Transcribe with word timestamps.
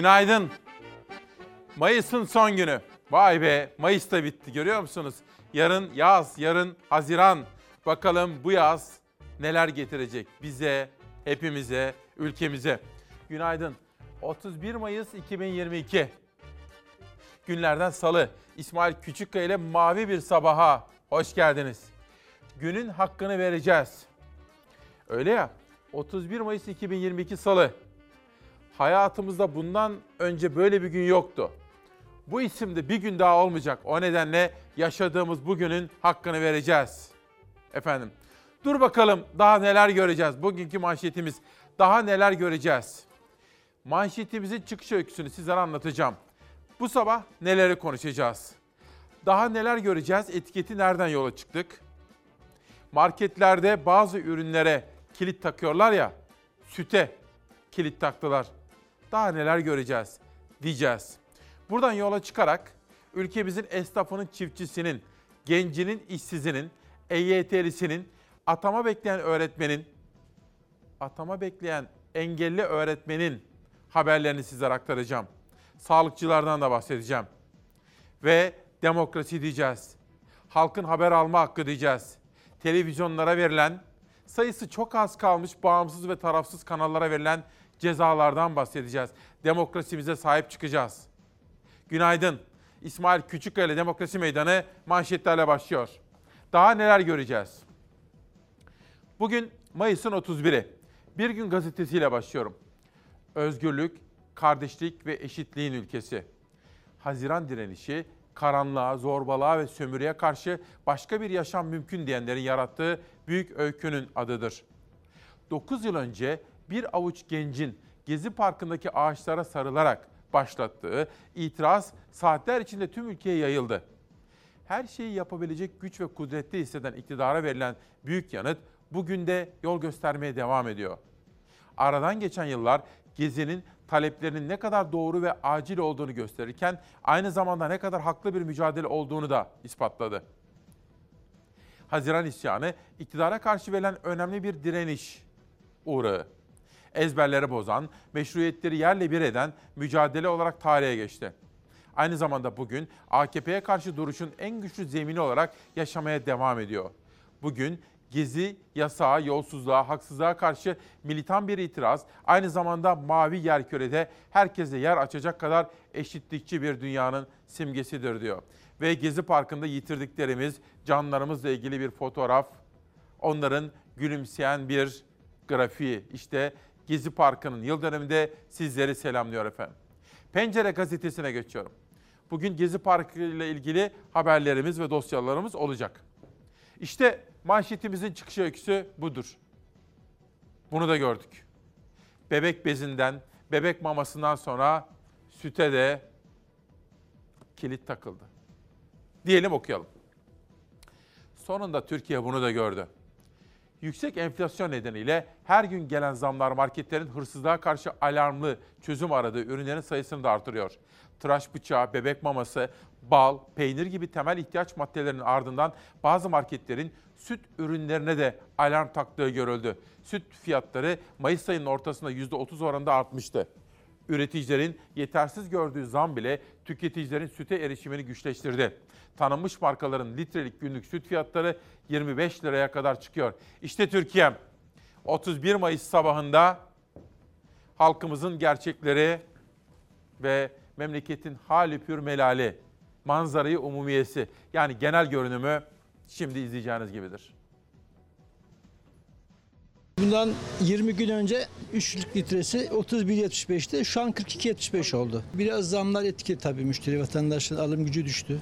Günaydın. 0.00 0.50
Mayıs'ın 1.76 2.24
son 2.24 2.56
günü. 2.56 2.80
Vay 3.10 3.40
be 3.42 3.72
Mayıs 3.78 4.10
da 4.10 4.24
bitti 4.24 4.52
görüyor 4.52 4.80
musunuz? 4.80 5.14
Yarın 5.52 5.94
yaz, 5.94 6.38
yarın 6.38 6.76
Haziran. 6.90 7.44
Bakalım 7.86 8.44
bu 8.44 8.52
yaz 8.52 8.98
neler 9.40 9.68
getirecek 9.68 10.26
bize, 10.42 10.88
hepimize, 11.24 11.94
ülkemize. 12.16 12.80
Günaydın. 13.28 13.76
31 14.22 14.74
Mayıs 14.74 15.14
2022. 15.14 16.08
Günlerden 17.46 17.90
salı. 17.90 18.30
İsmail 18.56 18.94
Küçükkaya 19.02 19.44
ile 19.44 19.56
mavi 19.56 20.08
bir 20.08 20.20
sabaha 20.20 20.86
hoş 21.08 21.34
geldiniz. 21.34 21.84
Günün 22.56 22.88
hakkını 22.88 23.38
vereceğiz. 23.38 24.06
Öyle 25.08 25.30
ya 25.30 25.50
31 25.92 26.40
Mayıs 26.40 26.68
2022 26.68 27.36
salı. 27.36 27.70
Hayatımızda 28.80 29.54
bundan 29.54 29.96
önce 30.18 30.56
böyle 30.56 30.82
bir 30.82 30.86
gün 30.86 31.06
yoktu. 31.06 31.50
Bu 32.26 32.42
isimde 32.42 32.88
bir 32.88 32.96
gün 32.96 33.18
daha 33.18 33.36
olmayacak. 33.36 33.78
O 33.84 34.00
nedenle 34.00 34.54
yaşadığımız 34.76 35.46
bugünün 35.46 35.90
hakkını 36.02 36.40
vereceğiz. 36.40 37.10
Efendim. 37.74 38.10
Dur 38.64 38.80
bakalım 38.80 39.24
daha 39.38 39.58
neler 39.58 39.88
göreceğiz. 39.88 40.42
Bugünkü 40.42 40.78
manşetimiz 40.78 41.36
daha 41.78 42.02
neler 42.02 42.32
göreceğiz. 42.32 43.04
Manşetimizin 43.84 44.62
çıkış 44.62 44.92
öyküsünü 44.92 45.30
sizlere 45.30 45.60
anlatacağım. 45.60 46.14
Bu 46.80 46.88
sabah 46.88 47.22
neleri 47.40 47.76
konuşacağız? 47.76 48.52
Daha 49.26 49.48
neler 49.48 49.78
göreceğiz? 49.78 50.30
Etiketi 50.30 50.78
nereden 50.78 51.08
yola 51.08 51.36
çıktık? 51.36 51.80
Marketlerde 52.92 53.86
bazı 53.86 54.18
ürünlere 54.18 54.84
kilit 55.14 55.42
takıyorlar 55.42 55.92
ya, 55.92 56.12
süte 56.68 57.16
kilit 57.72 58.00
taktılar. 58.00 58.46
Daha 59.12 59.32
neler 59.32 59.58
göreceğiz 59.58 60.18
diyeceğiz. 60.62 61.16
Buradan 61.70 61.92
yola 61.92 62.22
çıkarak 62.22 62.72
ülkemizin 63.14 63.66
esnafının 63.70 64.28
çiftçisinin, 64.32 65.02
gencinin 65.44 66.06
işsizinin, 66.08 66.70
EYT'lisinin, 67.10 68.08
atama 68.46 68.84
bekleyen 68.84 69.20
öğretmenin, 69.20 69.84
atama 71.00 71.40
bekleyen 71.40 71.86
engelli 72.14 72.62
öğretmenin 72.62 73.44
haberlerini 73.88 74.44
sizlere 74.44 74.74
aktaracağım. 74.74 75.26
Sağlıkçılardan 75.78 76.60
da 76.60 76.70
bahsedeceğim. 76.70 77.26
Ve 78.24 78.52
demokrasi 78.82 79.42
diyeceğiz. 79.42 79.96
Halkın 80.48 80.84
haber 80.84 81.12
alma 81.12 81.40
hakkı 81.40 81.66
diyeceğiz. 81.66 82.18
Televizyonlara 82.62 83.36
verilen, 83.36 83.82
sayısı 84.26 84.70
çok 84.70 84.94
az 84.94 85.16
kalmış 85.16 85.62
bağımsız 85.62 86.08
ve 86.08 86.16
tarafsız 86.16 86.64
kanallara 86.64 87.10
verilen 87.10 87.42
cezalardan 87.80 88.56
bahsedeceğiz. 88.56 89.10
Demokrasimize 89.44 90.16
sahip 90.16 90.50
çıkacağız. 90.50 91.06
Günaydın. 91.88 92.40
İsmail 92.82 93.22
Küçükkaya 93.22 93.76
Demokrasi 93.76 94.18
Meydanı 94.18 94.64
manşetlerle 94.86 95.48
başlıyor. 95.48 95.88
Daha 96.52 96.70
neler 96.70 97.00
göreceğiz? 97.00 97.62
Bugün 99.18 99.50
Mayıs'ın 99.74 100.12
31'i. 100.12 100.66
Bir 101.18 101.30
gün 101.30 101.50
gazetesiyle 101.50 102.12
başlıyorum. 102.12 102.58
Özgürlük, 103.34 103.96
kardeşlik 104.34 105.06
ve 105.06 105.14
eşitliğin 105.14 105.72
ülkesi. 105.72 106.24
Haziran 106.98 107.48
direnişi, 107.48 108.06
karanlığa, 108.34 108.96
zorbalığa 108.96 109.58
ve 109.58 109.66
sömürüye 109.66 110.16
karşı 110.16 110.60
başka 110.86 111.20
bir 111.20 111.30
yaşam 111.30 111.66
mümkün 111.66 112.06
diyenlerin 112.06 112.40
yarattığı 112.40 113.00
büyük 113.28 113.58
öykünün 113.58 114.08
adıdır. 114.16 114.62
9 115.50 115.84
yıl 115.84 115.94
önce 115.94 116.40
bir 116.70 116.96
avuç 116.96 117.28
gencin 117.28 117.78
Gezi 118.04 118.30
Parkı'ndaki 118.30 118.90
ağaçlara 118.90 119.44
sarılarak 119.44 120.08
başlattığı 120.32 121.08
itiraz 121.34 121.92
saatler 122.10 122.60
içinde 122.60 122.90
tüm 122.90 123.08
ülkeye 123.08 123.36
yayıldı. 123.36 123.82
Her 124.66 124.84
şeyi 124.84 125.14
yapabilecek 125.14 125.80
güç 125.80 126.00
ve 126.00 126.06
kudretli 126.06 126.58
hisseden 126.58 126.92
iktidara 126.92 127.42
verilen 127.42 127.76
büyük 128.04 128.32
yanıt 128.32 128.58
bugün 128.90 129.26
de 129.26 129.52
yol 129.62 129.80
göstermeye 129.80 130.36
devam 130.36 130.68
ediyor. 130.68 130.98
Aradan 131.76 132.20
geçen 132.20 132.44
yıllar 132.44 132.82
Gezi'nin 133.16 133.64
taleplerinin 133.88 134.48
ne 134.48 134.56
kadar 134.56 134.92
doğru 134.92 135.22
ve 135.22 135.32
acil 135.42 135.78
olduğunu 135.78 136.14
gösterirken 136.14 136.80
aynı 137.04 137.30
zamanda 137.30 137.68
ne 137.68 137.78
kadar 137.78 138.00
haklı 138.00 138.34
bir 138.34 138.42
mücadele 138.42 138.86
olduğunu 138.86 139.30
da 139.30 139.50
ispatladı. 139.64 140.22
Haziran 141.88 142.26
isyanı 142.26 142.74
iktidara 142.98 143.38
karşı 143.38 143.72
verilen 143.72 144.06
önemli 144.06 144.42
bir 144.42 144.64
direniş 144.64 145.24
uğrağı. 145.84 146.26
Ezberleri 146.94 147.50
bozan, 147.50 147.88
meşruiyetleri 148.12 148.76
yerle 148.76 149.10
bir 149.10 149.20
eden 149.20 149.52
mücadele 149.76 150.28
olarak 150.28 150.60
tarihe 150.60 150.96
geçti. 150.96 151.32
Aynı 151.96 152.16
zamanda 152.16 152.56
bugün 152.56 152.88
AKP'ye 153.10 153.60
karşı 153.60 153.96
duruşun 153.96 154.30
en 154.38 154.60
güçlü 154.60 154.84
zemini 154.84 155.20
olarak 155.20 155.54
yaşamaya 155.76 156.26
devam 156.26 156.60
ediyor. 156.60 156.90
Bugün 157.42 157.80
Gezi, 158.10 158.56
yasağa, 158.74 159.18
yolsuzluğa, 159.18 159.88
haksızlığa 159.88 160.36
karşı 160.36 160.76
militan 161.04 161.48
bir 161.48 161.58
itiraz, 161.58 162.04
aynı 162.24 162.50
zamanda 162.50 162.94
mavi 162.94 163.38
yerkürede 163.38 164.10
herkese 164.30 164.78
yer 164.78 164.96
açacak 164.96 165.40
kadar 165.40 165.66
eşitlikçi 165.94 166.62
bir 166.62 166.80
dünyanın 166.80 167.26
simgesidir 167.46 168.20
diyor. 168.20 168.42
Ve 168.80 168.94
Gezi 168.94 169.22
Parkı'nda 169.22 169.66
yitirdiklerimiz, 169.66 170.60
canlarımızla 170.84 171.50
ilgili 171.50 171.80
bir 171.80 171.90
fotoğraf, 171.90 172.48
onların 173.20 173.70
gülümseyen 173.96 174.68
bir 174.68 175.04
grafiği. 175.48 176.04
İşte 176.12 176.54
Gezi 176.86 177.10
Parkı'nın 177.10 177.62
yıl 177.62 177.82
dönümünde 177.82 178.34
sizleri 178.50 178.94
selamlıyor 178.94 179.46
efendim. 179.46 179.76
Pencere 180.32 180.70
gazetesine 180.70 181.32
geçiyorum. 181.32 181.72
Bugün 182.30 182.56
Gezi 182.56 182.78
Parkı 182.78 183.20
ile 183.20 183.50
ilgili 183.50 183.92
haberlerimiz 184.12 184.80
ve 184.80 184.90
dosyalarımız 184.90 185.54
olacak. 185.54 186.04
İşte 186.80 187.24
manşetimizin 187.44 188.12
çıkış 188.12 188.38
öyküsü 188.38 188.86
budur. 188.98 189.36
Bunu 190.70 190.88
da 190.88 190.96
gördük. 190.96 191.46
Bebek 192.30 192.66
bezinden, 192.66 193.22
bebek 193.52 193.82
mamasından 193.82 194.36
sonra 194.36 194.88
süte 195.30 195.72
de 195.72 196.02
kilit 197.56 197.86
takıldı. 197.86 198.24
Diyelim 199.26 199.52
okuyalım. 199.52 199.86
Sonunda 201.34 201.86
Türkiye 201.86 202.24
bunu 202.24 202.42
da 202.42 202.50
gördü. 202.50 202.86
Yüksek 203.82 204.16
enflasyon 204.16 204.70
nedeniyle 204.70 205.26
her 205.44 205.64
gün 205.64 205.88
gelen 205.88 206.12
zamlar 206.12 206.52
marketlerin 206.52 207.06
hırsızlığa 207.06 207.60
karşı 207.60 207.90
alarmlı 208.00 208.58
çözüm 208.80 209.12
aradığı 209.12 209.44
ürünlerin 209.44 209.80
sayısını 209.80 210.24
da 210.24 210.30
artırıyor. 210.30 210.72
Tıraş 211.20 211.54
bıçağı, 211.54 211.92
bebek 211.92 212.22
maması, 212.22 212.70
bal, 213.02 213.38
peynir 213.54 213.86
gibi 213.86 214.10
temel 214.10 214.38
ihtiyaç 214.38 214.76
maddelerinin 214.76 215.20
ardından 215.20 215.72
bazı 216.02 216.30
marketlerin 216.30 216.92
süt 217.16 217.40
ürünlerine 217.58 218.18
de 218.18 218.38
alarm 218.58 218.92
taktığı 218.92 219.28
görüldü. 219.28 219.78
Süt 220.04 220.22
fiyatları 220.32 220.98
Mayıs 221.18 221.48
ayının 221.48 221.66
ortasında 221.66 222.12
%30 222.12 222.64
oranında 222.64 222.94
artmıştı. 222.94 223.48
Üreticilerin 224.10 224.78
yetersiz 224.96 225.50
gördüğü 225.50 225.86
zam 225.86 226.16
bile 226.16 226.42
tüketicilerin 226.64 227.26
süte 227.26 227.56
erişimini 227.56 228.04
güçleştirdi. 228.04 228.76
Tanınmış 229.16 229.60
markaların 229.60 230.16
litrelik 230.16 230.60
günlük 230.60 230.86
süt 230.86 231.06
fiyatları 231.06 231.58
25 231.88 232.44
liraya 232.44 232.70
kadar 232.70 233.00
çıkıyor. 233.00 233.32
İşte 233.62 233.88
Türkiye 233.88 234.32
31 235.04 235.54
Mayıs 235.54 235.82
sabahında 235.82 236.58
halkımızın 237.76 238.38
gerçekleri 238.38 239.20
ve 240.22 240.50
memleketin 240.76 241.38
hali 241.48 241.78
pür 241.78 241.98
melali, 241.98 242.56
manzarayı 243.04 243.60
umumiyesi 243.60 244.28
yani 244.52 244.78
genel 244.78 245.10
görünümü 245.10 245.62
şimdi 246.08 246.38
izleyeceğiniz 246.38 246.92
gibidir. 246.92 247.39
Bundan 250.02 250.30
20 250.60 250.92
gün 250.94 251.08
önce 251.08 251.46
3 251.72 251.96
litresi 252.16 252.58
31.75'ti. 252.58 253.84
Şu 253.84 254.00
an 254.00 254.10
42.75 254.10 254.96
oldu. 254.96 255.22
Biraz 255.34 255.70
zamlar 255.70 256.04
etkili 256.04 256.38
tabii 256.38 256.64
müşteri 256.64 257.00
vatandaşın 257.00 257.56
alım 257.56 257.84
gücü 257.84 258.04
düştü. 258.04 258.38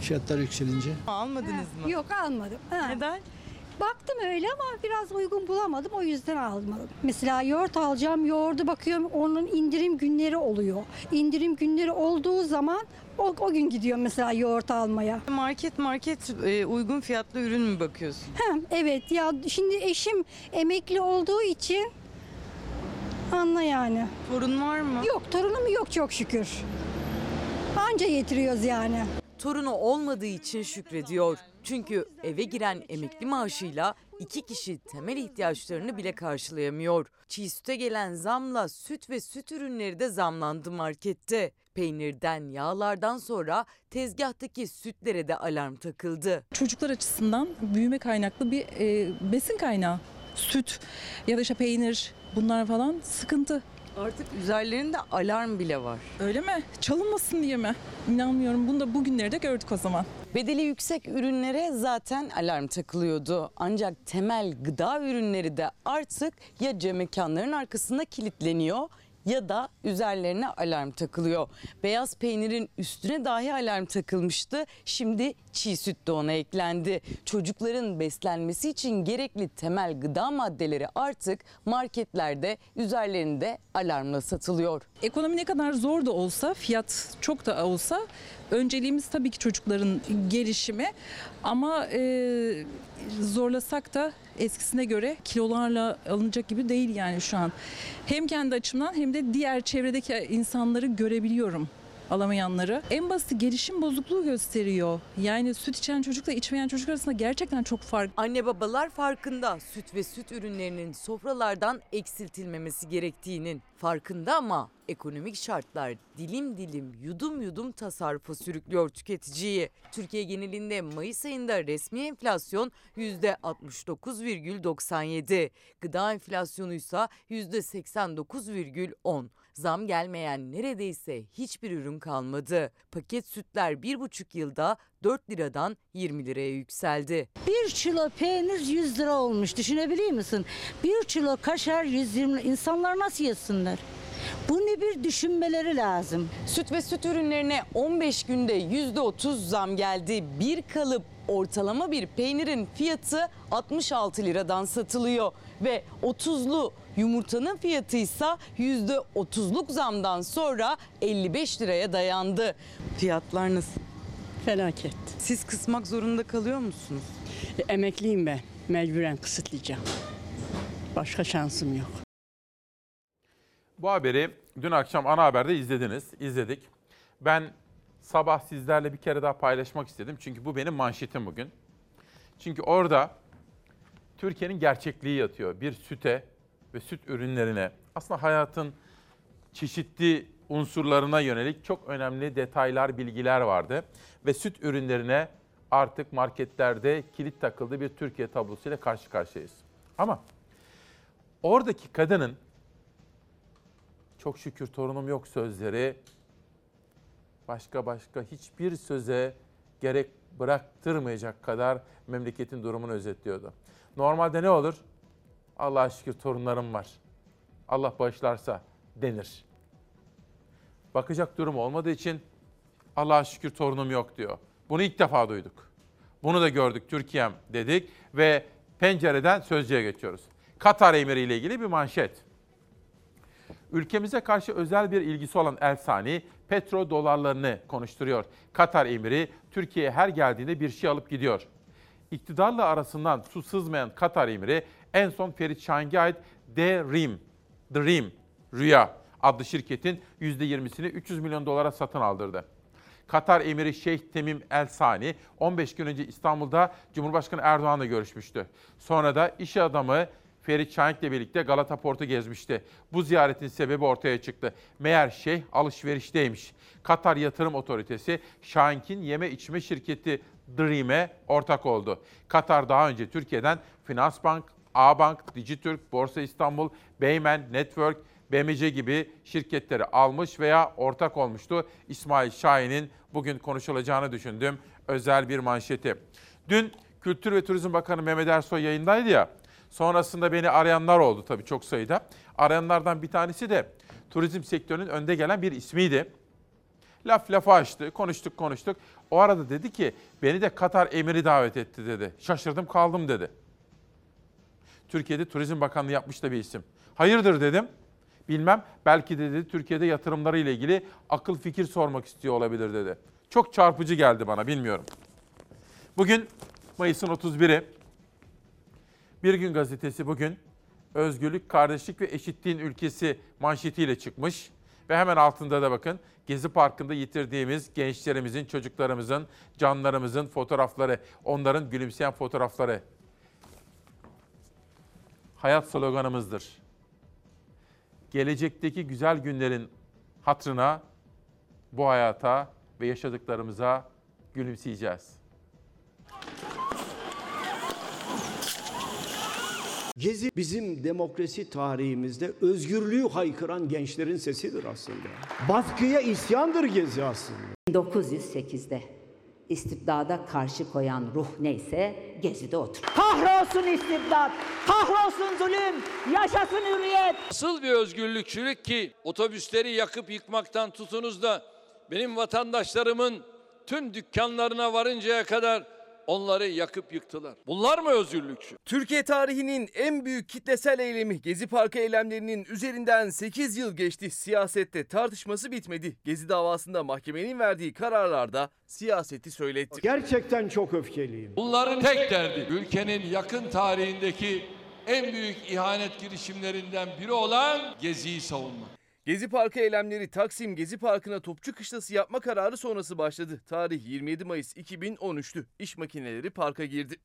Fiyatlar 0.00 0.38
yükselince. 0.38 0.90
Almadınız 1.06 1.66
mı? 1.84 1.90
Yok 1.90 2.06
almadım. 2.24 2.58
Ha. 2.70 2.86
Neden? 2.88 3.20
Baktım 3.80 4.16
öyle 4.32 4.46
ama 4.52 4.82
biraz 4.82 5.12
uygun 5.12 5.48
bulamadım 5.48 5.92
o 5.94 6.02
yüzden 6.02 6.36
almadım. 6.36 6.88
Mesela 7.02 7.42
yoğurt 7.42 7.76
alacağım 7.76 8.26
yoğurdu 8.26 8.66
bakıyorum 8.66 9.04
onun 9.06 9.46
indirim 9.46 9.98
günleri 9.98 10.36
oluyor. 10.36 10.82
İndirim 11.12 11.56
günleri 11.56 11.92
olduğu 11.92 12.42
zaman 12.44 12.80
o, 13.18 13.34
o 13.40 13.52
gün 13.52 13.70
gidiyorum 13.70 14.02
mesela 14.02 14.32
yoğurt 14.32 14.70
almaya. 14.70 15.20
Market 15.28 15.78
market 15.78 16.30
e, 16.44 16.66
uygun 16.66 17.00
fiyatlı 17.00 17.40
ürün 17.40 17.60
mü 17.60 17.80
bakıyorsun? 17.80 18.24
Ha, 18.38 18.58
evet 18.70 19.12
ya 19.12 19.32
şimdi 19.48 19.76
eşim 19.76 20.24
emekli 20.52 21.00
olduğu 21.00 21.42
için 21.42 21.92
anla 23.32 23.62
yani. 23.62 24.06
Torun 24.30 24.62
var 24.62 24.80
mı? 24.80 25.02
Yok 25.06 25.22
torunum 25.30 25.72
yok 25.72 25.92
çok 25.92 26.12
şükür. 26.12 26.48
Anca 27.76 28.06
yetiriyoruz 28.06 28.64
yani. 28.64 29.04
Torunu 29.46 29.74
olmadığı 29.74 30.26
için 30.26 30.62
şükrediyor. 30.62 31.38
Çünkü 31.62 32.08
eve 32.22 32.42
giren 32.42 32.82
emekli 32.88 33.26
maaşıyla 33.26 33.94
iki 34.18 34.42
kişi 34.42 34.78
temel 34.78 35.16
ihtiyaçlarını 35.16 35.96
bile 35.96 36.12
karşılayamıyor. 36.12 37.06
Çiğ 37.28 37.50
süte 37.50 37.76
gelen 37.76 38.14
zamla 38.14 38.68
süt 38.68 39.10
ve 39.10 39.20
süt 39.20 39.52
ürünleri 39.52 40.00
de 40.00 40.08
zamlandı 40.08 40.70
markette. 40.70 41.52
Peynirden, 41.74 42.48
yağlardan 42.48 43.18
sonra 43.18 43.64
tezgahtaki 43.90 44.66
sütlere 44.66 45.28
de 45.28 45.36
alarm 45.36 45.76
takıldı. 45.76 46.44
çocuklar 46.52 46.90
açısından 46.90 47.48
büyüme 47.74 47.98
kaynaklı 47.98 48.50
bir 48.50 48.66
e, 48.80 49.12
besin 49.32 49.58
kaynağı. 49.58 50.00
Süt 50.34 50.80
ya 51.26 51.36
da 51.36 51.40
işte 51.40 51.54
peynir 51.54 52.14
bunlar 52.36 52.66
falan 52.66 53.00
sıkıntı. 53.02 53.62
Artık 53.96 54.26
üzerlerinde 54.42 54.98
alarm 55.12 55.58
bile 55.58 55.82
var. 55.82 55.98
Öyle 56.20 56.40
mi? 56.40 56.62
Çalınmasın 56.80 57.42
diye 57.42 57.56
mi? 57.56 57.74
İnanmıyorum. 58.10 58.68
Bunu 58.68 58.80
da 58.80 58.94
bugünleri 58.94 59.32
de 59.32 59.38
gördük 59.38 59.72
o 59.72 59.76
zaman. 59.76 60.04
Bedeli 60.34 60.62
yüksek 60.62 61.08
ürünlere 61.08 61.70
zaten 61.72 62.30
alarm 62.36 62.66
takılıyordu. 62.66 63.50
Ancak 63.56 64.06
temel 64.06 64.54
gıda 64.62 65.00
ürünleri 65.00 65.56
de 65.56 65.70
artık 65.84 66.34
ya 66.60 66.78
cam 66.78 66.96
mekanların 66.96 67.52
arkasında 67.52 68.04
kilitleniyor 68.04 68.88
ya 69.26 69.48
da 69.48 69.68
üzerlerine 69.84 70.48
alarm 70.48 70.90
takılıyor. 70.90 71.48
Beyaz 71.82 72.16
peynirin 72.16 72.70
üstüne 72.78 73.24
dahi 73.24 73.54
alarm 73.54 73.84
takılmıştı. 73.84 74.64
Şimdi 74.84 75.34
çiğ 75.52 75.76
süt 75.76 76.06
de 76.06 76.12
ona 76.12 76.32
eklendi. 76.32 77.00
Çocukların 77.24 78.00
beslenmesi 78.00 78.70
için 78.70 79.04
gerekli 79.04 79.48
temel 79.48 80.00
gıda 80.00 80.30
maddeleri 80.30 80.86
artık 80.94 81.40
marketlerde 81.64 82.58
üzerlerinde 82.76 83.58
alarmla 83.74 84.20
satılıyor. 84.20 84.82
Ekonomi 85.02 85.36
ne 85.36 85.44
kadar 85.44 85.72
zor 85.72 86.06
da 86.06 86.12
olsa, 86.12 86.54
fiyat 86.54 87.16
çok 87.20 87.46
da 87.46 87.66
olsa 87.66 88.00
önceliğimiz 88.50 89.08
tabii 89.08 89.30
ki 89.30 89.38
çocukların 89.38 90.00
gelişimi. 90.28 90.86
Ama 91.44 91.86
e, 91.86 92.00
zorlasak 93.20 93.94
da 93.94 94.12
eskisine 94.38 94.84
göre 94.84 95.16
kilolarla 95.24 95.98
alınacak 96.08 96.48
gibi 96.48 96.68
değil 96.68 96.96
yani 96.96 97.20
şu 97.20 97.36
an. 97.36 97.52
Hem 98.06 98.26
kendi 98.26 98.54
açımdan 98.54 98.94
hem 98.94 99.14
de 99.14 99.34
diğer 99.34 99.60
çevredeki 99.60 100.14
insanları 100.30 100.86
görebiliyorum 100.86 101.68
alamayanları. 102.10 102.82
En 102.90 103.10
basit 103.10 103.40
gelişim 103.40 103.82
bozukluğu 103.82 104.24
gösteriyor. 104.24 105.00
Yani 105.20 105.54
süt 105.54 105.76
içen 105.76 106.02
çocukla 106.02 106.32
içmeyen 106.32 106.68
çocuk 106.68 106.88
arasında 106.88 107.12
gerçekten 107.12 107.62
çok 107.62 107.80
fark 107.80 108.10
Anne 108.16 108.46
babalar 108.46 108.90
farkında 108.90 109.60
süt 109.60 109.94
ve 109.94 110.02
süt 110.02 110.32
ürünlerinin 110.32 110.92
sofralardan 110.92 111.80
eksiltilmemesi 111.92 112.88
gerektiğinin 112.88 113.62
farkında 113.76 114.36
ama 114.36 114.70
ekonomik 114.88 115.36
şartlar 115.36 115.94
dilim 116.18 116.56
dilim 116.56 116.94
yudum 117.02 117.42
yudum 117.42 117.72
tasarrufa 117.72 118.34
sürüklüyor 118.34 118.88
tüketiciyi. 118.88 119.70
Türkiye 119.92 120.22
genelinde 120.22 120.80
Mayıs 120.80 121.24
ayında 121.24 121.66
resmi 121.66 122.00
enflasyon 122.00 122.72
%69,97. 122.96 125.50
Gıda 125.80 126.12
enflasyonu 126.12 126.74
ise 126.74 127.08
%89,10. 127.30 129.26
Zam 129.56 129.86
gelmeyen 129.86 130.52
neredeyse 130.52 131.24
hiçbir 131.32 131.70
ürün 131.70 131.98
kalmadı. 131.98 132.72
Paket 132.90 133.26
sütler 133.26 133.72
1,5 133.72 134.38
yılda 134.38 134.76
4 135.02 135.30
liradan 135.30 135.76
20 135.94 136.26
liraya 136.26 136.50
yükseldi. 136.50 137.28
Bir 137.46 137.70
kilo 137.70 138.08
peynir 138.18 138.60
100 138.60 138.98
lira 138.98 139.14
olmuş 139.14 139.56
düşünebiliyor 139.56 140.10
musun? 140.10 140.44
Bir 140.84 141.04
kilo 141.04 141.36
kaşar 141.42 141.84
120 141.84 142.32
lira. 142.32 142.40
İnsanlar 142.40 142.98
nasıl 142.98 143.24
yesinler? 143.24 143.78
Bunu 144.48 144.80
bir 144.80 145.04
düşünmeleri 145.04 145.76
lazım. 145.76 146.28
Süt 146.46 146.72
ve 146.72 146.82
süt 146.82 147.04
ürünlerine 147.06 147.62
15 147.74 148.22
günde 148.22 148.58
%30 148.60 149.36
zam 149.36 149.76
geldi. 149.76 150.24
Bir 150.40 150.62
kalıp 150.62 151.02
ortalama 151.28 151.90
bir 151.90 152.06
peynirin 152.06 152.68
fiyatı 152.74 153.28
66 153.50 154.22
liradan 154.24 154.64
satılıyor 154.64 155.32
ve 155.60 155.82
30'lu 156.02 156.72
yumurtanın 156.96 157.56
fiyatı 157.56 157.96
ise 157.96 158.26
%30'luk 158.58 159.72
zamdan 159.72 160.20
sonra 160.20 160.76
55 161.02 161.60
liraya 161.60 161.92
dayandı. 161.92 162.54
Fiyatlar 162.98 163.54
nasıl? 163.54 163.80
Felaket. 164.44 164.94
Siz 165.18 165.44
kısmak 165.44 165.86
zorunda 165.86 166.22
kalıyor 166.22 166.58
musunuz? 166.58 167.02
E, 167.58 167.72
Emekliyim 167.72 168.26
ben. 168.26 168.40
Mecburen 168.68 169.16
kısıtlayacağım. 169.16 169.82
Başka 170.96 171.24
şansım 171.24 171.76
yok. 171.76 172.05
Bu 173.78 173.90
haberi 173.90 174.30
dün 174.60 174.70
akşam 174.70 175.06
ana 175.06 175.24
haberde 175.24 175.56
izlediniz, 175.56 176.12
izledik. 176.20 176.62
Ben 177.20 177.52
sabah 178.02 178.40
sizlerle 178.40 178.92
bir 178.92 178.98
kere 178.98 179.22
daha 179.22 179.38
paylaşmak 179.38 179.88
istedim. 179.88 180.16
Çünkü 180.20 180.44
bu 180.44 180.56
benim 180.56 180.74
manşetim 180.74 181.26
bugün. 181.26 181.50
Çünkü 182.38 182.62
orada 182.62 183.10
Türkiye'nin 184.18 184.60
gerçekliği 184.60 185.18
yatıyor. 185.18 185.60
Bir 185.60 185.72
süte 185.72 186.24
ve 186.74 186.80
süt 186.80 187.00
ürünlerine, 187.06 187.70
aslında 187.94 188.22
hayatın 188.22 188.74
çeşitli 189.52 190.26
unsurlarına 190.48 191.20
yönelik 191.20 191.64
çok 191.64 191.88
önemli 191.88 192.36
detaylar, 192.36 192.98
bilgiler 192.98 193.40
vardı. 193.40 193.84
Ve 194.26 194.34
süt 194.34 194.62
ürünlerine 194.62 195.28
artık 195.70 196.12
marketlerde 196.12 197.04
kilit 197.16 197.40
takıldığı 197.40 197.80
bir 197.80 197.88
Türkiye 197.88 198.28
tablosuyla 198.28 198.80
karşı 198.80 199.10
karşıyayız. 199.10 199.52
Ama 199.98 200.22
oradaki 201.42 201.92
kadının 201.92 202.36
çok 204.26 204.38
şükür 204.38 204.66
torunum 204.66 205.08
yok 205.08 205.28
sözleri 205.28 205.96
başka 207.48 207.86
başka 207.86 208.22
hiçbir 208.22 208.76
söze 208.76 209.34
gerek 209.80 210.10
bıraktırmayacak 210.38 211.42
kadar 211.42 211.78
memleketin 212.06 212.62
durumunu 212.62 212.92
özetliyordu. 212.92 213.52
Normalde 213.96 214.42
ne 214.42 214.50
olur? 214.50 214.74
Allah'a 215.58 215.90
şükür 215.90 216.12
torunlarım 216.12 216.74
var. 216.74 216.88
Allah 217.68 217.92
bağışlarsa 217.98 218.62
denir. 218.96 219.44
Bakacak 220.94 221.38
durum 221.38 221.58
olmadığı 221.58 221.90
için 221.90 222.20
Allah'a 222.96 223.24
şükür 223.24 223.50
torunum 223.50 223.90
yok 223.90 224.16
diyor. 224.16 224.38
Bunu 224.68 224.82
ilk 224.82 224.98
defa 224.98 225.28
duyduk. 225.28 225.70
Bunu 226.22 226.40
da 226.40 226.48
gördük 226.48 226.88
Türkiye'm 226.88 227.32
dedik 227.52 227.90
ve 228.14 228.46
pencereden 228.78 229.40
sözcüye 229.40 229.82
geçiyoruz. 229.82 230.20
Katar 230.58 230.94
Emiri 230.94 231.20
ile 231.20 231.36
ilgili 231.36 231.60
bir 231.60 231.66
manşet. 231.66 232.25
Ülkemize 233.72 234.20
karşı 234.20 234.52
özel 234.52 234.92
bir 234.92 235.00
ilgisi 235.00 235.38
olan 235.38 235.58
El 235.60 235.76
Sani, 235.76 236.22
petro 236.48 236.90
dolarlarını 236.90 237.58
konuşturuyor. 237.68 238.24
Katar 238.52 238.86
emiri 238.86 239.28
Türkiye'ye 239.50 239.90
her 239.90 240.08
geldiğinde 240.08 240.60
bir 240.60 240.68
şey 240.68 240.90
alıp 240.90 241.10
gidiyor. 241.10 241.46
İktidarla 242.10 242.64
arasından 242.64 243.24
su 243.30 243.42
sızmayan 243.42 243.94
Katar 243.94 244.28
emiri 244.28 244.64
en 244.94 245.10
son 245.10 245.30
Ferit 245.30 245.60
Şahin'e 245.60 246.00
ait 246.00 246.16
Dream, 246.56 247.18
Dream, 247.74 248.04
Rüya 248.54 248.96
adlı 249.22 249.44
şirketin 249.44 250.02
%20'sini 250.20 250.86
300 250.86 251.20
milyon 251.20 251.46
dolara 251.46 251.72
satın 251.72 252.00
aldırdı. 252.00 252.44
Katar 253.06 253.40
emiri 253.40 253.74
Şeyh 253.74 253.98
Temim 253.98 254.42
El 254.50 254.66
Sani 254.66 255.14
15 255.38 255.74
gün 255.74 255.86
önce 255.86 256.06
İstanbul'da 256.06 256.72
Cumhurbaşkanı 256.94 257.40
Erdoğan'la 257.44 257.84
görüşmüştü. 257.84 258.46
Sonra 258.78 259.14
da 259.14 259.28
iş 259.38 259.56
adamı 259.56 260.06
Ferit 260.46 260.72
Şahink'le 260.72 261.02
birlikte 261.02 261.42
Galata 261.42 261.76
Port'u 261.76 262.04
gezmişti. 262.04 262.64
Bu 262.92 263.02
ziyaretin 263.02 263.48
sebebi 263.48 263.84
ortaya 263.84 264.20
çıktı. 264.20 264.54
Meğer 264.78 265.10
şeyh 265.10 265.42
alışverişteymiş. 265.52 266.52
Katar 266.82 267.16
Yatırım 267.16 267.54
Otoritesi 267.54 268.20
Şahink'in 268.42 269.02
yeme 269.02 269.30
içme 269.30 269.60
şirketi 269.60 270.22
Dream'e 270.58 271.10
ortak 271.28 271.66
oldu. 271.66 272.02
Katar 272.28 272.68
daha 272.68 272.88
önce 272.88 273.10
Türkiye'den 273.10 273.58
Finansbank, 273.84 274.44
A-Bank, 274.74 275.34
Dijitürk, 275.34 275.92
Borsa 275.92 276.20
İstanbul, 276.20 276.68
Beymen, 277.00 277.52
Network, 277.52 277.96
BMC 278.32 278.70
gibi 278.70 279.10
şirketleri 279.24 279.84
almış 279.84 280.40
veya 280.40 280.72
ortak 280.76 281.16
olmuştu. 281.16 281.66
İsmail 281.88 282.30
Şahin'in 282.30 282.90
bugün 283.14 283.38
konuşulacağını 283.38 284.12
düşündüğüm 284.12 284.58
özel 284.88 285.28
bir 285.28 285.38
manşeti. 285.38 285.94
Dün 286.48 286.72
Kültür 287.00 287.32
ve 287.32 287.44
Turizm 287.44 287.72
Bakanı 287.72 288.02
Mehmet 288.02 288.28
Ersoy 288.28 288.62
yayındaydı 288.62 289.08
ya. 289.08 289.30
Sonrasında 289.70 290.32
beni 290.32 290.50
arayanlar 290.50 290.98
oldu 290.98 291.24
tabii 291.24 291.44
çok 291.44 291.64
sayıda. 291.64 292.00
Arayanlardan 292.38 293.02
bir 293.02 293.08
tanesi 293.08 293.50
de 293.50 293.68
turizm 294.10 294.42
sektörünün 294.42 294.86
önde 294.86 295.14
gelen 295.14 295.42
bir 295.42 295.52
ismiydi. 295.52 296.12
Laf 297.06 297.30
lafa 297.30 297.54
açtı, 297.54 297.90
konuştuk 297.90 298.36
konuştuk. 298.36 298.76
O 299.10 299.18
arada 299.18 299.48
dedi 299.48 299.72
ki 299.72 299.94
beni 300.22 300.40
de 300.40 300.48
Katar 300.48 300.88
emiri 300.92 301.24
davet 301.24 301.56
etti 301.56 301.86
dedi. 301.86 302.14
Şaşırdım 302.18 302.66
kaldım 302.66 303.08
dedi. 303.08 303.30
Türkiye'de 304.88 305.24
Turizm 305.24 305.60
Bakanlığı 305.60 305.92
yapmış 305.92 306.22
da 306.22 306.32
bir 306.32 306.36
isim. 306.36 306.64
Hayırdır 306.94 307.40
dedim. 307.40 307.68
Bilmem 308.28 308.64
belki 308.86 309.18
de 309.18 309.32
dedi 309.32 309.48
Türkiye'de 309.48 309.86
yatırımları 309.86 310.38
ile 310.38 310.52
ilgili 310.52 310.86
akıl 311.08 311.38
fikir 311.38 311.64
sormak 311.64 312.06
istiyor 312.06 312.34
olabilir 312.34 312.74
dedi. 312.74 312.98
Çok 313.30 313.52
çarpıcı 313.52 313.94
geldi 313.94 314.26
bana 314.26 314.46
bilmiyorum. 314.46 314.84
Bugün 315.96 316.28
Mayıs'ın 316.78 317.06
31'i. 317.06 317.75
Bir 319.22 319.34
Gün 319.34 319.54
Gazetesi 319.54 320.06
bugün 320.06 320.38
özgürlük, 320.94 321.48
kardeşlik 321.48 322.00
ve 322.00 322.06
eşitliğin 322.06 322.58
ülkesi 322.58 323.20
manşetiyle 323.40 323.98
çıkmış. 323.98 324.50
Ve 324.90 324.96
hemen 324.96 325.16
altında 325.16 325.62
da 325.62 325.70
bakın 325.70 326.00
Gezi 326.26 326.48
Parkı'nda 326.48 326.94
yitirdiğimiz 326.94 327.74
gençlerimizin, 327.74 328.44
çocuklarımızın, 328.44 329.26
canlarımızın 329.58 330.26
fotoğrafları, 330.26 331.00
onların 331.24 331.70
gülümseyen 331.70 332.12
fotoğrafları. 332.12 332.82
hayat 335.36 335.66
sloganımızdır. 335.70 336.58
Gelecekteki 338.10 338.86
güzel 338.86 339.18
günlerin 339.18 339.68
hatrına 340.22 340.82
bu 341.72 341.88
hayata 341.88 342.52
ve 342.80 342.86
yaşadıklarımıza 342.86 343.88
gülümseyeceğiz. 344.34 345.25
Gezi 349.98 350.30
bizim 350.36 350.84
demokrasi 350.84 351.50
tarihimizde 351.50 352.32
özgürlüğü 352.40 353.08
haykıran 353.08 353.68
gençlerin 353.68 354.16
sesidir 354.16 354.64
aslında. 354.64 355.08
Baskıya 355.48 356.00
isyandır 356.00 356.64
Gezi 356.64 357.04
aslında. 357.04 357.38
1908'de 357.70 358.82
istibdada 359.48 360.26
karşı 360.26 360.70
koyan 360.72 361.10
ruh 361.14 361.26
neyse 361.40 361.94
Gezi'de 362.22 362.56
otur. 362.56 362.82
Kahrolsun 362.82 363.66
istibdat, 363.72 364.32
kahrolsun 364.66 365.36
zulüm, 365.38 365.74
yaşasın 366.14 366.56
hürriyet. 366.56 367.16
Nasıl 367.30 367.62
bir 367.62 367.70
özgürlükçülük 367.70 368.64
ki 368.64 368.92
otobüsleri 369.04 369.70
yakıp 369.70 370.10
yıkmaktan 370.10 370.70
tutunuz 370.70 371.22
da 371.22 371.42
benim 371.90 372.16
vatandaşlarımın 372.16 373.22
tüm 373.66 373.94
dükkanlarına 373.94 374.72
varıncaya 374.72 375.24
kadar 375.24 375.75
onları 376.06 376.46
yakıp 376.46 376.92
yıktılar. 376.92 377.34
Bunlar 377.46 377.78
mı 377.78 377.90
özgürlükçü? 377.90 378.56
Türkiye 378.64 379.02
tarihinin 379.02 379.68
en 379.74 380.04
büyük 380.04 380.28
kitlesel 380.28 380.78
eylemi 380.78 381.22
Gezi 381.22 381.46
Parkı 381.46 381.78
eylemlerinin 381.78 382.44
üzerinden 382.44 383.10
8 383.10 383.56
yıl 383.56 383.76
geçti. 383.76 384.10
Siyasette 384.10 384.86
tartışması 384.86 385.52
bitmedi. 385.52 385.96
Gezi 386.04 386.28
davasında 386.28 386.84
mahkemenin 386.84 387.38
verdiği 387.38 387.72
kararlarda 387.72 388.50
siyaseti 388.66 389.30
söyletti. 389.30 389.80
Gerçekten 389.82 390.48
çok 390.48 390.74
öfkeliyim. 390.74 391.32
Bunların 391.36 391.82
tek 391.82 392.10
derdi 392.10 392.46
ülkenin 392.50 393.06
yakın 393.10 393.50
tarihindeki 393.50 394.46
en 394.86 395.12
büyük 395.12 395.36
ihanet 395.50 396.00
girişimlerinden 396.00 396.88
biri 397.00 397.12
olan 397.12 397.74
Gezi'yi 397.80 398.20
savunmak. 398.20 398.68
Gezi 399.06 399.28
Parkı 399.28 399.60
eylemleri 399.60 400.10
Taksim 400.10 400.56
Gezi 400.56 400.78
Parkı'na 400.78 401.20
topçu 401.20 401.54
kışlası 401.54 401.94
yapma 401.94 402.20
kararı 402.20 402.56
sonrası 402.56 402.98
başladı. 402.98 403.40
Tarih 403.46 403.86
27 403.86 404.24
Mayıs 404.24 404.56
2013'tü. 404.56 405.44
İş 405.58 405.78
makineleri 405.78 406.30
parka 406.30 406.64
girdi. 406.64 406.96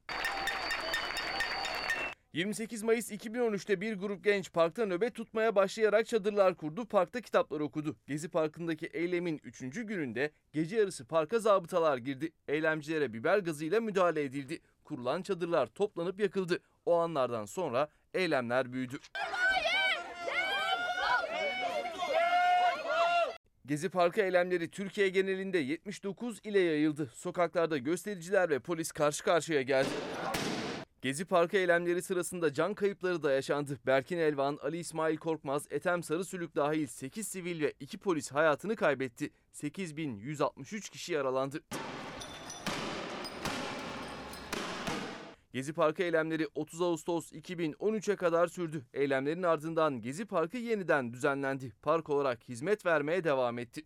28 2.34 2.84
Mayıs 2.84 3.12
2013'te 3.12 3.82
bir 3.82 3.94
grup 3.94 4.24
genç 4.24 4.54
parkta 4.54 4.86
nöbet 4.86 5.16
tutmaya 5.16 5.56
başlayarak 5.56 6.08
çadırlar 6.08 6.56
kurdu, 6.56 6.86
parkta 6.86 7.22
kitaplar 7.22 7.60
okudu. 7.60 7.96
Gezi 8.08 8.30
Parkı'ndaki 8.30 8.86
eylemin 8.86 9.40
3. 9.44 9.60
gününde 9.60 10.32
gece 10.54 10.76
yarısı 10.76 11.06
parka 11.06 11.40
zabıtalar 11.40 11.98
girdi. 11.98 12.32
Eylemcilere 12.48 13.14
biber 13.14 13.38
gazıyla 13.38 13.82
müdahale 13.82 14.24
edildi. 14.24 14.60
Kurulan 14.84 15.22
çadırlar 15.22 15.68
toplanıp 15.68 16.20
yakıldı. 16.20 16.60
O 16.86 16.98
anlardan 16.98 17.46
sonra 17.46 17.88
eylemler 18.14 18.74
büyüdü. 18.74 18.98
Gezi 23.72 23.90
Parkı 23.90 24.22
eylemleri 24.22 24.72
Türkiye 24.72 25.10
genelinde 25.10 25.58
79 25.58 26.40
ile 26.44 26.60
yayıldı. 26.60 27.10
Sokaklarda 27.14 27.78
göstericiler 27.78 28.50
ve 28.50 28.60
polis 28.60 28.92
karşı 28.92 29.24
karşıya 29.24 29.62
geldi. 29.62 29.90
Gezi 31.02 31.26
Parkı 31.26 31.58
eylemleri 31.58 32.02
sırasında 32.02 32.54
can 32.54 32.74
kayıpları 32.74 33.24
da 33.24 33.32
yaşandı. 33.32 33.80
Berkin 33.86 34.18
Elvan, 34.18 34.60
Ali 34.62 34.78
İsmail 34.78 35.18
Korkmaz, 35.18 35.68
Ethem 35.70 36.04
Sarısülük 36.04 36.56
dahil 36.56 36.88
8 36.88 37.28
sivil 37.28 37.62
ve 37.62 37.74
2 37.80 37.98
polis 37.98 38.32
hayatını 38.32 38.76
kaybetti. 38.76 39.30
8163 39.52 40.90
kişi 40.90 41.14
yaralandı. 41.14 41.62
Gezi 45.54 45.74
Parkı 45.74 46.04
eylemleri 46.04 46.48
30 46.56 46.82
Ağustos 46.82 47.32
2013'e 47.32 48.16
kadar 48.16 48.48
sürdü. 48.48 48.86
Eylemlerin 48.94 49.44
ardından 49.44 50.02
Gezi 50.02 50.26
Parkı 50.26 50.58
yeniden 50.58 51.14
düzenlendi. 51.14 51.74
Park 51.82 52.10
olarak 52.10 52.50
hizmet 52.50 52.86
vermeye 52.86 53.24
devam 53.24 53.60
etti. 53.60 53.82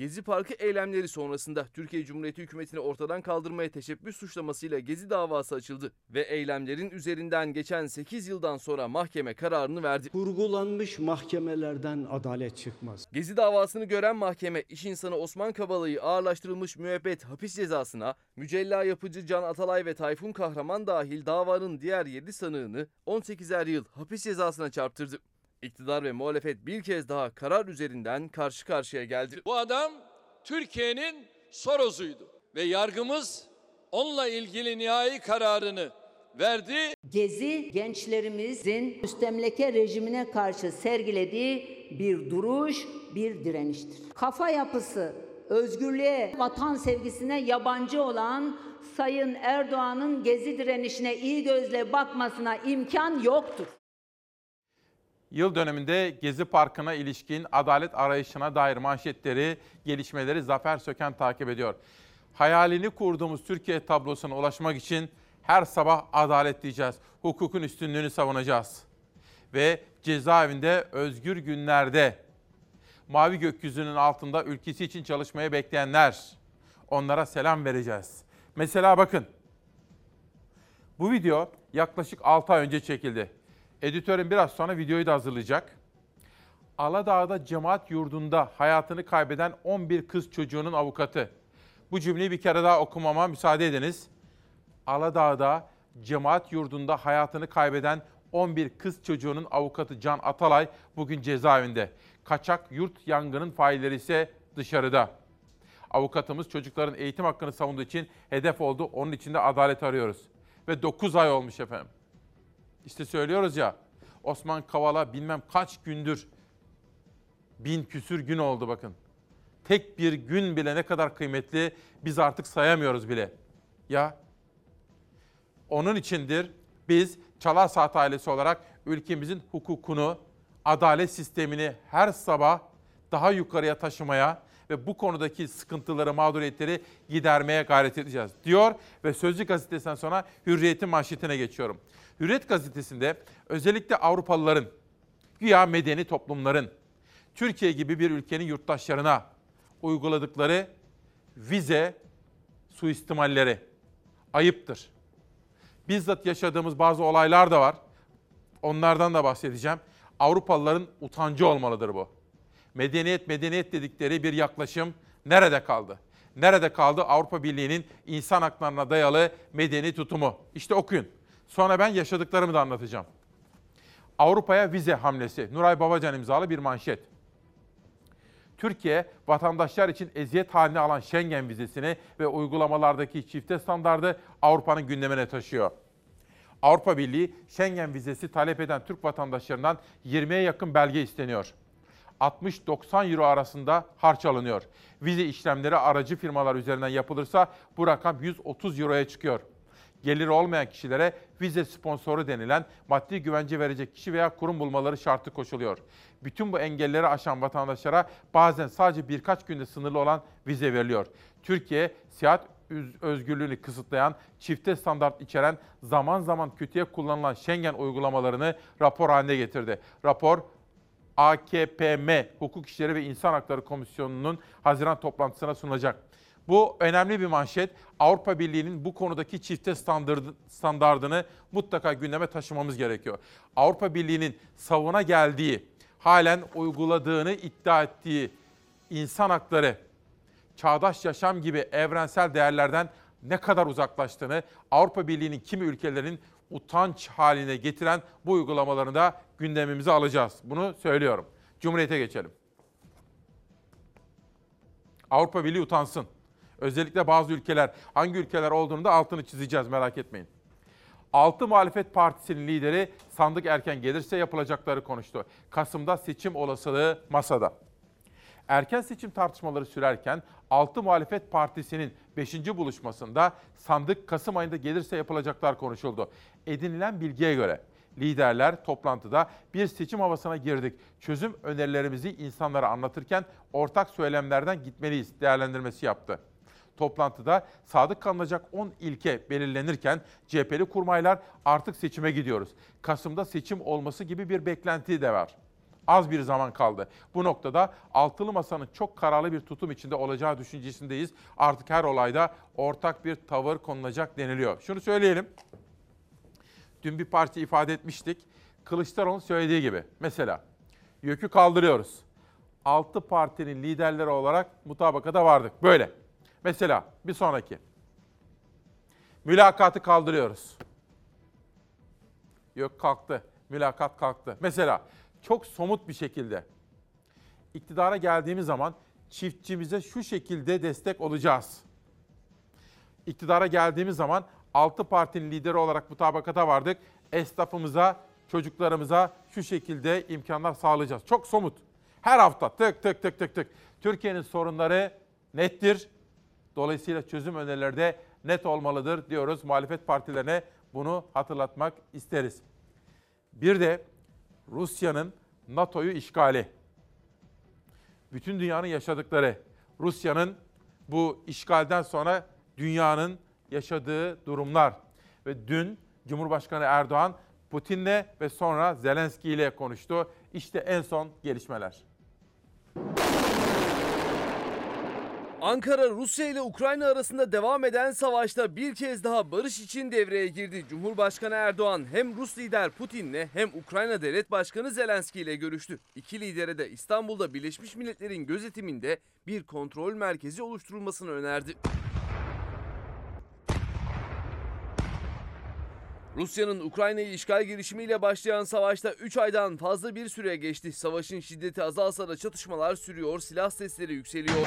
Gezi 0.00 0.22
Parkı 0.22 0.54
eylemleri 0.54 1.08
sonrasında 1.08 1.66
Türkiye 1.74 2.04
Cumhuriyeti 2.04 2.42
hükümetini 2.42 2.80
ortadan 2.80 3.22
kaldırmaya 3.22 3.70
teşebbüs 3.70 4.16
suçlamasıyla 4.16 4.78
Gezi 4.78 5.10
davası 5.10 5.54
açıldı 5.54 5.92
ve 6.10 6.22
eylemlerin 6.22 6.90
üzerinden 6.90 7.52
geçen 7.52 7.86
8 7.86 8.28
yıldan 8.28 8.56
sonra 8.56 8.88
mahkeme 8.88 9.34
kararını 9.34 9.82
verdi. 9.82 10.08
Kurgulanmış 10.08 10.98
mahkemelerden 10.98 12.06
adalet 12.10 12.56
çıkmaz. 12.56 13.08
Gezi 13.12 13.36
davasını 13.36 13.84
gören 13.84 14.16
mahkeme 14.16 14.64
iş 14.68 14.84
insanı 14.84 15.16
Osman 15.16 15.52
Kavala'yı 15.52 16.02
ağırlaştırılmış 16.02 16.76
müebbet 16.76 17.24
hapis 17.24 17.56
cezasına, 17.56 18.14
mücella 18.36 18.84
yapıcı 18.84 19.26
Can 19.26 19.42
Atalay 19.42 19.84
ve 19.84 19.94
Tayfun 19.94 20.32
Kahraman 20.32 20.86
dahil 20.86 21.26
davanın 21.26 21.80
diğer 21.80 22.06
7 22.06 22.32
sanığını 22.32 22.86
18'er 23.06 23.70
yıl 23.70 23.84
hapis 23.84 24.24
cezasına 24.24 24.70
çarptırdı. 24.70 25.18
İktidar 25.62 26.04
ve 26.04 26.12
muhalefet 26.12 26.66
bir 26.66 26.82
kez 26.82 27.08
daha 27.08 27.34
karar 27.34 27.66
üzerinden 27.66 28.28
karşı 28.28 28.66
karşıya 28.66 29.04
geldi. 29.04 29.40
Bu 29.44 29.54
adam 29.56 29.92
Türkiye'nin 30.44 31.26
Soros'uydu 31.50 32.28
ve 32.54 32.62
yargımız 32.62 33.46
onunla 33.92 34.28
ilgili 34.28 34.78
nihai 34.78 35.18
kararını 35.18 35.90
verdi. 36.38 36.74
Gezi 37.08 37.70
gençlerimizin 37.72 38.98
müstemleke 39.02 39.72
rejimine 39.72 40.30
karşı 40.30 40.72
sergilediği 40.72 41.86
bir 41.98 42.30
duruş, 42.30 42.76
bir 43.14 43.44
direniştir. 43.44 44.10
Kafa 44.14 44.50
yapısı, 44.50 45.12
özgürlüğe, 45.48 46.34
vatan 46.38 46.74
sevgisine 46.74 47.40
yabancı 47.40 48.02
olan 48.02 48.60
Sayın 48.96 49.34
Erdoğan'ın 49.34 50.22
gezi 50.22 50.58
direnişine 50.58 51.16
iyi 51.16 51.44
gözle 51.44 51.92
bakmasına 51.92 52.56
imkan 52.56 53.22
yoktur. 53.22 53.66
Yıl 55.30 55.54
döneminde 55.54 56.18
Gezi 56.22 56.44
Parkı'na 56.44 56.94
ilişkin 56.94 57.46
adalet 57.52 57.94
arayışına 57.94 58.54
dair 58.54 58.76
manşetleri, 58.76 59.58
gelişmeleri 59.84 60.42
Zafer 60.42 60.78
Söken 60.78 61.12
takip 61.12 61.48
ediyor. 61.48 61.74
Hayalini 62.34 62.90
kurduğumuz 62.90 63.44
Türkiye 63.44 63.86
tablosuna 63.86 64.36
ulaşmak 64.36 64.76
için 64.76 65.10
her 65.42 65.64
sabah 65.64 66.04
adalet 66.12 66.62
diyeceğiz. 66.62 66.96
Hukukun 67.22 67.62
üstünlüğünü 67.62 68.10
savunacağız. 68.10 68.82
Ve 69.54 69.80
cezaevinde 70.02 70.88
özgür 70.92 71.36
günlerde 71.36 72.18
mavi 73.08 73.38
gökyüzünün 73.38 73.94
altında 73.94 74.44
ülkesi 74.44 74.84
için 74.84 75.04
çalışmaya 75.04 75.52
bekleyenler 75.52 76.18
onlara 76.88 77.26
selam 77.26 77.64
vereceğiz. 77.64 78.22
Mesela 78.56 78.98
bakın. 78.98 79.26
Bu 80.98 81.12
video 81.12 81.52
yaklaşık 81.72 82.20
6 82.22 82.52
ay 82.52 82.66
önce 82.66 82.80
çekildi. 82.80 83.39
Editörüm 83.82 84.30
biraz 84.30 84.52
sonra 84.52 84.76
videoyu 84.76 85.06
da 85.06 85.12
hazırlayacak. 85.12 85.76
Aladağ'da 86.78 87.44
cemaat 87.44 87.90
yurdunda 87.90 88.50
hayatını 88.58 89.04
kaybeden 89.04 89.52
11 89.64 90.08
kız 90.08 90.30
çocuğunun 90.30 90.72
avukatı. 90.72 91.30
Bu 91.90 92.00
cümleyi 92.00 92.30
bir 92.30 92.40
kere 92.40 92.62
daha 92.62 92.80
okumama 92.80 93.26
müsaade 93.26 93.66
ediniz. 93.66 94.08
Aladağ'da 94.86 95.68
cemaat 96.02 96.52
yurdunda 96.52 96.96
hayatını 96.96 97.46
kaybeden 97.46 98.02
11 98.32 98.68
kız 98.78 99.02
çocuğunun 99.02 99.46
avukatı 99.50 100.00
Can 100.00 100.20
Atalay 100.22 100.68
bugün 100.96 101.20
cezaevinde. 101.20 101.90
Kaçak 102.24 102.72
yurt 102.72 103.06
yangının 103.06 103.50
failleri 103.50 103.94
ise 103.94 104.30
dışarıda. 104.56 105.10
Avukatımız 105.90 106.48
çocukların 106.48 106.94
eğitim 106.94 107.24
hakkını 107.24 107.52
savunduğu 107.52 107.82
için 107.82 108.08
hedef 108.30 108.60
oldu. 108.60 108.84
Onun 108.84 109.12
için 109.12 109.34
de 109.34 109.38
adalet 109.38 109.82
arıyoruz. 109.82 110.28
Ve 110.68 110.82
9 110.82 111.16
ay 111.16 111.30
olmuş 111.30 111.60
efendim. 111.60 111.88
İşte 112.86 113.04
söylüyoruz 113.04 113.56
ya 113.56 113.76
Osman 114.24 114.66
Kavala 114.66 115.12
bilmem 115.12 115.42
kaç 115.52 115.82
gündür 115.82 116.28
bin 117.58 117.84
küsür 117.84 118.20
gün 118.20 118.38
oldu 118.38 118.68
bakın. 118.68 118.94
Tek 119.64 119.98
bir 119.98 120.12
gün 120.12 120.56
bile 120.56 120.74
ne 120.74 120.82
kadar 120.82 121.16
kıymetli 121.16 121.74
biz 122.04 122.18
artık 122.18 122.46
sayamıyoruz 122.46 123.08
bile. 123.08 123.32
Ya 123.88 124.16
onun 125.68 125.96
içindir 125.96 126.50
biz 126.88 127.18
Çalar 127.38 127.68
Saat 127.68 127.96
ailesi 127.96 128.30
olarak 128.30 128.60
ülkemizin 128.86 129.42
hukukunu, 129.50 130.18
adalet 130.64 131.10
sistemini 131.10 131.72
her 131.90 132.12
sabah 132.12 132.60
daha 133.12 133.30
yukarıya 133.30 133.78
taşımaya 133.78 134.42
ve 134.70 134.86
bu 134.86 134.96
konudaki 134.96 135.48
sıkıntıları, 135.48 136.14
mağduriyetleri 136.14 136.82
gidermeye 137.08 137.62
gayret 137.62 137.98
edeceğiz 137.98 138.30
diyor 138.44 138.74
ve 139.04 139.14
Sözcü 139.14 139.44
gazetesinden 139.44 139.94
sonra 139.94 140.24
Hürriyet'in 140.46 140.88
manşetine 140.88 141.36
geçiyorum. 141.36 141.80
Hürriyet 142.20 142.48
gazetesinde 142.48 143.16
özellikle 143.48 143.96
Avrupalıların, 143.96 144.66
güya 145.40 145.66
medeni 145.66 146.04
toplumların, 146.04 146.70
Türkiye 147.34 147.72
gibi 147.72 147.98
bir 147.98 148.10
ülkenin 148.10 148.44
yurttaşlarına 148.44 149.26
uyguladıkları 149.82 150.68
vize 151.36 151.94
suistimalleri 152.70 153.58
ayıptır. 154.32 154.90
Bizzat 155.88 156.26
yaşadığımız 156.26 156.78
bazı 156.78 157.02
olaylar 157.02 157.50
da 157.50 157.60
var. 157.60 157.76
Onlardan 158.62 159.14
da 159.14 159.24
bahsedeceğim. 159.24 159.78
Avrupalıların 160.18 160.86
utancı 161.00 161.46
olmalıdır 161.46 161.94
bu. 161.94 162.08
Medeniyet 162.74 163.28
medeniyet 163.28 163.72
dedikleri 163.72 164.22
bir 164.22 164.32
yaklaşım 164.32 164.94
nerede 165.26 165.64
kaldı? 165.64 165.98
Nerede 166.36 166.72
kaldı 166.72 167.02
Avrupa 167.02 167.42
Birliği'nin 167.42 167.86
insan 168.06 168.42
haklarına 168.42 168.90
dayalı 168.90 169.32
medeni 169.52 169.94
tutumu? 169.94 170.38
İşte 170.54 170.74
okuyun. 170.74 171.08
Sonra 171.50 171.78
ben 171.78 171.88
yaşadıklarımı 171.88 172.54
da 172.54 172.60
anlatacağım. 172.60 173.06
Avrupa'ya 174.18 174.72
vize 174.72 174.94
hamlesi. 174.94 175.48
Nuray 175.52 175.80
Babacan 175.80 176.14
imzalı 176.14 176.50
bir 176.50 176.58
manşet. 176.58 177.00
Türkiye, 178.58 179.06
vatandaşlar 179.28 179.88
için 179.88 180.10
eziyet 180.14 180.54
haline 180.54 180.78
alan 180.78 181.00
Schengen 181.00 181.48
vizesini 181.48 181.96
ve 182.20 182.26
uygulamalardaki 182.26 183.28
çifte 183.28 183.58
standardı 183.58 184.20
Avrupa'nın 184.42 184.86
gündemine 184.86 185.28
taşıyor. 185.28 185.70
Avrupa 186.62 186.98
Birliği, 186.98 187.34
Schengen 187.48 187.94
vizesi 187.94 188.32
talep 188.32 188.60
eden 188.60 188.84
Türk 188.86 189.04
vatandaşlarından 189.04 189.78
20'ye 190.06 190.40
yakın 190.40 190.74
belge 190.74 191.02
isteniyor. 191.02 191.54
60-90 192.20 193.12
euro 193.12 193.24
arasında 193.24 193.86
harç 193.96 194.26
alınıyor. 194.26 194.62
Vize 195.02 195.24
işlemleri 195.24 195.76
aracı 195.76 196.16
firmalar 196.16 196.54
üzerinden 196.54 196.88
yapılırsa 196.88 197.48
bu 197.76 197.86
rakam 197.86 198.22
130 198.22 198.80
euroya 198.80 199.08
çıkıyor. 199.08 199.40
Geliri 200.02 200.30
olmayan 200.30 200.66
kişilere 200.66 201.12
vize 201.40 201.64
sponsoru 201.64 202.26
denilen 202.26 202.64
maddi 202.88 203.22
güvence 203.22 203.58
verecek 203.58 203.94
kişi 203.94 204.12
veya 204.12 204.36
kurum 204.36 204.60
bulmaları 204.60 204.96
şartı 204.96 205.30
koşuluyor. 205.30 205.78
Bütün 206.22 206.52
bu 206.52 206.58
engelleri 206.58 207.06
aşan 207.06 207.42
vatandaşlara 207.42 208.10
bazen 208.34 208.66
sadece 208.66 209.08
birkaç 209.08 209.44
günde 209.44 209.66
sınırlı 209.66 209.98
olan 209.98 210.22
vize 210.46 210.72
veriliyor. 210.72 211.06
Türkiye, 211.42 211.94
seyahat 212.10 212.48
özgürlüğünü 213.00 213.60
kısıtlayan, 213.60 214.14
çifte 214.38 214.76
standart 214.76 215.20
içeren, 215.20 215.58
zaman 215.82 216.20
zaman 216.20 216.54
kötüye 216.54 216.84
kullanılan 216.84 217.34
Schengen 217.34 217.74
uygulamalarını 217.74 218.56
rapor 218.80 219.10
haline 219.10 219.36
getirdi. 219.36 219.80
Rapor 220.04 220.38
AKPM 221.16 222.10
Hukuk 222.38 222.68
İşleri 222.68 222.94
ve 222.94 223.04
İnsan 223.04 223.32
Hakları 223.32 223.64
Komisyonu'nun 223.64 224.38
Haziran 224.62 225.00
toplantısına 225.00 225.54
sunulacak. 225.54 226.09
Bu 226.48 226.76
önemli 226.80 227.20
bir 227.20 227.26
manşet. 227.26 227.70
Avrupa 227.98 228.38
Birliği'nin 228.38 228.84
bu 228.84 228.94
konudaki 228.94 229.42
çifte 229.42 229.74
standardı, 229.74 230.34
standardını 230.48 231.24
mutlaka 231.52 231.92
gündeme 231.92 232.26
taşımamız 232.26 232.76
gerekiyor. 232.76 233.18
Avrupa 233.56 233.94
Birliği'nin 233.94 234.38
savuna 234.56 235.02
geldiği, 235.02 235.68
halen 235.98 236.44
uyguladığını 236.54 237.32
iddia 237.32 237.82
ettiği 237.82 238.30
insan 238.90 239.30
hakları, 239.30 239.78
çağdaş 240.56 241.04
yaşam 241.04 241.42
gibi 241.42 241.58
evrensel 241.58 242.34
değerlerden 242.34 242.88
ne 243.22 243.36
kadar 243.36 243.66
uzaklaştığını, 243.66 244.42
Avrupa 244.70 245.08
Birliği'nin 245.08 245.40
kimi 245.40 245.64
ülkelerin 245.64 246.20
utanç 246.50 247.08
haline 247.08 247.56
getiren 247.56 248.02
bu 248.26 248.32
uygulamalarını 248.32 248.94
da 248.94 249.22
gündemimize 249.38 249.90
alacağız. 249.90 250.40
Bunu 250.44 250.74
söylüyorum. 250.74 251.26
Cumhuriyete 251.60 251.98
geçelim. 251.98 252.30
Avrupa 255.10 255.44
Birliği 255.44 255.60
utansın. 255.60 256.06
Özellikle 256.60 257.06
bazı 257.06 257.32
ülkeler, 257.32 257.70
hangi 257.94 258.18
ülkeler 258.18 258.50
olduğunu 258.50 258.84
da 258.84 258.92
altını 258.92 259.24
çizeceğiz 259.24 259.68
merak 259.68 259.98
etmeyin. 259.98 260.28
Altı 261.12 261.48
Muhalefet 261.48 261.94
Partisi'nin 261.94 262.48
lideri 262.48 262.90
sandık 263.10 263.46
erken 263.46 263.82
gelirse 263.82 264.16
yapılacakları 264.16 264.84
konuştu. 264.84 265.24
Kasım'da 265.50 265.96
seçim 265.96 266.36
olasılığı 266.36 266.98
masada. 267.10 267.52
Erken 268.48 268.80
seçim 268.80 269.10
tartışmaları 269.10 269.66
sürerken 269.66 270.22
6 270.50 270.82
Muhalefet 270.82 271.30
Partisi'nin 271.30 271.94
5. 272.16 272.34
buluşmasında 272.56 273.32
sandık 273.56 274.08
Kasım 274.08 274.36
ayında 274.36 274.56
gelirse 274.56 274.96
yapılacaklar 274.96 275.58
konuşuldu. 275.58 276.10
Edinilen 276.46 277.00
bilgiye 277.00 277.34
göre 277.34 277.60
liderler 277.98 278.64
toplantıda 278.64 279.30
bir 279.54 279.66
seçim 279.66 280.00
havasına 280.00 280.36
girdik. 280.36 280.74
Çözüm 281.00 281.36
önerilerimizi 281.42 282.10
insanlara 282.10 282.68
anlatırken 282.68 283.24
ortak 283.52 283.90
söylemlerden 283.90 284.64
gitmeliyiz 284.64 285.20
değerlendirmesi 285.20 285.86
yaptı. 285.86 286.20
Toplantıda 286.80 287.46
sadık 287.66 288.00
kalınacak 288.00 288.44
10 288.52 288.72
ilke 288.80 289.30
belirlenirken 289.30 290.00
CHP'li 290.26 290.64
kurmaylar 290.64 291.18
artık 291.44 291.76
seçime 291.76 292.10
gidiyoruz. 292.10 292.48
Kasım'da 292.82 293.24
seçim 293.24 293.60
olması 293.60 294.04
gibi 294.04 294.28
bir 294.28 294.46
beklenti 294.46 295.00
de 295.00 295.12
var. 295.12 295.36
Az 295.86 296.10
bir 296.10 296.20
zaman 296.20 296.52
kaldı. 296.52 296.88
Bu 297.14 297.24
noktada 297.24 297.74
altılı 297.94 298.32
masanın 298.32 298.68
çok 298.72 298.96
kararlı 298.96 299.32
bir 299.32 299.40
tutum 299.40 299.70
içinde 299.70 299.94
olacağı 299.94 300.38
düşüncesindeyiz. 300.38 301.10
Artık 301.36 301.70
her 301.70 301.84
olayda 301.84 302.34
ortak 302.56 303.04
bir 303.04 303.16
tavır 303.16 303.58
konulacak 303.58 304.18
deniliyor. 304.18 304.60
Şunu 304.60 304.80
söyleyelim. 304.80 305.28
Dün 306.82 306.98
bir 306.98 307.04
parti 307.04 307.40
ifade 307.40 307.72
etmiştik. 307.72 308.26
Kılıçdaroğlu'nun 308.64 309.18
söylediği 309.18 309.60
gibi. 309.62 309.84
Mesela 310.00 310.44
yükü 311.02 311.28
kaldırıyoruz. 311.28 311.98
Altı 312.64 313.00
partinin 313.00 313.62
liderleri 313.62 314.08
olarak 314.08 314.66
mutabakata 314.66 315.24
vardık. 315.24 315.62
Böyle. 315.62 315.99
Mesela 316.44 316.84
bir 317.04 317.14
sonraki. 317.14 317.58
Mülakatı 319.24 319.82
kaldırıyoruz. 319.82 320.56
Yok 322.56 322.80
kalktı. 322.80 323.24
Mülakat 323.48 323.96
kalktı. 323.96 324.36
Mesela 324.40 324.82
çok 325.22 325.46
somut 325.46 325.88
bir 325.88 325.92
şekilde 325.92 326.44
iktidara 327.54 327.96
geldiğimiz 327.96 328.46
zaman 328.46 328.74
çiftçimize 329.10 329.80
şu 329.80 330.02
şekilde 330.02 330.62
destek 330.62 331.00
olacağız. 331.00 331.60
İktidara 333.06 333.46
geldiğimiz 333.46 333.96
zaman 333.96 334.24
altı 334.54 334.84
partinin 334.84 335.30
lideri 335.30 335.56
olarak 335.56 335.90
mutabakata 335.90 336.48
vardık. 336.48 336.78
Esnafımıza, 337.12 338.00
çocuklarımıza 338.28 339.12
şu 339.30 339.42
şekilde 339.42 340.06
imkanlar 340.08 340.54
sağlayacağız. 340.54 341.06
Çok 341.06 341.26
somut. 341.26 341.58
Her 342.02 342.18
hafta 342.18 342.48
tık 342.48 342.82
tık 342.82 343.02
tık 343.02 343.18
tık 343.18 343.34
tık. 343.34 343.50
Türkiye'nin 343.80 344.22
sorunları 344.22 344.92
nettir. 345.34 345.88
Dolayısıyla 346.56 347.06
çözüm 347.06 347.36
önerileri 347.36 347.76
de 347.76 347.96
net 348.24 348.46
olmalıdır 348.46 349.10
diyoruz. 349.10 349.44
Muhalefet 349.44 349.86
partilerine 349.86 350.42
bunu 350.74 351.04
hatırlatmak 351.14 351.74
isteriz. 351.92 352.42
Bir 353.32 353.60
de 353.60 353.84
Rusya'nın 354.48 355.12
NATO'yu 355.48 355.92
işgali. 355.92 356.48
Bütün 358.12 358.40
dünyanın 358.40 358.66
yaşadıkları, 358.66 359.42
Rusya'nın 359.80 360.36
bu 360.88 361.24
işgalden 361.26 361.82
sonra 361.82 362.26
dünyanın 362.56 363.18
yaşadığı 363.50 364.26
durumlar. 364.26 364.74
Ve 365.26 365.48
dün 365.48 365.78
Cumhurbaşkanı 366.08 366.64
Erdoğan 366.64 367.16
Putin'le 367.50 368.04
ve 368.20 368.28
sonra 368.28 368.74
Zelenski 368.74 369.30
ile 369.30 369.56
konuştu. 369.56 370.10
İşte 370.32 370.58
en 370.58 370.82
son 370.82 371.08
gelişmeler. 371.22 371.89
Ankara 375.42 375.90
Rusya 375.90 376.28
ile 376.28 376.42
Ukrayna 376.42 376.86
arasında 376.86 377.32
devam 377.32 377.64
eden 377.64 377.90
savaşta 377.92 378.56
bir 378.56 378.74
kez 378.74 379.04
daha 379.04 379.30
barış 379.32 379.60
için 379.60 379.92
devreye 379.92 380.26
girdi. 380.26 380.64
Cumhurbaşkanı 380.70 381.34
Erdoğan 381.34 381.86
hem 381.92 382.16
Rus 382.16 382.38
lider 382.38 382.70
Putin'le 382.70 383.26
hem 383.32 383.48
Ukrayna 383.54 384.02
Devlet 384.02 384.30
Başkanı 384.30 384.70
Zelenski 384.70 385.20
ile 385.20 385.36
görüştü. 385.36 385.78
İki 385.94 386.20
lidere 386.20 386.58
de 386.58 386.70
İstanbul'da 386.70 387.34
Birleşmiş 387.34 387.76
Milletler'in 387.76 388.26
gözetiminde 388.26 388.98
bir 389.26 389.42
kontrol 389.42 389.94
merkezi 389.94 390.42
oluşturulmasını 390.42 391.10
önerdi. 391.10 391.54
Rusya'nın 396.16 396.60
Ukrayna'yı 396.60 397.12
işgal 397.12 397.44
girişimiyle 397.44 398.02
başlayan 398.02 398.44
savaşta 398.44 398.92
3 398.92 399.16
aydan 399.16 399.56
fazla 399.56 399.94
bir 399.94 400.08
süre 400.08 400.36
geçti. 400.36 400.72
Savaşın 400.72 401.20
şiddeti 401.20 401.62
azalsa 401.62 402.08
da 402.08 402.16
çatışmalar 402.16 402.76
sürüyor, 402.76 403.20
silah 403.20 403.50
sesleri 403.50 403.94
yükseliyor. 403.94 404.46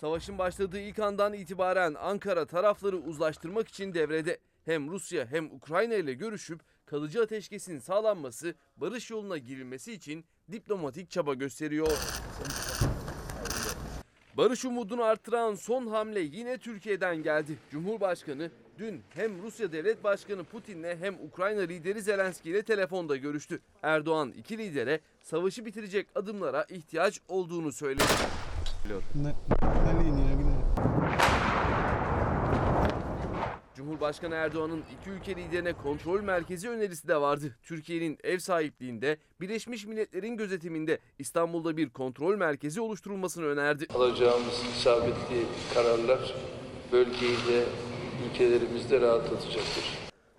Savaşın 0.00 0.38
başladığı 0.38 0.80
ilk 0.80 0.98
andan 0.98 1.32
itibaren 1.32 1.94
Ankara 1.94 2.46
tarafları 2.46 2.96
uzlaştırmak 2.96 3.68
için 3.68 3.94
devrede. 3.94 4.38
Hem 4.64 4.90
Rusya 4.90 5.26
hem 5.26 5.52
Ukrayna 5.52 5.94
ile 5.94 6.14
görüşüp 6.14 6.60
kalıcı 6.86 7.22
ateşkesin 7.22 7.78
sağlanması, 7.78 8.54
barış 8.76 9.10
yoluna 9.10 9.38
girilmesi 9.38 9.92
için 9.92 10.24
diplomatik 10.52 11.10
çaba 11.10 11.34
gösteriyor. 11.34 11.98
Barış 14.40 14.64
umudunu 14.64 15.02
artıran 15.02 15.54
son 15.54 15.86
hamle 15.86 16.20
yine 16.20 16.58
Türkiye'den 16.58 17.22
geldi. 17.22 17.58
Cumhurbaşkanı 17.70 18.50
dün 18.78 19.02
hem 19.10 19.42
Rusya 19.42 19.72
Devlet 19.72 20.04
Başkanı 20.04 20.44
Putin'le 20.44 20.96
hem 21.00 21.14
Ukrayna 21.14 21.60
lideri 21.60 22.02
Zelenski 22.02 22.50
ile 22.50 22.62
telefonda 22.62 23.16
görüştü. 23.16 23.60
Erdoğan 23.82 24.32
iki 24.36 24.58
lidere 24.58 25.00
savaşı 25.22 25.64
bitirecek 25.64 26.06
adımlara 26.14 26.66
ihtiyaç 26.68 27.20
olduğunu 27.28 27.72
söyledi. 27.72 28.04
Cumhurbaşkanı 33.90 34.34
Erdoğan'ın 34.34 34.82
iki 35.00 35.10
ülke 35.10 35.36
liderine 35.36 35.72
kontrol 35.72 36.20
merkezi 36.20 36.68
önerisi 36.68 37.08
de 37.08 37.20
vardı. 37.20 37.56
Türkiye'nin 37.62 38.18
ev 38.24 38.38
sahipliğinde 38.38 39.16
Birleşmiş 39.40 39.86
Milletler'in 39.86 40.36
gözetiminde 40.36 40.98
İstanbul'da 41.18 41.76
bir 41.76 41.90
kontrol 41.90 42.36
merkezi 42.36 42.80
oluşturulmasını 42.80 43.44
önerdi. 43.46 43.86
Alacağımız 43.94 44.62
isabetli 44.76 45.46
kararlar 45.74 46.34
bölgeyi 46.92 47.36
de 47.36 47.64
ülkelerimizde 48.30 49.00
rahatlatacaktır. 49.00 49.84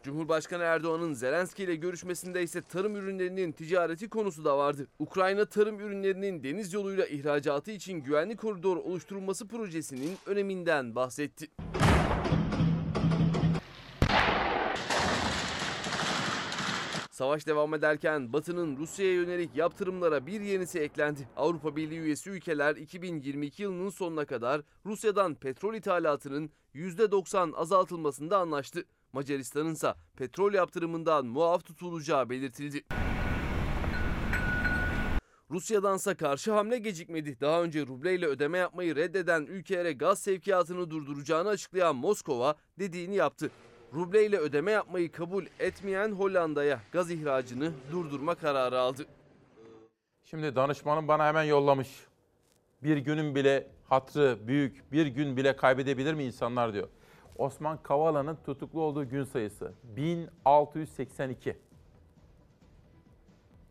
Cumhurbaşkanı 0.03 0.63
Erdoğan'ın 0.63 1.13
Zelenski 1.13 1.63
ile 1.63 1.75
görüşmesinde 1.75 2.43
ise 2.43 2.61
tarım 2.61 2.95
ürünlerinin 2.95 3.51
ticareti 3.51 4.09
konusu 4.09 4.45
da 4.45 4.57
vardı. 4.57 4.87
Ukrayna 4.99 5.45
tarım 5.45 5.79
ürünlerinin 5.79 6.43
deniz 6.43 6.73
yoluyla 6.73 7.05
ihracatı 7.05 7.71
için 7.71 7.93
güvenli 7.93 8.37
koridor 8.37 8.77
oluşturulması 8.77 9.47
projesinin 9.47 10.17
öneminden 10.25 10.95
bahsetti. 10.95 11.47
Savaş 17.21 17.47
devam 17.47 17.73
ederken 17.73 18.33
Batı'nın 18.33 18.77
Rusya'ya 18.77 19.13
yönelik 19.13 19.55
yaptırımlara 19.55 20.25
bir 20.25 20.41
yenisi 20.41 20.79
eklendi. 20.79 21.27
Avrupa 21.37 21.75
Birliği 21.75 21.99
üyesi 21.99 22.29
ülkeler 22.29 22.75
2022 22.75 23.63
yılının 23.63 23.89
sonuna 23.89 24.25
kadar 24.25 24.61
Rusya'dan 24.85 25.35
petrol 25.35 25.73
ithalatının 25.73 26.51
%90 26.75 27.55
azaltılmasında 27.55 28.37
anlaştı. 28.37 28.85
Macaristan'ın 29.13 29.73
ise 29.73 29.93
petrol 30.17 30.53
yaptırımından 30.53 31.25
muaf 31.25 31.65
tutulacağı 31.65 32.29
belirtildi. 32.29 32.83
Rusya'dansa 35.51 36.17
karşı 36.17 36.51
hamle 36.51 36.77
gecikmedi. 36.77 37.37
Daha 37.41 37.63
önce 37.63 37.87
rubleyle 37.87 38.25
ödeme 38.25 38.57
yapmayı 38.57 38.95
reddeden 38.95 39.45
ülkelere 39.45 39.93
gaz 39.93 40.19
sevkiyatını 40.19 40.89
durduracağını 40.89 41.49
açıklayan 41.49 41.95
Moskova 41.95 42.55
dediğini 42.79 43.15
yaptı. 43.15 43.51
Rubleyle 43.93 44.37
ödeme 44.37 44.71
yapmayı 44.71 45.11
kabul 45.11 45.45
etmeyen 45.59 46.11
Hollanda'ya 46.11 46.79
gaz 46.91 47.11
ihracını 47.11 47.71
durdurma 47.91 48.35
kararı 48.35 48.79
aldı. 48.79 49.05
Şimdi 50.23 50.55
danışmanım 50.55 51.07
bana 51.07 51.27
hemen 51.27 51.43
yollamış. 51.43 52.07
Bir 52.83 52.97
günün 52.97 53.35
bile 53.35 53.67
hatrı 53.89 54.47
büyük, 54.47 54.91
bir 54.91 55.05
gün 55.05 55.37
bile 55.37 55.55
kaybedebilir 55.55 56.13
mi 56.13 56.23
insanlar 56.23 56.73
diyor. 56.73 56.87
Osman 57.37 57.83
Kavala'nın 57.83 58.37
tutuklu 58.45 58.81
olduğu 58.81 59.09
gün 59.09 59.23
sayısı 59.23 59.73
1682. 59.83 61.57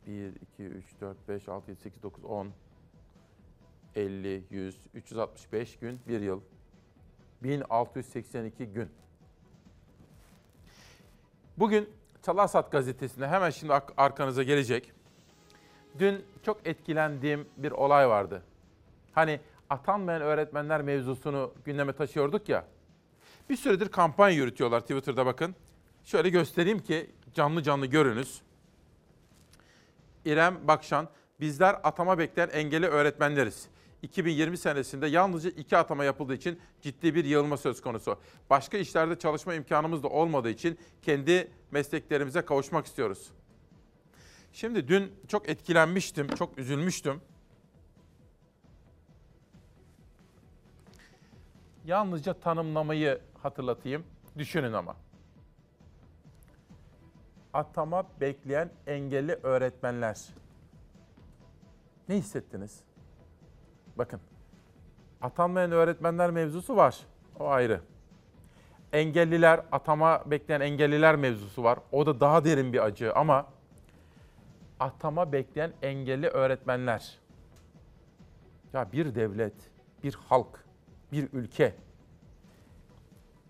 1, 0.07 0.33
2, 0.55 0.63
3, 0.63 0.85
4, 1.01 1.29
5, 1.29 1.49
6, 1.49 1.71
7, 1.71 1.81
8, 1.81 2.03
9, 2.03 2.25
10, 2.25 2.49
50, 3.97 4.45
100, 4.51 4.77
365 4.95 5.77
gün, 5.79 6.01
bir 6.09 6.21
yıl. 6.21 6.41
1682 7.43 8.67
gün. 8.67 8.89
Bugün 11.61 11.89
Çalarsat 12.23 12.73
gazetesinde 12.73 13.29
hemen 13.29 13.51
şimdi 13.51 13.73
arkanıza 13.97 14.43
gelecek. 14.43 14.93
Dün 15.99 16.25
çok 16.43 16.67
etkilendiğim 16.67 17.49
bir 17.57 17.71
olay 17.71 18.09
vardı. 18.09 18.43
Hani 19.13 19.41
atanmayan 19.71 20.23
öğretmenler 20.23 20.83
mevzusunu 20.83 21.53
gündeme 21.65 21.93
taşıyorduk 21.93 22.49
ya. 22.49 22.65
Bir 23.51 23.57
süredir 23.57 23.89
kampanya 23.89 24.37
yürütüyorlar 24.37 24.81
Twitter'da 24.81 25.27
bakın. 25.27 25.55
Şöyle 26.05 26.31
göstereyim 26.31 26.79
ki 26.79 27.11
canlı 27.35 27.63
canlı 27.63 27.87
görünüz. 27.87 28.43
İrem 30.25 30.69
Bakşan, 30.69 31.09
bizler 31.41 31.77
atama 31.83 32.19
bekleyen 32.19 32.49
engelli 32.49 32.87
öğretmenleriz. 32.87 33.69
2020 34.03 34.59
senesinde 34.59 35.07
yalnızca 35.07 35.51
iki 35.51 35.77
atama 35.77 36.05
yapıldığı 36.05 36.35
için 36.35 36.61
ciddi 36.83 37.15
bir 37.15 37.25
yığılma 37.25 37.57
söz 37.57 37.81
konusu. 37.81 38.19
Başka 38.51 38.79
işlerde 38.79 39.19
çalışma 39.19 39.55
imkanımız 39.55 40.03
da 40.03 40.09
olmadığı 40.09 40.51
için 40.51 40.79
kendi 41.03 41.51
mesleklerimize 41.71 42.43
kavuşmak 42.43 42.87
istiyoruz. 42.87 43.31
Şimdi 44.53 44.89
dün 44.89 45.13
çok 45.29 45.49
etkilenmiştim, 45.49 46.29
çok 46.29 46.59
üzülmüştüm. 46.59 47.21
Yalnızca 51.85 52.35
tanımlamayı 52.35 53.21
hatırlatayım. 53.43 54.05
Düşünün 54.39 54.73
ama. 54.73 54.97
Atama 57.53 58.07
bekleyen 58.21 58.71
engelli 58.87 59.33
öğretmenler. 59.33 60.21
Ne 62.09 62.17
hissettiniz? 62.17 62.81
Bakın. 63.97 64.21
Atanmayan 65.23 65.73
öğretmenler 65.73 66.31
mevzusu 66.31 66.77
var. 66.77 67.01
O 67.39 67.49
ayrı. 67.49 67.81
Engelliler, 68.93 69.61
atama 69.73 70.23
bekleyen 70.27 70.61
engelliler 70.61 71.17
mevzusu 71.17 71.65
var. 71.65 71.79
O 71.93 72.07
da 72.07 72.21
daha 72.21 72.45
derin 72.45 72.73
bir 72.73 72.85
acı 72.85 73.15
ama 73.15 73.47
atama 74.81 75.33
bekleyen 75.33 75.73
engelli 75.83 76.29
öğretmenler. 76.29 77.19
Ya 78.73 78.93
bir 78.93 79.15
devlet, 79.15 79.55
bir 80.05 80.15
halk, 80.15 80.65
bir 81.13 81.29
ülke 81.33 81.75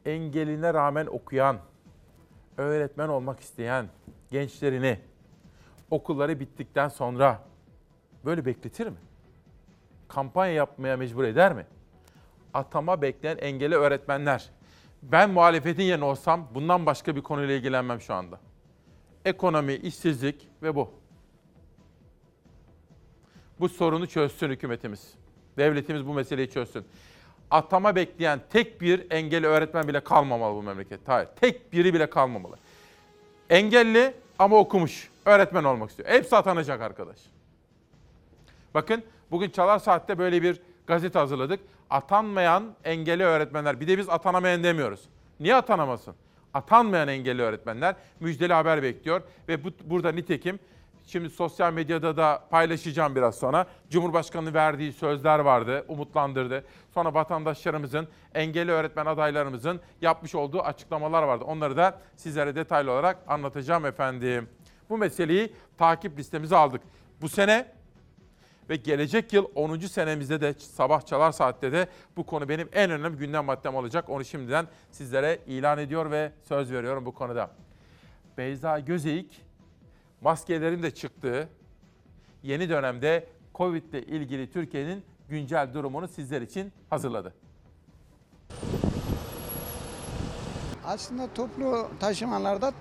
engeline 0.04 0.74
rağmen 0.74 1.06
okuyan, 1.06 1.58
öğretmen 2.56 3.08
olmak 3.08 3.40
isteyen 3.40 3.88
gençlerini 4.30 5.00
okulları 5.90 6.40
bittikten 6.40 6.88
sonra 6.88 7.42
böyle 8.24 8.46
bekletir 8.46 8.86
mi? 8.86 8.96
Kampanya 10.10 10.52
yapmaya 10.52 10.96
mecbur 10.96 11.24
eder 11.24 11.52
mi? 11.52 11.66
Atama 12.54 13.02
bekleyen 13.02 13.36
engelli 13.36 13.74
öğretmenler. 13.74 14.50
Ben 15.02 15.30
muhalefetin 15.30 15.82
yerine 15.82 16.04
olsam 16.04 16.48
bundan 16.54 16.86
başka 16.86 17.16
bir 17.16 17.20
konuyla 17.22 17.54
ilgilenmem 17.54 18.00
şu 18.00 18.14
anda. 18.14 18.40
Ekonomi, 19.24 19.74
işsizlik 19.74 20.48
ve 20.62 20.74
bu. 20.74 20.90
Bu 23.60 23.68
sorunu 23.68 24.06
çözsün 24.06 24.50
hükümetimiz. 24.50 25.14
Devletimiz 25.58 26.06
bu 26.06 26.14
meseleyi 26.14 26.50
çözsün. 26.50 26.84
Atama 27.50 27.96
bekleyen 27.96 28.40
tek 28.50 28.80
bir 28.80 29.10
engelli 29.10 29.46
öğretmen 29.46 29.88
bile 29.88 30.00
kalmamalı 30.00 30.54
bu 30.54 30.62
memlekette. 30.62 31.12
Hayır, 31.12 31.28
tek 31.40 31.72
biri 31.72 31.94
bile 31.94 32.10
kalmamalı. 32.10 32.56
Engelli 33.50 34.14
ama 34.38 34.56
okumuş, 34.56 35.10
öğretmen 35.24 35.64
olmak 35.64 35.90
istiyor. 35.90 36.08
Hepsi 36.08 36.36
atanacak 36.36 36.80
arkadaş. 36.80 37.18
Bakın 38.74 39.02
bugün 39.30 39.50
Çalar 39.50 39.78
Saat'te 39.78 40.18
böyle 40.18 40.42
bir 40.42 40.60
gazete 40.86 41.18
hazırladık. 41.18 41.60
Atanmayan 41.90 42.64
engelli 42.84 43.24
öğretmenler. 43.24 43.80
Bir 43.80 43.88
de 43.88 43.98
biz 43.98 44.08
atanamayan 44.08 44.64
demiyoruz. 44.64 45.08
Niye 45.40 45.54
atanamasın? 45.54 46.14
Atanmayan 46.54 47.08
engelli 47.08 47.42
öğretmenler 47.42 47.94
müjdeli 48.20 48.52
haber 48.52 48.82
bekliyor. 48.82 49.22
Ve 49.48 49.64
bu, 49.64 49.68
burada 49.84 50.12
nitekim 50.12 50.58
şimdi 51.06 51.30
sosyal 51.30 51.72
medyada 51.72 52.16
da 52.16 52.44
paylaşacağım 52.50 53.16
biraz 53.16 53.34
sonra. 53.34 53.66
Cumhurbaşkanı 53.90 54.54
verdiği 54.54 54.92
sözler 54.92 55.38
vardı, 55.38 55.84
umutlandırdı. 55.88 56.64
Sonra 56.94 57.14
vatandaşlarımızın, 57.14 58.08
engelli 58.34 58.70
öğretmen 58.70 59.06
adaylarımızın 59.06 59.80
yapmış 60.00 60.34
olduğu 60.34 60.60
açıklamalar 60.60 61.22
vardı. 61.22 61.44
Onları 61.44 61.76
da 61.76 61.98
sizlere 62.16 62.54
detaylı 62.54 62.92
olarak 62.92 63.18
anlatacağım 63.28 63.86
efendim. 63.86 64.48
Bu 64.90 64.98
meseleyi 64.98 65.52
takip 65.78 66.18
listemize 66.18 66.56
aldık. 66.56 66.82
Bu 67.20 67.28
sene 67.28 67.66
ve 68.70 68.76
gelecek 68.76 69.32
yıl 69.32 69.46
10. 69.54 69.78
senemizde 69.78 70.40
de 70.40 70.54
sabah 70.58 71.06
çalar 71.06 71.32
saatte 71.32 71.72
de 71.72 71.88
bu 72.16 72.26
konu 72.26 72.48
benim 72.48 72.68
en 72.72 72.90
önemli 72.90 73.18
gündem 73.18 73.44
maddem 73.44 73.74
olacak. 73.74 74.08
Onu 74.08 74.24
şimdiden 74.24 74.66
sizlere 74.90 75.38
ilan 75.46 75.78
ediyor 75.78 76.10
ve 76.10 76.32
söz 76.42 76.72
veriyorum 76.72 77.06
bu 77.06 77.14
konuda. 77.14 77.50
Beyza 78.38 78.78
Gözeyik 78.78 79.42
maskelerin 80.20 80.82
de 80.82 80.90
çıktığı 80.90 81.48
yeni 82.42 82.68
dönemde 82.68 83.26
Covid 83.54 83.82
ile 83.92 84.02
ilgili 84.02 84.50
Türkiye'nin 84.50 85.04
güncel 85.28 85.74
durumunu 85.74 86.08
sizler 86.08 86.42
için 86.42 86.72
hazırladı. 86.90 87.34
Aslında 90.86 91.28
toplu 91.34 91.88
taşımalarda 92.00 92.72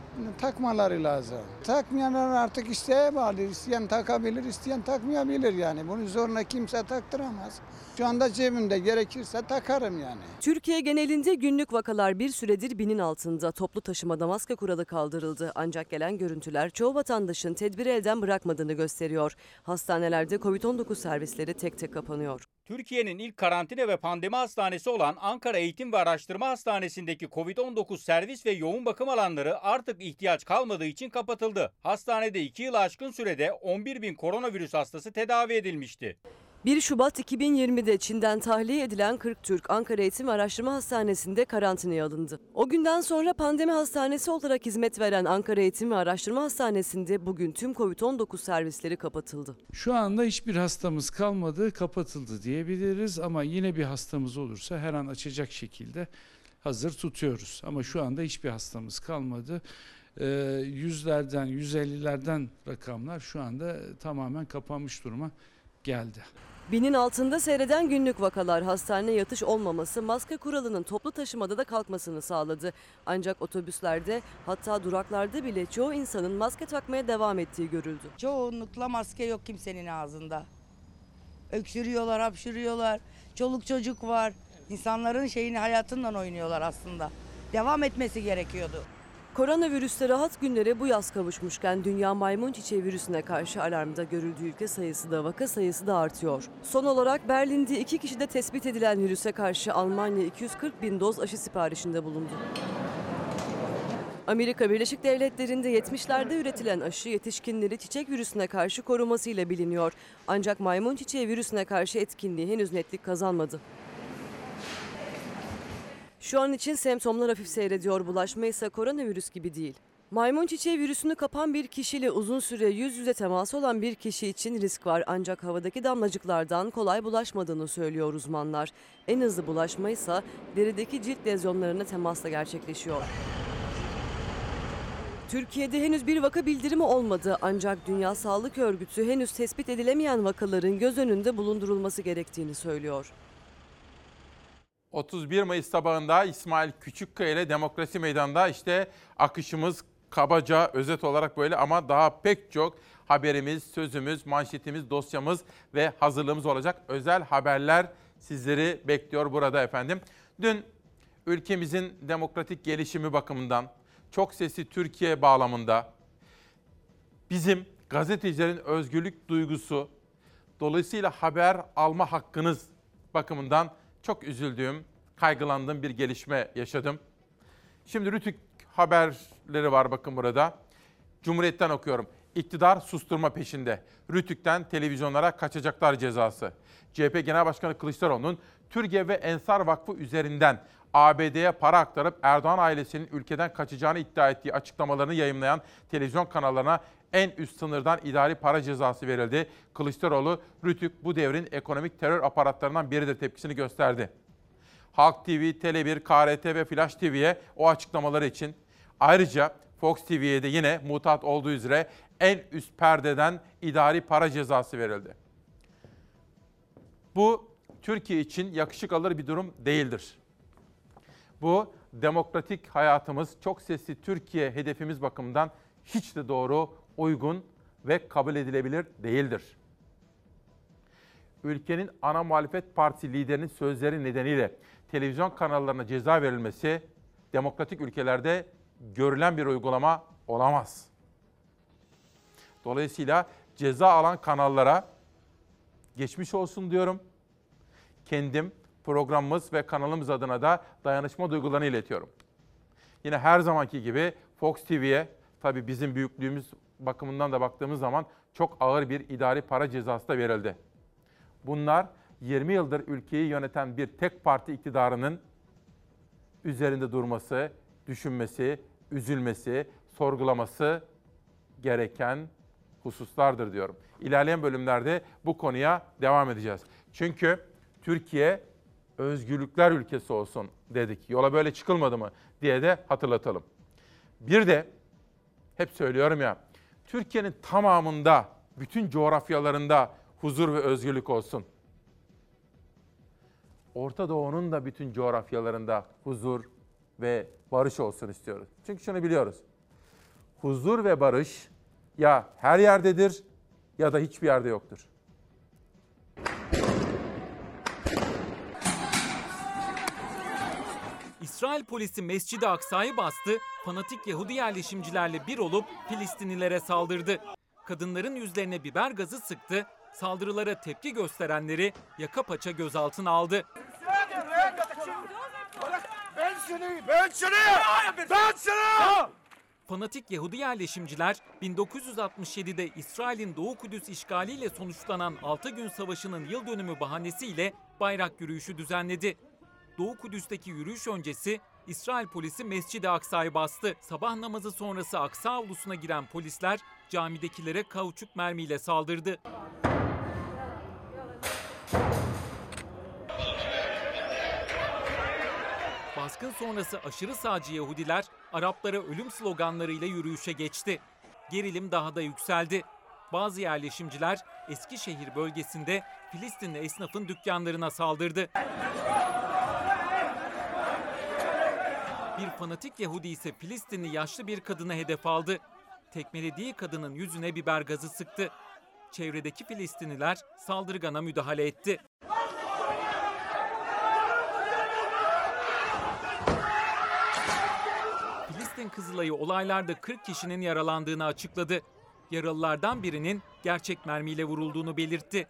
takmaları 0.41 1.03
lazım. 1.03 1.37
Takmayanlar 1.63 2.29
artık 2.29 2.69
isteğe 2.69 3.15
bağlı. 3.15 3.41
İsteyen 3.41 3.87
takabilir, 3.87 4.43
isteyen 4.43 4.81
takmayabilir 4.81 5.53
yani. 5.53 5.87
Bunu 5.87 6.07
zorla 6.07 6.43
kimse 6.43 6.83
taktıramaz. 6.83 7.59
Şu 7.97 8.05
anda 8.05 8.33
cebimde 8.33 8.79
gerekirse 8.79 9.41
takarım 9.41 9.99
yani. 9.99 10.21
Türkiye 10.41 10.79
genelinde 10.79 11.35
günlük 11.35 11.73
vakalar 11.73 12.19
bir 12.19 12.29
süredir 12.29 12.77
binin 12.77 12.99
altında. 12.99 13.51
Toplu 13.51 13.81
taşımada 13.81 14.27
maske 14.27 14.55
kuralı 14.55 14.85
kaldırıldı. 14.85 15.51
Ancak 15.55 15.89
gelen 15.89 16.17
görüntüler 16.17 16.69
çoğu 16.69 16.95
vatandaşın 16.95 17.53
tedbiri 17.53 17.89
elden 17.89 18.21
bırakmadığını 18.21 18.73
gösteriyor. 18.73 19.35
Hastanelerde 19.63 20.35
Covid-19 20.35 20.95
servisleri 20.95 21.53
tek 21.53 21.77
tek 21.77 21.93
kapanıyor. 21.93 22.45
Türkiye'nin 22.69 23.19
ilk 23.19 23.37
karantina 23.37 23.87
ve 23.87 23.97
pandemi 23.97 24.35
hastanesi 24.35 24.89
olan 24.89 25.17
Ankara 25.19 25.57
Eğitim 25.57 25.93
ve 25.93 25.97
Araştırma 25.97 26.47
Hastanesi'ndeki 26.47 27.25
Covid-19 27.25 27.97
servis 27.97 28.45
ve 28.45 28.51
yoğun 28.51 28.85
bakım 28.85 29.09
alanları 29.09 29.63
artık 29.63 30.01
ihtiyaç 30.01 30.45
kalmadığı 30.45 30.85
için 30.85 31.09
kapatıldı. 31.09 31.73
Hastanede 31.83 32.41
2 32.41 32.63
yıl 32.63 32.73
aşkın 32.73 33.11
sürede 33.11 33.51
11 33.51 34.01
bin 34.01 34.15
koronavirüs 34.15 34.73
hastası 34.73 35.11
tedavi 35.11 35.53
edilmişti. 35.53 36.17
1 36.65 36.81
Şubat 36.81 37.19
2020'de 37.19 37.97
Çin'den 37.97 38.39
tahliye 38.39 38.83
edilen 38.83 39.17
40 39.17 39.43
Türk 39.43 39.69
Ankara 39.69 40.01
Eğitim 40.01 40.29
Araştırma 40.29 40.73
Hastanesi'nde 40.73 41.45
karantinaya 41.45 42.05
alındı. 42.05 42.39
O 42.53 42.69
günden 42.69 43.01
sonra 43.01 43.33
pandemi 43.33 43.71
hastanesi 43.71 44.31
olarak 44.31 44.65
hizmet 44.65 44.99
veren 44.99 45.25
Ankara 45.25 45.61
Eğitim 45.61 45.91
ve 45.91 45.95
Araştırma 45.95 46.43
Hastanesi'nde 46.43 47.25
bugün 47.25 47.51
tüm 47.51 47.71
Covid-19 47.71 48.37
servisleri 48.37 48.97
kapatıldı. 48.97 49.57
Şu 49.73 49.93
anda 49.93 50.23
hiçbir 50.23 50.55
hastamız 50.55 51.09
kalmadı, 51.09 51.71
kapatıldı 51.71 52.43
diyebiliriz 52.43 53.19
ama 53.19 53.43
yine 53.43 53.75
bir 53.75 53.83
hastamız 53.83 54.37
olursa 54.37 54.79
her 54.79 54.93
an 54.93 55.07
açacak 55.07 55.51
şekilde 55.51 56.07
hazır 56.59 56.91
tutuyoruz. 56.91 57.61
Ama 57.65 57.83
şu 57.83 58.03
anda 58.03 58.21
hiçbir 58.21 58.49
hastamız 58.49 58.99
kalmadı. 58.99 59.61
Ee, 60.17 60.25
yüzlerden, 60.65 61.47
150'lerden 61.47 62.47
rakamlar 62.67 63.19
şu 63.19 63.41
anda 63.41 63.77
tamamen 63.99 64.45
kapanmış 64.45 65.03
duruma 65.03 65.31
geldi. 65.83 66.19
Binin 66.71 66.93
altında 66.93 67.39
seyreden 67.39 67.89
günlük 67.89 68.21
vakalar 68.21 68.63
hastaneye 68.63 69.17
yatış 69.17 69.43
olmaması 69.43 70.01
maske 70.01 70.37
kuralının 70.37 70.83
toplu 70.83 71.11
taşımada 71.11 71.57
da 71.57 71.63
kalkmasını 71.63 72.21
sağladı. 72.21 72.73
Ancak 73.05 73.41
otobüslerde 73.41 74.21
hatta 74.45 74.83
duraklarda 74.83 75.43
bile 75.43 75.65
çoğu 75.65 75.93
insanın 75.93 76.31
maske 76.31 76.65
takmaya 76.65 77.07
devam 77.07 77.39
ettiği 77.39 77.69
görüldü. 77.69 78.07
Çoğunlukla 78.17 78.89
maske 78.89 79.23
yok 79.25 79.45
kimsenin 79.45 79.85
ağzında. 79.85 80.45
Öksürüyorlar, 81.51 82.21
hapşırıyorlar. 82.21 82.99
Çoluk 83.35 83.65
çocuk 83.65 84.03
var. 84.03 84.33
İnsanların 84.69 85.27
şeyini 85.27 85.57
hayatından 85.57 86.15
oynuyorlar 86.15 86.61
aslında. 86.61 87.11
Devam 87.53 87.83
etmesi 87.83 88.23
gerekiyordu. 88.23 88.83
Koronavirüste 89.33 90.09
rahat 90.09 90.41
günlere 90.41 90.79
bu 90.79 90.87
yaz 90.87 91.11
kavuşmuşken 91.11 91.83
dünya 91.83 92.13
maymun 92.13 92.51
çiçeği 92.51 92.83
virüsüne 92.83 93.21
karşı 93.21 93.63
alarmda 93.63 94.03
görüldüğü 94.03 94.45
ülke 94.45 94.67
sayısı 94.67 95.11
da 95.11 95.23
vaka 95.23 95.47
sayısı 95.47 95.87
da 95.87 95.97
artıyor. 95.97 96.43
Son 96.63 96.85
olarak 96.85 97.27
Berlin'de 97.27 97.79
iki 97.79 97.97
kişide 97.97 98.27
tespit 98.27 98.65
edilen 98.65 98.99
virüse 98.99 99.31
karşı 99.31 99.73
Almanya 99.73 100.25
240 100.25 100.81
bin 100.81 100.99
doz 100.99 101.19
aşı 101.19 101.37
siparişinde 101.37 102.03
bulundu. 102.03 102.31
Amerika 104.27 104.69
Birleşik 104.69 105.03
Devletleri'nde 105.03 105.79
70'lerde 105.79 106.41
üretilen 106.41 106.79
aşı 106.79 107.09
yetişkinleri 107.09 107.77
çiçek 107.77 108.09
virüsüne 108.09 108.47
karşı 108.47 108.81
korumasıyla 108.81 109.49
biliniyor. 109.49 109.93
Ancak 110.27 110.59
maymun 110.59 110.95
çiçeği 110.95 111.27
virüsüne 111.27 111.65
karşı 111.65 111.99
etkinliği 111.99 112.47
henüz 112.47 112.73
netlik 112.73 113.03
kazanmadı. 113.03 113.59
Şu 116.19 116.41
an 116.41 116.53
için 116.53 116.75
semptomlar 116.75 117.29
hafif 117.29 117.47
seyrediyor. 117.47 118.07
Bulaşma 118.07 118.45
ise 118.45 118.69
koronavirüs 118.69 119.29
gibi 119.29 119.55
değil. 119.55 119.73
Maymun 120.11 120.45
çiçeği 120.45 120.79
virüsünü 120.79 121.15
kapan 121.15 121.53
bir 121.53 121.67
kişiyle 121.67 122.11
uzun 122.11 122.39
süre 122.39 122.69
yüz 122.69 122.97
yüze 122.97 123.13
teması 123.13 123.57
olan 123.57 123.81
bir 123.81 123.95
kişi 123.95 124.27
için 124.27 124.61
risk 124.61 124.85
var. 124.85 125.03
Ancak 125.07 125.43
havadaki 125.43 125.83
damlacıklardan 125.83 126.69
kolay 126.69 127.03
bulaşmadığını 127.03 127.67
söylüyor 127.67 128.13
uzmanlar. 128.13 128.69
En 129.07 129.21
hızlı 129.21 129.47
bulaşma 129.47 129.89
ise 129.89 130.21
derideki 130.55 131.03
cilt 131.03 131.25
lezyonlarına 131.25 131.83
temasla 131.83 132.29
gerçekleşiyor. 132.29 133.01
Türkiye'de 135.29 135.81
henüz 135.81 136.07
bir 136.07 136.21
vaka 136.21 136.45
bildirimi 136.45 136.83
olmadı 136.83 137.37
ancak 137.41 137.87
Dünya 137.87 138.15
Sağlık 138.15 138.57
Örgütü 138.57 139.07
henüz 139.07 139.31
tespit 139.31 139.69
edilemeyen 139.69 140.25
vakaların 140.25 140.79
göz 140.79 140.97
önünde 140.97 141.37
bulundurulması 141.37 142.01
gerektiğini 142.01 142.55
söylüyor. 142.55 143.13
31 144.91 145.43
Mayıs 145.43 145.69
sabahında 145.69 146.23
İsmail 146.23 146.71
Küçükkaya 146.81 147.31
ile 147.31 147.49
Demokrasi 147.49 147.99
Meydanı'nda 147.99 148.47
işte 148.47 148.87
akışımız 149.17 149.83
kabaca 150.09 150.71
özet 150.73 151.03
olarak 151.03 151.37
böyle 151.37 151.55
ama 151.55 151.89
daha 151.89 152.21
pek 152.21 152.51
çok 152.51 152.75
haberimiz, 153.07 153.63
sözümüz, 153.63 154.25
manşetimiz, 154.25 154.89
dosyamız 154.89 155.41
ve 155.73 155.93
hazırlığımız 155.99 156.45
olacak. 156.45 156.81
Özel 156.87 157.23
haberler 157.23 157.87
sizleri 158.19 158.81
bekliyor 158.87 159.31
burada 159.31 159.63
efendim. 159.63 160.01
Dün 160.41 160.63
ülkemizin 161.25 161.93
demokratik 162.01 162.63
gelişimi 162.63 163.13
bakımından 163.13 163.71
çok 164.11 164.33
sesli 164.33 164.69
Türkiye 164.69 165.21
bağlamında 165.21 165.93
bizim 167.29 167.65
gazetecilerin 167.89 168.57
özgürlük 168.57 169.27
duygusu 169.27 169.89
dolayısıyla 170.59 171.09
haber 171.09 171.61
alma 171.75 172.11
hakkınız 172.11 172.67
bakımından 173.13 173.71
çok 174.01 174.23
üzüldüğüm, 174.23 174.85
kaygılandığım 175.15 175.83
bir 175.83 175.89
gelişme 175.89 176.51
yaşadım. 176.55 176.99
Şimdi 177.85 178.11
Rütük 178.11 178.39
haberleri 178.75 179.71
var 179.71 179.91
bakın 179.91 180.17
burada. 180.17 180.57
Cumhuriyet'ten 181.23 181.69
okuyorum. 181.69 182.07
İktidar 182.35 182.79
susturma 182.79 183.29
peşinde. 183.29 183.83
Rütük'ten 184.11 184.69
televizyonlara 184.69 185.31
kaçacaklar 185.31 185.95
cezası. 185.95 186.53
CHP 186.93 187.25
Genel 187.25 187.45
Başkanı 187.45 187.77
Kılıçdaroğlu'nun 187.77 188.39
Türkiye 188.69 189.07
ve 189.07 189.13
Ensar 189.13 189.61
Vakfı 189.61 189.93
üzerinden 189.93 190.63
ABD'ye 190.93 191.51
para 191.51 191.79
aktarıp 191.79 192.19
Erdoğan 192.21 192.57
ailesinin 192.57 193.09
ülkeden 193.11 193.53
kaçacağını 193.53 193.99
iddia 193.99 194.29
ettiği 194.29 194.53
açıklamalarını 194.53 195.13
yayımlayan 195.13 195.61
televizyon 195.91 196.25
kanallarına 196.25 196.79
en 197.13 197.29
üst 197.29 197.59
sınırdan 197.59 197.99
idari 198.03 198.35
para 198.35 198.61
cezası 198.61 199.07
verildi. 199.07 199.49
Kılıçdaroğlu, 199.73 200.41
Rütük 200.65 201.03
bu 201.03 201.15
devrin 201.15 201.47
ekonomik 201.51 201.99
terör 201.99 202.23
aparatlarından 202.23 202.91
biridir 202.91 203.19
tepkisini 203.19 203.55
gösterdi. 203.55 204.09
Halk 204.91 205.25
TV, 205.25 205.29
Tele1, 205.29 205.99
KRT 205.99 206.45
ve 206.45 206.65
Flash 206.65 206.95
TV'ye 206.95 207.37
o 207.55 207.69
açıklamaları 207.69 208.25
için 208.25 208.55
ayrıca 208.99 209.55
Fox 209.79 210.05
TV'ye 210.05 210.43
de 210.43 210.47
yine 210.47 210.81
mutat 210.87 211.23
olduğu 211.23 211.51
üzere 211.51 211.89
en 212.19 212.41
üst 212.51 212.77
perdeden 212.77 213.41
idari 213.61 214.01
para 214.01 214.29
cezası 214.29 214.77
verildi. 214.77 215.15
Bu 217.15 217.49
Türkiye 217.81 218.19
için 218.19 218.51
yakışık 218.51 218.93
alır 218.93 219.17
bir 219.17 219.27
durum 219.27 219.53
değildir. 219.59 220.17
Bu 221.41 221.73
demokratik 221.93 222.67
hayatımız, 222.67 223.35
çok 223.41 223.61
sesli 223.61 224.01
Türkiye 224.01 224.51
hedefimiz 224.51 225.01
bakımından 225.01 225.51
hiç 225.85 226.15
de 226.15 226.27
doğru, 226.27 226.73
uygun 226.99 227.45
ve 227.85 228.07
kabul 228.07 228.35
edilebilir 228.35 228.85
değildir. 229.03 229.57
Ülkenin 231.43 231.91
ana 232.01 232.23
muhalefet 232.23 232.75
partisi 232.75 233.13
liderinin 233.13 233.47
sözleri 233.47 234.03
nedeniyle 234.03 234.55
televizyon 234.91 235.29
kanallarına 235.29 235.85
ceza 235.85 236.21
verilmesi 236.21 236.81
demokratik 237.33 237.81
ülkelerde 237.81 238.45
görülen 238.95 239.37
bir 239.37 239.45
uygulama 239.45 240.03
olamaz. 240.27 240.87
Dolayısıyla 242.65 243.27
ceza 243.55 243.87
alan 243.87 244.21
kanallara 244.21 244.87
geçmiş 245.97 246.33
olsun 246.33 246.71
diyorum. 246.71 246.99
Kendim, 248.05 248.51
programımız 248.83 249.53
ve 249.53 249.65
kanalımız 249.65 250.09
adına 250.09 250.41
da 250.41 250.63
dayanışma 250.83 251.31
duygularını 251.31 251.65
iletiyorum. 251.65 252.09
Yine 253.03 253.17
her 253.17 253.39
zamanki 253.39 253.81
gibi 253.81 254.13
Fox 254.39 254.63
TV'ye 254.63 255.07
tabii 255.41 255.67
bizim 255.67 255.95
büyüklüğümüz 255.95 256.51
bakımından 256.79 257.31
da 257.31 257.41
baktığımız 257.41 257.79
zaman 257.79 258.05
çok 258.33 258.57
ağır 258.59 258.89
bir 258.89 259.09
idari 259.09 259.41
para 259.41 259.69
cezası 259.69 260.07
da 260.07 260.17
verildi. 260.17 260.55
Bunlar 261.45 261.87
20 262.21 262.53
yıldır 262.53 262.87
ülkeyi 262.87 263.27
yöneten 263.27 263.77
bir 263.77 263.87
tek 263.87 264.23
parti 264.23 264.53
iktidarının 264.53 265.19
üzerinde 266.43 266.91
durması, 266.91 267.51
düşünmesi, 267.87 268.59
üzülmesi, 268.91 269.67
sorgulaması 269.97 270.83
gereken 271.61 272.27
hususlardır 272.83 273.53
diyorum. 273.53 273.75
İlerleyen 273.99 274.43
bölümlerde 274.43 275.01
bu 275.25 275.37
konuya 275.37 275.81
devam 276.01 276.29
edeceğiz. 276.29 276.61
Çünkü 276.93 277.39
Türkiye 277.81 278.43
özgürlükler 278.97 279.71
ülkesi 279.71 280.13
olsun 280.13 280.49
dedik. 280.69 281.09
Yola 281.09 281.33
böyle 281.33 281.53
çıkılmadı 281.53 281.97
mı 281.97 282.11
diye 282.41 282.61
de 282.61 282.79
hatırlatalım. 282.87 283.43
Bir 284.19 284.47
de 284.47 284.67
hep 285.57 285.71
söylüyorum 285.71 286.21
ya, 286.21 286.37
Türkiye'nin 286.89 287.35
tamamında, 287.41 288.29
bütün 288.57 288.89
coğrafyalarında 288.89 289.91
huzur 290.21 290.53
ve 290.53 290.59
özgürlük 290.59 291.09
olsun. 291.09 291.45
Orta 293.75 294.09
Doğu'nun 294.09 294.51
da 294.51 294.65
bütün 294.65 294.93
coğrafyalarında 294.93 295.85
huzur 296.03 296.43
ve 296.99 297.27
barış 297.51 297.79
olsun 297.79 298.09
istiyoruz. 298.09 298.47
Çünkü 298.65 298.83
şunu 298.83 299.03
biliyoruz. 299.03 299.35
Huzur 300.41 300.83
ve 300.83 300.99
barış 300.99 301.49
ya 301.97 302.29
her 302.37 302.59
yerdedir 302.59 303.23
ya 303.77 303.93
da 303.93 303.99
hiçbir 303.99 304.27
yerde 304.27 304.49
yoktur. 304.49 304.87
İsrail 311.39 311.63
polisi 311.63 312.01
Mescid-i 312.01 312.47
Aksa'yı 312.47 312.97
bastı, 312.97 313.37
fanatik 313.65 314.07
Yahudi 314.07 314.33
yerleşimcilerle 314.33 315.27
bir 315.27 315.37
olup 315.37 315.65
Filistinlilere 315.89 316.59
saldırdı. 316.59 317.21
Kadınların 317.65 318.15
yüzlerine 318.15 318.63
biber 318.63 318.91
gazı 318.91 319.19
sıktı, 319.19 319.65
saldırılara 319.93 320.61
tepki 320.61 320.93
gösterenleri 320.93 321.73
yaka 321.97 322.23
paça 322.23 322.51
gözaltına 322.51 323.11
aldı. 323.11 323.43
Ben 326.17 326.35
seni, 326.47 326.83
ben 326.87 327.09
seni, 327.09 327.31
ben 328.09 328.31
seni! 328.35 329.09
Fanatik 329.67 330.11
Yahudi 330.11 330.37
yerleşimciler 330.37 331.15
1967'de 331.41 332.67
İsrail'in 332.75 333.35
Doğu 333.35 333.55
Kudüs 333.55 333.89
işgaliyle 333.89 334.49
sonuçlanan 334.49 335.15
6 335.23 335.49
gün 335.49 335.69
savaşının 335.69 336.25
yıl 336.25 336.47
dönümü 336.47 336.79
bahanesiyle 336.79 337.53
bayrak 337.79 338.21
yürüyüşü 338.21 338.57
düzenledi. 338.57 339.28
Doğu 339.79 339.97
Kudüs'teki 339.97 340.49
yürüyüş 340.49 340.87
öncesi 340.87 341.39
İsrail 341.67 342.07
polisi 342.07 342.43
Mescid-i 342.43 342.89
Aksa'yı 342.89 343.33
bastı. 343.33 343.75
Sabah 343.81 344.15
namazı 344.15 344.51
sonrası 344.51 344.99
Aksa 344.99 345.31
avlusuna 345.31 345.75
giren 345.75 346.05
polisler 346.07 346.59
camidekilere 346.89 347.63
kauçuk 347.63 348.15
mermiyle 348.15 348.59
saldırdı. 348.59 349.19
Baskın 355.97 356.31
sonrası 356.31 356.79
aşırı 356.79 357.15
sağcı 357.15 357.53
Yahudiler 357.53 358.05
Araplara 358.33 358.77
ölüm 358.77 359.11
sloganlarıyla 359.11 359.87
yürüyüşe 359.87 360.31
geçti. 360.31 360.79
Gerilim 361.31 361.71
daha 361.71 361.95
da 361.95 362.01
yükseldi. 362.01 362.61
Bazı 363.13 363.41
yerleşimciler 363.41 364.19
Eskişehir 364.49 365.15
bölgesinde 365.15 365.83
Filistinli 366.11 366.57
esnafın 366.57 367.07
dükkanlarına 367.07 367.69
saldırdı. 367.71 368.29
Bir 372.21 372.29
fanatik 372.29 372.79
Yahudi 372.79 373.07
ise 373.07 373.31
Filistinli 373.31 373.95
yaşlı 373.95 374.27
bir 374.27 374.39
kadına 374.39 374.73
hedef 374.73 375.05
aldı. 375.05 375.37
Tekmelediği 375.91 376.53
kadının 376.53 376.95
yüzüne 376.95 377.35
biber 377.35 377.61
gazı 377.61 377.89
sıktı. 377.89 378.29
Çevredeki 378.91 379.45
Filistinliler 379.45 380.17
saldırgana 380.37 381.01
müdahale 381.01 381.47
etti. 381.47 381.79
Filistin 388.27 388.69
Kızılayı 388.69 389.13
olaylarda 389.13 389.81
40 389.81 390.05
kişinin 390.05 390.41
yaralandığını 390.41 391.05
açıkladı. 391.05 391.61
Yaralılardan 392.11 392.83
birinin 392.83 393.21
gerçek 393.43 393.85
mermiyle 393.85 394.23
vurulduğunu 394.23 394.77
belirtti. 394.77 395.27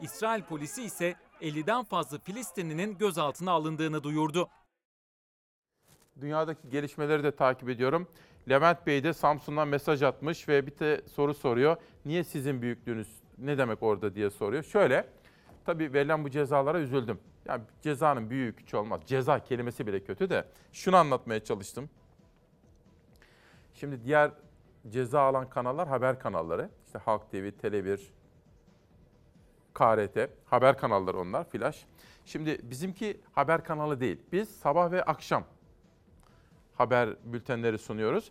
İsrail 0.00 0.42
polisi 0.42 0.82
ise 0.82 1.14
50'den 1.40 1.84
fazla 1.84 2.18
Filistinlinin 2.18 2.98
gözaltına 2.98 3.52
alındığını 3.52 4.02
duyurdu. 4.02 4.48
Dünyadaki 6.20 6.68
gelişmeleri 6.70 7.24
de 7.24 7.30
takip 7.30 7.68
ediyorum. 7.68 8.08
Levent 8.48 8.86
Bey 8.86 9.04
de 9.04 9.12
Samsun'dan 9.12 9.68
mesaj 9.68 10.02
atmış 10.02 10.48
ve 10.48 10.66
bir 10.66 10.78
de 10.78 11.02
soru 11.14 11.34
soruyor. 11.34 11.76
Niye 12.04 12.24
sizin 12.24 12.62
büyüklüğünüz 12.62 13.08
ne 13.38 13.58
demek 13.58 13.82
orada 13.82 14.14
diye 14.14 14.30
soruyor. 14.30 14.62
Şöyle, 14.62 15.08
tabii 15.64 15.92
verilen 15.92 16.24
bu 16.24 16.30
cezalara 16.30 16.80
üzüldüm. 16.80 17.18
Yani 17.48 17.62
cezanın 17.82 18.30
büyüğü 18.30 18.56
küçüğü 18.56 18.76
olmaz. 18.76 19.00
Ceza 19.06 19.38
kelimesi 19.38 19.86
bile 19.86 20.04
kötü 20.04 20.30
de 20.30 20.44
şunu 20.72 20.96
anlatmaya 20.96 21.44
çalıştım. 21.44 21.90
Şimdi 23.74 24.04
diğer 24.04 24.30
ceza 24.88 25.20
alan 25.20 25.48
kanallar 25.48 25.88
haber 25.88 26.18
kanalları. 26.18 26.70
İşte 26.86 26.98
Halk 26.98 27.30
TV, 27.30 27.36
Tele1, 27.36 28.00
KRT, 29.74 30.30
haber 30.44 30.78
kanalları 30.78 31.18
onlar, 31.18 31.44
flash. 31.44 31.86
Şimdi 32.24 32.58
bizimki 32.62 33.20
haber 33.32 33.64
kanalı 33.64 34.00
değil. 34.00 34.20
Biz 34.32 34.48
sabah 34.48 34.90
ve 34.90 35.02
akşam 35.02 35.44
haber 36.74 37.10
bültenleri 37.24 37.78
sunuyoruz. 37.78 38.30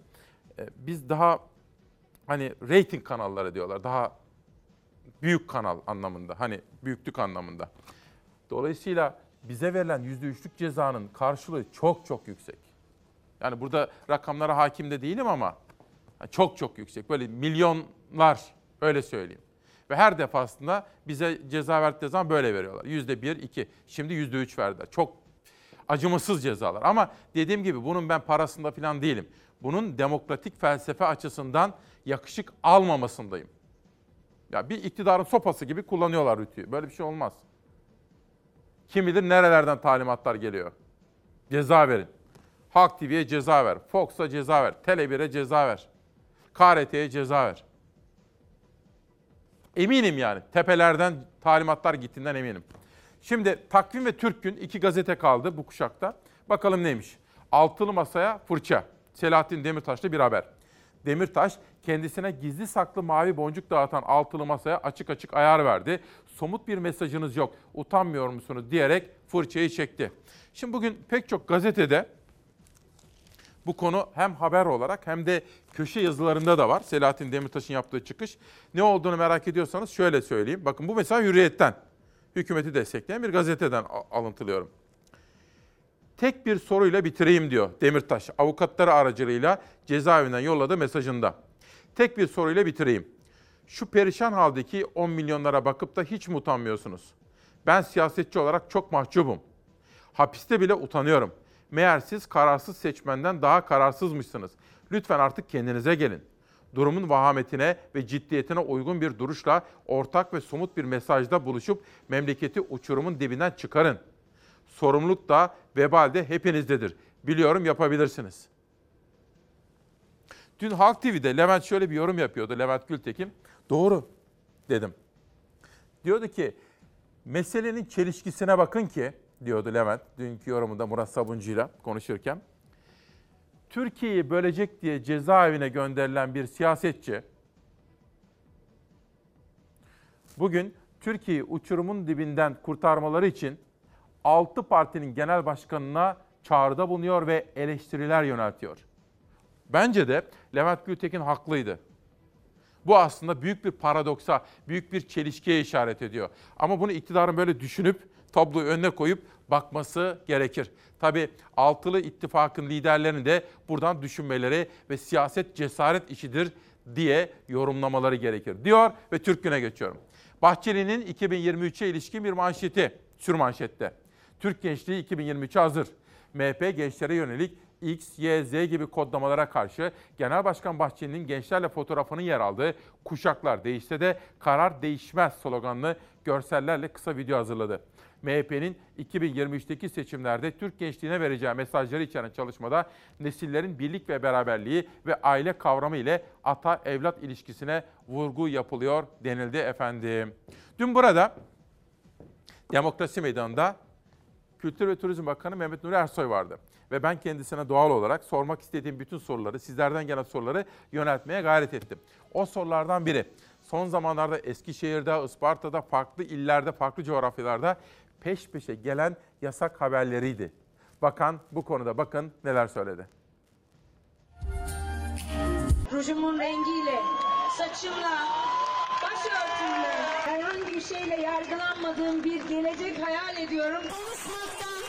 Ee, 0.60 0.70
Biz 0.78 1.10
daha 1.10 1.40
hani 2.28 2.54
rating 2.70 3.04
kanalları 3.04 3.56
diyorlar. 3.56 3.84
Daha 3.84 4.12
büyük 5.22 5.48
kanal 5.48 5.80
anlamında. 5.88 6.40
Hani 6.40 6.62
büyüklük 6.84 7.20
anlamında. 7.20 7.72
Dolayısıyla 8.50 9.18
bize 9.44 9.74
verilen 9.74 10.02
%3'lük 10.02 10.58
cezanın 10.58 11.08
karşılığı 11.08 11.66
çok 11.72 12.06
çok 12.06 12.28
yüksek. 12.28 12.60
Yani 13.42 13.62
burada 13.62 13.90
rakamlara 14.10 14.58
hakim 14.58 14.92
de 14.92 15.02
değilim 15.02 15.28
ama 15.28 15.58
çok 16.32 16.58
çok 16.58 16.78
yüksek. 16.78 17.10
Böyle 17.10 17.28
milyonlar 17.28 18.42
öyle 18.82 19.02
söyleyeyim. 19.02 19.42
Ve 19.90 19.96
her 19.96 20.18
defasında 20.18 20.88
bize 21.08 21.42
ceza 21.50 21.82
verdikleri 21.82 22.12
zaman 22.12 22.30
böyle 22.30 22.54
veriyorlar. 22.54 22.86
Yüzde 22.86 23.22
bir, 23.22 23.38
iki. 23.38 23.68
Şimdi 23.88 24.14
yüzde 24.14 24.38
üç 24.38 24.60
verdiler. 24.60 24.88
Çok 24.92 25.23
acımasız 25.90 26.44
cezalar. 26.44 26.82
Ama 26.84 27.12
dediğim 27.36 27.64
gibi 27.64 27.84
bunun 27.84 28.10
ben 28.10 28.22
parasında 28.22 28.72
falan 28.72 29.02
değilim. 29.02 29.28
Bunun 29.62 29.98
demokratik 29.98 30.62
felsefe 30.62 31.06
açısından 31.06 31.74
yakışık 32.06 32.54
almamasındayım. 32.64 33.48
Ya 34.52 34.70
bir 34.70 34.84
iktidarın 34.84 35.24
sopası 35.24 35.66
gibi 35.66 35.84
kullanıyorlar 35.84 36.40
rütüyü. 36.40 36.72
Böyle 36.72 36.88
bir 36.88 36.94
şey 36.94 37.06
olmaz. 37.06 37.34
Kim 38.90 39.08
bilir 39.08 39.30
nerelerden 39.30 39.82
talimatlar 39.82 40.36
geliyor. 40.36 40.72
Ceza 41.50 41.88
verin. 41.88 42.08
Halk 42.70 43.00
TV'ye 43.00 43.28
ceza 43.28 43.66
ver. 43.66 43.78
Fox'a 43.92 44.30
ceza 44.30 44.64
ver. 44.64 44.74
Tele1'e 44.86 45.32
ceza 45.32 45.68
ver. 45.68 45.88
KRT'ye 46.54 47.10
ceza 47.10 47.46
ver. 47.46 47.64
Eminim 49.76 50.18
yani. 50.18 50.42
Tepelerden 50.54 51.14
talimatlar 51.42 51.94
gittiğinden 51.94 52.36
eminim. 52.36 52.64
Şimdi 53.24 53.60
Takvim 53.70 54.06
ve 54.06 54.12
Türk 54.12 54.44
Gün 54.44 54.58
iki 54.58 54.80
gazete 54.80 55.16
kaldı 55.16 55.58
bu 55.58 55.66
kuşakta. 55.66 56.18
Bakalım 56.50 56.84
neymiş? 56.84 57.18
Altılı 57.52 57.94
Masaya 57.94 58.38
fırça. 58.38 58.84
Selahattin 59.14 59.64
Demirtaş'ta 59.64 60.12
bir 60.12 60.20
haber. 60.20 60.44
Demirtaş 61.06 61.54
kendisine 61.84 62.32
gizli 62.32 62.68
saklı 62.68 63.04
mavi 63.04 63.38
boncuk 63.38 63.70
dağıtan 63.70 64.02
altılı 64.02 64.46
masaya 64.46 64.78
açık 64.78 65.10
açık 65.10 65.34
ayar 65.34 65.66
verdi. 65.66 66.00
Somut 66.28 66.68
bir 66.68 66.78
mesajınız 66.78 67.36
yok, 67.36 67.54
utanmıyor 67.74 68.30
musunuz 68.30 68.72
diyerek 68.72 69.10
fırçayı 69.28 69.70
çekti. 69.70 70.12
Şimdi 70.54 70.74
bugün 70.74 71.04
pek 71.10 71.30
çok 71.30 71.48
gazetede 71.48 72.10
bu 73.66 73.78
konu 73.78 74.10
hem 74.14 74.36
haber 74.36 74.66
olarak 74.66 75.08
hem 75.08 75.26
de 75.26 75.44
köşe 75.74 76.00
yazılarında 76.00 76.58
da 76.58 76.70
var. 76.70 76.82
Selahattin 76.82 77.32
Demirtaş'ın 77.32 77.74
yaptığı 77.74 78.06
çıkış. 78.06 78.38
Ne 78.74 78.84
olduğunu 78.84 79.18
merak 79.18 79.48
ediyorsanız 79.48 79.90
şöyle 79.90 80.22
söyleyeyim. 80.22 80.62
Bakın 80.66 80.88
bu 80.88 80.96
mesela 80.96 81.22
Hürriyet'ten, 81.22 81.76
hükümeti 82.36 82.74
destekleyen 82.74 83.24
bir 83.24 83.30
gazeteden 83.30 83.86
alıntılıyorum. 84.12 84.70
Tek 86.18 86.46
bir 86.46 86.60
soruyla 86.60 87.04
bitireyim 87.04 87.52
diyor 87.52 87.70
Demirtaş. 87.82 88.30
Avukatları 88.38 88.94
aracılığıyla 88.94 89.62
cezaevinden 89.86 90.40
yolladığı 90.40 90.78
mesajında. 90.78 91.36
Tek 91.96 92.18
bir 92.18 92.28
soruyla 92.28 92.66
bitireyim. 92.66 93.08
Şu 93.68 93.86
perişan 93.86 94.34
haldeki 94.34 94.86
10 94.86 95.10
milyonlara 95.10 95.66
bakıp 95.66 95.96
da 95.96 96.04
hiç 96.04 96.28
mi 96.28 96.36
utanmıyorsunuz? 96.36 97.14
Ben 97.66 97.82
siyasetçi 97.82 98.40
olarak 98.40 98.70
çok 98.70 98.92
mahcubum. 98.92 99.40
Hapiste 100.14 100.62
bile 100.62 100.74
utanıyorum. 100.74 101.34
Meğer 101.72 102.00
siz 102.00 102.26
kararsız 102.26 102.78
seçmenden 102.78 103.42
daha 103.42 103.66
kararsızmışsınız. 103.66 104.52
Lütfen 104.92 105.20
artık 105.20 105.50
kendinize 105.50 105.96
gelin. 105.96 106.22
Durumun 106.76 107.10
vahametine 107.10 107.78
ve 107.96 108.08
ciddiyetine 108.08 108.60
uygun 108.60 109.02
bir 109.02 109.20
duruşla 109.20 109.64
ortak 109.86 110.34
ve 110.34 110.42
somut 110.42 110.78
bir 110.78 110.84
mesajda 110.84 111.46
buluşup 111.46 111.84
memleketi 112.10 112.62
uçurumun 112.62 113.20
dibinden 113.20 113.52
çıkarın. 113.52 114.00
Sorumluluk 114.68 115.30
da 115.30 115.56
vebal 115.78 116.14
de 116.14 116.30
hepinizdedir. 116.30 116.96
Biliyorum 117.24 117.66
yapabilirsiniz. 117.66 118.48
Dün 120.60 120.72
Halk 120.72 121.02
TV'de 121.02 121.38
Levent 121.38 121.64
şöyle 121.64 121.90
bir 121.90 121.96
yorum 121.96 122.18
yapıyordu 122.18 122.60
Levent 122.60 122.88
Gültekin. 122.88 123.34
Doğru 123.70 124.10
dedim. 124.70 124.94
Diyordu 126.06 126.28
ki 126.28 126.56
meselenin 127.26 127.86
çelişkisine 127.86 128.58
bakın 128.58 128.86
ki 128.86 129.14
diyordu 129.46 129.74
Levent 129.74 130.02
dünkü 130.18 130.50
yorumunda 130.50 130.88
Murat 130.88 131.10
Sabuncu'yla 131.10 131.70
konuşurken. 131.84 132.42
Türkiye'yi 133.74 134.30
bölecek 134.30 134.82
diye 134.82 135.04
cezaevine 135.04 135.70
gönderilen 135.70 136.36
bir 136.36 136.46
siyasetçi 136.46 137.22
bugün 140.38 140.74
Türkiye'yi 141.02 141.44
uçurumun 141.44 142.08
dibinden 142.08 142.58
kurtarmaları 142.64 143.28
için 143.28 143.60
6 144.24 144.64
partinin 144.64 145.16
genel 145.16 145.46
başkanına 145.46 146.18
çağrıda 146.44 146.90
bulunuyor 146.90 147.28
ve 147.28 147.46
eleştiriler 147.56 148.24
yöneltiyor. 148.24 148.78
Bence 149.70 150.08
de 150.08 150.28
Levent 150.56 150.86
Gültekin 150.86 151.22
haklıydı. 151.22 151.80
Bu 152.86 152.98
aslında 152.98 153.42
büyük 153.42 153.66
bir 153.66 153.72
paradoksa, 153.72 154.46
büyük 154.68 154.94
bir 154.94 155.02
çelişkiye 155.02 155.60
işaret 155.60 156.02
ediyor. 156.02 156.30
Ama 156.58 156.80
bunu 156.80 156.92
iktidarın 156.92 157.38
böyle 157.38 157.60
düşünüp 157.60 158.13
tabloyu 158.34 158.68
önüne 158.68 158.90
koyup 158.90 159.24
bakması 159.52 160.20
gerekir. 160.28 160.72
Tabii 161.00 161.30
altılı 161.58 162.00
ittifakın 162.00 162.70
liderlerinin 162.70 163.26
de 163.26 163.44
buradan 163.70 164.02
düşünmeleri 164.02 164.68
ve 164.90 164.98
siyaset 164.98 165.56
cesaret 165.56 166.12
işidir 166.12 166.52
diye 166.96 167.34
yorumlamaları 167.48 168.16
gerekir 168.16 168.58
diyor 168.66 168.92
ve 169.12 169.20
Türk 169.20 169.44
Günü'ne 169.44 169.60
geçiyorum. 169.60 169.98
Bahçeli'nin 170.42 171.02
2023'e 171.02 171.90
ilişkin 171.90 172.24
bir 172.24 172.32
manşeti, 172.32 173.00
sürmanşette. 173.18 173.94
Türk 174.40 174.62
gençliği 174.62 175.06
2023'e 175.06 175.62
hazır. 175.62 175.88
MHP 176.34 176.78
gençlere 176.78 177.16
yönelik 177.16 177.58
X, 177.82 178.20
Y, 178.20 178.44
Z 178.44 178.52
gibi 178.52 178.86
kodlamalara 178.88 179.50
karşı 179.50 179.92
Genel 180.18 180.46
Başkan 180.46 180.80
Bahçeli'nin 180.80 181.28
gençlerle 181.28 181.70
fotoğrafının 181.70 182.22
yer 182.22 182.40
aldığı 182.40 182.76
kuşaklar 183.06 183.64
değişse 183.64 184.00
de 184.00 184.20
karar 184.40 184.82
değişmez 184.82 185.34
sloganlı 185.34 185.98
görsellerle 186.26 186.88
kısa 186.88 187.18
video 187.18 187.38
hazırladı. 187.38 187.82
MHP'nin 188.24 188.78
2023'teki 189.00 189.90
seçimlerde 189.90 190.52
Türk 190.52 190.80
gençliğine 190.80 191.22
vereceği 191.22 191.54
mesajları 191.54 192.04
içeren 192.04 192.30
çalışmada 192.30 192.90
nesillerin 193.20 193.80
birlik 193.80 194.10
ve 194.10 194.24
beraberliği 194.24 194.88
ve 195.06 195.16
aile 195.22 195.58
kavramı 195.58 195.98
ile 195.98 196.24
ata-evlat 196.44 197.24
ilişkisine 197.24 197.84
vurgu 198.08 198.48
yapılıyor 198.48 199.04
denildi 199.24 199.58
efendim. 199.58 200.34
Dün 200.80 200.96
burada 200.96 201.36
Demokrasi 202.72 203.22
Meydanı'nda 203.22 203.76
Kültür 204.60 204.88
ve 204.88 204.96
Turizm 204.96 205.26
Bakanı 205.26 205.56
Mehmet 205.56 205.84
Nuri 205.84 205.96
Ersoy 205.96 206.30
vardı. 206.30 206.58
Ve 206.92 207.04
ben 207.04 207.20
kendisine 207.20 207.70
doğal 207.70 207.92
olarak 207.92 208.24
sormak 208.24 208.62
istediğim 208.62 209.00
bütün 209.00 209.18
soruları, 209.18 209.60
sizlerden 209.60 210.08
gelen 210.08 210.24
soruları 210.24 210.66
yöneltmeye 210.92 211.42
gayret 211.42 211.74
ettim. 211.74 212.00
O 212.34 212.46
sorulardan 212.46 213.06
biri, 213.06 213.26
son 213.62 213.88
zamanlarda 213.88 214.38
Eskişehir'de, 214.38 215.24
Isparta'da, 215.26 215.82
farklı 215.82 216.24
illerde, 216.24 216.72
farklı 216.72 217.04
coğrafyalarda 217.04 217.78
peş 218.24 218.50
peşe 218.50 218.76
gelen 218.76 219.18
yasak 219.42 219.82
haberleriydi. 219.82 220.54
Bakan 221.02 221.40
bu 221.52 221.66
konuda 221.66 221.98
bakın 221.98 222.34
neler 222.44 222.68
söyledi. 222.68 223.08
Rujumun 225.92 226.40
rengiyle, 226.40 227.00
saçımla, 227.58 228.18
başörtümle, 229.04 229.94
herhangi 230.26 230.74
bir 230.74 230.82
şeyle 230.82 231.22
yargılanmadığım 231.22 232.24
bir 232.24 232.48
gelecek 232.50 233.08
hayal 233.08 233.38
ediyorum. 233.38 233.82
Konuşmaktan, 233.82 234.84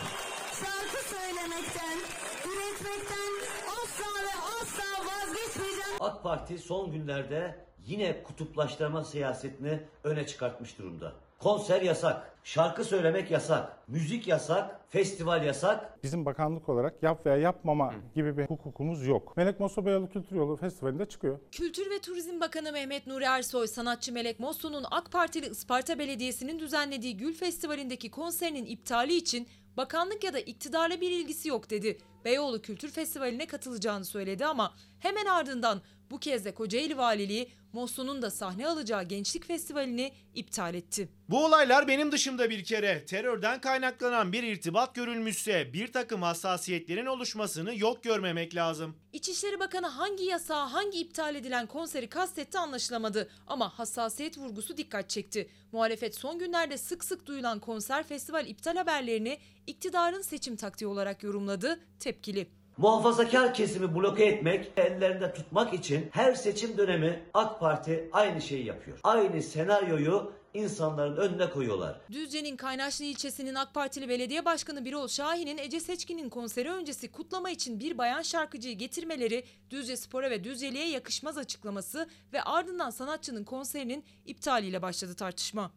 şarkı 0.53 1.05
söylemekten, 1.15 1.99
üretmekten 2.45 3.33
asla 3.67 4.23
ve 4.25 4.35
asla 4.61 5.07
vazgeçmeyeceğim. 5.07 5.99
AK 6.01 6.23
Parti 6.23 6.59
son 6.59 6.93
günlerde 6.93 7.65
yine 7.87 8.23
kutuplaştırma 8.23 9.05
siyasetini 9.05 9.81
öne 10.05 10.27
çıkartmış 10.27 10.79
durumda. 10.79 11.13
Konser 11.39 11.83
yasak, 11.83 12.37
şarkı 12.45 12.85
söylemek 12.85 13.31
yasak, 13.31 13.89
müzik 13.89 14.29
yasak, 14.29 14.81
festival 14.89 15.45
yasak. 15.45 16.03
Bizim 16.03 16.25
bakanlık 16.25 16.69
olarak 16.69 17.03
yap 17.03 17.27
veya 17.27 17.37
yapmama 17.37 17.95
gibi 18.15 18.39
bir 18.39 18.45
hukukumuz 18.45 19.07
yok. 19.07 19.37
Melek 19.37 19.61
Mosso 19.61 19.87
Beyoğlu 19.87 20.09
Kültür 20.11 20.37
Yolu 20.37 20.57
Festivali'nde 20.57 21.07
çıkıyor. 21.07 21.39
Kültür 21.53 21.91
ve 21.91 21.99
Turizm 21.99 22.41
Bakanı 22.41 22.73
Mehmet 22.73 23.07
Nuri 23.07 23.25
Ersoy, 23.25 23.67
sanatçı 23.67 24.13
Melek 24.13 24.41
Mosso'nun 24.41 24.85
AK 24.91 25.13
Partili 25.13 25.47
Isparta 25.47 25.99
Belediyesi'nin 25.99 26.59
düzenlediği 26.59 27.17
Gül 27.17 27.35
Festivali'ndeki 27.35 28.11
konserinin 28.11 28.67
iptali 28.67 29.15
için 29.15 29.49
bakanlık 29.77 30.25
ya 30.25 30.33
da 30.33 30.39
iktidarla 30.39 31.01
bir 31.01 31.11
ilgisi 31.11 31.49
yok 31.49 31.71
dedi. 31.71 31.99
Beyoğlu 32.25 32.63
Kültür 32.63 32.91
Festivali'ne 32.91 33.47
katılacağını 33.47 34.05
söyledi 34.05 34.47
ama 34.47 34.75
hemen 34.99 35.27
ardından 35.27 35.81
bu 36.15 36.19
kez 36.19 36.45
de 36.45 36.55
Kocaeli 36.55 36.97
Valiliği 36.97 37.51
Mosso'nun 37.73 38.23
da 38.23 38.31
sahne 38.31 38.69
alacağı 38.69 39.05
Gençlik 39.05 39.47
Festivali'ni 39.47 40.13
iptal 40.35 40.75
etti. 40.75 41.09
Bu 41.29 41.45
olaylar 41.45 41.89
benim 41.89 42.13
dışımda 42.13 42.51
bir 42.51 42.65
kere 42.65 43.07
terörden 43.07 43.61
kaynaklanan 43.61 44.33
bir 44.33 44.43
irtibat 44.43 44.95
görülmüşse 44.95 45.73
bir 45.73 45.93
takım 45.93 46.23
hassasiyetlerin 46.23 47.07
oluşmasını 47.07 47.79
yok 47.79 48.03
görmemek 48.03 48.55
lazım. 48.55 48.97
İçişleri 49.13 49.61
Bakanı 49.61 49.87
hangi 49.87 50.25
yasağı 50.25 50.67
hangi 50.67 50.99
iptal 50.99 51.35
edilen 51.35 51.67
konseri 51.67 52.09
kastetti 52.09 52.59
anlaşılamadı 52.59 53.31
ama 53.47 53.79
hassasiyet 53.79 54.39
vurgusu 54.39 54.77
dikkat 54.77 55.11
çekti. 55.11 55.51
Muhalefet 55.73 56.15
son 56.15 56.39
günlerde 56.39 56.79
sık 56.79 57.05
sık 57.05 57.27
duyulan 57.27 57.61
konser 57.61 58.03
festival 58.07 58.47
iptal 58.47 58.77
haberlerini 58.77 59.39
iktidarın 59.67 60.23
seçim 60.23 60.57
taktiği 60.57 60.87
olarak 60.87 61.23
yorumladı, 61.23 61.81
tepkili. 62.01 62.49
Muhafazakar 62.77 63.55
kesimi 63.55 63.95
bloke 63.95 64.25
etmek, 64.25 64.73
ellerinde 64.77 65.33
tutmak 65.35 65.75
için 65.75 66.09
her 66.11 66.35
seçim 66.35 66.79
dönemi 66.79 67.23
AK 67.35 67.61
Parti 67.61 68.09
aynı 68.13 68.41
şeyi 68.41 68.67
yapıyor. 68.67 68.99
Aynı 69.03 69.43
senaryoyu 69.43 70.33
insanların 70.55 71.17
önüne 71.17 71.51
koyuyorlar. 71.51 72.01
Düzce'nin 72.13 72.57
Kaynaşlı 72.57 73.05
ilçesinin 73.05 73.55
AK 73.55 73.75
Partili 73.75 74.09
belediye 74.09 74.45
başkanı 74.45 74.85
Birol 74.85 75.09
Şahin'in 75.09 75.59
Ece 75.59 75.81
Seçkin'in 75.81 76.29
konseri 76.29 76.71
öncesi 76.73 77.13
kutlama 77.13 77.51
için 77.51 77.81
bir 77.81 77.99
bayan 77.99 78.23
şarkıcıyı 78.23 78.79
getirmeleri 78.79 79.45
Düzce 79.71 79.97
Spor'a 79.97 80.31
ve 80.31 80.45
Düzceli'ye 80.45 80.89
yakışmaz 80.89 81.39
açıklaması 81.39 82.09
ve 82.33 82.43
ardından 82.43 82.91
sanatçının 82.91 83.45
konserinin 83.45 84.05
iptaliyle 84.27 84.83
başladı 84.83 85.15
tartışma. 85.15 85.71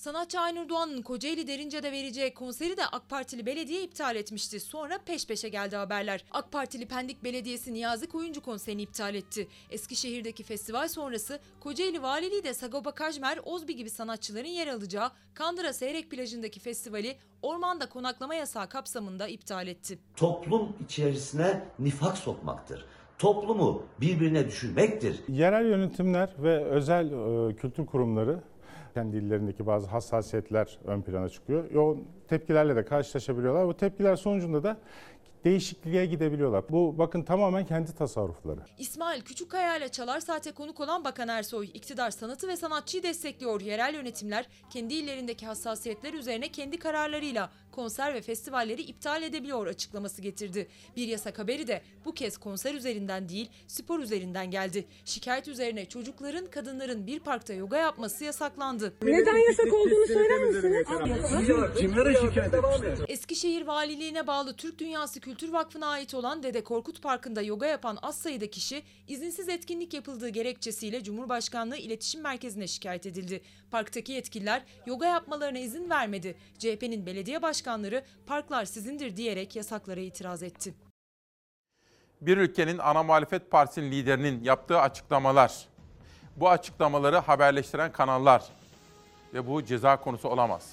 Sanatçı 0.00 0.40
Aynur 0.40 0.68
Doğan'ın 0.68 1.02
Kocaeli 1.02 1.46
Derince'de 1.46 1.92
vereceği 1.92 2.34
konseri 2.34 2.76
de 2.76 2.86
AK 2.86 3.08
Partili 3.08 3.46
belediye 3.46 3.82
iptal 3.82 4.16
etmişti. 4.16 4.60
Sonra 4.60 4.98
peş 5.06 5.26
peşe 5.26 5.48
geldi 5.48 5.76
haberler. 5.76 6.24
AK 6.30 6.52
Partili 6.52 6.86
Pendik 6.86 7.24
Belediyesi 7.24 7.74
Niyazi 7.74 8.08
Koyuncu 8.08 8.42
konserini 8.42 8.82
iptal 8.82 9.14
etti. 9.14 9.48
Eskişehir'deki 9.70 10.42
festival 10.42 10.88
sonrası 10.88 11.40
Kocaeli 11.60 12.02
Valiliği 12.02 12.44
de 12.44 12.54
Sagopa 12.54 12.90
Kajmer, 12.92 13.38
Ozbi 13.44 13.76
gibi 13.76 13.90
sanatçıların 13.90 14.48
yer 14.48 14.66
alacağı 14.66 15.10
Kandıra 15.34 15.72
Seyrek 15.72 16.10
plajındaki 16.10 16.60
festivali 16.60 17.16
ormanda 17.42 17.88
konaklama 17.88 18.34
yasağı 18.34 18.68
kapsamında 18.68 19.28
iptal 19.28 19.66
etti. 19.66 19.98
Toplum 20.16 20.76
içerisine 20.84 21.62
nifak 21.78 22.18
sokmaktır. 22.18 22.84
Toplumu 23.18 23.82
birbirine 24.00 24.46
düşürmektir. 24.46 25.20
Yerel 25.28 25.66
yönetimler 25.66 26.30
ve 26.38 26.64
özel 26.64 27.06
e, 27.50 27.56
kültür 27.56 27.86
kurumları 27.86 28.40
kendi 28.94 29.16
illerindeki 29.16 29.66
bazı 29.66 29.86
hassasiyetler 29.86 30.78
ön 30.84 31.02
plana 31.02 31.28
çıkıyor. 31.28 31.70
Yoğun 31.70 32.04
tepkilerle 32.28 32.76
de 32.76 32.84
karşılaşabiliyorlar. 32.84 33.66
Bu 33.66 33.74
tepkiler 33.76 34.16
sonucunda 34.16 34.62
da 34.62 34.76
değişikliğe 35.44 36.06
gidebiliyorlar. 36.06 36.64
Bu 36.70 36.98
bakın 36.98 37.22
tamamen 37.22 37.66
kendi 37.66 37.94
tasarrufları. 37.94 38.60
İsmail 38.78 39.20
Küçükkaya 39.20 39.76
ile 39.76 39.88
Çalar 39.88 40.20
Saat'e 40.20 40.52
konuk 40.52 40.80
olan 40.80 41.04
Bakan 41.04 41.28
Ersoy, 41.28 41.68
iktidar 41.74 42.10
sanatı 42.10 42.48
ve 42.48 42.56
sanatçıyı 42.56 43.02
destekliyor. 43.02 43.60
Yerel 43.60 43.94
yönetimler 43.94 44.46
kendi 44.70 44.94
illerindeki 44.94 45.46
hassasiyetler 45.46 46.14
üzerine 46.14 46.48
kendi 46.48 46.78
kararlarıyla 46.78 47.50
konser 47.72 48.14
ve 48.14 48.20
festivalleri 48.22 48.82
iptal 48.82 49.22
edebiliyor 49.22 49.66
açıklaması 49.66 50.22
getirdi. 50.22 50.68
Bir 50.96 51.08
yasak 51.08 51.38
haberi 51.38 51.66
de 51.66 51.82
bu 52.04 52.12
kez 52.12 52.36
konser 52.36 52.74
üzerinden 52.74 53.28
değil 53.28 53.50
spor 53.66 54.00
üzerinden 54.00 54.50
geldi. 54.50 54.84
Şikayet 55.04 55.48
üzerine 55.48 55.86
çocukların, 55.86 56.46
kadınların 56.46 57.06
bir 57.06 57.20
parkta 57.20 57.52
yoga 57.52 57.76
yapması 57.76 58.24
yasaklandı. 58.24 58.94
Neden 59.02 59.36
yasak 59.36 59.72
olduğunu 59.74 60.06
söyler 60.06 60.44
misiniz? 60.44 60.86
Kimlere 61.78 62.14
şikayet 62.14 62.54
etmişler? 62.54 62.98
Eskişehir 63.08 63.66
Valiliğine 63.66 64.26
bağlı 64.26 64.56
Türk 64.56 64.78
Dünyası 64.78 65.20
Kültür 65.20 65.29
Vakfı'na 65.30 65.86
ait 65.86 66.14
olan 66.14 66.42
Dede 66.42 66.64
Korkut 66.64 67.02
Parkı'nda 67.02 67.42
yoga 67.42 67.66
yapan 67.66 67.98
az 68.02 68.18
sayıda 68.18 68.50
kişi 68.50 68.82
izinsiz 69.08 69.48
etkinlik 69.48 69.94
yapıldığı 69.94 70.28
gerekçesiyle 70.28 71.04
Cumhurbaşkanlığı 71.04 71.76
İletişim 71.76 72.22
Merkezi'ne 72.22 72.66
şikayet 72.66 73.06
edildi. 73.06 73.42
Parktaki 73.70 74.12
yetkililer 74.12 74.62
yoga 74.86 75.06
yapmalarına 75.06 75.58
izin 75.58 75.90
vermedi. 75.90 76.36
CHP'nin 76.58 77.06
belediye 77.06 77.42
başkanları 77.42 78.04
parklar 78.26 78.64
sizindir 78.64 79.16
diyerek 79.16 79.56
yasaklara 79.56 80.00
itiraz 80.00 80.42
etti. 80.42 80.74
Bir 82.20 82.36
ülkenin 82.36 82.78
ana 82.78 83.02
muhalefet 83.02 83.50
partisinin 83.50 83.92
liderinin 83.92 84.44
yaptığı 84.44 84.78
açıklamalar, 84.78 85.68
bu 86.36 86.50
açıklamaları 86.50 87.16
haberleştiren 87.16 87.92
kanallar 87.92 88.42
ve 89.34 89.46
bu 89.46 89.64
ceza 89.64 89.96
konusu 89.96 90.28
olamaz. 90.28 90.72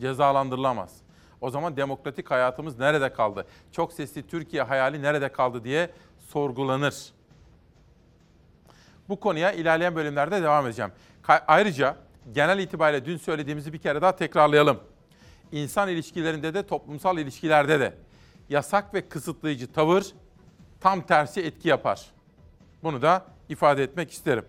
Cezalandırılamaz. 0.00 1.03
O 1.44 1.50
zaman 1.50 1.76
demokratik 1.76 2.30
hayatımız 2.30 2.78
nerede 2.78 3.12
kaldı? 3.12 3.46
Çok 3.72 3.92
sesli 3.92 4.26
Türkiye 4.26 4.62
hayali 4.62 5.02
nerede 5.02 5.28
kaldı 5.28 5.64
diye 5.64 5.90
sorgulanır. 6.28 7.12
Bu 9.08 9.20
konuya 9.20 9.52
ilerleyen 9.52 9.96
bölümlerde 9.96 10.42
devam 10.42 10.66
edeceğim. 10.66 10.92
Ayrıca 11.28 11.96
genel 12.32 12.58
itibariyle 12.58 13.04
dün 13.04 13.16
söylediğimizi 13.16 13.72
bir 13.72 13.78
kere 13.78 14.02
daha 14.02 14.16
tekrarlayalım. 14.16 14.80
İnsan 15.52 15.88
ilişkilerinde 15.88 16.54
de 16.54 16.66
toplumsal 16.66 17.18
ilişkilerde 17.18 17.80
de 17.80 17.94
yasak 18.48 18.94
ve 18.94 19.08
kısıtlayıcı 19.08 19.72
tavır 19.72 20.04
tam 20.80 21.06
tersi 21.06 21.40
etki 21.40 21.68
yapar. 21.68 22.06
Bunu 22.82 23.02
da 23.02 23.24
ifade 23.48 23.82
etmek 23.82 24.10
isterim. 24.10 24.44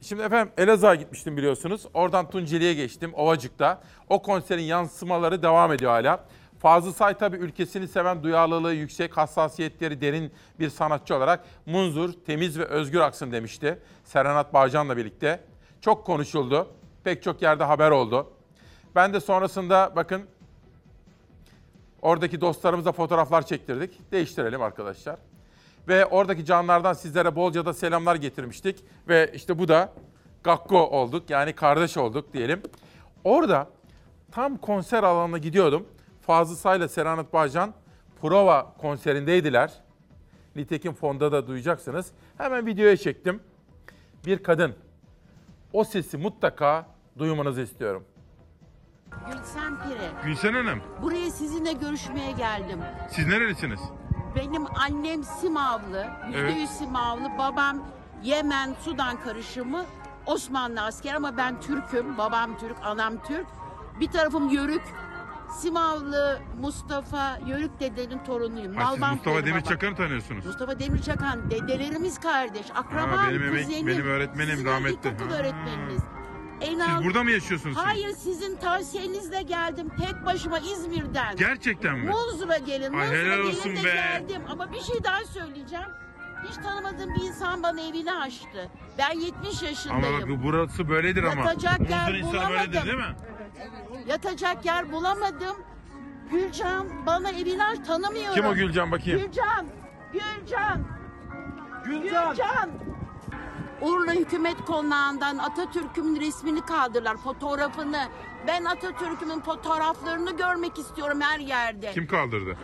Şimdi 0.00 0.22
efendim 0.22 0.52
Elazığ'a 0.56 0.94
gitmiştim 0.94 1.36
biliyorsunuz. 1.36 1.86
Oradan 1.94 2.30
Tunceli'ye 2.30 2.74
geçtim 2.74 3.14
Ovacık'ta. 3.14 3.82
O 4.08 4.22
konserin 4.22 4.62
yansımaları 4.62 5.42
devam 5.42 5.72
ediyor 5.72 5.90
hala. 5.90 6.24
Fazıl 6.58 6.92
Say 6.92 7.14
tabii 7.14 7.36
ülkesini 7.36 7.88
seven, 7.88 8.22
duyarlılığı 8.22 8.74
yüksek, 8.74 9.16
hassasiyetleri 9.16 10.00
derin 10.00 10.32
bir 10.60 10.70
sanatçı 10.70 11.16
olarak 11.16 11.44
munzur, 11.66 12.12
temiz 12.26 12.58
ve 12.58 12.64
özgür 12.64 13.00
aksın 13.00 13.32
demişti. 13.32 13.78
Serenat 14.04 14.54
Bağcan'la 14.54 14.96
birlikte. 14.96 15.40
Çok 15.80 16.06
konuşuldu. 16.06 16.68
Pek 17.04 17.22
çok 17.22 17.42
yerde 17.42 17.64
haber 17.64 17.90
oldu. 17.90 18.32
Ben 18.94 19.14
de 19.14 19.20
sonrasında 19.20 19.92
bakın 19.96 20.22
oradaki 22.02 22.40
dostlarımızla 22.40 22.92
fotoğraflar 22.92 23.46
çektirdik. 23.46 24.12
Değiştirelim 24.12 24.62
arkadaşlar. 24.62 25.16
Ve 25.88 26.06
oradaki 26.06 26.44
canlardan 26.44 26.92
sizlere 26.92 27.36
bolca 27.36 27.66
da 27.66 27.72
selamlar 27.74 28.14
getirmiştik. 28.16 28.84
Ve 29.08 29.30
işte 29.34 29.58
bu 29.58 29.68
da 29.68 29.92
Gakko 30.42 30.78
olduk 30.78 31.30
yani 31.30 31.52
kardeş 31.52 31.96
olduk 31.96 32.32
diyelim. 32.32 32.62
Orada 33.24 33.68
tam 34.32 34.56
konser 34.56 35.02
alanına 35.02 35.38
gidiyordum. 35.38 35.86
Fazıl 36.20 36.56
Say'la 36.56 36.88
Serenat 36.88 37.32
Bağcan 37.32 37.74
prova 38.20 38.74
konserindeydiler. 38.78 39.72
Nitekim 40.56 40.94
fonda 40.94 41.32
da 41.32 41.46
duyacaksınız. 41.46 42.10
Hemen 42.38 42.66
videoya 42.66 42.96
çektim. 42.96 43.40
Bir 44.26 44.42
kadın. 44.42 44.74
O 45.72 45.84
sesi 45.84 46.16
mutlaka 46.16 46.86
duymanızı 47.18 47.60
istiyorum. 47.60 48.04
Gülsen 49.26 49.76
Pire. 49.82 50.10
Gülsen 50.24 50.52
Hanım, 50.52 50.80
Buraya 51.02 51.30
sizinle 51.30 51.72
görüşmeye 51.72 52.32
geldim. 52.32 52.78
siz 53.10 53.26
nerelisiniz? 53.26 53.80
Benim 54.36 54.64
annem 54.76 55.24
Simavlı, 55.24 56.06
yüzde 56.26 56.38
Evet. 56.40 56.56
yüz 56.56 56.70
Simavlı. 56.70 57.28
Babam 57.38 57.78
Yemen, 58.22 58.74
Sudan 58.84 59.20
karışımı 59.20 59.84
Osmanlı 60.26 60.82
asker 60.82 61.14
ama 61.14 61.36
ben 61.36 61.60
Türk'üm. 61.60 62.18
Babam 62.18 62.58
Türk, 62.58 62.76
anam 62.84 63.12
Türk. 63.28 63.46
Bir 64.00 64.10
tarafım 64.10 64.48
Yörük. 64.48 64.82
Simavlı 65.58 66.40
Mustafa 66.60 67.38
Yörük 67.46 67.80
dedenin 67.80 68.18
torunuyum. 68.24 68.74
Ha, 68.76 68.90
siz 68.92 69.00
Mustafa. 69.00 69.46
Demirçakan'ı 69.46 69.96
tanıyorsunuz. 69.96 70.46
Mustafa 70.46 70.78
Demirçakan 70.78 71.50
dedelerimiz 71.50 72.20
kardeş, 72.20 72.66
akraba, 72.74 73.22
Ha, 73.22 73.28
benim 73.30 73.50
kuzenim. 73.56 73.86
benim 73.86 74.06
öğretmenim 74.06 74.64
rahmetli. 74.64 75.10
Ha. 75.10 75.34
öğretmeniniz. 75.34 76.02
En 76.60 76.78
Siz 76.80 77.04
burada 77.04 77.24
mı 77.24 77.30
yaşıyorsunuz? 77.30 77.76
siz? 77.76 77.84
Hayır 77.86 78.08
sizin 78.10 78.56
tavsiyenizle 78.56 79.42
geldim 79.42 79.88
tek 80.00 80.26
başıma 80.26 80.58
İzmir'den. 80.58 81.36
Gerçekten 81.36 81.98
mi? 81.98 82.10
Muzur'a 82.10 82.58
gelin. 82.58 82.92
Ay, 82.92 83.06
Muzur'a 83.06 83.18
helal 83.18 83.36
gelin 83.36 83.48
olsun 83.48 83.76
de 83.76 83.84
be. 83.84 83.92
geldim. 83.92 84.42
Ama 84.48 84.72
bir 84.72 84.80
şey 84.80 85.04
daha 85.04 85.24
söyleyeceğim. 85.24 85.86
Hiç 86.48 86.54
tanımadığım 86.56 87.14
bir 87.14 87.20
insan 87.22 87.62
bana 87.62 87.80
evini 87.80 88.12
açtı. 88.12 88.70
Ben 88.98 89.20
70 89.20 89.34
Ama 89.62 89.68
yaşındayım. 89.70 90.30
bak 90.30 90.42
burası 90.44 90.88
böyledir 90.88 91.22
ama. 91.22 91.40
Yatacak 91.44 91.90
yer 91.90 92.00
Muzur 92.12 92.14
insan 92.34 92.50
böyledir 92.50 92.72
bulamadım. 92.72 92.86
değil 92.86 92.98
mi? 92.98 93.16
Yatacak 94.08 94.64
yer 94.66 94.92
bulamadım. 94.92 95.56
Gülcan 96.30 97.06
bana 97.06 97.30
evini 97.30 97.64
aç 97.64 97.86
tanımıyorum. 97.86 98.34
Kim 98.34 98.46
o 98.46 98.54
Gülcan 98.54 98.92
bakayım? 98.92 99.20
Gülcan. 99.20 99.66
Gülcan. 100.12 100.84
Gülcan. 101.84 102.70
Urla 103.80 104.12
Hükümet 104.12 104.64
Konağı'ndan 104.64 105.38
Atatürk'ün 105.38 106.20
resmini 106.20 106.60
kaldırdılar, 106.60 107.16
fotoğrafını. 107.16 108.08
Ben 108.46 108.64
Atatürk'ümün 108.64 109.40
fotoğraflarını 109.40 110.36
görmek 110.36 110.78
istiyorum 110.78 111.20
her 111.20 111.38
yerde. 111.38 111.92
Kim 111.92 112.06
kaldırdı? 112.06 112.56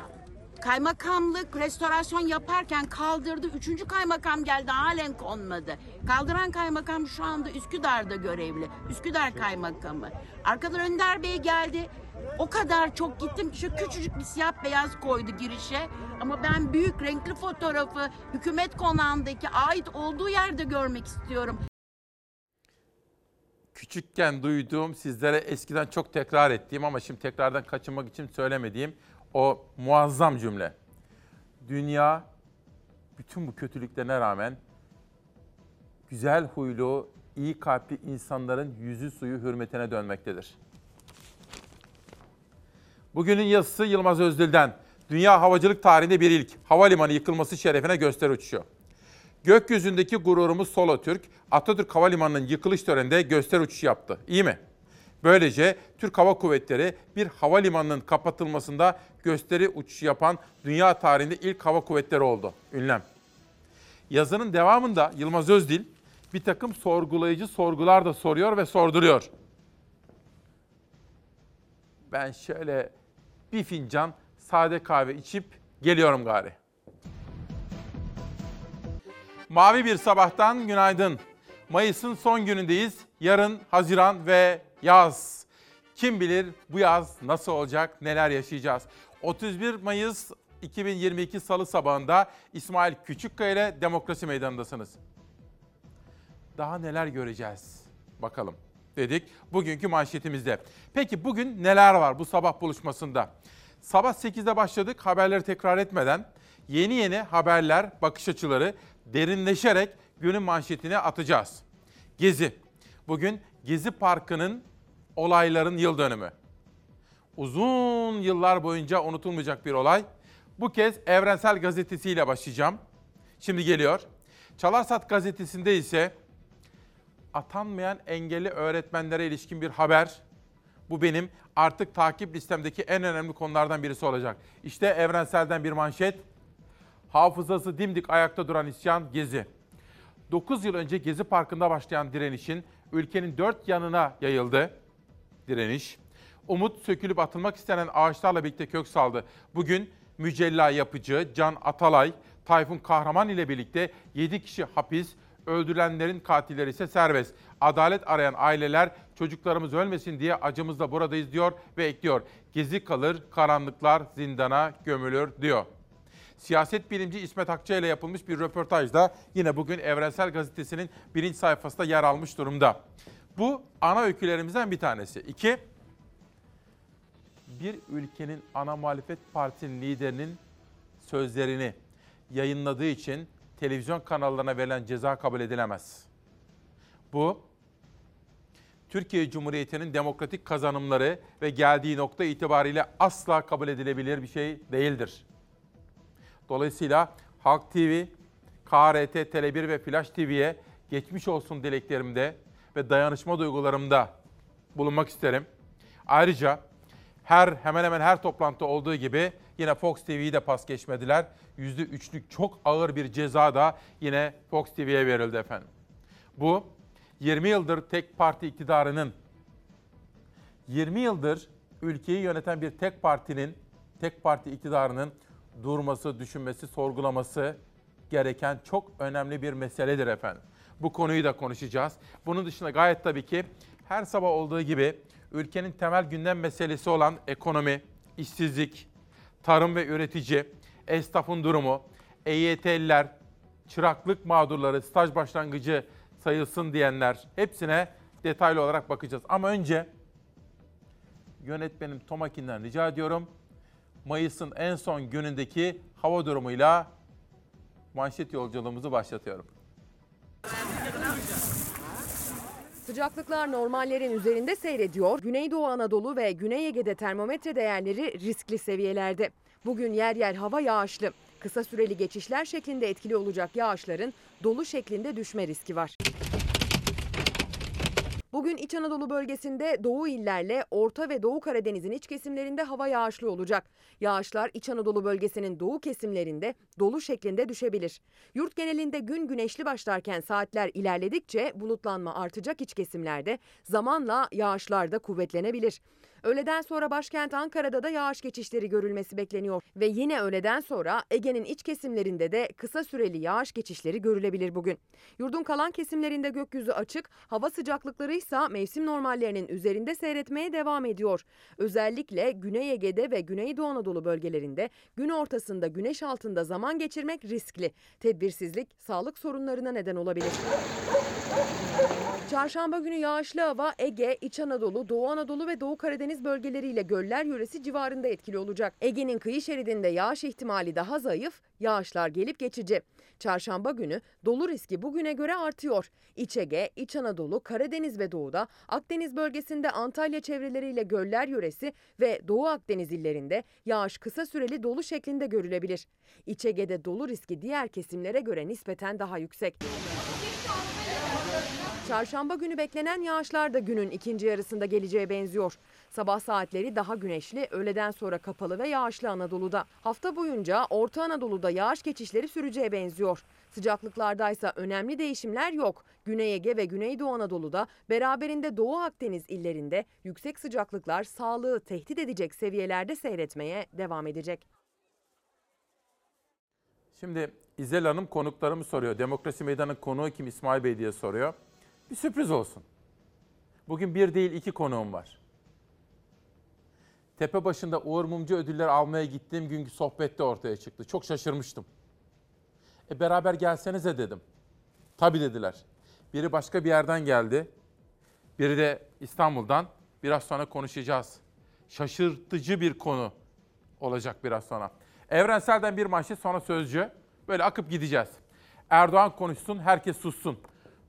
Kaymakamlık 0.62 1.56
restorasyon 1.56 2.26
yaparken 2.26 2.84
kaldırdı. 2.86 3.46
Üçüncü 3.46 3.84
kaymakam 3.86 4.44
geldi 4.44 4.70
halen 4.70 5.16
konmadı. 5.16 5.78
Kaldıran 6.06 6.50
kaymakam 6.50 7.06
şu 7.06 7.24
anda 7.24 7.50
Üsküdar'da 7.50 8.16
görevli. 8.16 8.68
Üsküdar 8.90 9.34
kaymakamı. 9.34 10.10
Arkadan 10.44 10.80
Önder 10.80 11.22
Bey 11.22 11.36
geldi. 11.36 11.88
O 12.38 12.50
kadar 12.50 12.94
çok 12.94 13.20
gittim 13.20 13.50
ki 13.50 13.58
şu 13.58 13.76
küçücük 13.76 14.18
bir 14.18 14.24
siyah 14.24 14.64
beyaz 14.64 15.00
koydu 15.00 15.30
girişe. 15.30 15.88
Ama 16.20 16.42
ben 16.42 16.72
büyük 16.72 17.02
renkli 17.02 17.34
fotoğrafı 17.34 18.10
hükümet 18.34 18.76
konağındaki 18.76 19.48
ait 19.48 19.88
olduğu 19.94 20.28
yerde 20.28 20.64
görmek 20.64 21.06
istiyorum. 21.06 21.58
Küçükken 23.74 24.42
duyduğum, 24.42 24.94
sizlere 24.94 25.36
eskiden 25.36 25.86
çok 25.86 26.12
tekrar 26.12 26.50
ettiğim 26.50 26.84
ama 26.84 27.00
şimdi 27.00 27.20
tekrardan 27.20 27.64
kaçınmak 27.64 28.08
için 28.08 28.26
söylemediğim 28.26 28.96
o 29.34 29.66
muazzam 29.76 30.38
cümle. 30.38 30.74
Dünya 31.68 32.24
bütün 33.18 33.46
bu 33.46 33.54
kötülüklerine 33.54 34.20
rağmen 34.20 34.56
güzel 36.10 36.44
huylu, 36.44 37.08
iyi 37.36 37.60
kalpli 37.60 37.98
insanların 38.06 38.74
yüzü 38.80 39.10
suyu 39.10 39.38
hürmetine 39.38 39.90
dönmektedir. 39.90 40.54
Bugünün 43.14 43.42
yazısı 43.42 43.84
Yılmaz 43.84 44.20
Özdil'den. 44.20 44.76
Dünya 45.10 45.40
havacılık 45.40 45.82
tarihinde 45.82 46.20
bir 46.20 46.30
ilk. 46.30 46.50
Havalimanı 46.64 47.12
yıkılması 47.12 47.56
şerefine 47.56 47.96
gösteri 47.96 48.30
uçuşu. 48.30 48.64
Gökyüzündeki 49.44 50.16
gururumuz 50.16 50.68
Solo 50.68 51.02
Türk, 51.02 51.22
Atatürk 51.50 51.94
Havalimanı'nın 51.94 52.46
yıkılış 52.46 52.82
töreninde 52.82 53.22
gösteri 53.22 53.60
uçuşu 53.60 53.86
yaptı. 53.86 54.18
İyi 54.28 54.44
mi? 54.44 54.58
Böylece 55.24 55.76
Türk 55.98 56.18
Hava 56.18 56.34
Kuvvetleri 56.34 56.94
bir 57.16 57.26
havalimanının 57.26 58.00
kapatılmasında 58.00 58.98
gösteri 59.22 59.68
uçuşu 59.68 60.06
yapan 60.06 60.38
dünya 60.64 60.98
tarihinde 60.98 61.36
ilk 61.36 61.66
hava 61.66 61.80
kuvvetleri 61.80 62.22
oldu. 62.22 62.54
Ünlem. 62.72 63.02
Yazının 64.10 64.52
devamında 64.52 65.12
Yılmaz 65.16 65.50
Özdil 65.50 65.84
bir 66.34 66.40
takım 66.40 66.74
sorgulayıcı 66.74 67.46
sorgular 67.46 68.04
da 68.04 68.14
soruyor 68.14 68.56
ve 68.56 68.66
sorduruyor. 68.66 69.30
Ben 72.12 72.32
şöyle 72.32 72.90
bir 73.54 73.64
fincan 73.64 74.14
sade 74.38 74.82
kahve 74.82 75.14
içip 75.14 75.44
geliyorum 75.82 76.24
gari. 76.24 76.52
Mavi 79.48 79.84
bir 79.84 79.96
sabahtan 79.96 80.66
günaydın. 80.66 81.20
Mayıs'ın 81.68 82.14
son 82.14 82.46
günündeyiz. 82.46 82.98
Yarın 83.20 83.60
Haziran 83.70 84.26
ve 84.26 84.62
yaz. 84.82 85.46
Kim 85.96 86.20
bilir 86.20 86.46
bu 86.68 86.78
yaz 86.78 87.22
nasıl 87.22 87.52
olacak, 87.52 88.02
neler 88.02 88.30
yaşayacağız. 88.30 88.82
31 89.22 89.74
Mayıs 89.74 90.30
2022 90.62 91.40
Salı 91.40 91.66
sabahında 91.66 92.30
İsmail 92.52 92.94
Küçükkaya 93.04 93.52
ile 93.52 93.80
Demokrasi 93.80 94.26
Meydanı'ndasınız. 94.26 94.94
Daha 96.58 96.78
neler 96.78 97.06
göreceğiz? 97.06 97.84
Bakalım 98.22 98.56
dedik 98.96 99.22
bugünkü 99.52 99.88
manşetimizde. 99.88 100.58
Peki 100.94 101.24
bugün 101.24 101.62
neler 101.62 101.94
var 101.94 102.18
bu 102.18 102.24
sabah 102.24 102.60
buluşmasında? 102.60 103.30
Sabah 103.80 104.12
8'de 104.12 104.56
başladık 104.56 105.06
haberleri 105.06 105.42
tekrar 105.42 105.78
etmeden 105.78 106.26
yeni 106.68 106.94
yeni 106.94 107.16
haberler, 107.18 107.90
bakış 108.02 108.28
açıları 108.28 108.74
derinleşerek 109.06 109.88
günün 110.20 110.42
manşetine 110.42 110.98
atacağız. 110.98 111.62
Gezi. 112.18 112.54
Bugün 113.08 113.40
Gezi 113.64 113.90
Parkı'nın 113.90 114.64
olayların 115.16 115.76
yıl 115.76 115.98
dönümü. 115.98 116.32
Uzun 117.36 118.20
yıllar 118.20 118.62
boyunca 118.62 119.02
unutulmayacak 119.02 119.66
bir 119.66 119.72
olay. 119.72 120.04
Bu 120.58 120.72
kez 120.72 120.94
Evrensel 121.06 121.60
Gazetesi 121.60 122.10
ile 122.10 122.26
başlayacağım. 122.26 122.78
Şimdi 123.40 123.64
geliyor. 123.64 124.00
Çalarsat 124.58 125.08
Gazetesi'nde 125.08 125.76
ise 125.76 126.14
atanmayan 127.34 127.98
engelli 128.06 128.48
öğretmenlere 128.48 129.26
ilişkin 129.26 129.60
bir 129.60 129.70
haber. 129.70 130.22
Bu 130.90 131.02
benim 131.02 131.30
artık 131.56 131.94
takip 131.94 132.34
listemdeki 132.34 132.82
en 132.82 133.02
önemli 133.02 133.32
konulardan 133.32 133.82
birisi 133.82 134.06
olacak. 134.06 134.36
İşte 134.64 134.86
Evrensel'den 134.86 135.64
bir 135.64 135.72
manşet. 135.72 136.18
Hafızası 137.12 137.78
dimdik 137.78 138.10
ayakta 138.10 138.48
duran 138.48 138.66
isyan 138.66 139.12
Gezi. 139.12 139.46
9 140.30 140.64
yıl 140.64 140.74
önce 140.74 140.98
Gezi 140.98 141.24
Parkı'nda 141.24 141.70
başlayan 141.70 142.12
direnişin 142.12 142.64
ülkenin 142.92 143.38
dört 143.38 143.68
yanına 143.68 144.16
yayıldı. 144.20 144.70
Direniş. 145.48 145.98
Umut 146.48 146.82
sökülüp 146.82 147.18
atılmak 147.18 147.56
istenen 147.56 147.88
ağaçlarla 147.94 148.44
birlikte 148.44 148.66
kök 148.66 148.88
saldı. 148.88 149.24
Bugün 149.54 149.90
Mücella 150.18 150.70
Yapıcı, 150.70 151.28
Can 151.34 151.56
Atalay, 151.62 152.12
Tayfun 152.44 152.78
Kahraman 152.78 153.28
ile 153.28 153.48
birlikte 153.48 153.92
7 154.14 154.42
kişi 154.42 154.64
hapis, 154.64 155.08
öldürülenlerin 155.46 156.20
katilleri 156.20 156.70
ise 156.70 156.86
serbest. 156.86 157.34
Adalet 157.60 158.08
arayan 158.08 158.34
aileler 158.36 158.90
çocuklarımız 159.14 159.74
ölmesin 159.74 160.18
diye 160.18 160.34
acımızla 160.34 160.90
buradayız 160.90 161.32
diyor 161.32 161.52
ve 161.78 161.86
ekliyor. 161.86 162.22
Gezi 162.52 162.84
kalır, 162.84 163.22
karanlıklar 163.30 164.02
zindana 164.14 164.72
gömülür 164.84 165.30
diyor. 165.40 165.64
Siyaset 166.38 166.90
bilimci 166.90 167.20
İsmet 167.20 167.50
Akça 167.50 167.76
ile 167.76 167.86
yapılmış 167.86 168.28
bir 168.28 168.38
röportajda 168.38 169.14
yine 169.34 169.56
bugün 169.56 169.78
Evrensel 169.78 170.30
Gazetesi'nin 170.30 170.90
birinci 171.14 171.38
sayfasında 171.38 171.84
yer 171.84 172.04
almış 172.04 172.38
durumda. 172.38 172.80
Bu 173.38 173.62
ana 173.80 174.00
öykülerimizden 174.00 174.70
bir 174.70 174.78
tanesi. 174.78 175.20
İki, 175.20 175.56
bir 177.46 177.76
ülkenin 177.88 178.42
ana 178.54 178.76
muhalefet 178.76 179.18
partisinin 179.32 179.82
liderinin 179.82 180.38
sözlerini 181.06 181.74
yayınladığı 182.30 182.86
için 182.86 183.28
televizyon 183.64 184.00
kanallarına 184.00 184.56
verilen 184.56 184.84
ceza 184.84 185.16
kabul 185.16 185.40
edilemez. 185.40 186.06
Bu, 187.12 187.40
Türkiye 188.88 189.30
Cumhuriyeti'nin 189.30 189.94
demokratik 189.94 190.44
kazanımları 190.44 191.20
ve 191.42 191.50
geldiği 191.50 191.96
nokta 191.96 192.24
itibariyle 192.24 192.86
asla 193.00 193.46
kabul 193.46 193.68
edilebilir 193.68 194.22
bir 194.22 194.26
şey 194.26 194.60
değildir. 194.72 195.26
Dolayısıyla 196.48 197.12
Halk 197.38 197.72
TV, 197.72 198.04
KRT, 198.64 199.14
Tele1 199.14 199.68
ve 199.68 199.78
Flash 199.78 200.10
TV'ye 200.10 200.56
geçmiş 200.90 201.28
olsun 201.28 201.62
dileklerimde 201.62 202.36
ve 202.76 202.90
dayanışma 202.90 203.38
duygularımda 203.38 204.12
bulunmak 204.76 205.08
isterim. 205.08 205.46
Ayrıca 206.06 206.60
her 207.24 207.48
hemen 207.48 207.84
hemen 207.84 208.00
her 208.00 208.22
toplantı 208.22 208.66
olduğu 208.66 208.94
gibi 208.94 209.32
yine 209.58 209.74
Fox 209.74 210.04
TV'yi 210.04 210.32
de 210.32 210.40
pas 210.40 210.66
geçmediler. 210.66 211.26
%3'lük 211.58 212.30
çok 212.30 212.60
ağır 212.64 212.96
bir 212.96 213.12
ceza 213.12 213.54
da 213.54 213.78
yine 214.00 214.34
Fox 214.50 214.74
TV'ye 214.74 215.06
verildi 215.06 215.36
efendim. 215.36 215.68
Bu 216.36 216.66
20 217.20 217.48
yıldır 217.48 217.80
tek 217.80 218.18
parti 218.18 218.46
iktidarının 218.46 219.12
20 220.68 221.00
yıldır 221.00 221.48
ülkeyi 221.82 222.20
yöneten 222.20 222.62
bir 222.62 222.70
tek 222.70 223.02
partinin, 223.02 223.54
tek 224.00 224.22
parti 224.22 224.50
iktidarının 224.50 225.12
durması, 225.62 226.18
düşünmesi, 226.18 226.66
sorgulaması 226.66 227.56
gereken 228.10 228.60
çok 228.64 228.90
önemli 228.98 229.42
bir 229.42 229.52
meseledir 229.52 230.06
efendim. 230.06 230.42
Bu 230.80 230.92
konuyu 230.92 231.24
da 231.24 231.36
konuşacağız. 231.36 231.92
Bunun 232.26 232.46
dışında 232.46 232.70
gayet 232.70 233.04
tabii 233.04 233.26
ki 233.26 233.44
her 233.88 234.04
sabah 234.04 234.28
olduğu 234.28 234.60
gibi 234.60 235.00
ülkenin 235.32 235.72
temel 235.72 236.04
gündem 236.04 236.40
meselesi 236.40 236.90
olan 236.90 237.14
ekonomi, 237.26 237.82
işsizlik, 238.18 238.88
tarım 239.44 239.74
ve 239.74 239.86
üretici, 239.86 240.44
esnafın 240.88 241.44
durumu, 241.44 241.82
EYT'liler, 242.26 243.08
çıraklık 243.68 244.26
mağdurları, 244.26 244.82
staj 244.82 245.14
başlangıcı 245.14 245.86
sayılsın 246.24 246.72
diyenler 246.72 247.28
hepsine 247.36 247.88
detaylı 248.24 248.60
olarak 248.60 248.88
bakacağız. 248.88 249.22
Ama 249.28 249.48
önce 249.48 249.88
yönetmenim 251.44 251.98
Tomakin'den 251.98 252.64
rica 252.64 252.88
ediyorum. 252.88 253.26
Mayıs'ın 254.04 254.52
en 254.56 254.76
son 254.76 255.10
günündeki 255.10 255.80
hava 256.02 256.26
durumuyla 256.26 256.86
manşet 257.94 258.32
yolculuğumuzu 258.32 258.92
başlatıyorum. 258.92 259.46
Sıcaklıklar 262.86 263.52
normallerin 263.52 264.12
üzerinde 264.12 264.56
seyrediyor. 264.56 265.18
Güneydoğu 265.18 265.66
Anadolu 265.66 266.16
ve 266.16 266.32
Güney 266.32 266.66
Ege'de 266.66 266.94
termometre 266.94 267.56
değerleri 267.56 268.20
riskli 268.20 268.58
seviyelerde. 268.58 269.30
Bugün 269.66 269.92
yer 269.92 270.16
yer 270.16 270.34
hava 270.34 270.60
yağışlı. 270.60 271.12
Kısa 271.40 271.64
süreli 271.64 271.96
geçişler 271.96 272.44
şeklinde 272.44 272.88
etkili 272.88 273.16
olacak 273.16 273.56
yağışların 273.56 274.14
dolu 274.42 274.64
şeklinde 274.64 275.16
düşme 275.16 275.46
riski 275.46 275.76
var. 275.76 275.96
Bugün 278.34 278.56
İç 278.56 278.74
Anadolu 278.74 279.10
bölgesinde 279.10 279.84
Doğu 279.84 280.08
illerle 280.08 280.64
Orta 280.70 281.08
ve 281.08 281.22
Doğu 281.22 281.40
Karadeniz'in 281.40 281.90
iç 281.90 282.06
kesimlerinde 282.06 282.62
hava 282.62 282.88
yağışlı 282.88 283.30
olacak. 283.30 283.70
Yağışlar 284.00 284.50
İç 284.54 284.68
Anadolu 284.68 285.04
bölgesinin 285.04 285.60
doğu 285.60 285.80
kesimlerinde 285.80 286.54
dolu 286.78 287.00
şeklinde 287.00 287.48
düşebilir. 287.48 288.00
Yurt 288.34 288.56
genelinde 288.56 288.98
gün 288.98 289.26
güneşli 289.26 289.64
başlarken 289.64 290.20
saatler 290.20 290.70
ilerledikçe 290.74 291.52
bulutlanma 291.54 292.14
artacak 292.14 292.60
iç 292.60 292.74
kesimlerde 292.74 293.38
zamanla 293.64 294.28
yağışlar 294.32 294.92
da 294.92 294.98
kuvvetlenebilir. 294.98 295.80
Öğleden 296.24 296.62
sonra 296.62 296.90
başkent 296.90 297.34
Ankara'da 297.34 297.82
da 297.82 297.88
yağış 297.88 298.20
geçişleri 298.20 298.68
görülmesi 298.68 299.16
bekleniyor 299.16 299.62
ve 299.76 299.86
yine 299.86 300.20
öğleden 300.20 300.60
sonra 300.60 301.02
Ege'nin 301.10 301.44
iç 301.44 301.62
kesimlerinde 301.62 302.32
de 302.32 302.48
kısa 302.56 302.84
süreli 302.84 303.18
yağış 303.18 303.52
geçişleri 303.52 304.02
görülebilir 304.02 304.54
bugün. 304.54 304.78
Yurdun 305.18 305.42
kalan 305.42 305.70
kesimlerinde 305.70 306.28
gökyüzü 306.28 306.72
açık, 306.72 307.10
hava 307.26 307.50
sıcaklıkları 307.50 308.14
ise 308.14 308.48
mevsim 308.50 308.86
normallerinin 308.86 309.48
üzerinde 309.48 309.94
seyretmeye 309.94 310.52
devam 310.52 310.84
ediyor. 310.84 311.24
Özellikle 311.58 312.32
Güney 312.32 312.70
Ege'de 312.70 313.10
ve 313.10 313.20
Güneydoğu 313.20 313.66
Anadolu 313.66 314.04
bölgelerinde 314.04 314.70
gün 314.96 315.08
ortasında 315.08 315.66
güneş 315.66 316.02
altında 316.02 316.44
zaman 316.44 316.78
geçirmek 316.78 317.24
riskli. 317.24 317.72
Tedbirsizlik 318.00 318.68
sağlık 318.78 319.18
sorunlarına 319.18 319.72
neden 319.72 319.96
olabilir. 319.96 320.32
Çarşamba 322.30 322.78
günü 322.78 322.94
yağışlı 322.94 323.40
hava 323.40 323.72
Ege, 323.78 324.18
İç 324.20 324.40
Anadolu, 324.40 324.88
Doğu 324.88 325.08
Anadolu 325.08 325.46
ve 325.46 325.60
Doğu 325.60 325.76
Karadeniz 325.76 326.13
bölgeleriyle 326.24 326.82
göller 326.82 327.24
yöresi 327.24 327.62
civarında 327.62 328.08
etkili 328.08 328.38
olacak. 328.38 328.74
Ege'nin 328.80 329.18
kıyı 329.18 329.42
şeridinde 329.42 329.88
yağış 329.88 330.24
ihtimali 330.24 330.76
daha 330.76 330.98
zayıf, 330.98 331.40
yağışlar 331.60 332.08
gelip 332.08 332.38
geçici. 332.38 332.82
Çarşamba 333.18 333.70
günü 333.70 334.00
dolu 334.24 334.48
riski 334.48 334.82
bugüne 334.82 335.12
göre 335.12 335.34
artıyor. 335.34 335.90
İç 336.16 336.36
Ege, 336.36 336.70
İç 336.76 336.96
Anadolu, 336.96 337.40
Karadeniz 337.40 337.98
ve 337.98 338.12
Doğu'da, 338.12 338.48
Akdeniz 338.68 339.16
bölgesinde 339.16 339.70
Antalya 339.70 340.20
çevreleriyle 340.20 340.82
göller 340.82 341.28
yöresi 341.28 341.72
ve 342.00 342.20
Doğu 342.28 342.46
Akdeniz 342.46 342.92
illerinde 342.92 343.44
yağış 343.66 343.98
kısa 343.98 344.26
süreli 344.26 344.62
dolu 344.62 344.82
şeklinde 344.82 345.26
görülebilir. 345.26 345.86
İç 346.26 346.44
Ege'de 346.44 346.84
dolu 346.84 347.08
riski 347.08 347.42
diğer 347.42 347.68
kesimlere 347.68 348.20
göre 348.20 348.48
nispeten 348.48 348.98
daha 348.98 349.18
yüksek. 349.18 349.54
Çarşamba 351.88 352.34
günü 352.34 352.58
beklenen 352.58 353.02
yağışlar 353.02 353.54
da 353.54 353.58
günün 353.58 353.90
ikinci 353.90 354.26
yarısında 354.26 354.66
geleceğe 354.66 355.10
benziyor. 355.10 355.58
Sabah 355.94 356.20
saatleri 356.20 356.76
daha 356.76 356.94
güneşli, 356.94 357.48
öğleden 357.50 357.90
sonra 357.90 358.18
kapalı 358.18 358.58
ve 358.58 358.68
yağışlı 358.68 359.10
Anadolu'da. 359.10 359.64
Hafta 359.80 360.16
boyunca 360.16 360.66
Orta 360.70 361.02
Anadolu'da 361.02 361.50
yağış 361.50 361.82
geçişleri 361.82 362.28
süreceğe 362.28 362.72
benziyor. 362.72 363.24
Sıcaklıklardaysa 363.50 364.52
önemli 364.56 364.98
değişimler 364.98 365.52
yok. 365.52 365.84
Güney 366.04 366.34
Ege 366.34 366.56
ve 366.56 366.64
Güneydoğu 366.64 367.14
Anadolu'da 367.14 367.66
beraberinde 367.90 368.56
Doğu 368.56 368.76
Akdeniz 368.76 369.24
illerinde 369.28 369.84
yüksek 370.04 370.38
sıcaklıklar 370.38 371.04
sağlığı 371.04 371.60
tehdit 371.60 371.98
edecek 371.98 372.34
seviyelerde 372.34 372.96
seyretmeye 372.96 373.66
devam 373.72 374.06
edecek. 374.06 374.48
Şimdi 377.00 377.30
İzel 377.58 377.84
Hanım 377.84 378.06
konuklarımı 378.06 378.64
soruyor. 378.64 378.98
Demokrasi 378.98 379.44
Meydanı 379.44 379.80
konuğu 379.80 380.10
kim 380.10 380.26
İsmail 380.26 380.64
Bey 380.64 380.78
diye 380.78 380.92
soruyor. 380.92 381.34
Bir 381.90 381.96
sürpriz 381.96 382.30
olsun. 382.30 382.62
Bugün 383.68 383.94
bir 383.94 384.14
değil 384.14 384.32
iki 384.32 384.52
konuğum 384.52 384.92
var. 384.92 385.23
Tepe 387.16 387.44
başında 387.44 387.80
Uğur 387.80 388.04
Mumcu 388.04 388.36
ödülleri 388.36 388.70
almaya 388.70 389.04
gittiğim 389.04 389.48
günkü 389.48 389.70
sohbette 389.70 390.22
ortaya 390.22 390.56
çıktı. 390.56 390.84
Çok 390.84 391.04
şaşırmıştım. 391.04 391.64
E 392.90 393.00
beraber 393.00 393.34
gelsenize 393.34 393.98
dedim. 393.98 394.20
Tabii 394.96 395.20
dediler. 395.20 395.54
Biri 396.14 396.32
başka 396.32 396.64
bir 396.64 396.68
yerden 396.68 397.04
geldi. 397.04 397.48
Biri 398.38 398.56
de 398.58 398.82
İstanbul'dan. 399.00 399.66
Biraz 400.02 400.24
sonra 400.24 400.46
konuşacağız. 400.46 401.20
Şaşırtıcı 401.68 402.60
bir 402.60 402.78
konu 402.78 403.12
olacak 403.80 404.24
biraz 404.24 404.44
sonra. 404.44 404.70
Evrensel'den 405.08 405.76
bir 405.76 405.86
manşet 405.86 406.18
sonra 406.18 406.40
sözcü. 406.40 406.90
Böyle 407.28 407.44
akıp 407.44 407.70
gideceğiz. 407.70 408.08
Erdoğan 408.70 409.16
konuşsun, 409.16 409.58
herkes 409.58 409.96
sussun. 409.96 410.38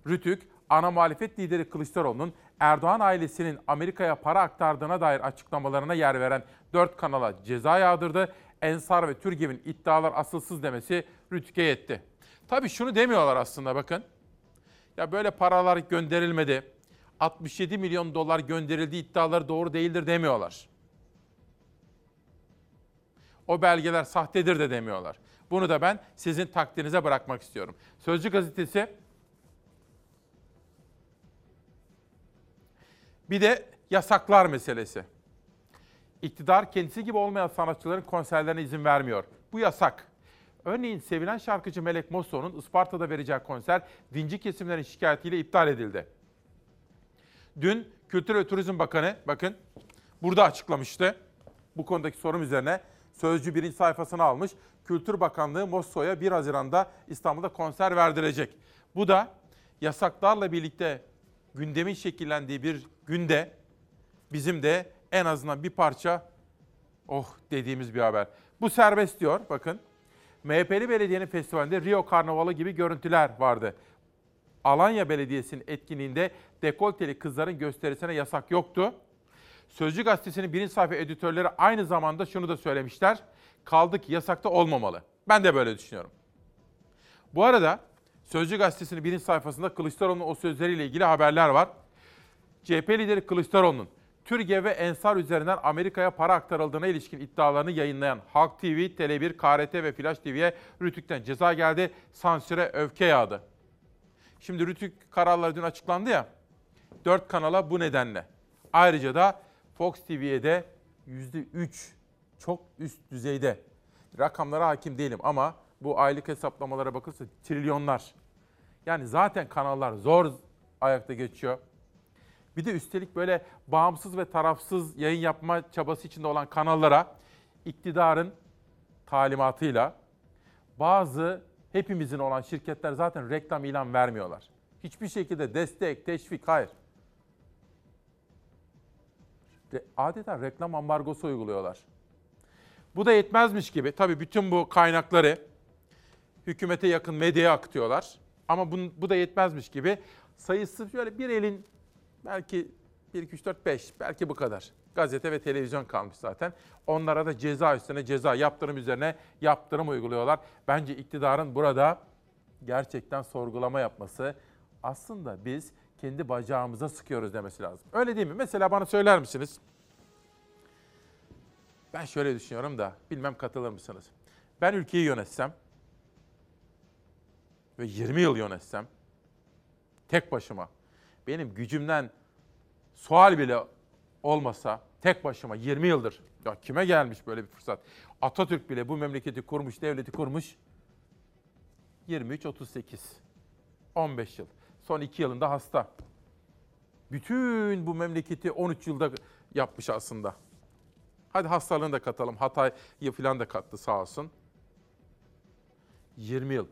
Rütük, 0.08 0.48
ana 0.70 0.92
muhalefet 0.92 1.40
lideri 1.40 1.70
Kılıçdaroğlu'nun 1.70 2.34
Erdoğan 2.60 3.00
ailesinin 3.00 3.60
Amerika'ya 3.68 4.16
para 4.16 4.42
aktardığına 4.42 5.02
dair 5.02 5.20
açıklamalarına 5.20 5.94
yer 5.94 6.20
veren 6.20 6.44
4 6.74 6.98
kanala 6.98 7.44
ceza 7.44 7.80
yağdırdı. 7.80 8.34
Ensar 8.62 9.08
ve 9.08 9.20
Türgev'in 9.20 9.62
iddialar 9.66 10.14
asılsız 10.16 10.64
demesi 10.64 11.06
Rütük'e 11.32 11.64
yetti. 11.64 12.02
Tabii 12.48 12.70
şunu 12.70 12.96
demiyorlar 12.96 13.36
aslında 13.36 13.76
bakın. 13.76 14.04
Ya 14.98 15.12
böyle 15.12 15.32
paralar 15.32 15.78
gönderilmedi. 15.78 16.72
67 17.20 17.78
milyon 17.78 18.16
dolar 18.16 18.40
gönderildiği 18.40 19.04
iddiaları 19.04 19.48
doğru 19.48 19.74
değildir 19.74 20.08
demiyorlar. 20.08 20.70
O 23.48 23.62
belgeler 23.62 24.04
sahtedir 24.04 24.60
de 24.60 24.70
demiyorlar. 24.70 25.20
Bunu 25.52 25.70
da 25.70 25.82
ben 25.82 26.00
sizin 26.16 26.46
takdirinize 26.46 27.04
bırakmak 27.04 27.42
istiyorum. 27.42 27.76
Sözcü 28.00 28.30
gazetesi 28.30 28.88
bir 33.30 33.42
de 33.42 33.66
yasaklar 33.92 34.46
meselesi. 34.46 35.04
İktidar 36.22 36.72
kendisi 36.72 37.04
gibi 37.04 37.18
olmayan 37.18 37.48
sanatçıların 37.48 38.02
konserlerine 38.02 38.62
izin 38.62 38.86
vermiyor. 38.86 39.24
Bu 39.54 39.60
yasak. 39.60 40.08
Örneğin 40.66 41.00
sevilen 41.00 41.38
şarkıcı 41.38 41.82
Melek 41.82 42.12
Mosso'nun 42.12 42.58
Isparta'da 42.58 43.10
vereceği 43.10 43.40
konser 43.40 43.82
dinci 44.14 44.40
kesimlerin 44.40 44.82
şikayetiyle 44.82 45.40
iptal 45.40 45.68
edildi. 45.68 46.08
Dün 47.62 47.96
Kültür 48.10 48.36
ve 48.36 48.48
Turizm 48.48 48.80
Bakanı 48.80 49.16
bakın 49.28 49.58
burada 50.22 50.44
açıklamıştı. 50.44 51.16
Bu 51.78 51.86
konudaki 51.86 52.18
sorum 52.18 52.42
üzerine 52.42 52.82
Sözcü 53.14 53.56
birinci 53.56 53.76
sayfasına 53.76 54.24
almış. 54.24 54.52
Kültür 54.86 55.20
Bakanlığı 55.20 55.68
Mosso'ya 55.68 56.22
1 56.22 56.32
Haziran'da 56.32 56.92
İstanbul'da 57.08 57.50
konser 57.50 57.96
verdirecek. 57.96 58.58
Bu 58.96 59.08
da 59.08 59.34
yasaklarla 59.82 60.52
birlikte 60.52 61.02
gündemin 61.56 61.94
şekillendiği 61.94 62.64
bir 62.64 62.88
günde 63.06 63.52
bizim 64.34 64.64
de 64.64 64.92
en 65.12 65.26
azından 65.26 65.64
bir 65.64 65.70
parça 65.70 66.30
oh 67.08 67.28
dediğimiz 67.52 67.96
bir 67.96 68.02
haber. 68.02 68.28
Bu 68.62 68.70
serbest 68.70 69.20
diyor 69.20 69.40
bakın. 69.50 69.80
MHP'li 70.44 70.90
belediyenin 70.90 71.26
festivalinde 71.26 71.82
Rio 71.82 72.06
Karnavalı 72.06 72.54
gibi 72.54 72.72
görüntüler 72.72 73.32
vardı. 73.40 73.76
Alanya 74.64 75.10
Belediyesi'nin 75.10 75.64
etkinliğinde 75.68 76.32
dekolteli 76.62 77.20
kızların 77.20 77.60
gösterisine 77.60 78.14
yasak 78.14 78.52
yoktu. 78.52 78.94
Sözcü 79.70 80.04
gazetesinin 80.04 80.54
birinci 80.54 80.74
sayfa 80.74 80.96
editörleri 80.96 81.48
aynı 81.48 81.86
zamanda 81.86 82.26
şunu 82.26 82.50
da 82.50 82.58
söylemişler. 82.58 83.20
Kaldı 83.64 84.00
ki 84.00 84.14
yasakta 84.14 84.50
olmamalı. 84.50 85.04
Ben 85.28 85.44
de 85.44 85.56
böyle 85.56 85.78
düşünüyorum. 85.78 86.12
Bu 87.34 87.44
arada 87.46 87.80
Sözcü 88.26 88.58
gazetesinin 88.58 89.04
birinci 89.04 89.24
sayfasında 89.24 89.74
Kılıçdaroğlu'nun 89.74 90.28
o 90.28 90.36
sözleriyle 90.36 90.86
ilgili 90.86 91.04
haberler 91.04 91.50
var. 91.50 91.70
CHP 92.66 92.90
lideri 92.90 93.26
Kılıçdaroğlu'nun 93.26 93.88
Türkiye 94.26 94.64
ve 94.64 94.70
Ensar 94.70 95.16
üzerinden 95.18 95.58
Amerika'ya 95.64 96.12
para 96.12 96.34
aktarıldığına 96.34 96.88
ilişkin 96.88 97.20
iddialarını 97.20 97.72
yayınlayan 97.72 98.20
Halk 98.34 98.60
TV, 98.60 98.66
Tele1, 98.66 99.38
KRT 99.38 99.74
ve 99.74 99.92
Flash 99.92 100.20
TV'ye 100.20 100.56
Rütük'ten 100.82 101.24
ceza 101.24 101.54
geldi. 101.54 101.92
Sansüre 102.14 102.72
öfke 102.74 103.06
yağdı. 103.06 103.42
Şimdi 104.40 104.68
Rütük 104.68 105.12
kararları 105.12 105.56
dün 105.56 105.62
açıklandı 105.62 106.10
ya. 106.10 106.28
Dört 107.06 107.28
kanala 107.28 107.70
bu 107.70 107.80
nedenle. 107.80 108.26
Ayrıca 108.74 109.16
da 109.16 109.42
Fox 109.78 110.06
TV'ye 110.06 110.44
de 110.44 110.64
%3 111.08 111.92
çok 112.40 112.62
üst 112.80 113.12
düzeyde. 113.12 113.60
Rakamlara 114.20 114.68
hakim 114.68 114.98
değilim 114.98 115.20
ama 115.24 115.56
bu 115.82 116.00
aylık 116.00 116.28
hesaplamalara 116.28 116.94
bakılırsa 116.94 117.26
trilyonlar. 117.44 118.14
Yani 118.86 119.08
zaten 119.08 119.50
kanallar 119.50 119.94
zor 119.94 120.32
ayakta 120.82 121.14
geçiyor. 121.14 121.58
Bir 122.58 122.66
de 122.66 122.72
üstelik 122.72 123.16
böyle 123.16 123.46
bağımsız 123.68 124.18
ve 124.18 124.26
tarafsız 124.26 124.98
yayın 124.98 125.20
yapma 125.20 125.72
çabası 125.72 126.08
içinde 126.08 126.28
olan 126.28 126.50
kanallara 126.50 127.16
iktidarın 127.66 128.34
talimatıyla 129.06 129.96
bazı 130.80 131.42
hepimizin 131.72 132.20
olan 132.20 132.42
şirketler 132.42 132.94
zaten 132.94 133.30
reklam 133.30 133.66
ilan 133.66 133.94
vermiyorlar. 133.94 134.50
Hiçbir 134.84 135.08
şekilde 135.08 135.54
destek, 135.54 136.06
teşvik 136.06 136.48
hayır. 136.48 136.70
Adeta 139.98 140.42
reklam 140.42 140.76
ambargosu 140.76 141.28
uyguluyorlar. 141.28 141.80
Bu 142.96 143.06
da 143.06 143.12
yetmezmiş 143.12 143.72
gibi 143.72 143.92
tabii 143.92 144.20
bütün 144.20 144.52
bu 144.52 144.70
kaynakları 144.70 145.40
hükümete 146.48 146.88
yakın 146.88 147.16
medyaya 147.16 147.54
akıtıyorlar. 147.54 148.20
Ama 148.48 148.72
bu, 148.72 148.78
bu 148.98 149.10
da 149.10 149.16
yetmezmiş 149.16 149.70
gibi 149.70 149.98
sayısı 150.38 150.90
şöyle 150.90 151.18
bir 151.18 151.30
elin 151.30 151.66
Belki 152.26 152.72
1, 153.14 153.24
2, 153.24 153.36
3, 153.36 153.46
4, 153.46 153.66
5 153.66 153.94
belki 154.00 154.30
bu 154.30 154.36
kadar. 154.36 154.72
Gazete 154.96 155.32
ve 155.32 155.42
televizyon 155.42 155.86
kalmış 155.86 156.18
zaten. 156.18 156.54
Onlara 156.88 157.26
da 157.26 157.38
ceza 157.38 157.76
üstüne 157.76 158.06
ceza, 158.06 158.36
yaptırım 158.36 158.78
üzerine 158.78 159.16
yaptırım 159.42 159.90
uyguluyorlar. 159.90 160.40
Bence 160.68 160.96
iktidarın 160.96 161.56
burada 161.56 162.02
gerçekten 162.66 163.22
sorgulama 163.22 163.80
yapması, 163.80 164.36
aslında 164.84 165.46
biz 165.46 165.72
kendi 165.98 166.30
bacağımıza 166.30 166.90
sıkıyoruz 166.90 167.34
demesi 167.34 167.64
lazım. 167.64 167.88
Öyle 167.94 168.16
değil 168.16 168.28
mi? 168.28 168.34
Mesela 168.34 168.72
bana 168.72 168.86
söyler 168.86 169.20
misiniz? 169.20 169.60
Ben 171.94 172.06
şöyle 172.06 172.36
düşünüyorum 172.36 172.78
da 172.78 172.94
bilmem 173.12 173.38
katılır 173.38 173.70
mısınız? 173.70 174.06
Ben 174.62 174.74
ülkeyi 174.74 175.06
yönetsem 175.06 175.54
ve 177.80 177.86
20 177.86 178.22
yıl 178.22 178.38
yönetsem 178.38 178.88
tek 180.08 180.32
başıma 180.32 180.70
benim 181.28 181.54
gücümden 181.54 182.10
sual 182.94 183.38
bile 183.38 183.58
olmasa 184.24 184.82
tek 185.02 185.24
başıma 185.24 185.56
20 185.56 185.88
yıldır 185.88 186.22
ya 186.46 186.60
kime 186.60 186.86
gelmiş 186.86 187.28
böyle 187.28 187.44
bir 187.44 187.48
fırsat? 187.48 187.80
Atatürk 188.22 188.70
bile 188.70 188.88
bu 188.88 188.98
memleketi 188.98 189.42
kurmuş, 189.42 189.82
devleti 189.82 190.12
kurmuş. 190.12 190.56
23 192.08 192.46
38 192.46 193.02
15 193.96 194.40
yıl. 194.40 194.46
Son 194.84 195.02
2 195.02 195.22
yılında 195.22 195.50
hasta. 195.50 195.92
Bütün 197.12 197.88
bu 197.88 197.96
memleketi 197.96 198.52
13 198.52 198.88
yılda 198.88 199.12
yapmış 199.56 199.90
aslında. 199.90 200.36
Hadi 201.34 201.48
hastalığını 201.48 201.92
da 201.92 202.00
katalım. 202.00 202.36
Hatay'ı 202.38 203.12
falan 203.12 203.40
da 203.40 203.48
kattı 203.48 203.78
sağ 203.78 204.02
olsun. 204.02 204.32
20 206.18 206.54
yıl. 206.54 206.68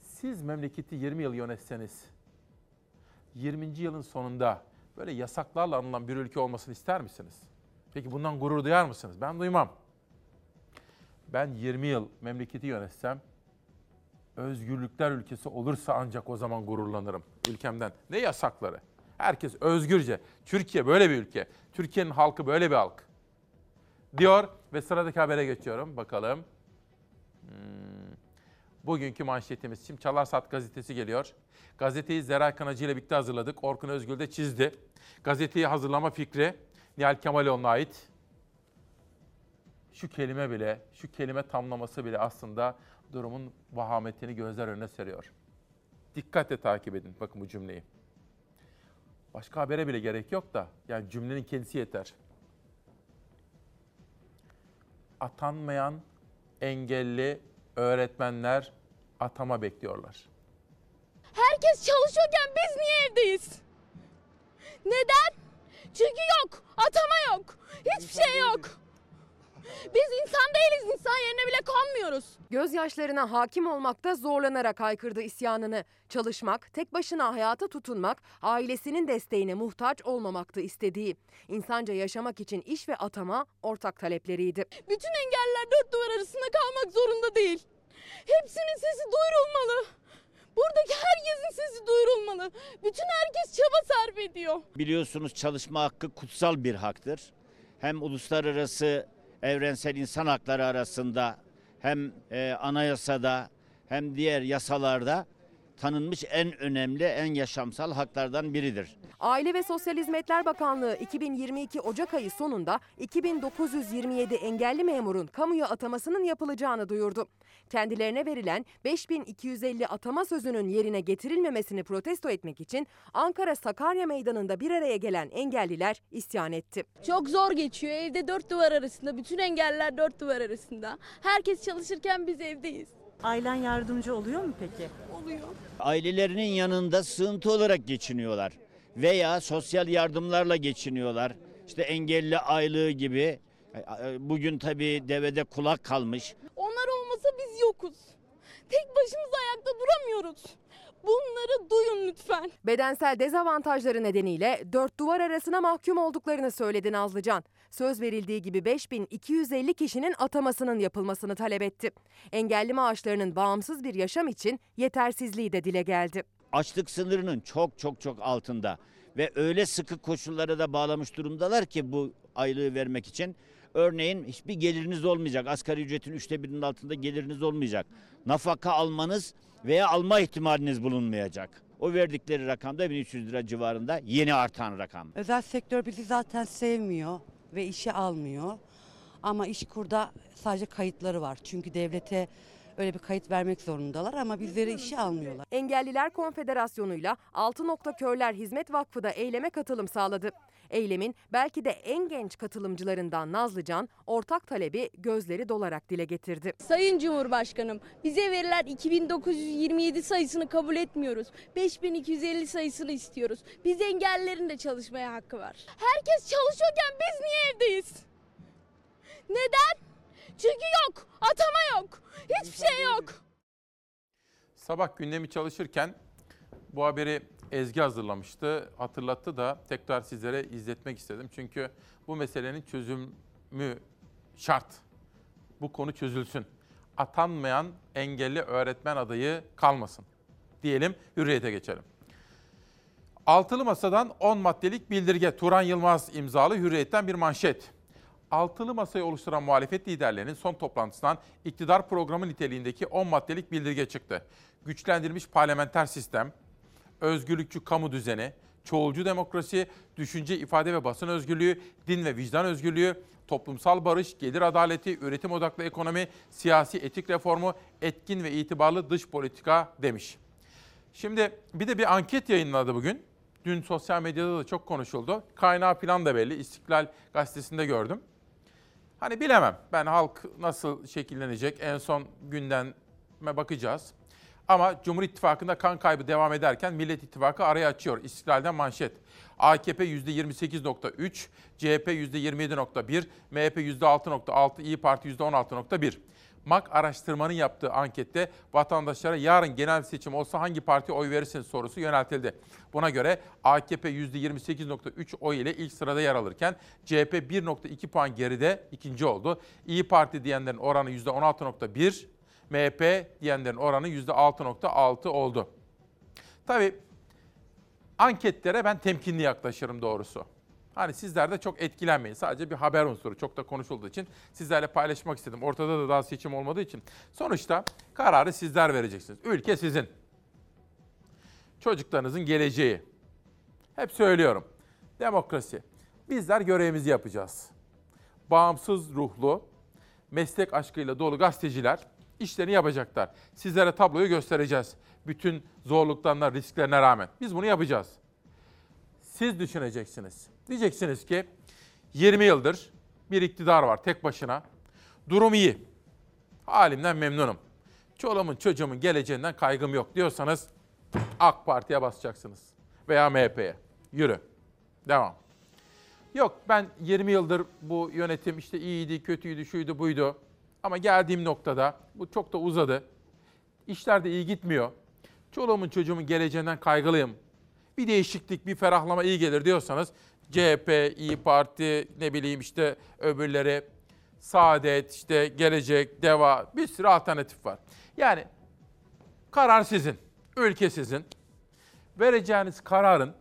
Siz 0.00 0.42
memleketi 0.42 0.94
20 0.94 1.22
yıl 1.22 1.34
yönetseniz 1.34 2.04
20. 3.34 3.78
yılın 3.78 4.00
sonunda 4.00 4.62
böyle 4.96 5.12
yasaklarla 5.12 5.76
anılan 5.76 6.08
bir 6.08 6.16
ülke 6.16 6.40
olmasını 6.40 6.72
ister 6.72 7.00
misiniz? 7.00 7.42
Peki 7.94 8.12
bundan 8.12 8.38
gurur 8.38 8.64
duyar 8.64 8.84
mısınız? 8.84 9.20
Ben 9.20 9.40
duymam. 9.40 9.72
Ben 11.32 11.54
20 11.54 11.86
yıl 11.86 12.08
memleketi 12.20 12.66
yönetsem 12.66 13.20
özgürlükler 14.36 15.10
ülkesi 15.10 15.48
olursa 15.48 15.94
ancak 15.94 16.30
o 16.30 16.36
zaman 16.36 16.66
gururlanırım 16.66 17.22
ülkemden. 17.48 17.92
Ne 18.10 18.18
yasakları? 18.18 18.80
Herkes 19.18 19.54
özgürce. 19.60 20.20
Türkiye 20.46 20.86
böyle 20.86 21.10
bir 21.10 21.16
ülke. 21.16 21.48
Türkiye'nin 21.72 22.10
halkı 22.10 22.46
böyle 22.46 22.70
bir 22.70 22.76
halk. 22.76 23.06
Diyor 24.18 24.48
ve 24.72 24.82
sıradaki 24.82 25.20
habere 25.20 25.46
geçiyorum. 25.46 25.96
Bakalım. 25.96 26.44
Hmm. 27.40 27.91
Bugünkü 28.84 29.24
manşetimiz. 29.24 29.86
Şimdi 29.86 30.00
Çalarsat 30.00 30.50
gazetesi 30.50 30.94
geliyor. 30.94 31.32
Gazeteyi 31.78 32.22
Zeray 32.22 32.54
Kanacı 32.54 32.84
ile 32.84 32.96
birlikte 32.96 33.14
hazırladık. 33.14 33.64
Orkun 33.64 33.88
Özgül 33.88 34.18
de 34.18 34.30
çizdi. 34.30 34.74
Gazeteyi 35.24 35.66
hazırlama 35.66 36.10
fikri 36.10 36.56
Nihal 36.98 37.20
Kemaloğlu'na 37.20 37.68
ait. 37.68 38.08
Şu 39.92 40.08
kelime 40.08 40.50
bile, 40.50 40.82
şu 40.94 41.10
kelime 41.10 41.42
tamlaması 41.42 42.04
bile 42.04 42.18
aslında 42.18 42.76
durumun 43.12 43.52
vahametini 43.72 44.34
gözler 44.34 44.68
önüne 44.68 44.88
seriyor. 44.88 45.32
Dikkatle 46.16 46.56
takip 46.56 46.94
edin 46.94 47.16
bakın 47.20 47.40
bu 47.40 47.48
cümleyi. 47.48 47.82
Başka 49.34 49.60
habere 49.60 49.86
bile 49.86 50.00
gerek 50.00 50.32
yok 50.32 50.54
da 50.54 50.68
yani 50.88 51.10
cümlenin 51.10 51.44
kendisi 51.44 51.78
yeter. 51.78 52.14
Atanmayan 55.20 56.00
engelli 56.60 57.40
öğretmenler 57.76 58.72
atama 59.20 59.62
bekliyorlar. 59.62 60.16
Herkes 61.32 61.86
çalışıyorken 61.86 62.54
biz 62.56 62.76
niye 62.76 63.08
evdeyiz? 63.10 63.52
Neden? 64.84 65.42
Çünkü 65.94 66.20
yok. 66.42 66.62
Atama 66.76 67.36
yok. 67.36 67.58
Hiçbir 67.78 68.22
şey 68.22 68.40
yok. 68.40 68.60
Biz 69.94 70.08
insan 70.22 70.48
değiliz. 70.54 70.94
insan 70.94 71.16
yerine 71.16 71.46
bile 71.48 71.60
konmuyoruz. 71.66 72.24
Gözyaşlarına 72.50 73.32
hakim 73.32 73.66
olmakta 73.66 74.14
zorlanarak 74.14 74.80
haykırdı 74.80 75.20
isyanını. 75.22 75.84
Çalışmak, 76.12 76.72
tek 76.72 76.92
başına 76.94 77.32
hayata 77.32 77.68
tutunmak, 77.68 78.22
ailesinin 78.42 79.08
desteğine 79.08 79.54
muhtaç 79.54 80.02
olmamaktı 80.02 80.60
istediği. 80.60 81.16
İnsanca 81.48 81.94
yaşamak 81.94 82.40
için 82.40 82.60
iş 82.60 82.88
ve 82.88 82.96
atama 82.96 83.46
ortak 83.62 83.98
talepleriydi. 84.00 84.64
Bütün 84.88 85.08
engelliler 85.08 85.66
dört 85.72 85.92
duvar 85.92 86.16
arasında 86.16 86.42
kalmak 86.52 86.92
zorunda 86.94 87.34
değil. 87.34 87.66
Hepsinin 88.26 88.76
sesi 88.76 89.04
duyurulmalı. 89.04 89.86
Buradaki 90.56 90.94
herkesin 90.94 91.62
sesi 91.62 91.86
duyurulmalı. 91.86 92.50
Bütün 92.84 93.04
herkes 93.20 93.56
çaba 93.56 93.94
sarf 93.94 94.18
ediyor. 94.18 94.56
Biliyorsunuz 94.78 95.34
çalışma 95.34 95.82
hakkı 95.82 96.08
kutsal 96.08 96.64
bir 96.64 96.74
haktır. 96.74 97.32
Hem 97.80 98.02
uluslararası 98.02 99.08
evrensel 99.42 99.96
insan 99.96 100.26
hakları 100.26 100.64
arasında 100.64 101.38
hem 101.80 102.12
e, 102.30 102.52
anayasada 102.60 103.50
hem 103.88 104.16
diğer 104.16 104.42
yasalarda 104.42 105.26
tanınmış 105.82 106.24
en 106.30 106.58
önemli, 106.58 107.04
en 107.04 107.34
yaşamsal 107.34 107.92
haklardan 107.92 108.54
biridir. 108.54 108.96
Aile 109.20 109.54
ve 109.54 109.62
Sosyal 109.62 109.96
Hizmetler 109.96 110.44
Bakanlığı 110.44 110.96
2022 111.00 111.80
Ocak 111.80 112.14
ayı 112.14 112.30
sonunda 112.30 112.80
2927 112.98 114.34
engelli 114.34 114.84
memurun 114.84 115.26
kamuya 115.26 115.66
atamasının 115.66 116.24
yapılacağını 116.24 116.88
duyurdu. 116.88 117.28
Kendilerine 117.70 118.26
verilen 118.26 118.66
5250 118.84 119.86
atama 119.86 120.24
sözünün 120.24 120.68
yerine 120.68 121.00
getirilmemesini 121.00 121.82
protesto 121.82 122.30
etmek 122.30 122.60
için 122.60 122.86
Ankara 123.14 123.56
Sakarya 123.56 124.06
Meydanı'nda 124.06 124.60
bir 124.60 124.70
araya 124.70 124.96
gelen 124.96 125.30
engelliler 125.30 126.02
isyan 126.10 126.52
etti. 126.52 126.84
Çok 127.06 127.28
zor 127.28 127.50
geçiyor. 127.52 127.92
Evde 127.92 128.28
dört 128.28 128.50
duvar 128.50 128.72
arasında. 128.72 129.16
Bütün 129.16 129.38
engelliler 129.38 129.96
dört 129.96 130.20
duvar 130.20 130.40
arasında. 130.40 130.98
Herkes 131.22 131.64
çalışırken 131.64 132.26
biz 132.26 132.40
evdeyiz. 132.40 133.01
Ailen 133.22 133.54
yardımcı 133.54 134.14
oluyor 134.16 134.42
mu 134.44 134.52
peki? 134.60 134.88
Oluyor. 135.22 135.48
Ailelerinin 135.80 136.42
yanında 136.42 137.04
sığıntı 137.04 137.50
olarak 137.50 137.86
geçiniyorlar 137.86 138.52
veya 138.96 139.40
sosyal 139.40 139.88
yardımlarla 139.88 140.56
geçiniyorlar. 140.56 141.32
İşte 141.66 141.82
engelli 141.82 142.38
aylığı 142.38 142.90
gibi. 142.90 143.40
Bugün 144.18 144.58
tabii 144.58 145.02
devede 145.08 145.44
kulak 145.44 145.84
kalmış. 145.84 146.34
Onlar 146.56 146.88
olmasa 147.00 147.28
biz 147.38 147.60
yokuz. 147.60 147.94
Tek 148.70 148.88
başımıza 148.96 149.36
ayakta 149.48 149.70
duramıyoruz. 149.80 150.44
Bunları 151.04 151.70
duyun 151.70 152.08
lütfen. 152.08 152.50
Bedensel 152.66 153.18
dezavantajları 153.18 154.02
nedeniyle 154.02 154.62
dört 154.72 154.98
duvar 154.98 155.20
arasına 155.20 155.60
mahkum 155.60 155.98
olduklarını 155.98 156.50
söyledi 156.50 156.92
Nazlıcan. 156.92 157.44
Söz 157.72 158.00
verildiği 158.00 158.42
gibi 158.42 158.64
5250 158.64 159.74
kişinin 159.74 160.14
atamasının 160.18 160.78
yapılmasını 160.78 161.34
talep 161.34 161.62
etti. 161.62 161.90
Engelli 162.32 162.72
maaşlarının 162.72 163.36
bağımsız 163.36 163.84
bir 163.84 163.94
yaşam 163.94 164.28
için 164.28 164.60
yetersizliği 164.76 165.52
de 165.52 165.64
dile 165.64 165.82
geldi. 165.82 166.22
Açlık 166.52 166.90
sınırının 166.90 167.40
çok 167.40 167.78
çok 167.78 168.00
çok 168.00 168.18
altında 168.20 168.78
ve 169.16 169.30
öyle 169.34 169.66
sıkı 169.66 169.98
koşullara 169.98 170.58
da 170.58 170.72
bağlamış 170.72 171.16
durumdalar 171.16 171.66
ki 171.66 171.92
bu 171.92 172.12
aylığı 172.34 172.74
vermek 172.74 173.06
için. 173.06 173.36
Örneğin 173.74 174.24
hiçbir 174.24 174.54
geliriniz 174.54 175.04
olmayacak. 175.04 175.46
Asgari 175.46 175.82
ücretin 175.82 176.12
üçte 176.12 176.42
birinin 176.42 176.62
altında 176.62 176.94
geliriniz 176.94 177.42
olmayacak. 177.42 177.86
Nafaka 178.26 178.70
almanız 178.72 179.34
veya 179.64 179.88
alma 179.88 180.20
ihtimaliniz 180.20 180.82
bulunmayacak. 180.82 181.62
O 181.80 181.92
verdikleri 181.92 182.46
rakam 182.46 182.78
da 182.78 182.90
1300 182.90 183.28
lira 183.28 183.46
civarında 183.46 184.00
yeni 184.04 184.34
artan 184.34 184.78
rakam. 184.78 185.08
Özel 185.14 185.42
sektör 185.42 185.86
bizi 185.86 186.04
zaten 186.04 186.44
sevmiyor 186.44 187.20
ve 187.54 187.66
işe 187.66 187.92
almıyor. 187.92 188.58
Ama 189.22 189.46
İşkur'da 189.46 190.12
sadece 190.34 190.66
kayıtları 190.66 191.20
var. 191.20 191.38
Çünkü 191.44 191.74
devlete 191.74 192.28
öyle 192.78 192.94
bir 192.94 192.98
kayıt 192.98 193.30
vermek 193.30 193.60
zorundalar 193.60 194.14
ama 194.14 194.40
bizleri 194.40 194.72
işe 194.72 194.98
almıyorlar. 194.98 195.46
Engelliler 195.52 196.10
Konfederasyonu'yla 196.10 197.16
Altı 197.34 197.66
Nokta 197.66 197.96
Körler 197.96 198.34
Hizmet 198.34 198.72
Vakfı 198.72 199.02
da 199.02 199.10
eyleme 199.10 199.50
katılım 199.50 199.88
sağladı. 199.88 200.30
Eylemin 200.70 201.14
belki 201.32 201.64
de 201.64 201.70
en 201.70 202.08
genç 202.08 202.38
katılımcılarından 202.38 203.32
Nazlıcan 203.32 203.88
ortak 204.06 204.46
talebi 204.46 204.90
gözleri 204.98 205.48
dolarak 205.48 205.88
dile 205.90 206.04
getirdi. 206.04 206.52
Sayın 206.58 206.98
Cumhurbaşkanım, 206.98 207.80
bize 208.04 208.30
verilen 208.30 208.66
2927 208.66 210.02
sayısını 210.02 210.48
kabul 210.48 210.76
etmiyoruz. 210.76 211.28
5250 211.56 212.46
sayısını 212.46 212.92
istiyoruz. 212.92 213.38
Biz 213.64 213.80
engellilerin 213.80 214.48
de 214.48 214.56
çalışmaya 214.56 215.12
hakkı 215.12 215.38
var. 215.38 215.56
Herkes 215.66 216.30
çalışıyorken 216.30 216.98
biz 217.00 217.20
niye 217.20 217.54
evdeyiz? 217.54 217.92
Neden? 219.30 219.91
Çünkü 220.42 220.64
yok, 220.86 221.06
atama 221.20 221.80
yok, 221.80 222.02
hiçbir 222.28 222.66
şey 222.66 222.84
yok. 222.84 223.14
Sabah 224.54 224.96
gündemi 224.96 225.30
çalışırken 225.30 225.94
bu 226.72 226.84
haberi 226.84 227.22
Ezgi 227.52 227.80
hazırlamıştı, 227.80 228.70
hatırlattı 228.78 229.36
da 229.36 229.60
tekrar 229.68 230.00
sizlere 230.00 230.44
izletmek 230.44 230.98
istedim. 230.98 231.30
Çünkü 231.34 231.70
bu 232.06 232.16
meselenin 232.16 232.62
çözümü 232.62 233.78
şart. 234.36 234.66
Bu 235.60 235.72
konu 235.72 235.92
çözülsün. 235.92 236.46
Atanmayan 236.96 237.66
engelli 237.94 238.40
öğretmen 238.40 238.96
adayı 238.96 239.44
kalmasın. 239.56 240.04
Diyelim 240.62 240.94
hürriyete 241.16 241.50
geçelim. 241.50 241.82
Altılı 243.26 243.64
Masa'dan 243.64 244.14
10 244.20 244.38
maddelik 244.38 244.90
bildirge 244.90 245.36
Turan 245.36 245.62
Yılmaz 245.62 246.16
imzalı 246.16 246.56
hürriyetten 246.56 247.08
bir 247.08 247.14
manşet. 247.14 247.70
Altılı 248.32 248.74
Masa'yı 248.74 249.04
oluşturan 249.04 249.42
muhalefet 249.42 249.88
liderlerinin 249.88 250.34
son 250.34 250.54
toplantısından 250.54 251.18
iktidar 251.44 251.88
programı 251.88 252.28
niteliğindeki 252.28 252.86
10 252.86 253.06
maddelik 253.06 253.52
bildirge 253.52 253.88
çıktı. 253.88 254.26
Güçlendirilmiş 254.64 255.28
parlamenter 255.28 255.86
sistem, 255.86 256.32
özgürlükçü 257.00 257.64
kamu 257.64 257.92
düzeni, 257.92 258.32
çoğulcu 258.64 259.04
demokrasi, 259.04 259.66
düşünce, 259.96 260.38
ifade 260.38 260.72
ve 260.74 260.84
basın 260.84 261.08
özgürlüğü, 261.08 261.60
din 261.88 262.04
ve 262.04 262.16
vicdan 262.16 262.46
özgürlüğü, 262.46 263.02
toplumsal 263.28 263.84
barış, 263.84 264.18
gelir 264.18 264.42
adaleti, 264.42 264.98
üretim 264.98 265.32
odaklı 265.32 265.64
ekonomi, 265.64 266.08
siyasi 266.30 266.78
etik 266.78 267.10
reformu, 267.10 267.54
etkin 267.82 268.24
ve 268.24 268.32
itibarlı 268.32 268.90
dış 268.90 269.08
politika 269.08 269.72
demiş. 269.82 270.18
Şimdi 270.94 271.38
bir 271.54 271.68
de 271.68 271.78
bir 271.78 271.96
anket 271.96 272.28
yayınladı 272.28 272.74
bugün. 272.74 273.02
Dün 273.44 273.62
sosyal 273.62 274.02
medyada 274.02 274.38
da 274.38 274.46
çok 274.46 274.66
konuşuldu. 274.66 275.22
Kaynağı 275.34 275.80
falan 275.80 276.06
da 276.06 276.14
belli. 276.14 276.34
İstiklal 276.34 276.86
gazetesinde 277.12 277.66
gördüm. 277.66 278.00
Hani 279.02 279.20
bilemem. 279.20 279.56
Ben 279.72 279.86
halk 279.86 280.22
nasıl 280.38 280.86
şekillenecek 280.86 281.56
en 281.60 281.78
son 281.78 282.04
gündeme 282.22 282.72
bakacağız. 283.36 283.92
Ama 284.48 284.82
Cumhur 284.84 285.02
İttifakı'nda 285.02 285.54
kan 285.58 285.78
kaybı 285.78 286.08
devam 286.08 286.32
ederken 286.32 286.74
Millet 286.74 287.02
İttifakı 287.02 287.44
araya 287.44 287.68
açıyor. 287.68 288.04
İstiklal'den 288.04 288.54
manşet. 288.54 288.92
AKP 289.38 289.84
%28.3, 289.84 291.26
CHP 291.58 291.88
%27.1, 291.88 293.04
MHP 293.30 293.56
%6.6, 293.56 294.62
İyi 294.62 294.76
Parti 294.76 295.08
%16.1. 295.08 295.98
MAK 296.44 296.68
araştırmanın 296.70 297.32
yaptığı 297.32 297.72
ankette 297.72 298.30
vatandaşlara 298.52 299.16
yarın 299.16 299.56
genel 299.56 299.82
seçim 299.82 300.14
olsa 300.14 300.40
hangi 300.40 300.60
partiye 300.60 300.98
oy 300.98 301.10
verirsiniz 301.10 301.46
sorusu 301.46 301.80
yöneltildi. 301.80 302.34
Buna 302.72 302.90
göre 302.90 303.20
AKP 303.44 303.90
%28.3 303.90 305.16
oy 305.20 305.40
ile 305.40 305.54
ilk 305.54 305.72
sırada 305.72 306.00
yer 306.00 306.14
alırken 306.14 306.56
CHP 306.84 307.14
1.2 307.14 307.86
puan 307.86 308.14
geride 308.14 308.68
ikinci 308.72 309.06
oldu. 309.06 309.40
İyi 309.66 309.88
Parti 309.88 310.24
diyenlerin 310.24 310.58
oranı 310.58 310.90
%16.1, 310.90 312.06
MHP 312.50 313.06
diyenlerin 313.20 313.56
oranı 313.56 313.88
%6.6 313.88 315.08
oldu. 315.08 315.48
Tabii 316.46 316.74
anketlere 317.98 318.64
ben 318.64 318.78
temkinli 318.78 319.22
yaklaşırım 319.22 319.82
doğrusu. 319.82 320.24
Hani 320.74 320.94
sizler 320.94 321.30
de 321.30 321.38
çok 321.38 321.62
etkilenmeyin. 321.62 322.14
Sadece 322.14 322.50
bir 322.50 322.54
haber 322.54 322.84
unsuru 322.84 323.16
çok 323.16 323.36
da 323.36 323.42
konuşulduğu 323.42 323.88
için 323.88 324.08
sizlerle 324.32 324.66
paylaşmak 324.66 325.18
istedim. 325.18 325.42
Ortada 325.42 325.78
da 325.78 325.88
daha 325.88 326.02
seçim 326.02 326.34
olmadığı 326.34 326.60
için. 326.60 326.82
Sonuçta 327.12 327.64
kararı 327.94 328.32
sizler 328.32 328.74
vereceksiniz. 328.74 329.18
Ülke 329.24 329.56
sizin. 329.56 329.88
Çocuklarınızın 331.60 332.20
geleceği. 332.20 332.82
Hep 333.76 333.92
söylüyorum. 333.92 334.44
Demokrasi. 335.00 335.62
Bizler 336.10 336.40
görevimizi 336.40 336.90
yapacağız. 336.90 337.50
Bağımsız 338.30 338.94
ruhlu, 338.94 339.42
meslek 340.10 340.54
aşkıyla 340.54 340.98
dolu 340.98 341.18
gazeteciler 341.18 341.78
işlerini 342.20 342.52
yapacaklar. 342.52 343.10
Sizlere 343.34 343.72
tabloyu 343.72 344.08
göstereceğiz. 344.08 344.74
Bütün 345.06 345.46
zorluklarına, 345.66 346.32
risklerine 346.32 346.80
rağmen. 346.80 347.08
Biz 347.20 347.34
bunu 347.34 347.46
yapacağız. 347.46 347.88
Siz 349.02 349.40
düşüneceksiniz. 349.40 350.31
Diyeceksiniz 350.48 351.06
ki 351.06 351.24
20 351.94 352.24
yıldır 352.24 352.70
bir 353.10 353.22
iktidar 353.22 353.62
var 353.62 353.82
tek 353.82 354.04
başına. 354.04 354.42
Durum 355.08 355.34
iyi. 355.34 355.58
Halimden 356.46 356.96
memnunum. 356.96 357.36
Çoluğumun 357.98 358.36
çocuğumun 358.36 358.80
geleceğinden 358.80 359.36
kaygım 359.36 359.74
yok 359.74 359.94
diyorsanız 359.94 360.48
AK 361.20 361.46
Parti'ye 361.46 361.82
basacaksınız. 361.82 362.40
Veya 362.88 363.10
MHP'ye. 363.10 363.56
Yürü. 363.92 364.20
Devam. 364.88 365.14
Yok 366.14 366.40
ben 366.48 366.66
20 366.80 367.12
yıldır 367.12 367.42
bu 367.62 367.90
yönetim 367.94 368.38
işte 368.38 368.60
iyiydi, 368.60 369.02
kötüydü, 369.02 369.46
şuydu, 369.46 369.78
buydu. 369.78 370.16
Ama 370.62 370.78
geldiğim 370.78 371.24
noktada 371.24 371.76
bu 371.94 372.10
çok 372.10 372.32
da 372.32 372.38
uzadı. 372.38 372.84
İşler 373.66 374.04
de 374.04 374.10
iyi 374.10 374.26
gitmiyor. 374.26 374.70
Çoluğumun 375.32 375.68
çocuğumun 375.68 376.06
geleceğinden 376.06 376.60
kaygılıyım. 376.60 377.16
Bir 377.78 377.88
değişiklik, 377.88 378.46
bir 378.46 378.54
ferahlama 378.54 379.02
iyi 379.02 379.18
gelir 379.18 379.44
diyorsanız 379.44 379.92
CHP, 380.32 380.98
İyi 380.98 381.16
Parti, 381.16 381.88
ne 381.98 382.12
bileyim 382.12 382.40
işte 382.40 382.76
öbürleri, 382.98 383.64
Saadet, 384.18 384.92
işte 384.92 385.28
Gelecek, 385.28 386.02
Deva 386.02 386.52
bir 386.56 386.66
sürü 386.66 386.88
alternatif 386.88 387.46
var. 387.46 387.58
Yani 387.96 388.24
karar 389.30 389.62
sizin, 389.62 389.98
ülke 390.36 390.70
sizin. 390.70 391.04
Vereceğiniz 392.00 392.60
kararın 392.60 393.14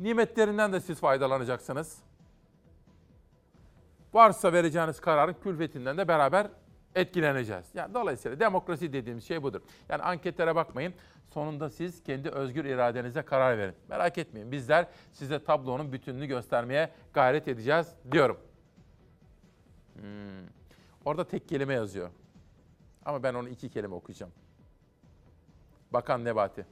nimetlerinden 0.00 0.72
de 0.72 0.80
siz 0.80 1.00
faydalanacaksınız. 1.00 1.98
Varsa 4.14 4.52
vereceğiniz 4.52 5.00
kararın 5.00 5.34
külfetinden 5.42 5.98
de 5.98 6.08
beraber 6.08 6.46
etkileneceğiz. 6.96 7.66
Yani 7.74 7.94
dolayısıyla 7.94 8.40
demokrasi 8.40 8.92
dediğimiz 8.92 9.24
şey 9.24 9.42
budur. 9.42 9.60
Yani 9.88 10.02
anketlere 10.02 10.54
bakmayın. 10.54 10.94
Sonunda 11.34 11.70
siz 11.70 12.02
kendi 12.02 12.28
özgür 12.28 12.64
iradenize 12.64 13.22
karar 13.22 13.58
verin. 13.58 13.74
Merak 13.88 14.18
etmeyin. 14.18 14.52
Bizler 14.52 14.86
size 15.12 15.44
tablonun 15.44 15.92
bütününü 15.92 16.26
göstermeye 16.26 16.90
gayret 17.12 17.48
edeceğiz 17.48 17.86
diyorum. 18.12 18.38
Hmm. 19.94 20.46
Orada 21.04 21.24
tek 21.28 21.48
kelime 21.48 21.74
yazıyor. 21.74 22.10
Ama 23.04 23.22
ben 23.22 23.34
onu 23.34 23.48
iki 23.48 23.68
kelime 23.68 23.94
okuyacağım. 23.94 24.32
Bakan 25.92 26.24
Nebati. 26.24 26.66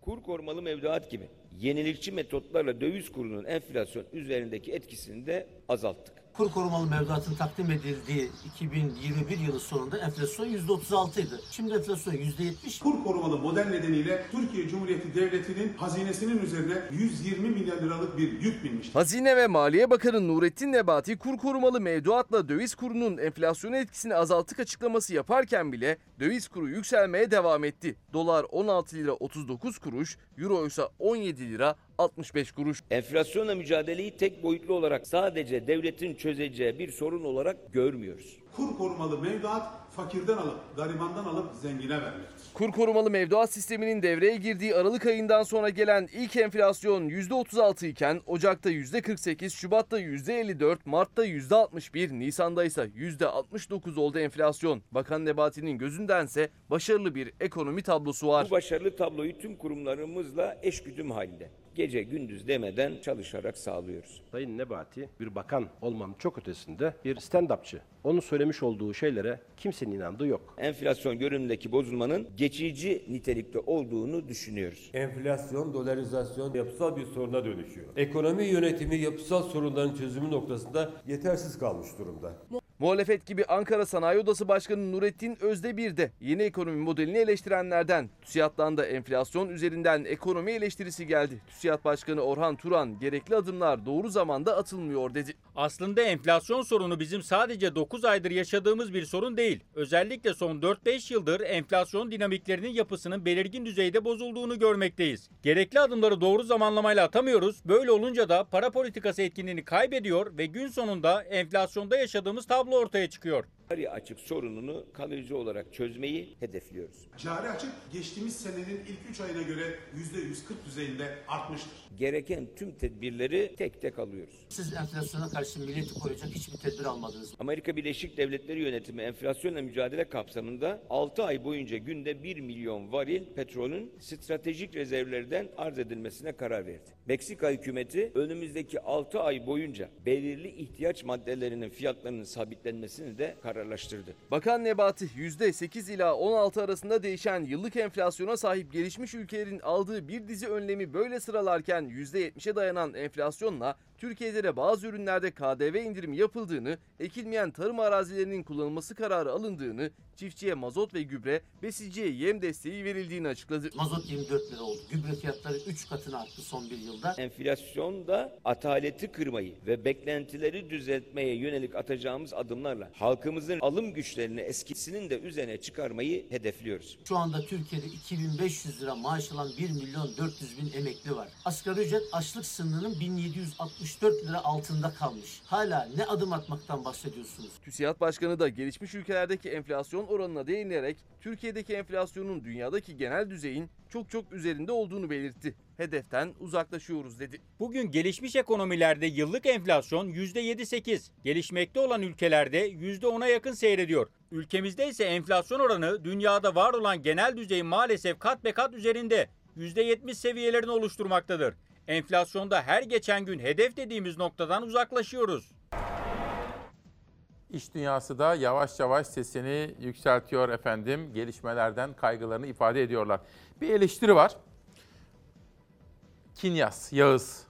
Kur 0.00 0.22
korumalı 0.22 0.62
mevduat 0.62 1.10
gibi 1.10 1.28
yenilikçi 1.58 2.12
metotlarla 2.12 2.80
döviz 2.80 3.12
kurunun 3.12 3.44
enflasyon 3.44 4.04
üzerindeki 4.12 4.72
etkisini 4.72 5.26
de 5.26 5.46
azalttık. 5.68 6.23
Kur 6.36 6.50
korumalı 6.50 6.86
mevduatın 6.90 7.34
takdim 7.34 7.70
edildiği 7.70 8.30
2021 8.46 9.38
yılı 9.38 9.60
sonunda 9.60 9.98
enflasyon 9.98 10.46
%36 10.46 11.20
idi. 11.20 11.40
Şimdi 11.50 11.74
enflasyon 11.74 12.14
%70. 12.14 12.82
Kur 12.82 13.04
korumalı 13.04 13.38
model 13.38 13.66
nedeniyle 13.66 14.26
Türkiye 14.32 14.68
Cumhuriyeti 14.68 15.14
Devleti'nin 15.14 15.72
hazinesinin 15.76 16.42
üzerine 16.42 16.74
120 16.90 17.48
milyar 17.48 17.76
liralık 17.76 18.18
bir 18.18 18.40
yük 18.40 18.64
binmiştir. 18.64 18.94
Hazine 18.94 19.36
ve 19.36 19.46
Maliye 19.46 19.90
Bakanı 19.90 20.28
Nurettin 20.28 20.72
Nebati 20.72 21.18
kur 21.18 21.38
korumalı 21.38 21.80
mevduatla 21.80 22.48
döviz 22.48 22.74
kurunun 22.74 23.18
enflasyon 23.18 23.72
etkisini 23.72 24.14
azalttık 24.14 24.60
açıklaması 24.60 25.14
yaparken 25.14 25.72
bile 25.72 25.98
döviz 26.20 26.48
kuru 26.48 26.68
yükselmeye 26.68 27.30
devam 27.30 27.64
etti. 27.64 27.96
Dolar 28.12 28.46
16 28.52 28.96
lira 28.96 29.12
39 29.12 29.78
kuruş, 29.78 30.16
euro 30.38 30.66
ise 30.66 30.82
17 30.98 31.50
lira 31.50 31.76
65 31.98 32.52
kuruş. 32.52 32.82
Enflasyonla 32.90 33.54
mücadeleyi 33.54 34.16
tek 34.16 34.42
boyutlu 34.42 34.74
olarak 34.74 35.06
sadece 35.06 35.66
devletin 35.66 36.14
çözeceği 36.14 36.78
bir 36.78 36.92
sorun 36.92 37.24
olarak 37.24 37.72
görmüyoruz. 37.72 38.36
Kur 38.56 38.78
korumalı 38.78 39.18
mevduat 39.18 39.84
fakirden 39.96 40.36
alıp, 40.36 40.76
garibandan 40.76 41.24
alıp 41.24 41.54
zengine 41.54 42.02
vermektir. 42.02 42.44
Kur 42.54 42.72
korumalı 42.72 43.10
mevduat 43.10 43.52
sisteminin 43.52 44.02
devreye 44.02 44.36
girdiği 44.36 44.74
Aralık 44.74 45.06
ayından 45.06 45.42
sonra 45.42 45.68
gelen 45.68 46.08
ilk 46.12 46.36
enflasyon 46.36 47.08
%36 47.08 47.86
iken 47.86 48.20
Ocak'ta 48.26 48.70
%48, 48.70 49.50
Şubat'ta 49.50 50.00
%54, 50.00 50.78
Mart'ta 50.84 51.26
%61, 51.26 52.18
Nisan'da 52.18 52.64
ise 52.64 52.82
%69 52.82 54.00
oldu 54.00 54.18
enflasyon. 54.18 54.82
Bakan 54.92 55.24
Nebati'nin 55.24 55.78
gözündense 55.78 56.48
başarılı 56.70 57.14
bir 57.14 57.32
ekonomi 57.40 57.82
tablosu 57.82 58.28
var. 58.28 58.46
Bu 58.46 58.50
başarılı 58.50 58.96
tabloyu 58.96 59.38
tüm 59.38 59.56
kurumlarımızla 59.56 60.58
eşgüdüm 60.62 61.10
halinde 61.10 61.50
gece 61.76 62.02
gündüz 62.02 62.48
demeden 62.48 62.92
çalışarak 63.02 63.56
sağlıyoruz. 63.56 64.22
Sayın 64.32 64.58
Nebati 64.58 65.08
bir 65.20 65.34
bakan 65.34 65.68
olmanın 65.82 66.14
çok 66.18 66.38
ötesinde 66.38 66.94
bir 67.04 67.16
stand-upçı. 67.16 67.78
Onun 68.04 68.20
söylemiş 68.20 68.62
olduğu 68.62 68.94
şeylere 68.94 69.40
kimsenin 69.56 69.92
inandığı 69.92 70.26
yok. 70.26 70.54
Enflasyon 70.58 71.18
görünümdeki 71.18 71.72
bozulmanın 71.72 72.28
geçici 72.36 73.04
nitelikte 73.08 73.58
olduğunu 73.58 74.28
düşünüyoruz. 74.28 74.90
Enflasyon, 74.94 75.74
dolarizasyon 75.74 76.54
yapısal 76.54 76.96
bir 76.96 77.04
soruna 77.04 77.44
dönüşüyor. 77.44 77.86
Ekonomi 77.96 78.44
yönetimi 78.44 78.96
yapısal 78.96 79.42
sorunların 79.42 79.94
çözümü 79.94 80.30
noktasında 80.30 80.90
yetersiz 81.06 81.58
kalmış 81.58 81.88
durumda. 81.98 82.32
Muhalefet 82.78 83.26
gibi 83.26 83.44
Ankara 83.44 83.86
Sanayi 83.86 84.18
Odası 84.18 84.48
Başkanı 84.48 84.92
Nurettin 84.92 85.38
Özdebir 85.40 85.96
de 85.96 86.10
yeni 86.20 86.42
ekonomi 86.42 86.76
modelini 86.76 87.18
eleştirenlerden. 87.18 88.10
TÜSİAD'dan 88.22 88.76
da 88.76 88.86
enflasyon 88.86 89.48
üzerinden 89.48 90.04
ekonomi 90.04 90.52
eleştirisi 90.52 91.06
geldi. 91.06 91.40
TÜSİAD 91.48 91.84
Başkanı 91.84 92.20
Orhan 92.20 92.56
Turan 92.56 92.98
gerekli 92.98 93.36
adımlar 93.36 93.86
doğru 93.86 94.08
zamanda 94.08 94.56
atılmıyor 94.56 95.14
dedi. 95.14 95.34
Aslında 95.56 96.02
enflasyon 96.02 96.62
sorunu 96.62 97.00
bizim 97.00 97.22
sadece 97.22 97.74
9 97.74 98.04
aydır 98.04 98.30
yaşadığımız 98.30 98.94
bir 98.94 99.04
sorun 99.04 99.36
değil. 99.36 99.60
Özellikle 99.74 100.34
son 100.34 100.60
4-5 100.60 101.12
yıldır 101.12 101.40
enflasyon 101.40 102.10
dinamiklerinin 102.10 102.72
yapısının 102.72 103.24
belirgin 103.24 103.66
düzeyde 103.66 104.04
bozulduğunu 104.04 104.58
görmekteyiz. 104.58 105.28
Gerekli 105.42 105.80
adımları 105.80 106.20
doğru 106.20 106.42
zamanlamayla 106.42 107.04
atamıyoruz. 107.04 107.62
Böyle 107.64 107.90
olunca 107.90 108.28
da 108.28 108.44
para 108.44 108.70
politikası 108.70 109.22
etkinliğini 109.22 109.64
kaybediyor 109.64 110.38
ve 110.38 110.46
gün 110.46 110.68
sonunda 110.68 111.22
enflasyonda 111.22 111.96
yaşadığımız 111.96 112.46
tablo 112.46 112.63
ortaya 112.72 113.10
çıkıyor. 113.10 113.44
Cari 113.70 113.90
açık 113.90 114.20
sorununu 114.20 114.86
kalıcı 114.92 115.36
olarak 115.36 115.72
çözmeyi 115.74 116.36
hedefliyoruz. 116.40 116.96
Cari 117.18 117.48
açık 117.48 117.70
geçtiğimiz 117.92 118.36
senenin 118.36 118.80
ilk 118.88 119.10
3 119.10 119.20
ayına 119.20 119.42
göre 119.42 119.78
%140 119.96 120.64
düzeyinde 120.66 121.18
artmıştır. 121.28 121.70
Gereken 121.98 122.48
tüm 122.56 122.72
tedbirleri 122.72 123.54
tek 123.56 123.80
tek 123.80 123.98
alıyoruz. 123.98 124.34
Siz 124.48 124.74
enflasyona 124.74 125.28
karşı 125.28 125.60
milleti 125.60 125.94
koruyacak 125.94 126.28
hiçbir 126.30 126.58
tedbir 126.58 126.84
almadınız. 126.84 127.34
Amerika 127.40 127.76
Birleşik 127.76 128.16
Devletleri 128.16 128.60
yönetimi 128.60 129.02
enflasyonla 129.02 129.62
mücadele 129.62 130.08
kapsamında 130.08 130.82
6 130.90 131.24
ay 131.24 131.44
boyunca 131.44 131.76
günde 131.76 132.22
1 132.22 132.40
milyon 132.40 132.92
varil 132.92 133.24
petrolün 133.34 133.92
stratejik 134.00 134.74
rezervlerden 134.74 135.48
arz 135.56 135.78
edilmesine 135.78 136.32
karar 136.32 136.66
verdi. 136.66 136.90
Meksika 137.06 137.50
hükümeti 137.50 138.12
önümüzdeki 138.14 138.80
6 138.80 139.20
ay 139.20 139.46
boyunca 139.46 139.90
belirli 140.06 140.48
ihtiyaç 140.48 141.04
maddelerinin 141.04 141.70
fiyatlarının 141.70 142.24
sabitlenmesini 142.24 143.18
de 143.18 143.36
kararlaştırdı. 143.54 144.14
Bakan 144.30 144.64
Nebati 144.64 145.06
%8 145.06 145.92
ila 145.92 146.14
16 146.14 146.62
arasında 146.62 147.02
değişen 147.02 147.44
yıllık 147.44 147.76
enflasyona 147.76 148.36
sahip 148.36 148.72
gelişmiş 148.72 149.14
ülkelerin 149.14 149.60
aldığı 149.60 150.08
bir 150.08 150.28
dizi 150.28 150.48
önlemi 150.48 150.94
böyle 150.94 151.20
sıralarken 151.20 151.84
%70'e 151.84 152.56
dayanan 152.56 152.94
enflasyonla 152.94 153.76
Türkiye'de 154.04 154.44
de 154.44 154.56
bazı 154.56 154.86
ürünlerde 154.86 155.30
KDV 155.30 155.74
indirimi 155.74 156.16
yapıldığını, 156.16 156.78
ekilmeyen 157.00 157.50
tarım 157.50 157.80
arazilerinin 157.80 158.42
kullanılması 158.42 158.94
kararı 158.94 159.32
alındığını, 159.32 159.90
çiftçiye 160.16 160.54
mazot 160.54 160.94
ve 160.94 161.02
gübre, 161.02 161.42
besiciye 161.62 162.08
yem 162.08 162.42
desteği 162.42 162.84
verildiğini 162.84 163.28
açıkladı. 163.28 163.70
Mazot 163.74 164.10
24 164.10 164.52
lira 164.52 164.62
oldu. 164.62 164.80
Gübre 164.90 165.14
fiyatları 165.14 165.58
3 165.66 165.88
katına 165.88 166.18
arttı 166.18 166.42
son 166.42 166.70
bir 166.70 166.78
yılda. 166.78 167.14
Enflasyonda 167.18 168.38
ataleti 168.44 169.12
kırmayı 169.12 169.54
ve 169.66 169.84
beklentileri 169.84 170.70
düzeltmeye 170.70 171.36
yönelik 171.36 171.74
atacağımız 171.74 172.34
adımlarla 172.34 172.90
halkımızın 172.94 173.60
alım 173.60 173.94
güçlerini 173.94 174.40
eskisinin 174.40 175.10
de 175.10 175.20
üzerine 175.20 175.60
çıkarmayı 175.60 176.30
hedefliyoruz. 176.30 176.98
Şu 177.04 177.16
anda 177.16 177.40
Türkiye'de 177.40 177.86
2500 177.86 178.82
lira 178.82 178.94
maaş 178.94 179.32
alan 179.32 179.48
1 179.58 179.70
milyon 179.70 180.16
400 180.18 180.58
bin 180.58 180.72
emekli 180.80 181.16
var. 181.16 181.28
Asgari 181.44 181.80
ücret 181.80 182.02
açlık 182.12 182.46
sınırının 182.46 183.00
1764 184.02 184.24
lira 184.24 184.44
altında 184.44 184.90
kalmış. 184.90 185.40
Hala 185.46 185.88
ne 185.96 186.04
adım 186.04 186.32
atmaktan 186.32 186.84
bahsediyorsunuz? 186.84 187.50
TÜSİAD 187.64 188.00
Başkanı 188.00 188.38
da 188.38 188.48
gelişmiş 188.48 188.94
ülkelerdeki 188.94 189.50
enflasyon 189.50 190.06
oranına 190.06 190.46
değinerek 190.46 190.96
Türkiye'deki 191.20 191.74
enflasyonun 191.74 192.44
dünyadaki 192.44 192.96
genel 192.96 193.30
düzeyin 193.30 193.70
çok 193.88 194.10
çok 194.10 194.32
üzerinde 194.32 194.72
olduğunu 194.72 195.10
belirtti. 195.10 195.54
Hedeften 195.76 196.34
uzaklaşıyoruz 196.40 197.20
dedi. 197.20 197.40
Bugün 197.58 197.90
gelişmiş 197.90 198.36
ekonomilerde 198.36 199.06
yıllık 199.06 199.46
enflasyon 199.46 200.08
%7-8, 200.08 201.10
gelişmekte 201.24 201.80
olan 201.80 202.02
ülkelerde 202.02 202.70
%10'a 202.70 203.26
yakın 203.26 203.52
seyrediyor. 203.52 204.10
Ülkemizde 204.32 204.88
ise 204.88 205.04
enflasyon 205.04 205.60
oranı 205.60 206.04
dünyada 206.04 206.54
var 206.54 206.74
olan 206.74 207.02
genel 207.02 207.36
düzeyin 207.36 207.66
maalesef 207.66 208.18
kat 208.18 208.44
be 208.44 208.52
kat 208.52 208.74
üzerinde 208.74 209.28
%70 209.56 210.14
seviyelerini 210.14 210.70
oluşturmaktadır. 210.70 211.54
Enflasyonda 211.88 212.62
her 212.62 212.82
geçen 212.82 213.24
gün 213.24 213.38
hedef 213.38 213.76
dediğimiz 213.76 214.18
noktadan 214.18 214.62
uzaklaşıyoruz. 214.62 215.52
İş 217.50 217.74
dünyası 217.74 218.18
da 218.18 218.34
yavaş 218.34 218.80
yavaş 218.80 219.06
sesini 219.06 219.74
yükseltiyor 219.80 220.48
efendim. 220.48 221.14
Gelişmelerden 221.14 221.94
kaygılarını 221.94 222.46
ifade 222.46 222.82
ediyorlar. 222.82 223.20
Bir 223.60 223.70
eleştiri 223.70 224.14
var. 224.14 224.36
Kinyas, 226.34 226.92
Yağız. 226.92 227.46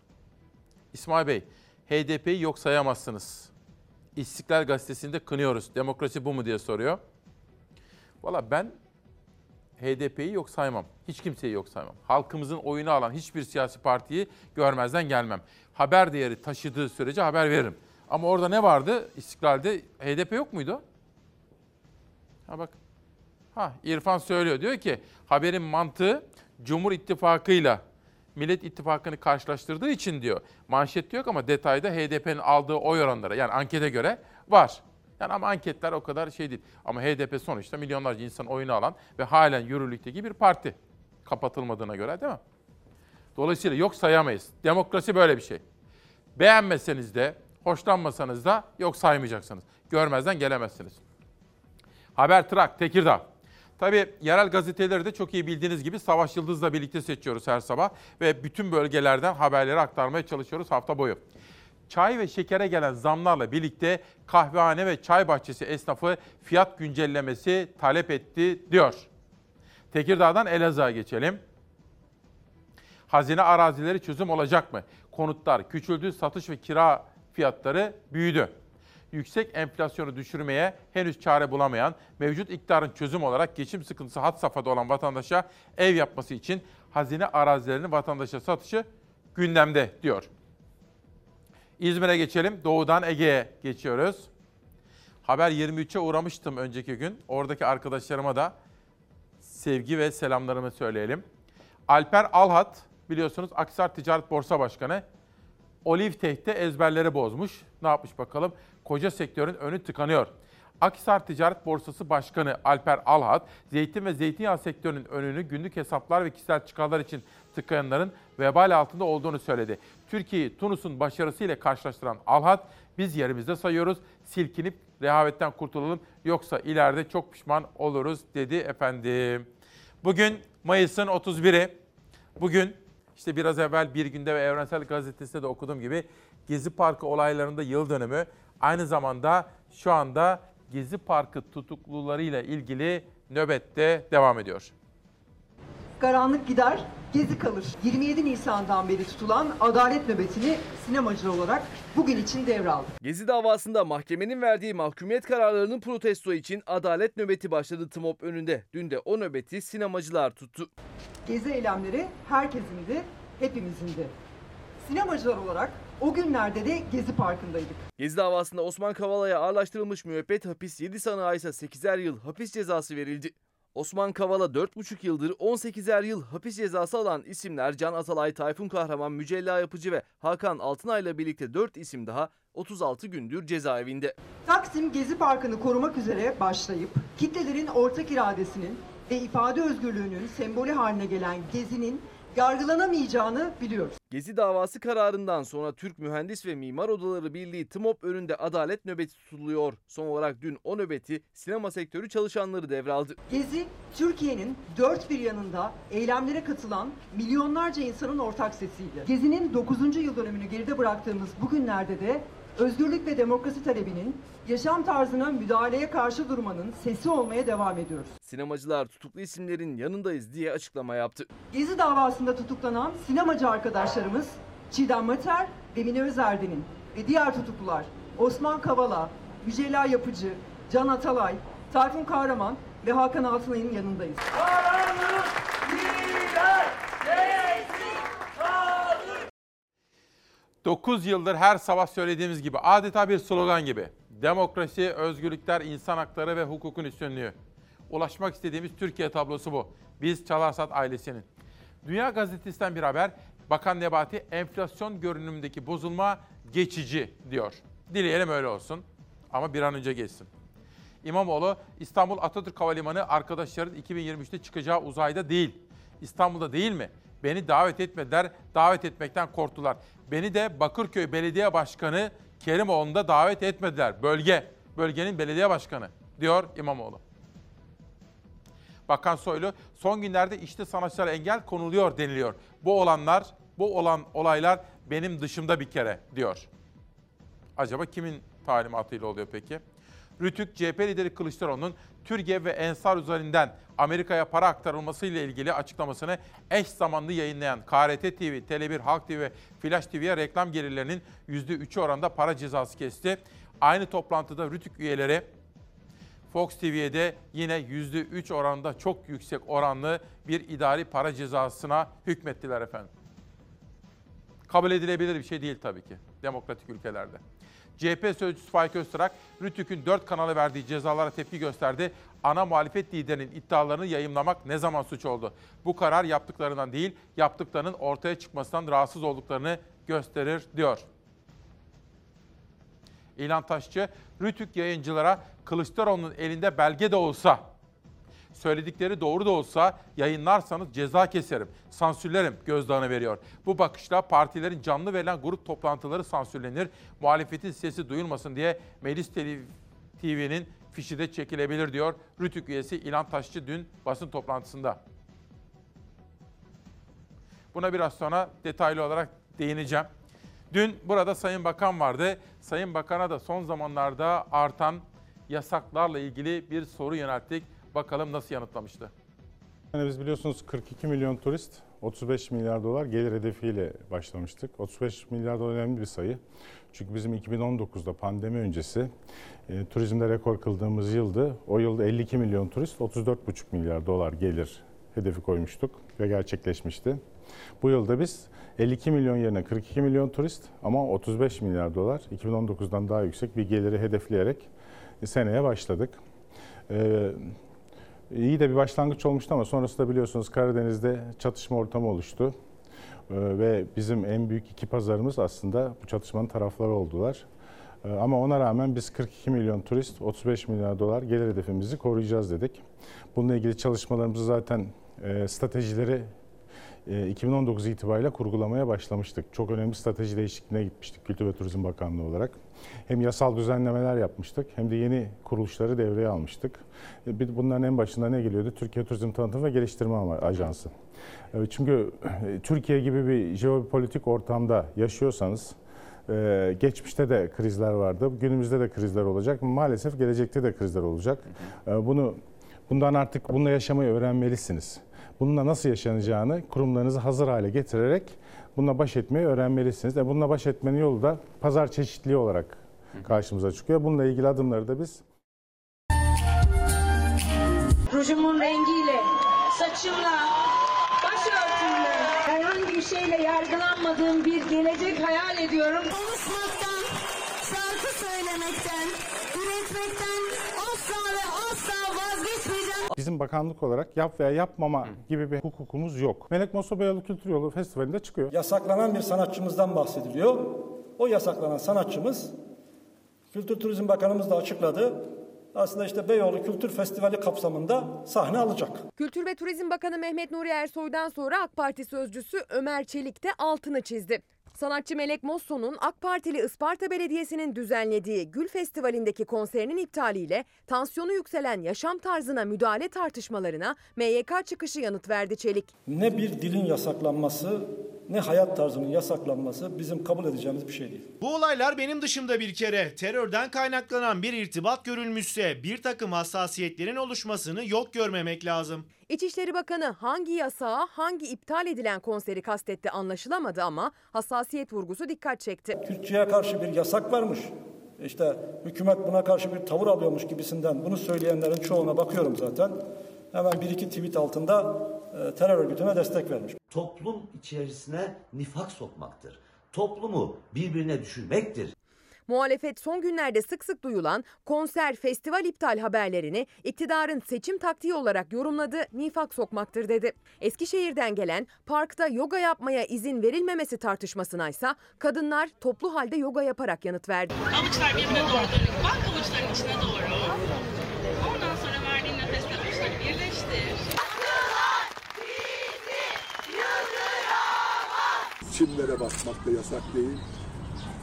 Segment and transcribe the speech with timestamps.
[0.93, 1.45] İsmail Bey,
[1.91, 3.51] HDP'yi yok sayamazsınız.
[4.16, 5.74] İstiklal Gazetesi'nde kınıyoruz.
[5.74, 6.99] Demokrasi bu mu diye soruyor.
[8.22, 8.72] Valla ben
[9.85, 10.85] HDP'yi yok saymam.
[11.09, 11.95] Hiç kimseyi yok saymam.
[12.09, 15.41] Halkımızın oyunu alan hiçbir siyasi partiyi görmezden gelmem.
[15.74, 17.76] Haber değeri taşıdığı sürece haber veririm.
[18.11, 19.11] Ama orada ne vardı?
[19.16, 20.82] İstiklal'de HDP yok muydu?
[22.47, 22.70] Ha bak.
[23.55, 24.61] Ha İrfan söylüyor.
[24.61, 26.26] Diyor ki haberin mantığı
[26.62, 27.80] Cumhur İttifakı'yla
[28.35, 30.41] Millet İttifakı'nı karşılaştırdığı için diyor.
[30.68, 34.18] Manşette yok ama detayda HDP'nin aldığı oy oranları yani ankete göre
[34.49, 34.82] var.
[35.20, 36.62] Yani ama anketler o kadar şey değil.
[36.84, 40.74] Ama HDP sonuçta milyonlarca insan oyunu alan ve halen yürürlükteki bir parti.
[41.24, 42.38] Kapatılmadığına göre değil mi?
[43.36, 44.48] Dolayısıyla yok sayamayız.
[44.64, 45.58] Demokrasi böyle bir şey.
[46.36, 47.34] Beğenmeseniz de,
[47.64, 49.64] hoşlanmasanız da yok saymayacaksınız.
[49.90, 50.92] Görmezden gelemezsiniz.
[52.14, 53.26] Haber Trak, Tekirdağ.
[53.78, 57.90] Tabii yerel gazeteleri de çok iyi bildiğiniz gibi Savaş Yıldız'la birlikte seçiyoruz her sabah.
[58.20, 61.18] Ve bütün bölgelerden haberleri aktarmaya çalışıyoruz hafta boyu.
[61.95, 68.62] Çay ve şekere gelen zamlarla birlikte kahvehane ve çay bahçesi esnafı fiyat güncellemesi talep etti
[68.70, 68.95] diyor.
[69.92, 71.38] Tekirdağ'dan Elazığ'a geçelim.
[73.07, 74.82] Hazine arazileri çözüm olacak mı?
[75.11, 78.53] Konutlar küçüldü, satış ve kira fiyatları büyüdü.
[79.12, 84.88] Yüksek enflasyonu düşürmeye henüz çare bulamayan, mevcut iktidarın çözüm olarak geçim sıkıntısı had safhada olan
[84.88, 88.84] vatandaşa ev yapması için hazine arazilerini vatandaşa satışı
[89.34, 90.28] gündemde diyor.
[91.79, 92.61] İzmir'e geçelim.
[92.64, 94.16] Doğudan Ege'ye geçiyoruz.
[95.22, 97.20] Haber 23'e uğramıştım önceki gün.
[97.29, 98.55] Oradaki arkadaşlarıma da
[99.41, 101.25] sevgi ve selamlarımı söyleyelim.
[101.89, 105.03] Alper Alhat biliyorsunuz Aksar Ticaret Borsa Başkanı.
[105.85, 107.62] Oliv Tehdit'te ezberleri bozmuş.
[107.83, 108.53] Ne yapmış bakalım?
[108.85, 110.27] Koca sektörün önü tıkanıyor.
[110.81, 116.66] Akhisar Ticaret Borsası Başkanı Alper Alhat, zeytin ve zeytinyağı sektörünün önünü günlük hesaplar ve kişisel
[116.66, 117.22] çıkarlar için
[117.55, 119.78] tıkayanların vebal altında olduğunu söyledi.
[120.11, 127.64] Türkiye'yi Tunus'un başarısıyla karşılaştıran Alhat, biz yerimizde sayıyoruz, silkinip rehavetten kurtulalım yoksa ileride çok pişman
[127.78, 129.46] oluruz dedi efendim.
[130.05, 131.78] Bugün Mayıs'ın 31'i.
[132.40, 132.76] Bugün
[133.16, 136.05] işte biraz evvel Bir Günde ve Evrensel Gazetesi'nde de okuduğum gibi
[136.48, 138.26] Gezi Parkı olaylarında yıl dönümü.
[138.61, 140.40] Aynı zamanda şu anda
[140.72, 144.72] Gezi Parkı tutuklularıyla ilgili nöbette devam ediyor.
[146.05, 147.64] Karanlık gider, gezi kalır.
[147.84, 151.62] 27 Nisan'dan beri tutulan adalet nöbetini sinemacı olarak
[151.96, 152.86] bugün için devraldı.
[153.02, 158.64] Gezi davasında mahkemenin verdiği mahkumiyet kararlarının protesto için adalet nöbeti başladı TMOP önünde.
[158.74, 160.70] Dün de o nöbeti sinemacılar tuttu.
[161.26, 163.02] Gezi eylemleri herkesindi,
[163.40, 164.09] hepimizindi.
[164.88, 167.76] Sinemacılar olarak o günlerde de Gezi Parkı'ndaydık.
[167.98, 173.30] Gezi davasında Osman Kavala'ya ağırlaştırılmış müebbet hapis 7 sanığa ise 8'er yıl hapis cezası verildi.
[173.75, 179.61] Osman Kavala 4,5 yıldır 18'er yıl hapis cezası alan isimler Can Atalay, Tayfun Kahraman, Mücella
[179.61, 184.14] Yapıcı ve Hakan Altınay'la birlikte 4 isim daha 36 gündür cezaevinde.
[184.47, 188.79] Taksim Gezi Parkı'nı korumak üzere başlayıp kitlelerin ortak iradesinin
[189.11, 192.01] ve ifade özgürlüğünün sembolü haline gelen Gezi'nin
[192.37, 193.95] yargılanamayacağını biliyoruz.
[194.11, 199.72] Gezi davası kararından sonra Türk Mühendis ve Mimar Odaları Birliği TMOP önünde adalet nöbeti tutuluyor.
[199.89, 203.14] Son olarak dün o nöbeti sinema sektörü çalışanları devraldı.
[203.30, 203.66] Gezi,
[203.97, 209.05] Türkiye'nin dört bir yanında eylemlere katılan milyonlarca insanın ortak sesiydi.
[209.07, 209.97] Gezi'nin 9.
[209.97, 212.22] yıl dönümünü geride bıraktığımız bu günlerde de
[212.59, 214.16] özgürlük ve demokrasi talebinin
[214.48, 218.07] yaşam tarzına müdahaleye karşı durmanın sesi olmaya devam ediyoruz.
[218.22, 221.26] Sinemacılar tutuklu isimlerin yanındayız diye açıklama yaptı.
[221.52, 224.28] Gezi davasında tutuklanan sinemacı arkadaşlarımız
[224.70, 225.46] Çiğdem Mater
[225.76, 226.64] ve Mine Özerden'in
[226.96, 227.84] ve diğer tutuklular
[228.18, 229.11] Osman Kavala,
[229.46, 230.32] Mücella Yapıcı,
[230.72, 231.34] Can Atalay,
[231.72, 234.16] Tayfun Kahraman ve Hakan Altınay'ın yanındayız.
[240.64, 243.88] 9 yıldır her sabah söylediğimiz gibi adeta bir slogan gibi.
[244.10, 247.34] Demokrasi, özgürlükler, insan hakları ve hukukun üstünlüğü.
[247.90, 249.72] Ulaşmak istediğimiz Türkiye tablosu bu.
[250.02, 251.22] Biz Çalarsat ailesinin.
[251.86, 253.10] Dünya Gazetesi'nden bir haber.
[253.50, 256.18] Bakan Nebati enflasyon görünümündeki bozulma
[256.52, 257.54] geçici diyor.
[257.94, 258.82] Dileyelim öyle olsun
[259.32, 260.28] ama bir an önce geçsin.
[261.04, 265.58] İmamoğlu İstanbul Atatürk Havalimanı arkadaşların 2023'te çıkacağı uzayda değil.
[266.00, 266.90] İstanbul'da değil mi?
[267.22, 269.76] Beni davet etmediler, davet etmekten korktular.
[270.11, 274.02] Beni de Bakırköy Belediye Başkanı Kerimoğlu'nda davet etmediler.
[274.02, 274.46] Bölge,
[274.76, 275.88] bölgenin belediye başkanı
[276.20, 277.00] diyor İmamoğlu.
[278.88, 282.34] Bakan Soylu son günlerde işte sanatçılara engel konuluyor deniliyor.
[282.64, 283.26] Bu olanlar,
[283.59, 286.48] bu olan olaylar benim dışımda bir kere diyor.
[287.57, 289.61] Acaba kimin talimatıyla oluyor peki?
[290.20, 291.74] Rütük CHP lideri Kılıçdaroğlu'nun
[292.05, 296.18] Türkiye ve Ensar üzerinden Amerika'ya para aktarılması ile ilgili açıklamasını
[296.50, 302.09] eş zamanlı yayınlayan KRT TV, Tele1, Halk TV ve Flash TV'ye reklam gelirlerinin %3'ü oranında
[302.09, 303.18] para cezası kesti.
[303.61, 305.22] Aynı toplantıda Rütük üyeleri
[306.32, 312.90] Fox TV'ye de yine %3 oranında çok yüksek oranlı bir idari para cezasına hükmettiler efendim.
[314.48, 317.16] Kabul edilebilir bir şey değil tabii ki demokratik ülkelerde.
[317.79, 319.12] CHP sözcüsü Faik Öztürk,
[319.43, 321.93] Rütük'ün 4 kanala verdiği cezalara tepki gösterdi.
[322.22, 325.33] Ana muhalefet liderinin iddialarını yayımlamak ne zaman suç oldu?
[325.64, 330.79] Bu karar yaptıklarından değil, yaptıklarının ortaya çıkmasından rahatsız olduklarını gösterir diyor.
[333.18, 333.89] İlhan Taşçı,
[334.22, 337.41] Rütük yayıncılara Kılıçdaroğlu'nun elinde belge de olsa,
[338.35, 343.18] söyledikleri doğru da olsa yayınlarsanız ceza keserim, sansürlerim gözdağını veriyor.
[343.47, 346.68] Bu bakışla partilerin canlı verilen grup toplantıları sansürlenir,
[347.01, 349.09] muhalefetin sesi duyulmasın diye Meclis
[350.01, 354.80] TV'nin fişi de çekilebilir diyor Rütük üyesi İlhan Taşçı dün basın toplantısında.
[357.55, 359.09] Buna biraz sonra detaylı olarak
[359.39, 359.87] değineceğim.
[360.53, 362.18] Dün burada Sayın Bakan vardı.
[362.41, 364.80] Sayın Bakan'a da son zamanlarda artan
[365.28, 367.45] yasaklarla ilgili bir soru yönelttik.
[367.75, 368.91] Bakalım nasıl yanıtlamıştı.
[369.75, 374.61] Yani biz biliyorsunuz 42 milyon turist 35 milyar dolar gelir hedefiyle başlamıştık.
[374.61, 376.18] 35 milyar dolar önemli bir sayı.
[376.72, 378.91] Çünkü bizim 2019'da pandemi öncesi
[379.49, 381.37] e, turizmde rekor kıldığımız yıldı.
[381.47, 384.62] O yılda 52 milyon turist 34,5 milyar dolar gelir
[384.95, 385.70] hedefi koymuştuk
[386.01, 386.97] ve gerçekleşmişti.
[387.62, 388.27] Bu yılda biz
[388.59, 393.79] 52 milyon yerine 42 milyon turist ama 35 milyar dolar 2019'dan daha yüksek bir geliri
[393.79, 394.49] hedefleyerek
[395.05, 395.91] seneye başladık.
[396.70, 397.11] Ee,
[398.11, 402.34] iyi de bir başlangıç olmuştu ama sonrasında biliyorsunuz Karadeniz'de çatışma ortamı oluştu.
[403.11, 407.26] Ee, ve bizim en büyük iki pazarımız aslında bu çatışmanın tarafları oldular.
[407.84, 412.62] Ee, ama ona rağmen biz 42 milyon turist, 35 milyar dolar gelir hedefimizi koruyacağız dedik.
[413.16, 414.66] Bununla ilgili çalışmalarımızı zaten
[415.03, 416.03] e, stratejileri
[417.11, 419.33] 2019 itibariyle kurgulamaya başlamıştık.
[419.33, 422.30] Çok önemli strateji değişikliğine gitmiştik Kültür ve Turizm Bakanlığı olarak.
[422.88, 426.61] Hem yasal düzenlemeler yapmıştık hem de yeni kuruluşları devreye almıştık.
[427.07, 428.54] Bunların en başında ne geliyordu?
[428.57, 430.68] Türkiye Turizm Tanıtım ve Geliştirme Ajansı.
[431.50, 431.91] Çünkü
[432.42, 435.57] Türkiye gibi bir jeopolitik ortamda yaşıyorsanız
[436.61, 441.18] geçmişte de krizler vardı, günümüzde de krizler olacak, maalesef gelecekte de krizler olacak.
[441.66, 442.14] Bunu
[442.70, 444.80] bundan artık bununla yaşamayı öğrenmelisiniz
[445.20, 448.03] bununla nasıl yaşanacağını kurumlarınızı hazır hale getirerek
[448.57, 449.97] bununla baş etmeyi öğrenmelisiniz.
[449.97, 452.59] E bununla baş etmenin yolu da pazar çeşitliliği olarak
[453.09, 453.85] karşımıza çıkıyor.
[453.85, 455.03] Bununla ilgili adımları da biz
[457.93, 459.01] Rujumun rengiyle,
[459.59, 460.18] saçımla,
[461.05, 461.95] başörtümle,
[462.26, 465.83] herhangi bir şeyle yargılanmadığım bir gelecek hayal ediyorum.
[465.83, 466.83] Konuşmaktan,
[467.51, 468.89] şarkı söylemekten,
[469.41, 470.22] üretmekten
[470.57, 472.63] asla ve asla vazgeçmeyeceğim.
[472.96, 476.30] Bizim bakanlık olarak yap veya yapmama gibi bir hukukumuz yok.
[476.30, 478.33] Melek Mosso Beyoğlu Kültür Yolu Festivali'nde çıkıyor.
[478.33, 480.45] Yasaklanan bir sanatçımızdan bahsediliyor.
[480.99, 482.34] O yasaklanan sanatçımız
[483.33, 484.92] Kültür Turizm Bakanımız da açıkladı.
[485.54, 488.71] Aslında işte Beyoğlu Kültür Festivali kapsamında sahne alacak.
[488.96, 493.80] Kültür ve Turizm Bakanı Mehmet Nuri Ersoy'dan sonra AK Parti sözcüsü Ömer Çelik de altını
[493.80, 494.22] çizdi.
[494.55, 501.99] Sanatçı Melek Mosso'nun AK Partili Isparta Belediyesi'nin düzenlediği Gül Festivali'ndeki konserinin iptaliyle tansiyonu yükselen yaşam
[501.99, 505.64] tarzına müdahale tartışmalarına MYK çıkışı yanıt verdi Çelik.
[505.89, 507.61] Ne bir dilin yasaklanması
[508.09, 511.03] ne hayat tarzının yasaklanması bizim kabul edeceğimiz bir şey değil.
[511.22, 517.68] Bu olaylar benim dışımda bir kere terörden kaynaklanan bir irtibat görülmüşse bir takım hassasiyetlerin oluşmasını
[517.68, 518.87] yok görmemek lazım.
[519.09, 525.79] İçişleri Bakanı hangi yasağa hangi iptal edilen konseri kastetti anlaşılamadı ama hassasiyet vurgusu dikkat çekti.
[525.87, 527.39] Türkçe'ye karşı bir yasak varmış.
[528.05, 532.72] İşte hükümet buna karşı bir tavır alıyormuş gibisinden bunu söyleyenlerin çoğuna bakıyorum zaten.
[533.33, 534.76] Hemen bir iki tweet altında
[535.14, 536.55] e, terör örgütüne destek vermiş.
[536.71, 539.39] Toplum içerisine nifak sokmaktır.
[539.72, 541.75] Toplumu birbirine düşürmektir.
[542.29, 548.76] Muhalefet son günlerde sık sık duyulan konser, festival iptal haberlerini iktidarın seçim taktiği olarak yorumladı,
[548.92, 550.13] nifak sokmaktır dedi.
[550.41, 554.68] Eskişehir'den gelen parkta yoga yapmaya izin verilmemesi tartışmasına ise
[554.99, 557.34] kadınlar toplu halde yoga yaparak yanıt verdi.
[557.61, 558.84] Avuçlar birbirine doğru dönük.
[558.84, 560.14] Bak avuçların içine doğru.
[561.34, 563.75] Ondan sonra verdiğin nefesle avuçları birleştir.
[568.59, 570.18] Çimlere basmak da yasak değil.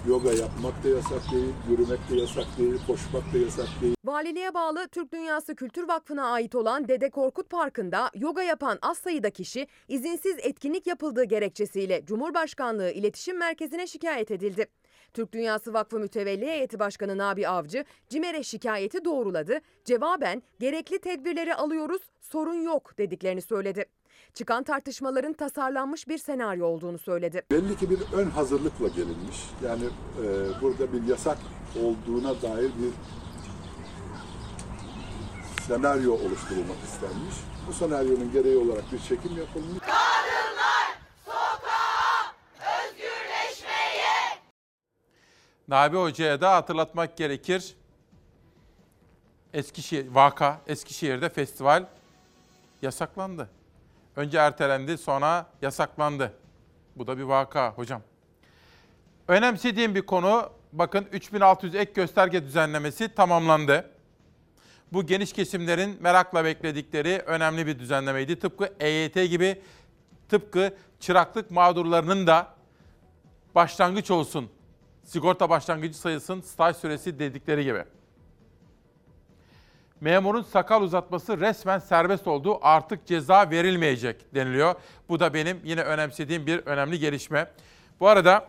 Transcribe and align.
Yoga 0.08 0.34
yapmak 0.34 0.84
da 0.84 0.90
yasak 0.90 1.32
değil, 1.32 1.54
yürümek 1.70 2.00
de 2.10 2.16
yasak 2.16 2.46
değil, 2.58 2.76
koşmak 2.88 3.34
da 3.34 3.38
yasak 3.38 3.68
değil. 3.82 3.96
Valiliğe 4.06 4.54
bağlı 4.54 4.88
Türk 4.88 5.14
Dünyası 5.14 5.56
Kültür 5.56 5.88
Vakfı'na 5.88 6.26
ait 6.26 6.56
olan 6.56 6.88
Dede 6.88 7.10
Korkut 7.10 7.50
Parkı'nda 7.50 8.12
yoga 8.16 8.44
yapan 8.44 8.80
az 8.82 8.98
sayıda 8.98 9.30
kişi 9.30 9.68
izinsiz 9.88 10.36
etkinlik 10.40 10.88
yapıldığı 10.88 11.24
gerekçesiyle 11.24 12.06
Cumhurbaşkanlığı 12.06 12.92
İletişim 12.92 13.38
Merkezi'ne 13.38 13.88
şikayet 13.88 14.32
edildi. 14.32 14.66
Türk 15.14 15.34
Dünyası 15.34 15.74
Vakfı 15.74 16.00
Mütevelli 16.00 16.46
Heyeti 16.46 16.80
Başkanı 16.80 17.18
Nabi 17.18 17.48
Avcı, 17.48 17.86
CİMER'e 18.10 18.44
şikayeti 18.44 19.06
doğruladı. 19.06 19.60
Cevaben 19.86 20.44
gerekli 20.60 21.00
tedbirleri 21.00 21.56
alıyoruz, 21.56 22.02
sorun 22.22 22.62
yok 22.62 22.98
dediklerini 22.98 23.42
söyledi. 23.42 23.86
Çıkan 24.34 24.64
tartışmaların 24.64 25.34
tasarlanmış 25.34 26.08
bir 26.08 26.18
senaryo 26.18 26.66
olduğunu 26.66 26.98
söyledi. 26.98 27.42
Belli 27.52 27.78
ki 27.78 27.90
bir 27.90 28.00
ön 28.14 28.30
hazırlıkla 28.30 28.88
gelinmiş. 28.88 29.38
Yani 29.66 29.84
e, 29.86 30.26
burada 30.62 30.94
bir 30.94 31.04
yasak 31.04 31.38
olduğuna 31.84 32.42
dair 32.42 32.72
bir 32.82 32.92
senaryo 35.68 36.14
oluşturulmak 36.14 36.78
istenmiş. 36.84 37.36
Bu 37.68 37.74
senaryonun 37.74 38.32
gereği 38.32 38.58
olarak 38.58 38.92
bir 38.92 39.00
çekim 39.00 39.38
yapılmış. 39.38 39.84
Nabi 45.68 45.98
Hoca'ya 45.98 46.42
da 46.42 46.56
hatırlatmak 46.56 47.18
gerekir. 47.18 47.76
Eskişehir, 49.54 50.08
vaka, 50.12 50.62
Eskişehir'de 50.68 51.30
festival 51.30 51.86
yasaklandı. 52.82 53.50
Önce 54.16 54.38
ertelendi, 54.38 54.98
sonra 54.98 55.46
yasaklandı. 55.62 56.34
Bu 56.96 57.08
da 57.08 57.18
bir 57.18 57.24
vaka 57.24 57.72
hocam. 57.72 58.02
Önemsediğim 59.28 59.96
bir 59.96 60.02
konu, 60.02 60.50
bakın 60.74 61.08
3600 61.12 61.76
ek 61.76 61.92
gösterge 61.96 62.44
düzenlemesi 62.44 63.16
tamamlandı. 63.16 63.92
Bu 64.94 65.06
geniş 65.06 65.34
kesimlerin 65.34 65.98
merakla 66.02 66.46
bekledikleri 66.46 67.24
önemli 67.26 67.68
bir 67.68 67.80
düzenlemeydi. 67.80 68.40
Tıpkı 68.40 68.74
EYT 68.80 69.16
gibi, 69.16 69.62
tıpkı 70.30 70.74
çıraklık 71.00 71.52
mağdurlarının 71.52 72.28
da 72.28 72.48
başlangıç 73.56 74.12
olsun, 74.12 74.50
sigorta 75.04 75.50
başlangıcı 75.50 75.98
sayısın, 75.98 76.42
staj 76.42 76.76
süresi 76.76 77.20
dedikleri 77.20 77.64
gibi. 77.64 77.84
Memurun 80.02 80.42
sakal 80.42 80.82
uzatması 80.82 81.40
resmen 81.40 81.80
serbest 81.80 82.28
oldu. 82.28 82.60
Artık 82.62 83.06
ceza 83.06 83.50
verilmeyecek 83.50 84.36
deniliyor. 84.36 84.76
Bu 85.10 85.20
da 85.20 85.34
benim 85.34 85.60
yine 85.64 85.82
önemsediğim 85.82 86.48
bir 86.48 86.60
önemli 86.66 87.00
gelişme. 87.00 87.52
Bu 88.00 88.08
arada 88.08 88.46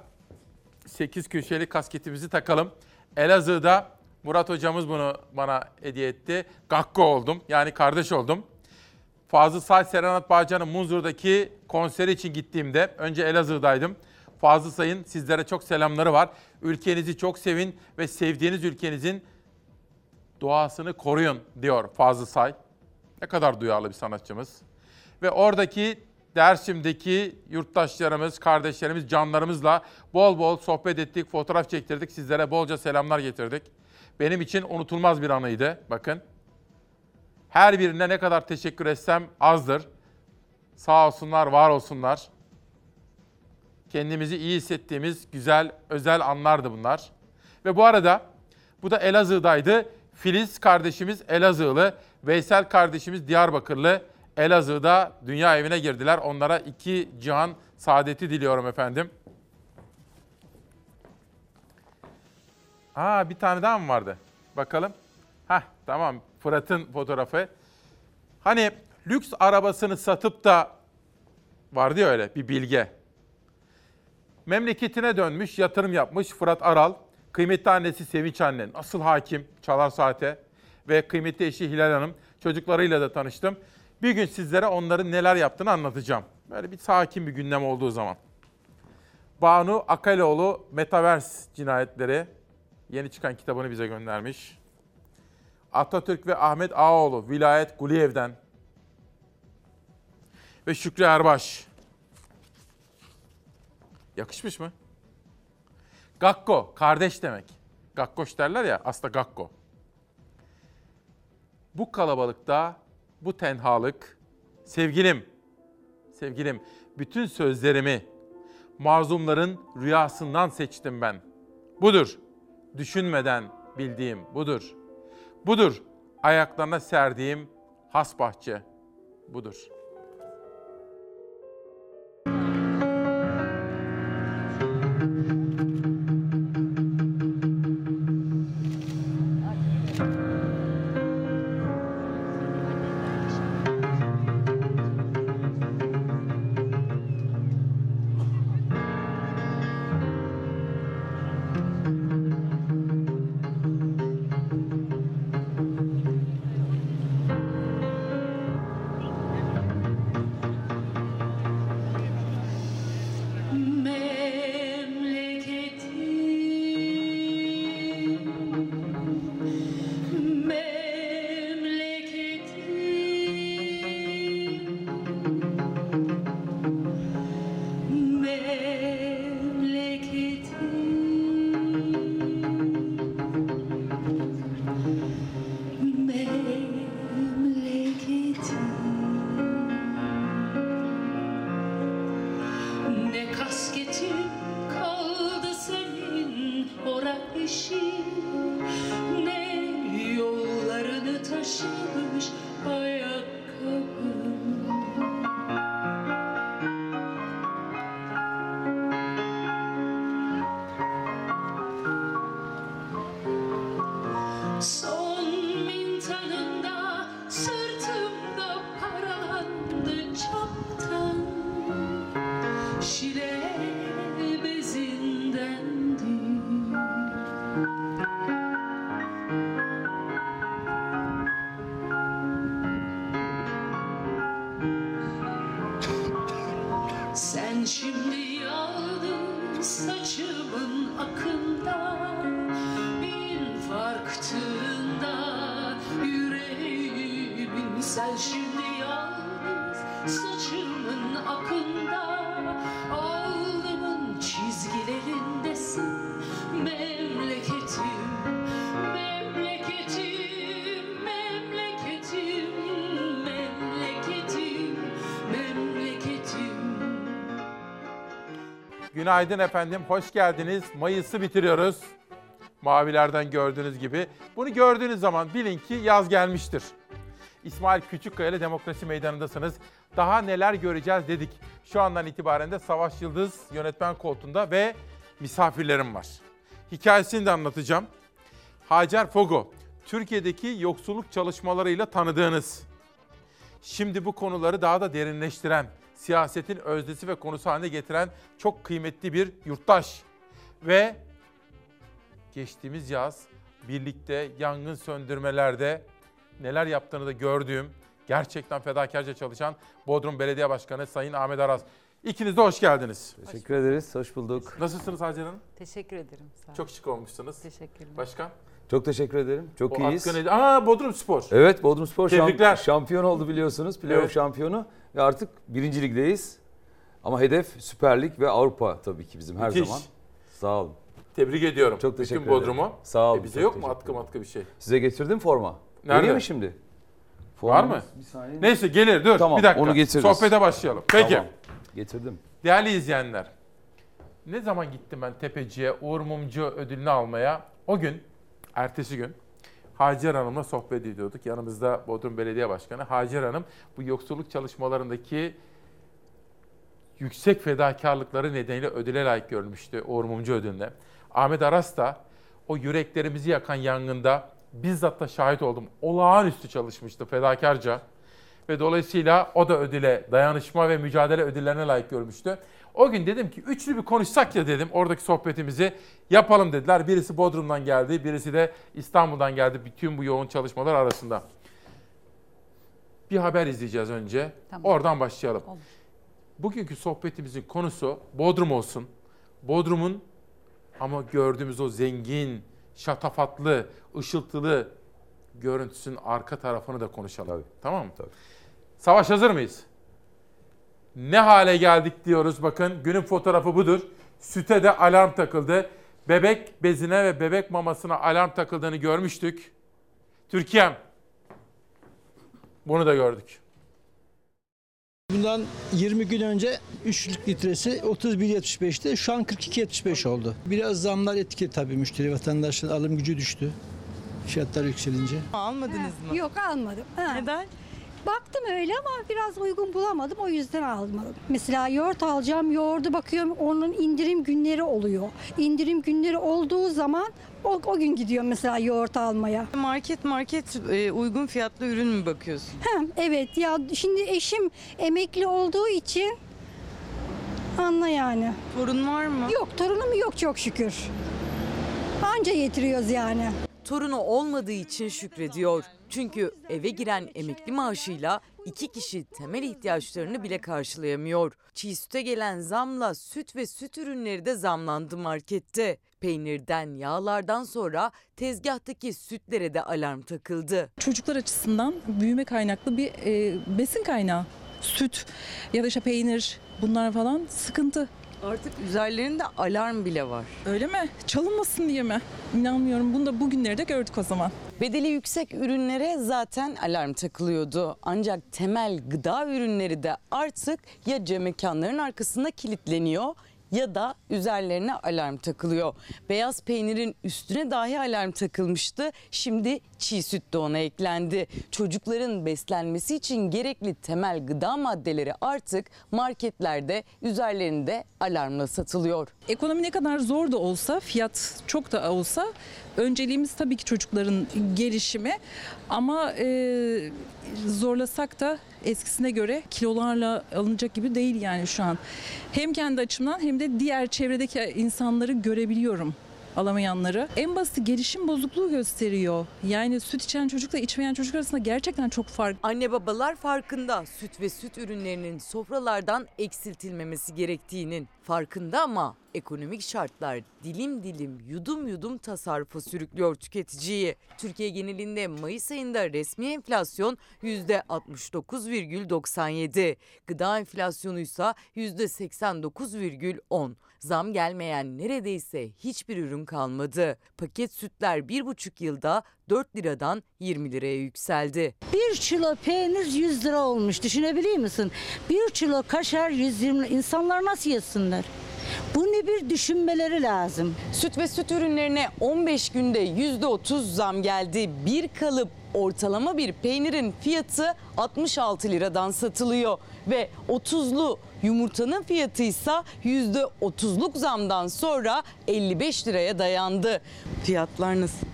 8 0.87 1.29
köşeli 1.29 1.67
kasketimizi 1.67 2.29
takalım. 2.29 2.71
Elazığ'da 3.17 3.89
Murat 4.23 4.49
hocamız 4.49 4.89
bunu 4.89 5.15
bana 5.33 5.65
hediye 5.83 6.09
etti. 6.09 6.47
Gakko 6.69 7.03
oldum. 7.03 7.43
Yani 7.49 7.71
kardeş 7.71 8.13
oldum. 8.13 8.47
Fazıl 9.29 9.61
Say 9.61 9.85
Serenat 9.85 10.31
Bağcan'ın 10.31 10.69
Munzur'daki 10.69 11.53
konseri 11.69 12.11
için 12.11 12.33
gittiğimde 12.33 12.95
önce 12.99 13.23
Elazığ'daydım. 13.23 13.97
Fazıl 14.41 14.71
Say'ın 14.71 15.05
sizlere 15.05 15.47
çok 15.47 15.65
selamları 15.65 16.13
var. 16.13 16.29
Ülkenizi 16.63 17.17
çok 17.17 17.39
sevin 17.39 17.77
ve 17.99 18.09
sevdiğiniz 18.09 18.65
ülkenizin 18.65 19.23
doğasını 20.43 20.93
koruyun 20.93 21.41
diyor 21.63 21.89
Fazıl 21.89 22.27
Say. 22.27 22.55
Ne 23.23 23.29
kadar 23.29 23.61
duyarlı 23.61 23.89
bir 23.89 23.95
sanatçımız. 23.95 24.63
Ve 25.23 25.31
oradaki 25.31 25.99
Dersim'deki 26.35 27.39
yurttaşlarımız, 27.51 28.39
kardeşlerimiz, 28.39 29.09
canlarımızla 29.09 29.83
bol 30.15 30.39
bol 30.39 30.57
sohbet 30.57 30.99
ettik, 30.99 31.31
fotoğraf 31.31 31.71
çektirdik. 31.71 32.13
Sizlere 32.13 32.51
bolca 32.51 32.79
selamlar 32.79 33.19
getirdik. 33.19 33.63
Benim 34.21 34.41
için 34.41 34.65
unutulmaz 34.69 35.23
bir 35.23 35.31
anıydı. 35.31 35.81
Bakın. 35.91 36.23
Her 37.49 37.79
birine 37.79 38.09
ne 38.09 38.19
kadar 38.19 38.47
teşekkür 38.47 38.87
etsem 38.87 39.25
azdır. 39.41 39.89
Sağ 40.77 41.07
olsunlar, 41.07 41.47
var 41.47 41.71
olsunlar. 41.71 42.29
Kendimizi 43.91 44.37
iyi 44.37 44.57
hissettiğimiz 44.57 45.31
güzel, 45.31 45.73
özel 45.91 46.27
anlardı 46.27 46.71
bunlar. 46.71 47.11
Ve 47.65 47.77
bu 47.77 47.85
arada 47.85 48.23
bu 48.83 48.91
da 48.91 48.99
Elazığ'daydı. 48.99 49.89
Filiz 50.23 50.59
kardeşimiz 50.59 51.23
Elazığlı, 51.29 51.95
Veysel 52.25 52.69
kardeşimiz 52.69 53.29
Diyarbakırlı. 53.29 54.03
Elazığ'da 54.37 55.13
dünya 55.27 55.59
evine 55.59 55.79
girdiler. 55.79 56.19
Onlara 56.19 56.59
iki 56.59 57.09
cihan 57.21 57.55
saadeti 57.77 58.31
diliyorum 58.31 58.67
efendim. 58.67 59.11
Aa 62.97 63.31
bir 63.31 63.35
tane 63.35 63.63
daha 63.63 63.79
mı 63.79 63.89
vardı? 63.89 64.19
Bakalım. 64.57 64.93
Hah 65.49 65.63
tamam 65.87 66.17
Fırat'ın 66.41 66.85
fotoğrafı. 66.93 67.49
Hani 68.41 68.71
lüks 69.07 69.33
arabasını 69.41 69.97
satıp 69.97 70.45
da 70.45 70.71
vardı 71.73 72.01
ya 72.01 72.09
öyle 72.09 72.35
bir 72.35 72.49
bilge. 72.49 72.93
Memleketine 74.47 75.17
dönmüş, 75.17 75.59
yatırım 75.59 75.93
yapmış 75.93 76.29
Fırat 76.29 76.63
Aral. 76.63 76.95
Kıymetli 77.33 77.71
annesi 77.71 78.05
Sevinç 78.05 78.41
annen, 78.41 78.71
asıl 78.75 79.01
hakim 79.01 79.49
Çalar 79.63 79.91
Saat'e 79.91 80.39
ve 80.89 81.09
kıymetli 81.09 81.47
eşi 81.47 81.71
Hilal 81.71 81.93
Hanım 81.93 82.15
çocuklarıyla 82.41 83.01
da 83.01 83.13
tanıştım. 83.13 83.57
Bir 84.03 84.11
gün 84.11 84.27
sizlere 84.27 84.67
onların 84.67 85.11
neler 85.13 85.37
yaptığını 85.37 85.71
anlatacağım. 85.71 86.25
Böyle 86.51 86.73
bir 86.73 86.79
sakin 86.79 87.27
bir 87.27 87.33
gündem 87.33 87.65
olduğu 87.65 87.91
zaman. 87.91 88.17
Banu 89.43 89.85
Akaloğlu 89.89 90.67
Metaverse 90.73 91.55
cinayetleri 91.55 92.27
yeni 92.91 93.11
çıkan 93.11 93.37
kitabını 93.37 93.71
bize 93.71 93.87
göndermiş. 93.87 94.59
Atatürk 95.73 96.27
ve 96.27 96.37
Ahmet 96.37 96.73
Ağaoğlu 96.79 97.29
Vilayet 97.29 97.79
Guliyev'den 97.79 98.37
ve 100.67 100.75
Şükrü 100.75 101.05
Erbaş. 101.05 101.67
Yakışmış 104.17 104.61
mı? 104.61 104.73
Gakko, 106.23 106.73
kardeş 106.75 107.23
demek. 107.23 107.45
Gakkoş 107.95 108.39
derler 108.39 108.65
ya, 108.65 108.81
aslında 108.85 109.09
Gakko. 109.09 109.51
Bu 111.75 111.93
kalabalıkta 111.93 112.77
bu 113.21 113.37
tenhalık, 113.37 114.19
sevgilim, 114.65 115.27
sevgilim 116.13 116.63
bütün 116.99 117.27
sözlerimi 117.27 118.07
mazlumların 118.79 119.61
rüyasından 119.77 120.49
seçtim 120.49 121.01
ben. 121.01 121.17
Budur. 121.81 122.19
Düşünmeden 122.77 123.45
bildiğim 123.79 124.35
budur. 124.35 124.75
Budur. 125.47 125.83
Ayaklarına 126.23 126.81
serdiğim 126.81 127.51
has 127.91 128.19
bahçe. 128.19 128.63
Budur. 129.29 129.69
Saçımın 250.07 251.15
akında 251.15 252.03
Alnımın 252.93 254.21
çizgilerindesin 254.21 255.93
Memleketim, 256.53 258.03
Günaydın 268.95 269.39
efendim, 269.39 269.83
hoş 269.89 270.13
geldiniz. 270.13 270.63
Mayıs'ı 270.79 271.21
bitiriyoruz. 271.21 271.81
Mavilerden 272.63 273.31
gördüğünüz 273.31 273.79
gibi. 273.79 274.07
Bunu 274.37 274.53
gördüğünüz 274.53 275.01
zaman 275.01 275.29
bilin 275.35 275.59
ki 275.59 275.75
yaz 275.75 276.09
gelmiştir. 276.09 276.63
İsmail 277.45 277.81
Küçükkaya 277.81 278.29
ile 278.29 278.41
Demokrasi 278.41 278.87
Meydanı'ndasınız. 278.87 279.55
Daha 279.97 280.23
neler 280.23 280.55
göreceğiz 280.55 281.09
dedik. 281.09 281.31
Şu 281.65 281.81
andan 281.81 282.07
itibaren 282.07 282.51
de 282.51 282.59
Savaş 282.59 283.03
Yıldız 283.03 283.41
yönetmen 283.53 283.95
koltuğunda 283.95 284.51
ve 284.51 284.75
misafirlerim 285.21 285.95
var. 285.95 286.07
Hikayesini 286.73 287.27
de 287.27 287.31
anlatacağım. 287.31 287.87
Hacer 288.69 289.11
Fogo, 289.11 289.51
Türkiye'deki 289.87 290.57
yoksulluk 290.59 291.13
çalışmalarıyla 291.13 291.87
tanıdığınız, 291.87 292.63
şimdi 293.63 294.05
bu 294.05 294.13
konuları 294.13 294.63
daha 294.63 294.81
da 294.81 294.95
derinleştiren, 294.95 295.67
siyasetin 295.95 296.57
özdesi 296.57 297.09
ve 297.09 297.15
konusu 297.15 297.51
haline 297.51 297.69
getiren 297.69 298.09
çok 298.39 298.65
kıymetli 298.65 299.13
bir 299.13 299.33
yurttaş. 299.45 300.03
Ve 300.63 300.97
geçtiğimiz 302.35 302.91
yaz 302.91 303.23
birlikte 303.69 304.31
yangın 304.39 304.75
söndürmelerde 304.75 305.83
neler 306.41 306.67
yaptığını 306.67 307.07
da 307.07 307.13
gördüğüm, 307.13 307.71
gerçekten 308.09 308.61
fedakarca 308.61 309.15
çalışan 309.15 309.55
Bodrum 309.87 310.19
Belediye 310.19 310.51
Başkanı 310.51 310.87
Sayın 310.87 311.13
Ahmet 311.13 311.41
Aras. 311.41 311.63
İkiniz 312.05 312.37
de 312.37 312.41
hoş 312.41 312.61
geldiniz. 312.61 313.17
Teşekkür 313.27 313.55
ederiz. 313.55 313.95
Hoş 313.95 314.17
bulduk. 314.17 314.57
Nasılsınız 314.61 315.01
Hacer 315.01 315.23
Hanım? 315.23 315.39
Teşekkür 315.57 315.97
ederim. 315.97 316.25
Sağ 316.47 316.55
Çok 316.55 316.71
şık 316.71 316.87
olmuşsunuz. 316.87 317.39
Teşekkürler. 317.39 317.97
Başkan? 317.97 318.31
Çok 318.71 318.85
teşekkür 318.85 319.19
ederim. 319.19 319.51
Çok 319.59 319.73
O 319.81 319.83
iyiyiz. 319.83 320.07
atkı 320.07 320.19
neydi? 320.19 320.31
Aa 320.31 320.67
Bodrum 320.67 320.95
Spor. 320.95 321.25
Evet 321.31 321.63
Bodrum 321.63 321.87
Spor 321.87 322.09
şamp- 322.11 322.27
Tebrikler. 322.27 322.57
şampiyon 322.57 323.05
oldu 323.05 323.29
biliyorsunuz. 323.29 323.79
Playoff 323.81 324.03
Evet. 324.03 324.13
şampiyonu. 324.15 324.67
Ve 324.95 325.03
artık 325.03 325.29
birinci 325.49 325.83
ligdeyiz. 325.83 326.39
Ama 327.05 327.21
hedef 327.21 327.47
Süper 327.63 328.03
Lig 328.03 328.21
ve 328.21 328.29
Avrupa 328.31 328.83
tabii 328.83 329.07
ki 329.07 329.19
bizim 329.19 329.37
her 329.39 329.49
Müthiş. 329.49 329.69
zaman. 329.69 329.81
Sağ 330.31 330.61
olun. 330.61 330.73
Tebrik 331.17 331.43
ediyorum. 331.45 331.79
Çok 331.83 331.97
teşekkür 331.97 332.21
Bütün 332.23 332.33
Bodrum'u. 332.33 332.61
ederim. 332.63 332.77
Sağ 332.83 333.13
olun. 333.13 333.21
E 333.21 333.25
bize 333.25 333.43
çok 333.43 333.55
yok 333.55 333.63
mu 333.63 333.69
atkı 333.71 333.93
matkı 333.93 334.21
bir 334.21 334.27
şey? 334.27 334.43
Size 334.59 334.79
getirdim 334.79 335.19
forma. 335.19 335.59
Nerede? 335.85 335.99
Vereyim 335.99 336.15
mi 336.15 336.23
şimdi? 336.23 336.57
Var 337.43 337.65
mı? 337.65 337.83
Bir 337.99 338.03
saniye. 338.03 338.41
Neyse 338.43 338.69
gelir 338.69 339.05
dur 339.05 339.19
Tamam, 339.19 339.39
bir 339.39 339.43
dakika. 339.43 339.63
onu 339.63 339.75
getiririz. 339.75 340.17
Sohbete 340.17 340.41
başlayalım. 340.41 340.85
Peki. 340.89 341.15
Tamam, 341.15 341.27
Getirdim. 341.75 342.19
Değerli 342.45 342.71
izleyenler. 342.71 343.27
Ne 344.27 344.41
zaman 344.41 344.73
gittim 344.73 345.03
ben 345.03 345.13
Tepeci'ye 345.21 345.73
Uğur 345.81 346.01
Mumcu 346.01 346.43
ödülünü 346.45 346.91
almaya? 346.91 347.43
O 347.67 347.79
gün, 347.79 348.03
ertesi 348.55 348.97
gün 348.97 349.15
Hacer 349.75 350.15
Hanım'la 350.15 350.45
sohbet 350.45 350.87
ediyorduk. 350.87 351.27
Yanımızda 351.27 351.81
Bodrum 351.87 352.19
Belediye 352.19 352.49
Başkanı 352.49 352.83
Hacer 352.83 353.23
Hanım 353.23 353.45
bu 353.77 353.83
yoksulluk 353.83 354.31
çalışmalarındaki 354.31 355.37
yüksek 356.99 357.43
fedakarlıkları 357.43 358.33
nedeniyle 358.35 358.67
ödüle 358.69 359.05
layık 359.05 359.31
görülmüştü 359.31 359.83
Uğur 359.87 360.05
Mumcu 360.05 360.33
ödülüne. 360.33 360.71
Ahmet 361.15 361.43
Aras 361.43 361.77
da 361.77 362.01
o 362.49 362.57
yüreklerimizi 362.57 363.31
yakan 363.31 363.55
yangında 363.55 364.29
bizzat 364.53 365.01
da 365.01 365.09
şahit 365.09 365.43
oldum. 365.43 365.65
Olağanüstü 365.83 366.49
çalışmıştı 366.49 367.05
fedakarca. 367.05 367.81
Ve 368.49 368.59
dolayısıyla 368.59 369.33
o 369.35 369.49
da 369.49 369.61
ödüle, 369.61 370.09
dayanışma 370.13 370.69
ve 370.69 370.77
mücadele 370.77 371.23
ödüllerine 371.23 371.67
layık 371.67 371.91
görmüştü. 371.91 372.39
O 372.75 372.91
gün 372.91 373.07
dedim 373.07 373.31
ki 373.31 373.41
üçlü 373.41 373.77
bir 373.77 373.83
konuşsak 373.83 374.37
ya 374.37 374.47
dedim 374.47 374.69
oradaki 374.73 375.03
sohbetimizi 375.03 375.75
yapalım 376.11 376.53
dediler. 376.53 376.89
Birisi 376.89 377.17
Bodrum'dan 377.17 377.65
geldi, 377.65 378.05
birisi 378.05 378.33
de 378.33 378.53
İstanbul'dan 378.75 379.35
geldi 379.35 379.61
bütün 379.65 379.99
bu 379.99 380.05
yoğun 380.05 380.27
çalışmalar 380.27 380.75
arasında. 380.75 381.23
Bir 383.11 383.17
haber 383.17 383.47
izleyeceğiz 383.47 383.91
önce. 383.91 384.33
Tamam. 384.51 384.73
Oradan 384.73 385.01
başlayalım. 385.01 385.43
Olur. 385.47 385.59
Bugünkü 386.39 386.77
sohbetimizin 386.77 387.43
konusu 387.43 388.01
Bodrum 388.15 388.53
olsun. 388.53 388.89
Bodrum'un 389.43 390.03
ama 390.81 391.03
gördüğümüz 391.03 391.61
o 391.61 391.69
zengin, 391.69 392.43
şatafatlı, 392.77 393.67
ışıltılı 393.99 394.69
görüntüsünün 395.35 395.99
arka 396.05 396.37
tarafını 396.37 396.81
da 396.81 396.89
konuşalım. 396.89 397.45
Tamam 397.63 397.87
mı? 397.87 397.93
Savaş 398.79 399.11
hazır 399.11 399.31
mıyız? 399.31 399.65
Ne 400.97 401.19
hale 401.19 401.57
geldik 401.57 402.05
diyoruz 402.05 402.43
bakın. 402.43 402.83
Günün 402.83 403.03
fotoğrafı 403.03 403.55
budur. 403.55 403.81
Süte 404.19 404.63
de 404.63 404.77
alarm 404.77 405.13
takıldı. 405.13 405.71
Bebek 406.09 406.63
bezine 406.63 407.05
ve 407.05 407.21
bebek 407.21 407.51
mamasına 407.51 407.99
alarm 407.99 408.31
takıldığını 408.31 408.77
görmüştük. 408.77 409.53
Türkiye'm 410.29 410.73
Bunu 412.67 412.87
da 412.87 412.95
gördük. 412.95 413.42
Bundan 415.15 415.43
20 415.73 416.05
gün 416.07 416.21
önce 416.21 416.59
3 416.85 417.09
litresi 417.29 417.71
31.75'ti. 417.71 418.97
Şu 418.97 419.13
an 419.13 419.23
42.75 419.23 420.09
oldu. 420.09 420.35
Biraz 420.47 420.83
zamlar 420.83 421.17
etkili 421.17 421.51
tabii 421.51 421.77
müşteri 421.77 422.13
vatandaşın 422.13 422.69
alım 422.69 422.97
gücü 422.97 423.17
düştü. 423.17 423.51
Fiyatlar 424.27 424.65
yükselince. 424.65 425.17
Almadınız 425.33 425.93
mı? 426.11 426.17
Yok 426.17 426.33
almadım. 426.51 426.85
Neden? 427.15 427.47
Baktım 428.07 428.43
öyle 428.59 428.73
ama 428.79 429.09
biraz 429.09 429.39
uygun 429.39 429.75
bulamadım 429.75 430.19
o 430.21 430.29
yüzden 430.29 430.63
almadım. 430.63 431.15
Mesela 431.29 431.69
yoğurt 431.69 432.03
alacağım 432.03 432.53
yoğurdu 432.53 432.93
bakıyorum 432.93 433.33
onun 433.33 433.73
indirim 433.73 434.25
günleri 434.25 434.63
oluyor. 434.63 435.09
İndirim 435.39 435.83
günleri 435.83 436.19
olduğu 436.19 436.71
zaman 436.71 437.07
o, 437.45 437.61
o 437.67 437.79
gün 437.79 437.97
gidiyorum 437.97 438.29
mesela 438.29 438.59
yoğurt 438.59 438.97
almaya. 438.97 439.47
Market 439.55 440.05
market 440.05 440.57
e, 440.71 440.93
uygun 440.93 441.27
fiyatlı 441.27 441.67
ürün 441.67 441.87
mü 441.87 442.07
bakıyorsun? 442.07 442.51
Hem 442.61 442.89
evet 442.97 443.39
ya 443.39 443.59
şimdi 443.75 444.03
eşim 444.03 444.51
emekli 444.79 445.27
olduğu 445.27 445.69
için 445.69 446.19
anla 447.59 447.89
yani. 447.89 448.33
Torun 448.57 448.89
var 448.89 449.07
mı? 449.07 449.29
Yok 449.33 449.49
torunum 449.57 449.99
yok 449.99 450.19
çok 450.19 450.39
şükür. 450.39 450.75
Anca 452.03 452.33
yetiriyoruz 452.33 452.91
yani. 452.91 453.31
Torunu 453.65 453.99
olmadığı 454.01 454.53
için 454.53 454.89
şükrediyor. 454.89 455.65
Çünkü 455.93 456.35
eve 456.49 456.69
giren 456.69 457.09
emekli 457.15 457.53
maaşıyla 457.53 458.21
iki 458.45 458.69
kişi 458.69 459.05
temel 459.05 459.43
ihtiyaçlarını 459.43 460.23
bile 460.23 460.39
karşılayamıyor. 460.39 461.33
Çiğ 461.55 461.77
süte 461.77 462.03
gelen 462.03 462.41
zamla 462.41 462.95
süt 462.95 463.37
ve 463.37 463.47
süt 463.47 463.79
ürünleri 463.79 464.27
de 464.27 464.35
zamlandı 464.35 464.97
markette. 464.97 465.79
Peynirden, 466.01 466.75
yağlardan 466.75 467.45
sonra 467.45 467.91
tezgahtaki 468.17 468.93
sütlere 468.93 469.55
de 469.55 469.63
alarm 469.63 470.03
takıldı. 470.03 470.71
Çocuklar 470.79 471.17
açısından 471.17 471.75
büyüme 472.01 472.25
kaynaklı 472.25 472.77
bir 472.77 472.93
e, 473.07 473.39
besin 473.59 473.85
kaynağı. 473.85 474.27
Süt 474.61 475.07
ya 475.53 475.63
da 475.63 475.67
işte 475.67 475.81
peynir 475.81 476.41
bunlar 476.63 476.93
falan 476.93 477.27
sıkıntı. 477.29 477.89
Artık 478.23 478.53
üzerlerinde 478.69 479.25
alarm 479.39 479.85
bile 479.85 480.09
var. 480.09 480.25
Öyle 480.47 480.67
mi? 480.67 480.89
Çalınmasın 481.07 481.69
diye 481.69 481.83
mi? 481.83 482.01
İnanmıyorum. 482.37 482.95
Bunu 482.95 483.07
da 483.07 483.21
bugünleri 483.21 483.59
de 483.59 483.65
gördük 483.65 483.99
o 483.99 484.03
zaman. 484.03 484.31
Bedeli 484.61 484.89
yüksek 484.89 485.35
ürünlere 485.35 485.97
zaten 485.99 486.57
alarm 486.63 486.93
takılıyordu. 486.93 487.77
Ancak 487.83 488.33
temel 488.33 488.81
gıda 488.89 489.27
ürünleri 489.27 489.83
de 489.83 489.97
artık 490.11 490.61
ya 490.87 491.05
cam 491.05 491.23
mekanların 491.23 491.79
arkasında 491.79 492.31
kilitleniyor 492.31 493.15
ya 493.53 493.75
da 493.75 493.95
üzerlerine 494.11 494.75
alarm 494.75 495.17
takılıyor. 495.17 495.75
Beyaz 496.09 496.43
peynirin 496.43 496.97
üstüne 497.05 497.51
dahi 497.51 497.81
alarm 497.81 498.11
takılmıştı. 498.11 498.91
Şimdi 499.11 499.61
çiğ 499.79 500.03
süt 500.03 500.33
de 500.33 500.39
ona 500.39 500.59
eklendi. 500.59 501.27
Çocukların 501.51 502.27
beslenmesi 502.27 502.97
için 502.97 503.31
gerekli 503.31 503.75
temel 503.75 504.27
gıda 504.27 504.57
maddeleri 504.57 505.13
artık 505.21 505.67
marketlerde 505.91 506.85
üzerlerinde 507.03 507.85
alarmla 508.01 508.47
satılıyor. 508.47 509.09
Ekonomi 509.29 509.63
ne 509.63 509.71
kadar 509.71 509.99
zor 509.99 510.33
da 510.33 510.39
olsa, 510.39 510.81
fiyat 510.81 511.43
çok 511.47 511.73
da 511.73 511.93
olsa 511.93 512.27
önceliğimiz 512.77 513.35
tabii 513.35 513.57
ki 513.57 513.65
çocukların 513.65 514.27
gelişimi. 514.55 515.13
Ama 515.71 516.13
e, 516.13 516.91
zorlasak 517.47 518.21
da 518.21 518.39
eskisine 518.65 519.11
göre 519.11 519.43
kilolarla 519.51 520.25
alınacak 520.35 520.75
gibi 520.75 520.95
değil 520.95 521.23
yani 521.23 521.47
şu 521.47 521.63
an. 521.63 521.79
Hem 522.33 522.53
kendi 522.53 522.81
açımdan 522.81 523.21
hem 523.21 523.41
de 523.41 523.61
diğer 523.61 523.87
çevredeki 523.87 524.41
insanları 524.57 525.13
görebiliyorum 525.13 525.95
alamayanları. 526.37 527.09
En 527.17 527.37
basit 527.37 527.67
gelişim 527.67 528.09
bozukluğu 528.09 528.51
gösteriyor. 528.51 529.27
Yani 529.47 529.81
süt 529.81 530.03
içen 530.03 530.29
çocukla 530.29 530.59
içmeyen 530.59 530.95
çocuk 530.95 531.15
arasında 531.15 531.39
gerçekten 531.39 531.89
çok 531.89 532.07
fark. 532.07 532.37
Anne 532.43 532.73
babalar 532.73 533.17
farkında 533.17 533.87
süt 533.87 534.21
ve 534.21 534.29
süt 534.29 534.59
ürünlerinin 534.59 535.19
sofralardan 535.19 536.07
eksiltilmemesi 536.19 537.15
gerektiğinin 537.15 537.89
farkında 538.03 538.63
ama 538.63 538.97
ekonomik 539.15 539.63
şartlar 539.63 540.21
dilim 540.45 540.83
dilim 540.83 541.21
yudum 541.29 541.69
yudum 541.69 541.99
tasarrufa 541.99 542.61
sürüklüyor 542.61 543.15
tüketiciyi. 543.15 543.97
Türkiye 544.19 544.49
genelinde 544.49 545.07
Mayıs 545.07 545.51
ayında 545.51 545.93
resmi 545.93 546.27
enflasyon 546.27 546.99
%69,97. 547.23 549.77
Gıda 550.07 550.39
enflasyonu 550.39 551.01
ise 551.01 551.35
%89,10. 551.57 553.53
Zam 553.83 554.13
gelmeyen 554.13 554.79
neredeyse 554.79 555.51
hiçbir 555.59 555.97
ürün 555.97 556.25
kalmadı. 556.25 556.99
Paket 557.19 557.53
sütler 557.53 557.99
1,5 557.99 558.65
yılda 558.65 559.03
4 559.29 559.57
liradan 559.57 560.03
20 560.21 560.53
liraya 560.53 560.77
yükseldi. 560.77 561.55
Bir 561.73 561.97
kilo 561.97 562.35
peynir 562.45 562.87
100 562.87 563.25
lira 563.25 563.41
olmuş 563.41 563.83
düşünebiliyor 563.83 564.37
musun? 564.37 564.71
Bir 565.11 565.31
kilo 565.31 565.63
kaşar 565.69 566.11
120 566.11 566.59
lira. 566.59 566.67
İnsanlar 566.67 567.25
nasıl 567.25 567.51
yesinler? 567.51 568.05
Bunu 568.75 569.07
bir 569.07 569.31
düşünmeleri 569.31 570.03
lazım. 570.03 570.55
Süt 570.73 570.99
ve 570.99 571.09
süt 571.09 571.31
ürünlerine 571.33 571.89
15 572.01 572.51
günde 572.51 572.85
%30 572.85 573.63
zam 573.63 574.03
geldi. 574.03 574.51
Bir 574.67 574.89
kalıp 574.89 575.29
ortalama 575.55 576.17
bir 576.17 576.33
peynirin 576.33 576.95
fiyatı 577.01 577.55
66 577.77 578.51
liradan 578.51 578.91
satılıyor 578.91 579.59
ve 579.87 580.11
30'lu 580.29 580.99
yumurtanın 581.23 581.83
fiyatı 581.83 582.23
ise 582.23 582.53
%30'luk 582.85 583.99
zamdan 583.99 584.47
sonra 584.47 585.03
55 585.29 585.87
liraya 585.87 586.19
dayandı. 586.19 586.81
Fiyatlar 587.25 587.81
nasıl? 587.81 588.07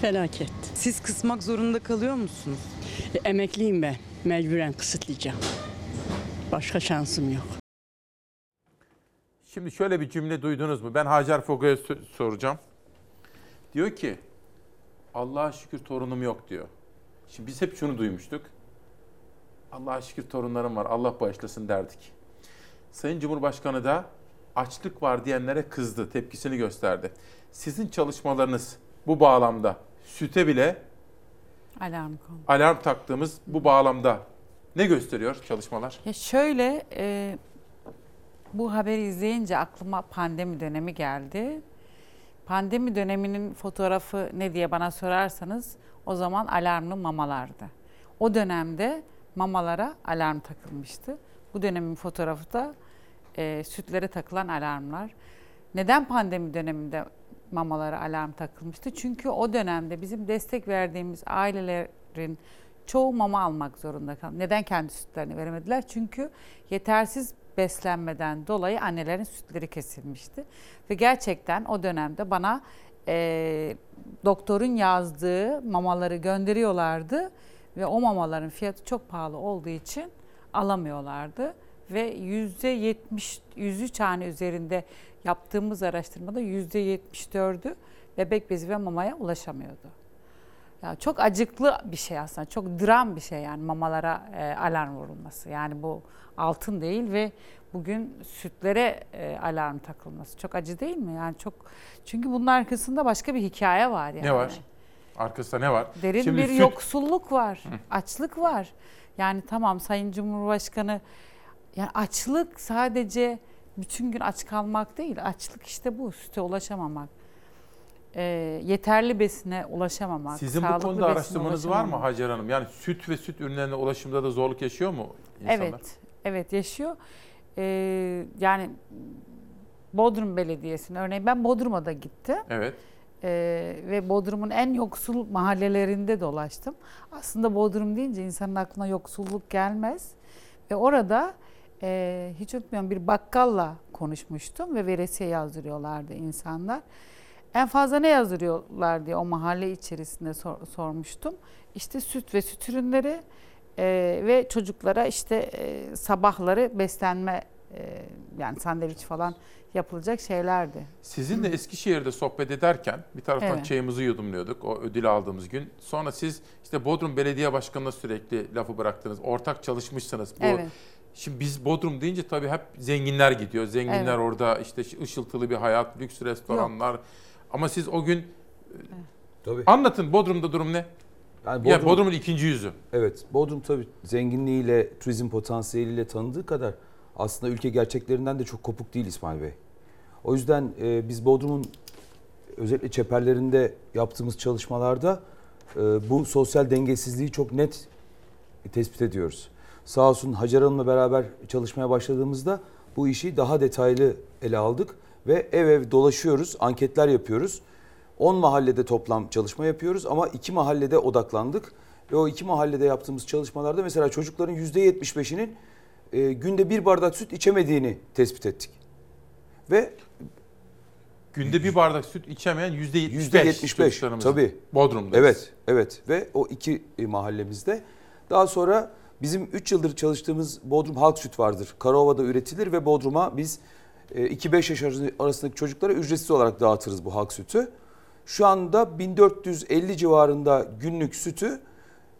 Felaket. 0.00 0.50
Siz 0.74 1.00
kısmak 1.02 1.42
zorunda 1.42 1.78
kalıyor 1.78 2.14
musunuz? 2.14 2.58
Emekliyim 3.24 3.82
ben. 3.82 3.96
Mecburen 4.24 4.72
kısıtlayacağım. 4.72 5.38
Başka 6.52 6.80
şansım 6.80 7.32
yok. 7.32 7.44
Şimdi 9.54 9.70
şöyle 9.70 10.00
bir 10.00 10.10
cümle 10.10 10.42
duydunuz 10.42 10.82
mu? 10.82 10.94
Ben 10.94 11.06
Hacer 11.06 11.40
Foga'ya 11.40 11.74
sö- 11.74 12.04
soracağım. 12.16 12.58
Diyor 13.74 13.96
ki 13.96 14.18
Allah'a 15.14 15.52
şükür 15.52 15.78
torunum 15.78 16.22
yok 16.22 16.48
diyor. 16.48 16.68
Şimdi 17.28 17.46
biz 17.46 17.62
hep 17.62 17.76
şunu 17.76 17.98
duymuştuk. 17.98 18.42
Allah'a 19.72 20.00
şükür 20.00 20.22
torunlarım 20.28 20.76
var. 20.76 20.86
Allah 20.86 21.20
bağışlasın 21.20 21.68
derdik. 21.68 22.12
Sayın 22.92 23.20
Cumhurbaşkanı 23.20 23.84
da 23.84 24.04
açlık 24.56 25.02
var 25.02 25.24
diyenlere 25.24 25.68
kızdı, 25.68 26.10
tepkisini 26.10 26.56
gösterdi. 26.56 27.12
Sizin 27.52 27.88
çalışmalarınız 27.88 28.76
bu 29.06 29.20
bağlamda 29.20 29.76
süte 30.04 30.46
bile 30.46 30.82
Alarm 31.80 32.16
konu. 32.26 32.38
alarm 32.48 32.78
taktığımız 32.82 33.38
bu 33.46 33.64
bağlamda 33.64 34.20
ne 34.76 34.86
gösteriyor 34.86 35.36
çalışmalar? 35.48 36.00
Ya 36.04 36.12
şöyle 36.12 36.82
e, 36.96 37.38
bu 38.52 38.74
haberi 38.74 39.02
izleyince 39.02 39.58
aklıma 39.58 40.02
pandemi 40.02 40.60
dönemi 40.60 40.94
geldi. 40.94 41.60
Pandemi 42.52 42.94
döneminin 42.94 43.54
fotoğrafı 43.54 44.30
ne 44.32 44.54
diye 44.54 44.70
bana 44.70 44.90
sorarsanız 44.90 45.76
o 46.06 46.14
zaman 46.14 46.46
alarmlı 46.46 46.96
mamalardı. 46.96 47.70
O 48.20 48.34
dönemde 48.34 49.02
mamalara 49.36 49.94
alarm 50.04 50.38
takılmıştı. 50.38 51.18
Bu 51.54 51.62
dönemin 51.62 51.94
fotoğrafı 51.94 52.52
da 52.52 52.74
e, 53.38 53.64
sütlere 53.64 54.08
takılan 54.08 54.48
alarmlar. 54.48 55.14
Neden 55.74 56.04
pandemi 56.04 56.54
döneminde 56.54 57.04
mamalara 57.52 58.00
alarm 58.00 58.32
takılmıştı? 58.32 58.94
Çünkü 58.94 59.28
o 59.28 59.52
dönemde 59.52 60.00
bizim 60.00 60.28
destek 60.28 60.68
verdiğimiz 60.68 61.22
ailelerin 61.26 62.38
çoğu 62.86 63.12
mama 63.12 63.40
almak 63.40 63.78
zorunda 63.78 64.14
kaldı. 64.14 64.38
Neden 64.38 64.62
kendi 64.62 64.92
sütlerini 64.92 65.36
veremediler? 65.36 65.88
Çünkü 65.88 66.30
yetersiz 66.70 67.34
beslenmeden 67.58 68.46
dolayı 68.46 68.80
annelerin 68.80 69.24
sütleri 69.24 69.68
kesilmişti. 69.68 70.44
Ve 70.90 70.94
gerçekten 70.94 71.64
o 71.64 71.82
dönemde 71.82 72.30
bana 72.30 72.62
e, 73.08 73.76
doktorun 74.24 74.76
yazdığı 74.76 75.62
mamaları 75.62 76.16
gönderiyorlardı. 76.16 77.30
Ve 77.76 77.86
o 77.86 78.00
mamaların 78.00 78.50
fiyatı 78.50 78.84
çok 78.84 79.08
pahalı 79.08 79.36
olduğu 79.36 79.68
için 79.68 80.10
alamıyorlardı. 80.52 81.54
Ve 81.90 82.00
yüzde 82.00 82.68
yetmiş, 82.68 83.42
yüzü 83.56 83.88
tane 83.88 84.26
üzerinde 84.26 84.84
yaptığımız 85.24 85.82
araştırmada 85.82 86.40
yüzde 86.40 86.78
yetmiş 86.78 87.34
dördü 87.34 87.74
bebek 88.18 88.50
bezi 88.50 88.68
ve 88.68 88.76
mamaya 88.76 89.16
ulaşamıyordu. 89.16 90.01
Ya 90.82 90.94
çok 90.96 91.20
acıklı 91.20 91.78
bir 91.84 91.96
şey 91.96 92.18
aslında. 92.18 92.44
Çok 92.46 92.66
dram 92.66 93.16
bir 93.16 93.20
şey 93.20 93.42
yani 93.42 93.62
mamalara 93.62 94.22
e, 94.34 94.54
alarm 94.54 94.96
vurulması. 94.96 95.48
Yani 95.48 95.82
bu 95.82 96.02
altın 96.36 96.80
değil 96.80 97.12
ve 97.12 97.32
bugün 97.72 98.16
sütlere 98.24 99.04
e, 99.12 99.38
alarm 99.42 99.78
takılması. 99.78 100.38
Çok 100.38 100.54
acı 100.54 100.80
değil 100.80 100.96
mi? 100.96 101.14
Yani 101.14 101.38
çok 101.38 101.54
çünkü 102.04 102.32
bunun 102.32 102.46
arkasında 102.46 103.04
başka 103.04 103.34
bir 103.34 103.40
hikaye 103.40 103.90
var 103.90 104.08
yani. 104.08 104.26
Ne 104.26 104.34
var? 104.34 104.60
Arkasında 105.16 105.60
ne 105.60 105.72
var? 105.72 105.86
Derin 106.02 106.22
Şimdi 106.22 106.38
bir 106.42 106.48
süt- 106.48 106.60
yoksulluk 106.60 107.32
var. 107.32 107.62
Açlık 107.90 108.38
var. 108.38 108.72
Yani 109.18 109.42
tamam 109.46 109.80
Sayın 109.80 110.12
Cumhurbaşkanı 110.12 111.00
yani 111.76 111.90
açlık 111.94 112.60
sadece 112.60 113.38
bütün 113.76 114.12
gün 114.12 114.20
aç 114.20 114.46
kalmak 114.46 114.98
değil. 114.98 115.24
Açlık 115.24 115.66
işte 115.66 115.98
bu. 115.98 116.12
Süte 116.12 116.40
ulaşamamak. 116.40 117.08
E, 118.14 118.22
yeterli 118.64 119.18
besine 119.18 119.66
ulaşamamak. 119.66 120.38
Sizin 120.38 120.62
bu 120.62 120.78
konuda 120.82 121.06
araştırmanız 121.06 121.68
var 121.68 121.84
mı. 121.84 121.96
Hacer 121.96 122.30
Hanım? 122.30 122.50
Yani 122.50 122.66
süt 122.66 123.08
ve 123.08 123.16
süt 123.16 123.40
ürünlerine 123.40 123.74
ulaşımda 123.74 124.24
da 124.24 124.30
zorluk 124.30 124.62
yaşıyor 124.62 124.90
mu 124.90 125.06
insanlar? 125.40 125.68
Evet, 125.68 125.98
evet 126.24 126.52
yaşıyor. 126.52 126.96
Ee, 127.58 128.26
yani 128.40 128.70
Bodrum 129.92 130.36
Belediyesi'nin 130.36 130.98
örneğin 130.98 131.26
ben 131.26 131.44
Bodrum'a 131.44 131.84
da 131.84 131.92
gittim. 131.92 132.38
Evet. 132.50 132.74
Ee, 133.24 133.76
ve 133.86 134.08
Bodrum'un 134.08 134.50
en 134.50 134.74
yoksul 134.74 135.26
mahallelerinde 135.30 136.20
dolaştım. 136.20 136.74
Aslında 137.12 137.54
Bodrum 137.54 137.96
deyince 137.96 138.24
insanın 138.24 138.54
aklına 138.54 138.86
yoksulluk 138.86 139.50
gelmez. 139.50 140.10
Ve 140.70 140.76
orada 140.76 141.34
e, 141.82 142.32
hiç 142.38 142.54
unutmuyorum 142.54 142.90
bir 142.90 143.06
bakkalla 143.06 143.76
konuşmuştum 143.92 144.74
ve 144.74 144.86
veresiye 144.86 145.30
yazdırıyorlardı 145.30 146.14
insanlar. 146.14 146.80
En 147.54 147.68
fazla 147.68 147.98
ne 147.98 148.08
yazdırıyorlar 148.08 149.06
diye 149.06 149.16
o 149.16 149.24
mahalle 149.24 149.72
içerisinde 149.72 150.34
sor- 150.34 150.66
sormuştum. 150.66 151.34
İşte 151.74 152.00
süt 152.00 152.34
ve 152.34 152.42
süt 152.42 152.68
ürünleri 152.68 153.20
e, 153.78 153.84
ve 154.24 154.46
çocuklara 154.48 155.06
işte 155.06 155.36
e, 155.36 155.96
sabahları 155.96 156.70
beslenme 156.78 157.42
e, 157.74 158.02
yani 158.38 158.60
sandviç 158.60 158.98
falan 158.98 159.34
yapılacak 159.74 160.20
şeylerdi. 160.20 160.86
Sizinle 161.02 161.48
Eskişehir'de 161.48 162.12
sohbet 162.12 162.50
ederken 162.50 163.04
bir 163.14 163.22
taraftan 163.22 163.50
Evet. 163.56 163.64
çayımızı 163.66 164.02
yudumluyorduk 164.02 164.64
o 164.64 164.80
ödül 164.80 165.10
aldığımız 165.10 165.48
gün. 165.48 165.70
Sonra 165.78 166.12
siz 166.12 166.42
işte 166.64 166.84
Bodrum 166.84 167.16
Belediye 167.16 167.52
Başkanı'na 167.52 167.92
sürekli 167.92 168.54
lafı 168.54 168.78
bıraktınız. 168.78 169.18
Ortak 169.24 169.62
çalışmışsınız. 169.62 170.34
Bu 170.40 170.44
Evet. 170.44 170.66
Şimdi 171.14 171.40
biz 171.40 171.64
Bodrum 171.64 172.00
deyince 172.00 172.28
tabii 172.28 172.48
hep 172.48 172.60
zenginler 172.78 173.32
gidiyor. 173.32 173.66
Zenginler 173.66 174.06
Evet. 174.06 174.18
orada 174.18 174.58
işte 174.58 174.82
ışıltılı 175.02 175.50
bir 175.50 175.56
hayat, 175.56 176.00
lüks 176.00 176.22
restoranlar. 176.22 176.96
Ama 177.52 177.68
siz 177.68 177.88
o 177.88 178.04
gün 178.04 178.22
Tabii. 179.44 179.62
anlatın 179.66 180.12
Bodrum'da 180.12 180.52
durum 180.52 180.72
ne? 180.72 180.86
Yani 181.46 181.68
Ya 181.68 181.76
Bodrum- 181.76 181.84
Bodrum'un 181.86 182.12
ikinci 182.12 182.46
yüzü. 182.46 182.70
Evet, 182.92 183.24
Bodrum 183.32 183.60
tabii 183.60 183.88
zenginliğiyle, 184.04 184.98
turizm 184.98 185.28
potansiyeliyle 185.28 186.06
tanıdığı 186.06 186.46
kadar 186.46 186.74
aslında 187.16 187.52
ülke 187.52 187.68
gerçeklerinden 187.68 188.38
de 188.38 188.44
çok 188.44 188.62
kopuk 188.62 188.94
değil 188.94 189.06
İsmail 189.06 189.42
Bey. 189.42 189.50
O 190.24 190.34
yüzden 190.34 190.72
e, 190.82 191.08
biz 191.08 191.24
Bodrum'un 191.24 191.64
özellikle 192.56 192.90
çeperlerinde 192.90 193.74
yaptığımız 193.94 194.38
çalışmalarda 194.38 195.20
e, 195.76 195.80
bu 196.10 196.24
sosyal 196.24 196.70
dengesizliği 196.70 197.30
çok 197.30 197.52
net 197.52 197.88
tespit 198.72 199.02
ediyoruz. 199.02 199.48
Sağ 199.84 200.08
olsun 200.10 200.32
Hacer 200.32 200.62
Hanım'la 200.62 200.86
beraber 200.86 201.24
çalışmaya 201.48 201.90
başladığımızda 201.90 202.60
bu 202.96 203.08
işi 203.08 203.36
daha 203.36 203.60
detaylı 203.60 204.16
ele 204.42 204.58
aldık 204.58 204.94
ve 205.26 205.48
ev 205.52 205.68
ev 205.68 205.90
dolaşıyoruz, 205.90 206.56
anketler 206.60 207.08
yapıyoruz. 207.08 207.60
10 208.18 208.36
mahallede 208.36 208.84
toplam 208.84 209.28
çalışma 209.28 209.66
yapıyoruz 209.66 210.06
ama 210.06 210.28
iki 210.28 210.52
mahallede 210.52 210.98
odaklandık. 210.98 211.72
Ve 212.12 212.16
o 212.16 212.28
iki 212.28 212.44
mahallede 212.44 212.84
yaptığımız 212.84 213.26
çalışmalarda 213.26 213.82
mesela 213.82 214.08
çocukların 214.08 214.54
%75'inin 214.56 215.56
e, 216.12 216.32
günde 216.32 216.70
bir 216.70 216.84
bardak 216.84 217.16
süt 217.16 217.32
içemediğini 217.32 217.98
tespit 218.14 218.46
ettik. 218.46 218.70
Ve 219.70 219.90
Günde 221.34 221.64
bir 221.64 221.74
bardak 221.74 222.04
süt 222.04 222.28
içemeyen 222.28 222.72
yüzde 222.72 222.98
75 222.98 223.62
%75 223.62 223.76
çocuklarımız. 223.76 224.24
tabii. 224.24 224.56
Bodrum'da. 224.74 225.16
Evet, 225.16 225.52
evet 225.68 226.02
ve 226.08 226.28
o 226.34 226.46
iki 226.46 226.82
e, 226.98 227.06
mahallemizde. 227.06 227.82
Daha 228.30 228.46
sonra 228.46 228.92
bizim 229.22 229.48
3 229.52 229.72
yıldır 229.72 229.96
çalıştığımız 229.96 230.60
Bodrum 230.64 230.96
Halk 230.96 231.18
Süt 231.18 231.38
vardır. 231.38 231.74
Karaova'da 231.78 232.22
üretilir 232.22 232.72
ve 232.72 232.84
Bodrum'a 232.84 233.36
biz 233.36 233.58
2-5 234.14 234.70
yaş 234.70 234.82
arası- 234.82 235.14
arasındaki 235.18 235.56
çocuklara 235.56 235.92
ücretsiz 235.92 236.30
olarak 236.30 236.60
dağıtırız 236.60 237.04
bu 237.04 237.14
halk 237.14 237.32
sütü. 237.32 237.70
Şu 238.26 238.46
anda 238.46 238.98
1450 238.98 239.96
civarında 239.96 240.66
günlük 240.80 241.14
sütü 241.14 241.60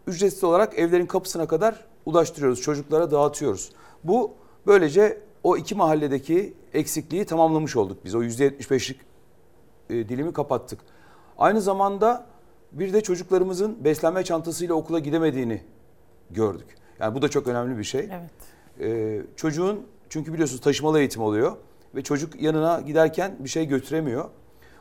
ücretsiz 0.07 0.43
olarak 0.43 0.79
evlerin 0.79 1.05
kapısına 1.05 1.47
kadar 1.47 1.85
ulaştırıyoruz. 2.05 2.61
Çocuklara 2.61 3.11
dağıtıyoruz. 3.11 3.71
Bu 4.03 4.31
böylece 4.67 5.21
o 5.43 5.57
iki 5.57 5.75
mahalledeki 5.75 6.53
eksikliği 6.73 7.25
tamamlamış 7.25 7.75
olduk 7.75 7.97
biz. 8.05 8.15
O 8.15 8.23
%75'lik 8.23 8.99
e, 9.89 10.09
dilimi 10.09 10.33
kapattık. 10.33 10.79
Aynı 11.37 11.61
zamanda 11.61 12.25
bir 12.71 12.93
de 12.93 13.01
çocuklarımızın 13.01 13.83
beslenme 13.83 14.23
çantasıyla 14.23 14.75
okula 14.75 14.99
gidemediğini 14.99 15.61
gördük. 16.31 16.67
Yani 16.99 17.15
bu 17.15 17.21
da 17.21 17.29
çok 17.29 17.47
önemli 17.47 17.77
bir 17.77 17.83
şey. 17.83 18.09
Evet. 18.11 18.31
Ee, 18.79 19.21
çocuğun 19.35 19.81
çünkü 20.09 20.33
biliyorsunuz 20.33 20.61
taşımalı 20.61 20.99
eğitim 20.99 21.21
oluyor 21.21 21.57
ve 21.95 22.03
çocuk 22.03 22.41
yanına 22.41 22.81
giderken 22.81 23.35
bir 23.39 23.49
şey 23.49 23.65
götüremiyor. 23.65 24.29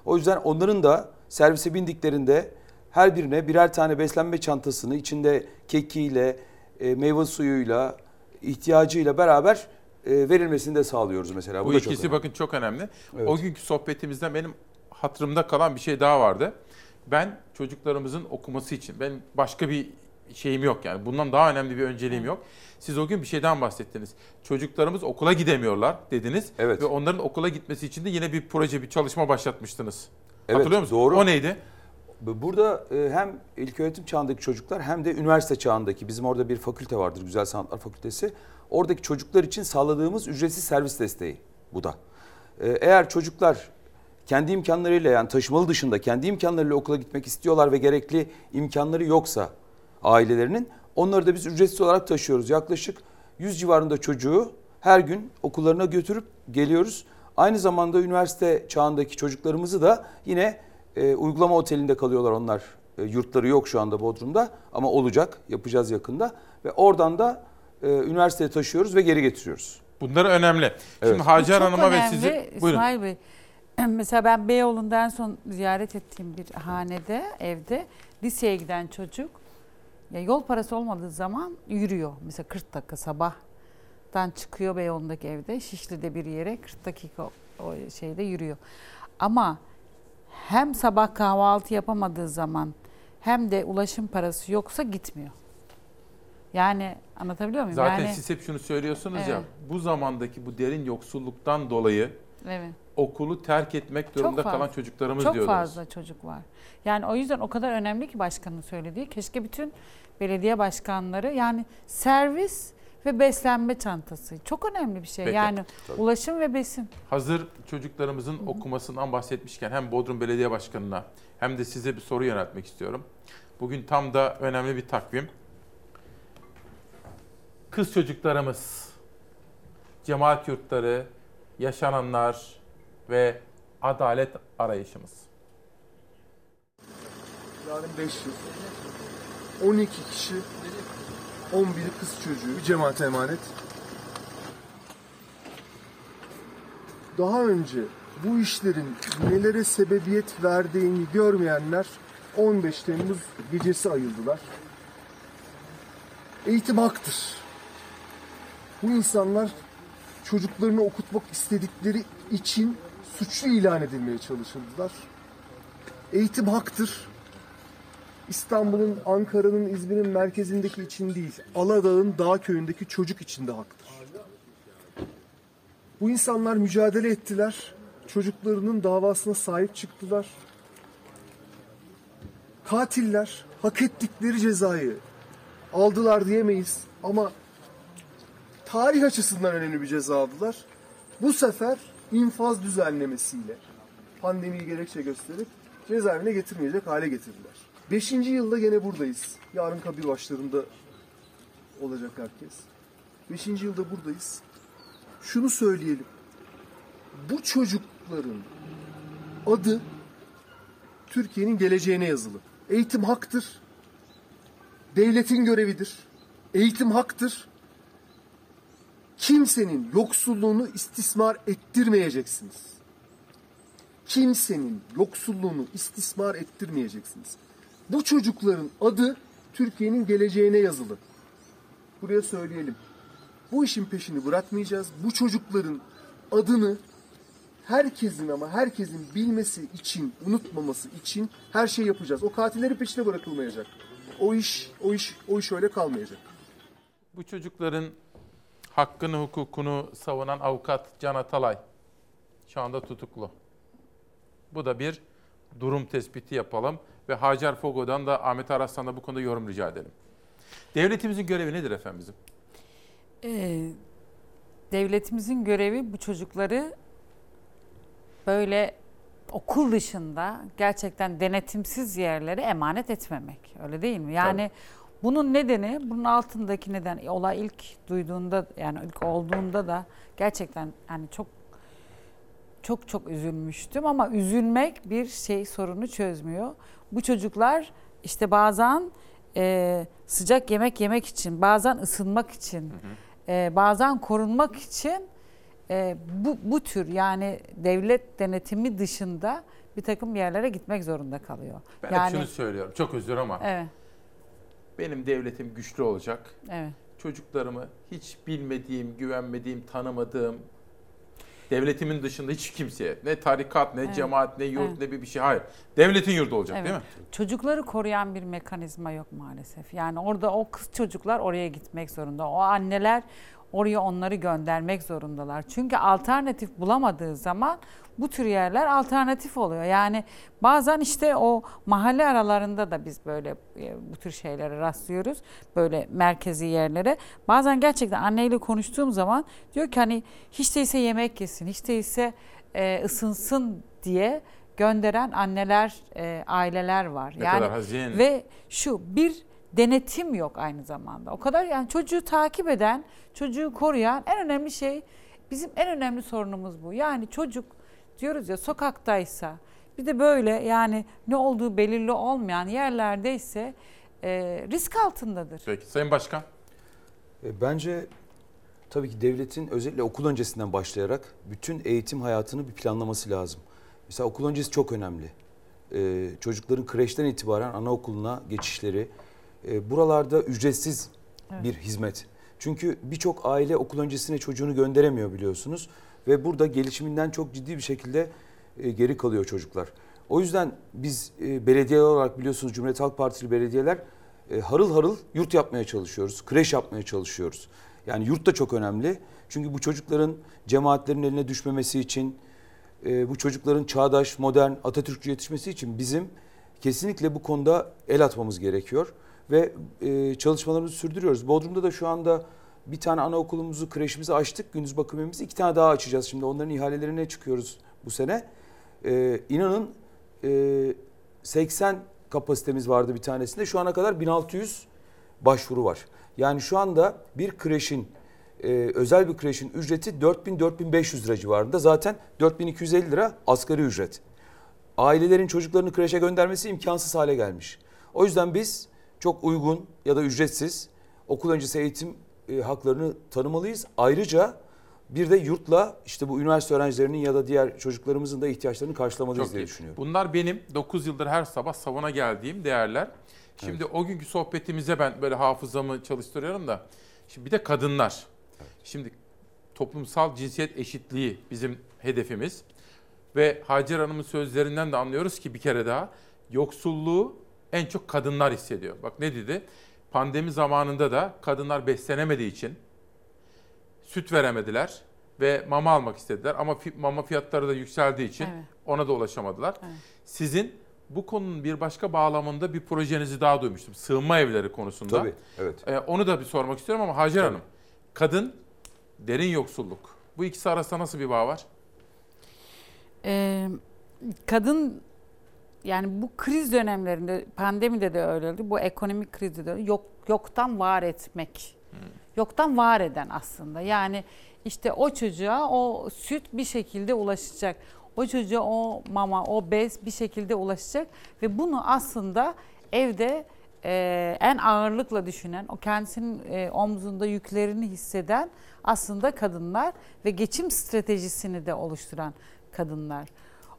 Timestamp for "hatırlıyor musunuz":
30.58-31.00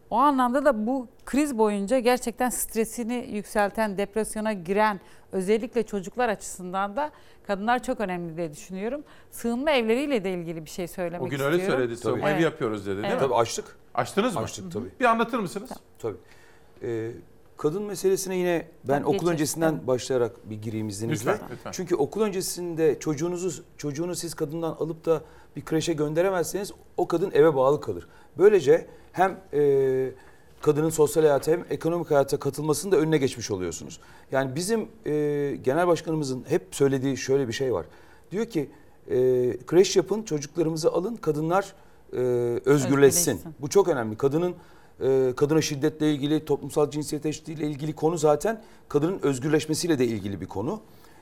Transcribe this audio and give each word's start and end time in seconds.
O 0.10 0.16
anlamda 0.16 0.66
da 0.66 0.88
bu 0.88 1.08
kriz 1.26 1.58
boyunca 1.58 2.00
gerçekten 2.00 2.50
stresini 2.50 3.28
yükselten, 3.32 3.98
depresyona 3.98 4.54
giren 4.54 5.00
özellikle 5.32 5.84
çocuklar 5.84 6.30
açısından 6.30 6.96
da 6.96 7.12
kadınlar 7.48 7.84
çok 7.84 8.00
önemli 8.00 8.38
diye 8.38 8.52
düşünüyorum. 8.52 9.04
Sığınma 9.32 9.72
evleriyle 9.72 10.24
de 10.24 10.34
ilgili 10.34 10.66
bir 10.66 10.70
şey 10.70 10.88
söylemek 10.88 11.22
O 11.22 11.26
gün 11.26 11.32
istiyorum. 11.32 11.60
öyle 11.60 11.72
söyledi. 11.72 11.98
Sığınma 11.98 12.30
evi 12.32 12.42
yapıyoruz 12.44 12.86
dedi 12.86 12.96
değil 12.96 13.06
Evet. 13.08 13.16
mi? 13.16 13.20
Tabii 13.20 13.36
açtık. 13.36 13.66
Açtınız 13.94 14.36
mı? 14.36 14.42
Açtık 14.42 14.72
tabii. 14.72 14.90
Bir 15.00 15.06
anlatır 15.06 15.40
mısınız? 15.40 15.70
Tabii. 16.00 16.18
Ee, 16.84 17.12
kadın 17.58 17.84
meselesine 17.84 18.36
yine 18.38 18.68
ben 18.84 18.94
Tabii, 18.98 19.06
okul 19.06 19.14
geçelim. 19.18 19.34
öncesinden 19.34 19.74
Evet. 19.74 19.88
başlayarak 19.88 20.50
bir 20.50 20.62
gireyim 20.62 20.88
izninizle. 20.90 21.32
Lütfen, 21.32 21.50
lütfen. 21.52 21.72
Çünkü 21.72 21.96
okul 21.96 22.22
öncesinde 22.22 23.00
çocuğunuzu 23.00 23.64
çocuğunu 23.78 24.16
siz 24.16 24.34
kadından 24.34 24.72
alıp 24.72 25.06
da 25.06 25.22
bir 25.56 25.66
kreşe 25.66 25.94
gönderemezseniz 25.94 26.72
o 26.98 27.08
kadın 27.08 27.32
eve 27.34 27.56
bağlı 27.56 27.82
kalır. 27.82 28.08
Böylece 28.38 28.88
hem 29.14 29.40
e, 29.54 30.12
kadının 30.62 30.90
sosyal 30.90 31.24
hayata 31.24 31.52
hem 31.52 31.66
ekonomik 31.70 32.12
hayata 32.12 32.38
katılmasının 32.40 32.92
da 32.92 32.98
önüne 32.98 33.18
geçmiş 33.18 33.52
oluyorsunuz. 33.52 34.00
Yani 34.32 34.56
bizim 34.56 34.88
e, 35.06 35.12
genel 35.64 35.88
başkanımızın 35.88 36.44
hep 36.48 36.62
söylediği 36.72 37.18
şöyle 37.18 37.48
bir 37.48 37.54
şey 37.54 37.74
var. 37.74 37.86
Diyor 38.32 38.46
ki 38.46 38.70
e, 39.10 39.16
kreş 39.68 39.96
yapın 39.96 40.24
çocuklarımızı 40.24 40.92
alın 40.92 41.16
kadınlar 41.16 41.74
e, 42.14 42.18
özgürleşsin. 42.18 42.72
Özgürleşsin. 42.72 43.42
Bu 43.62 43.70
çok 43.70 43.88
önemli. 43.88 44.18
Kadının 44.18 44.56
e, 45.02 45.34
kadına 45.36 45.62
şiddetle 45.62 46.12
ilgili, 46.12 46.46
toplumsal 46.46 46.90
cinsiyet 46.92 47.26
eşitliğiyle 47.26 47.68
ilgili 47.68 47.94
konu 47.94 48.18
zaten 48.18 48.62
kadının 48.90 49.20
özgürleşmesiyle 49.24 50.00
de 50.00 50.06
ilgili 50.06 50.42
bir 50.42 50.46
konu. 50.46 50.80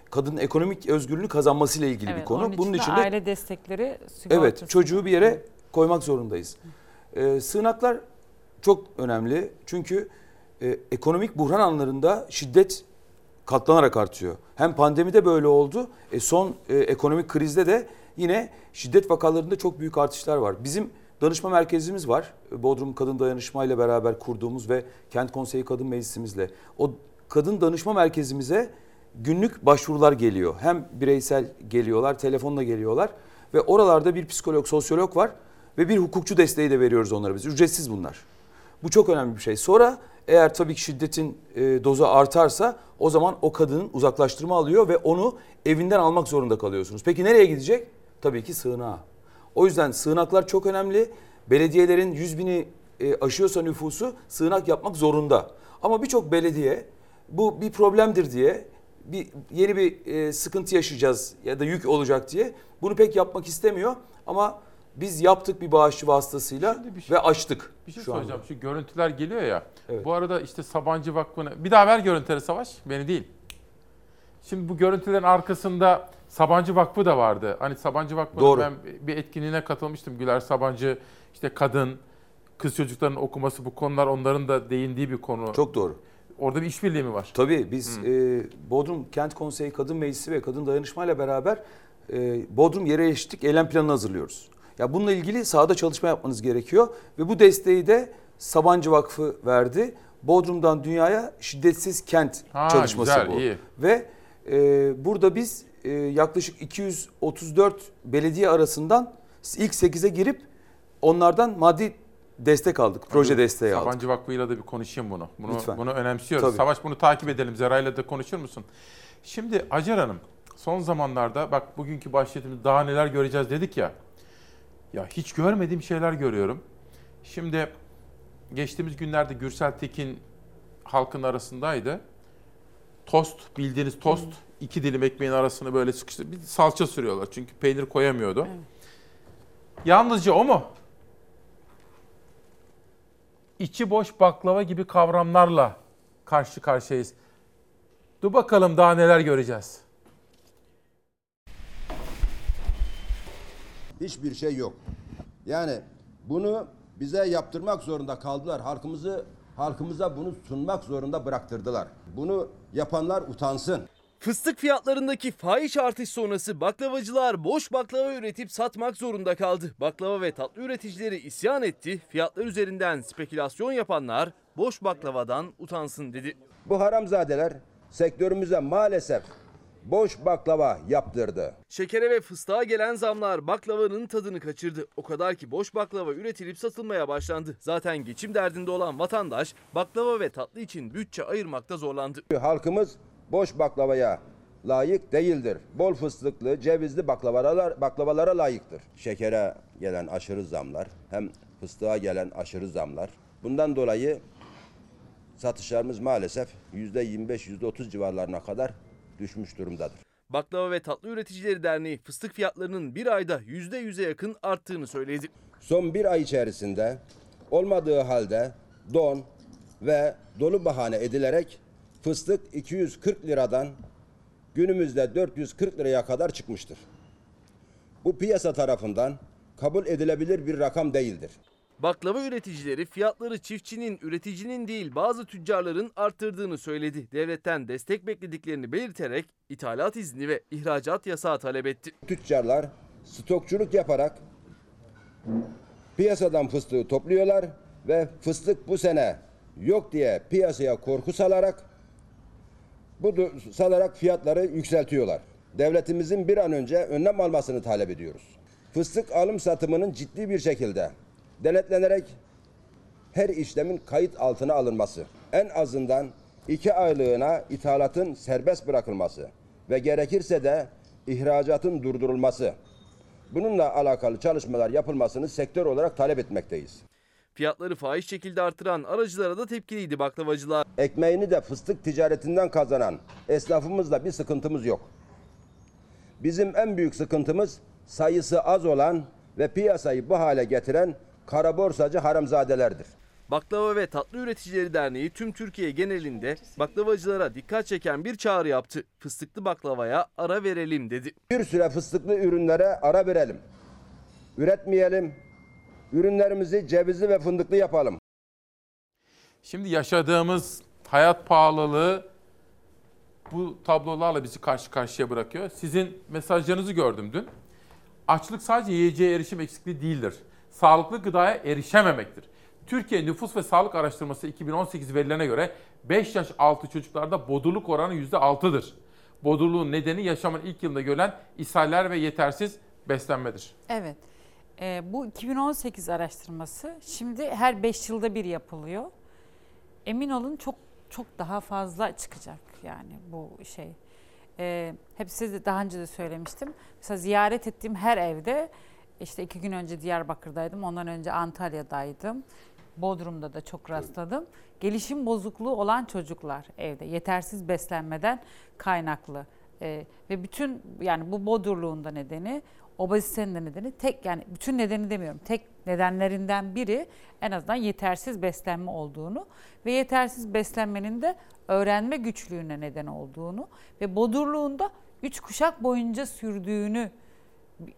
Kadının 0.09 0.37
ekonomik 0.37 0.89
özgürlüğünü 0.89 1.27
kazanmasıyla 1.27 1.87
ilgili 1.87 2.09
bir 2.09 2.13
Evet, 2.15 2.25
konu. 2.25 2.45
onun 2.45 2.57
Bunun 2.57 2.73
için 2.73 2.79
de 2.79 2.83
için 2.83 2.95
de 2.95 3.01
aile 3.01 3.25
destekleri 3.25 3.97
sigortası. 4.07 4.27
evet 4.41 4.69
çocuğu 4.69 5.05
bir 5.05 5.11
yere 5.11 5.41
koymak 5.71 6.03
zorundayız. 6.03 6.55
E, 7.15 7.41
sığınaklar 7.41 7.97
çok 8.61 8.83
önemli 8.97 9.51
çünkü 9.65 10.09
e, 10.61 10.77
ekonomik 10.91 11.37
buhran 11.37 11.59
anlarında 11.59 12.27
şiddet 12.29 12.83
katlanarak 13.45 13.97
artıyor. 13.97 14.35
Hem 14.55 14.75
pandemide 14.75 15.25
böyle 15.25 15.47
oldu. 15.47 15.87
E, 16.11 16.19
son 16.19 16.55
e, 16.69 16.77
ekonomik 16.77 17.27
krizde 17.27 17.65
de 17.65 17.87
yine 18.17 18.49
şiddet 18.73 19.11
vakalarında 19.11 19.57
çok 19.57 19.79
büyük 19.79 19.97
artışlar 19.97 20.37
var. 20.37 20.63
Bizim 20.63 20.89
danışma 21.21 21.49
merkezimiz 21.49 22.07
var. 22.07 22.33
Bodrum 22.51 22.95
Kadın 22.95 23.19
Dayanışma 23.19 23.65
ile 23.65 23.77
beraber 23.77 24.19
kurduğumuz 24.19 24.69
ve 24.69 24.85
Kent 25.09 25.31
Konseyi 25.31 25.65
Kadın 25.65 25.87
Meclisimizle. 25.87 26.49
O 26.77 26.91
kadın 27.29 27.61
danışma 27.61 27.93
merkezimize 27.93 28.69
günlük 29.15 29.65
başvurular 29.65 30.13
geliyor. 30.13 30.55
Hem 30.59 30.89
bireysel 30.93 31.53
geliyorlar, 31.67 32.17
telefonla 32.17 32.63
geliyorlar 32.63 33.09
ve 33.53 33.61
oralarda 33.61 34.15
bir 34.15 34.25
psikolog, 34.25 34.67
sosyolog 34.67 35.17
var 35.17 35.31
ve 35.77 35.89
bir 35.89 35.97
hukukçu 35.97 36.37
desteği 36.37 36.71
de 36.71 36.79
veriyoruz 36.79 37.11
onlara 37.11 37.35
biz. 37.35 37.45
Ücretsiz 37.45 37.91
bunlar. 37.91 38.25
Bu 38.83 38.89
çok 38.89 39.09
önemli 39.09 39.35
bir 39.35 39.41
şey. 39.41 39.57
Sonra 39.57 39.97
eğer 40.27 40.53
tabii 40.53 40.75
ki 40.75 40.81
şiddetin 40.81 41.37
e, 41.55 41.61
dozu 41.83 42.05
artarsa 42.05 42.79
o 42.99 43.09
zaman 43.09 43.35
o 43.41 43.51
kadının 43.51 43.89
uzaklaştırma 43.93 44.57
alıyor 44.57 44.87
ve 44.87 44.97
onu 44.97 45.35
evinden 45.65 45.99
almak 45.99 46.27
zorunda 46.27 46.57
kalıyorsunuz. 46.57 47.03
Peki 47.05 47.23
nereye 47.23 47.45
gidecek? 47.45 47.87
Tabii 48.21 48.43
ki 48.43 48.53
sığınağa. 48.53 48.99
O 49.55 49.65
yüzden 49.65 49.91
sığınaklar 49.91 50.47
çok 50.47 50.65
önemli. 50.65 51.11
Belediyelerin 51.49 52.11
100 52.11 52.37
bini 52.37 52.67
e, 52.99 53.15
aşıyorsa 53.15 53.61
nüfusu 53.61 54.13
sığınak 54.27 54.67
yapmak 54.67 54.95
zorunda. 54.95 55.51
Ama 55.83 56.03
birçok 56.03 56.31
belediye 56.31 56.85
bu 57.29 57.61
bir 57.61 57.71
problemdir 57.71 58.31
diye 58.31 58.67
bir 59.05 59.27
yeni 59.51 59.77
bir 59.77 60.05
e, 60.05 60.33
sıkıntı 60.33 60.75
yaşayacağız 60.75 61.33
ya 61.45 61.59
da 61.59 61.65
yük 61.65 61.89
olacak 61.89 62.31
diye 62.31 62.53
bunu 62.81 62.95
pek 62.95 63.15
yapmak 63.15 63.47
istemiyor. 63.47 63.95
Ama 64.27 64.59
biz 64.95 65.21
yaptık 65.21 65.61
bir 65.61 65.71
bağışçı 65.71 66.07
vasıtasıyla 66.07 66.83
ve 67.11 67.19
açtık. 67.19 67.73
Bir 67.87 67.91
şey 67.91 68.03
şu 68.03 68.13
anda. 68.13 68.21
soracağım. 68.21 68.41
Şu 68.47 68.59
görüntüler 68.59 69.09
geliyor 69.09 69.41
ya. 69.41 69.63
Bu 70.05 70.13
arada 70.13 70.41
işte 70.41 70.63
Sabancı 70.63 71.15
Vakfı'nı... 71.15 71.63
Bir 71.63 71.71
daha 71.71 71.87
ver 71.87 71.99
görüntüleri 71.99 72.41
Savaş. 72.41 72.77
Beni 72.85 73.07
değil. 73.07 73.23
Şimdi 74.43 74.69
bu 74.69 74.77
görüntülerin 74.77 75.23
arkasında 75.23 76.09
Sabancı 76.27 76.75
Vakfı 76.75 77.05
da 77.05 77.17
vardı. 77.17 77.57
Hani 77.59 77.75
Sabancı 77.75 78.17
Vakfı'nın 78.17 78.45
Doğru. 78.45 78.61
ben 78.61 78.73
bir 79.01 79.17
etkinliğine 79.17 79.63
katılmıştım. 79.63 80.17
Güler 80.17 80.39
Sabancı, 80.39 80.97
işte 81.33 81.49
kadın, 81.49 81.99
kız 82.57 82.75
çocukların 82.75 83.15
okuması 83.15 83.65
bu 83.65 83.75
konular 83.75 84.07
onların 84.07 84.47
da 84.47 84.69
değindiği 84.69 85.11
bir 85.11 85.17
konu. 85.17 85.53
Çok 85.53 85.73
doğru. 85.73 85.95
Orada 86.39 86.61
bir 86.61 86.67
işbirliği 86.67 87.03
mi 87.03 87.13
var? 87.13 87.31
Tabii 87.33 87.71
biz 87.71 87.97
e, 87.97 88.43
Bodrum 88.69 89.05
Kent 89.11 89.33
Konseyi 89.33 89.71
Kadın 89.71 89.97
Meclisi 89.97 90.31
ve 90.31 90.41
Kadın 90.41 90.65
Dayanışma 90.65 91.05
ile 91.05 91.19
beraber 91.19 91.59
e, 92.13 92.45
Bodrum 92.57 92.85
Yere 92.85 93.09
Eşitlik 93.09 93.43
Eylem 93.43 93.69
Planı 93.69 93.87
hazırlıyoruz. 93.87 94.50
Ya 94.81 94.93
bununla 94.93 95.11
ilgili 95.11 95.45
sahada 95.45 95.75
çalışma 95.75 96.09
yapmanız 96.09 96.41
gerekiyor 96.41 96.87
ve 97.19 97.29
bu 97.29 97.39
desteği 97.39 97.87
de 97.87 98.13
Sabancı 98.37 98.91
Vakfı 98.91 99.35
verdi. 99.45 99.95
Bodrum'dan 100.23 100.83
dünyaya 100.83 101.33
şiddetsiz 101.39 102.05
kent 102.05 102.43
Ha, 102.53 102.69
çalışması 102.69 103.11
güzel, 103.11 103.29
bu. 103.29 103.39
iyi. 103.39 103.57
Ve 103.77 104.05
e, 104.51 105.05
burada 105.05 105.35
biz 105.35 105.65
e, 105.83 105.91
yaklaşık 105.91 106.61
234 106.61 107.81
belediye 108.05 108.49
arasından 108.49 109.13
ilk 109.57 109.73
8'e 109.73 110.09
girip 110.09 110.41
onlardan 111.01 111.59
maddi 111.59 111.93
destek 112.39 112.79
aldık. 112.79 113.03
Proje 113.09 113.37
desteği 113.37 113.75
aldık. 113.75 113.83
Sabancı 113.83 114.07
Vakfı'yla 114.07 114.49
da 114.49 114.57
bir 114.57 114.61
konuşayım 114.61 115.11
bunu. 115.11 115.27
Bunu, 115.39 115.55
Lütfen. 115.55 115.77
bunu 115.77 115.91
önemsiyoruz. 115.91 116.47
Tabii. 116.47 116.57
Savaş 116.57 116.83
bunu 116.83 116.97
takip 116.97 117.29
edelim. 117.29 117.55
Zeray'la 117.55 117.97
da 117.97 118.05
konuşur 118.05 118.37
musun? 118.37 118.63
Şimdi 119.23 119.65
Hacer 119.69 119.97
Hanım 119.97 120.19
son 120.55 120.79
zamanlarda 120.79 121.51
bak 121.51 121.77
bugünkü 121.77 122.13
başlığımız 122.13 122.63
daha 122.63 122.83
neler 122.83 123.07
göreceğiz 123.07 123.49
dedik 123.49 123.77
ya. 123.77 123.91
Ya 124.93 125.07
hiç 125.07 125.33
görmediğim 125.33 125.81
şeyler 125.81 126.13
görüyorum. 126.13 126.63
Şimdi 127.23 127.73
geçtiğimiz 128.53 128.97
günlerde 128.97 129.33
Gürsel 129.33 129.71
Tekin 129.71 130.19
halkın 130.83 131.23
arasındaydı. 131.23 132.01
Tost 133.05 133.57
bildiğiniz 133.57 133.99
tost 133.99 134.27
iki 134.61 134.83
dilim 134.83 135.03
ekmeğin 135.03 135.31
arasını 135.31 135.73
böyle 135.73 135.93
sıkıştı. 135.93 136.31
Bir 136.31 136.37
salça 136.37 136.87
sürüyorlar 136.87 137.27
çünkü 137.31 137.53
peynir 137.53 137.85
koyamıyordu. 137.85 138.47
Yalnızca 139.85 140.33
o 140.33 140.43
mu? 140.43 140.63
içi 143.61 143.89
boş 143.89 144.19
baklava 144.19 144.63
gibi 144.63 144.87
kavramlarla 144.87 145.75
karşı 146.25 146.61
karşıyayız. 146.61 147.13
Dur 148.21 148.33
bakalım 148.33 148.77
daha 148.77 148.95
neler 148.95 149.19
göreceğiz. 149.19 149.81
Hiçbir 154.01 154.35
şey 154.35 154.55
yok. 154.55 154.73
Yani 155.45 155.79
bunu 156.29 156.67
bize 156.99 157.25
yaptırmak 157.27 157.83
zorunda 157.83 158.19
kaldılar. 158.19 158.61
Halkımızı 158.61 159.25
halkımıza 159.55 160.17
bunu 160.17 160.33
sunmak 160.47 160.83
zorunda 160.83 161.25
bıraktırdılar. 161.25 161.87
Bunu 162.17 162.49
yapanlar 162.73 163.21
utansın. 163.21 163.87
Fıstık 164.19 164.59
fiyatlarındaki 164.59 165.31
fahiş 165.31 165.77
artış 165.77 166.09
sonrası 166.09 166.61
baklavacılar 166.61 167.43
boş 167.43 167.73
baklava 167.73 168.13
üretip 168.13 168.51
satmak 168.51 168.97
zorunda 168.97 169.35
kaldı. 169.35 169.75
Baklava 169.79 170.21
ve 170.21 170.31
tatlı 170.31 170.61
üreticileri 170.61 171.17
isyan 171.17 171.63
etti. 171.63 172.01
Fiyatlar 172.09 172.45
üzerinden 172.45 173.01
spekülasyon 173.01 173.71
yapanlar 173.71 174.31
boş 174.57 174.83
baklavadan 174.83 175.53
utansın 175.59 176.13
dedi. 176.13 176.37
Bu 176.65 176.79
haramzadeler 176.79 177.53
sektörümüze 177.91 178.59
maalesef 178.59 179.23
boş 179.83 180.25
baklava 180.25 180.79
yaptırdı. 180.87 181.53
Şekere 181.69 182.09
ve 182.09 182.21
fıstığa 182.21 182.63
gelen 182.63 182.95
zamlar 182.95 183.47
baklavanın 183.47 184.05
tadını 184.05 184.39
kaçırdı. 184.39 184.87
O 184.97 185.03
kadar 185.03 185.35
ki 185.35 185.51
boş 185.51 185.75
baklava 185.75 186.13
üretilip 186.13 186.57
satılmaya 186.57 187.07
başlandı. 187.07 187.57
Zaten 187.59 187.97
geçim 187.97 188.33
derdinde 188.33 188.71
olan 188.71 188.99
vatandaş 188.99 189.55
baklava 189.75 190.19
ve 190.19 190.29
tatlı 190.29 190.59
için 190.59 190.93
bütçe 190.93 191.23
ayırmakta 191.23 191.77
zorlandı. 191.77 192.21
Halkımız 192.41 192.95
boş 193.31 193.59
baklavaya 193.59 194.21
layık 194.65 195.11
değildir. 195.11 195.57
Bol 195.73 195.93
fıstıklı, 195.93 196.59
cevizli 196.59 197.07
baklavalara, 197.07 197.81
baklavalara 197.81 198.37
layıktır. 198.37 198.81
Şekere 198.95 199.55
gelen 199.79 200.07
aşırı 200.07 200.43
zamlar, 200.43 200.87
hem 201.09 201.29
fıstığa 201.59 201.97
gelen 201.97 202.29
aşırı 202.29 202.67
zamlar. 202.67 203.09
Bundan 203.43 203.75
dolayı 203.75 204.19
satışlarımız 205.37 205.99
maalesef 205.99 206.49
%25-%30 206.73 207.89
civarlarına 207.89 208.43
kadar 208.43 208.73
düşmüş 209.21 209.57
durumdadır. 209.57 209.97
Baklava 210.29 210.71
ve 210.71 210.79
Tatlı 210.79 211.09
Üreticileri 211.09 211.63
Derneği 211.63 211.97
fıstık 211.97 212.33
fiyatlarının 212.33 212.95
bir 212.95 213.07
ayda 213.07 213.41
%100'e 213.41 214.03
yakın 214.03 214.35
arttığını 214.43 214.87
söyledi. 214.87 215.27
Son 215.59 215.93
bir 215.93 216.11
ay 216.11 216.21
içerisinde 216.21 216.97
olmadığı 217.51 217.99
halde 217.99 218.51
don 218.93 219.23
ve 219.81 220.15
dolu 220.39 220.65
bahane 220.65 221.03
edilerek 221.03 221.59
fıstık 222.03 222.55
240 222.55 223.25
liradan 223.25 223.67
günümüzde 224.55 225.15
440 225.15 225.79
liraya 225.79 226.05
kadar 226.05 226.29
çıkmıştır. 226.31 226.77
Bu 228.03 228.17
piyasa 228.17 228.53
tarafından 228.53 229.19
kabul 229.57 229.85
edilebilir 229.87 230.47
bir 230.47 230.59
rakam 230.59 230.93
değildir. 230.93 231.31
Baklava 231.83 232.25
üreticileri 232.25 232.85
fiyatları 232.85 233.37
çiftçinin, 233.37 233.99
üreticinin 234.01 234.67
değil 234.67 234.95
bazı 234.95 235.25
tüccarların 235.25 235.91
arttırdığını 235.95 236.57
söyledi. 236.57 237.11
Devletten 237.11 237.67
destek 237.67 238.07
beklediklerini 238.07 238.71
belirterek 238.71 239.25
ithalat 239.49 239.95
izni 239.95 240.27
ve 240.27 240.43
ihracat 240.51 241.07
yasağı 241.07 241.39
talep 241.39 241.65
etti. 241.65 241.91
Tüccarlar 242.07 242.65
stokçuluk 243.03 243.73
yaparak 243.73 244.17
piyasadan 245.97 246.47
fıstığı 246.47 246.87
topluyorlar 246.87 247.45
ve 247.87 248.09
fıstık 248.21 248.67
bu 248.67 248.77
sene 248.77 249.17
yok 249.61 249.91
diye 249.91 250.21
piyasaya 250.29 250.75
korku 250.75 251.13
salarak 251.13 251.63
bu 252.99 253.31
salarak 253.51 253.97
fiyatları 253.97 254.45
yükseltiyorlar. 254.45 255.21
Devletimizin 255.57 256.27
bir 256.27 256.37
an 256.37 256.51
önce 256.51 256.77
önlem 256.77 257.21
almasını 257.21 257.61
talep 257.61 257.89
ediyoruz. 257.89 258.23
Fıstık 258.73 259.11
alım 259.11 259.39
satımının 259.39 259.91
ciddi 259.91 260.29
bir 260.29 260.39
şekilde 260.39 260.91
denetlenerek 261.43 262.03
her 263.11 263.29
işlemin 263.29 263.77
kayıt 263.85 264.21
altına 264.21 264.53
alınması, 264.53 265.05
en 265.33 265.49
azından 265.49 266.07
iki 266.47 266.73
aylığına 266.73 267.43
ithalatın 267.49 268.13
serbest 268.13 268.67
bırakılması 268.67 269.29
ve 269.69 269.79
gerekirse 269.79 270.43
de 270.43 270.67
ihracatın 271.07 271.83
durdurulması. 271.83 272.53
Bununla 273.31 273.75
alakalı 273.75 274.19
çalışmalar 274.19 274.69
yapılmasını 274.69 275.27
sektör 275.27 275.65
olarak 275.65 275.97
talep 275.97 276.19
etmekteyiz. 276.19 276.81
Fiyatları 277.33 277.75
fahiş 277.75 278.07
şekilde 278.07 278.41
artıran 278.41 278.83
aracılara 278.83 279.37
da 279.37 279.45
tepkiliydi 279.45 279.99
baklavacılar. 279.99 280.67
Ekmeğini 280.77 281.31
de 281.31 281.41
fıstık 281.41 281.83
ticaretinden 281.83 282.49
kazanan 282.49 282.99
esnafımızla 283.29 284.05
bir 284.05 284.11
sıkıntımız 284.11 284.65
yok. 284.65 284.81
Bizim 286.23 286.55
en 286.55 286.77
büyük 286.77 286.95
sıkıntımız 286.95 287.59
sayısı 287.85 288.41
az 288.41 288.65
olan 288.65 289.03
ve 289.37 289.47
piyasayı 289.47 290.09
bu 290.09 290.19
hale 290.19 290.43
getiren 290.43 290.95
kara 291.25 291.57
borsacı 291.57 291.97
haramzadelerdir. 291.97 292.87
Baklava 293.31 293.75
ve 293.75 293.87
Tatlı 293.87 294.17
Üreticileri 294.17 294.73
Derneği 294.73 295.09
tüm 295.09 295.31
Türkiye 295.31 295.71
genelinde 295.71 296.35
baklavacılara 296.59 297.35
dikkat 297.35 297.67
çeken 297.67 298.05
bir 298.05 298.15
çağrı 298.15 298.47
yaptı. 298.47 298.83
Fıstıklı 298.99 299.45
baklavaya 299.45 300.07
ara 300.17 300.43
verelim 300.43 300.89
dedi. 300.89 301.11
Bir 301.31 301.43
süre 301.43 301.69
fıstıklı 301.69 302.15
ürünlere 302.15 302.65
ara 302.65 303.05
verelim. 303.05 303.37
Üretmeyelim. 304.37 305.15
Ürünlerimizi 305.93 306.67
cevizli 306.67 307.09
ve 307.09 307.19
fındıklı 307.19 307.55
yapalım. 307.55 307.99
Şimdi 309.43 309.69
yaşadığımız 309.69 310.61
hayat 310.87 311.27
pahalılığı 311.27 312.05
bu 313.31 313.63
tablolarla 313.63 314.23
bizi 314.23 314.41
karşı 314.41 314.71
karşıya 314.71 315.09
bırakıyor. 315.09 315.49
Sizin 315.49 316.03
mesajlarınızı 316.09 316.73
gördüm 316.73 317.09
dün. 317.13 317.27
Açlık 318.07 318.41
sadece 318.41 318.71
yiyeceğe 318.71 319.15
erişim 319.15 319.39
eksikliği 319.39 319.81
değildir. 319.81 320.15
Sağlıklı 320.51 321.01
gıdaya 321.01 321.35
erişememektir. 321.35 322.25
Türkiye 322.67 323.05
Nüfus 323.05 323.35
ve 323.35 323.43
Sağlık 323.43 323.75
Araştırması 323.75 324.27
2018 324.27 324.95
verilerine 324.95 325.25
göre 325.25 325.51
5 325.83 326.15
yaş 326.15 326.27
altı 326.37 326.67
çocuklarda 326.67 327.27
bodurluk 327.27 327.69
oranı 327.69 327.93
%6'dır. 327.93 328.73
Bodurluğun 329.23 329.71
nedeni 329.71 330.03
yaşamın 330.03 330.41
ilk 330.41 330.63
yılında 330.63 330.81
görülen 330.81 331.15
ishaller 331.37 331.89
ve 331.89 331.97
yetersiz 331.97 332.59
beslenmedir. 332.89 333.55
Evet. 333.69 333.97
Ee, 334.61 334.81
bu 334.85 335.05
2018 335.05 335.89
araştırması 335.89 336.75
şimdi 336.81 337.29
her 337.29 337.63
5 337.63 337.89
yılda 337.89 338.15
bir 338.15 338.25
yapılıyor. 338.25 338.85
Emin 339.85 340.09
olun 340.09 340.35
çok 340.35 340.55
çok 340.89 341.05
daha 341.17 341.39
fazla 341.39 341.97
çıkacak 341.97 342.39
yani 342.63 342.99
bu 343.11 343.29
şey. 343.45 343.71
Ee, 344.39 344.75
hep 344.97 345.11
size 345.11 345.33
de 345.33 345.45
daha 345.45 345.61
önce 345.61 345.79
de 345.79 345.87
söylemiştim. 345.87 346.53
Mesela 346.77 346.97
ziyaret 346.97 347.47
ettiğim 347.47 347.75
her 347.75 347.97
evde 347.97 348.49
işte 349.01 349.23
iki 349.23 349.41
gün 349.41 349.51
önce 349.51 349.81
Diyarbakır'daydım. 349.81 350.63
Ondan 350.63 350.87
önce 350.87 351.11
Antalya'daydım. 351.11 352.23
Bodrum'da 352.77 353.33
da 353.33 353.41
çok 353.41 353.69
rastladım. 353.69 354.25
Gelişim 354.59 355.05
bozukluğu 355.05 355.55
olan 355.55 355.85
çocuklar 355.85 356.45
evde. 356.57 356.85
Yetersiz 356.85 357.47
beslenmeden 357.47 358.21
kaynaklı. 358.57 359.25
Ee, 359.61 359.85
ve 360.09 360.23
bütün 360.23 360.61
yani 360.81 361.11
bu 361.11 361.25
bodurluğun 361.25 361.83
da 361.83 361.91
nedeni 361.91 362.41
obezitenin 362.77 363.35
de 363.35 363.45
nedeni 363.45 363.71
tek 363.71 364.05
yani 364.05 364.23
bütün 364.27 364.57
nedeni 364.57 364.89
demiyorum 364.89 365.19
tek 365.25 365.47
nedenlerinden 365.67 366.55
biri 366.55 366.87
en 367.21 367.31
azından 367.31 367.55
yetersiz 367.55 368.21
beslenme 368.21 368.71
olduğunu 368.71 369.27
ve 369.65 369.71
yetersiz 369.71 370.33
beslenmenin 370.33 371.01
de 371.01 371.15
öğrenme 371.47 371.97
güçlüğüne 371.97 372.59
neden 372.59 372.85
olduğunu 372.85 373.47
ve 373.81 373.95
bodurluğunda 373.95 374.69
üç 375.03 375.19
kuşak 375.19 375.63
boyunca 375.63 376.05
sürdüğünü 376.05 376.91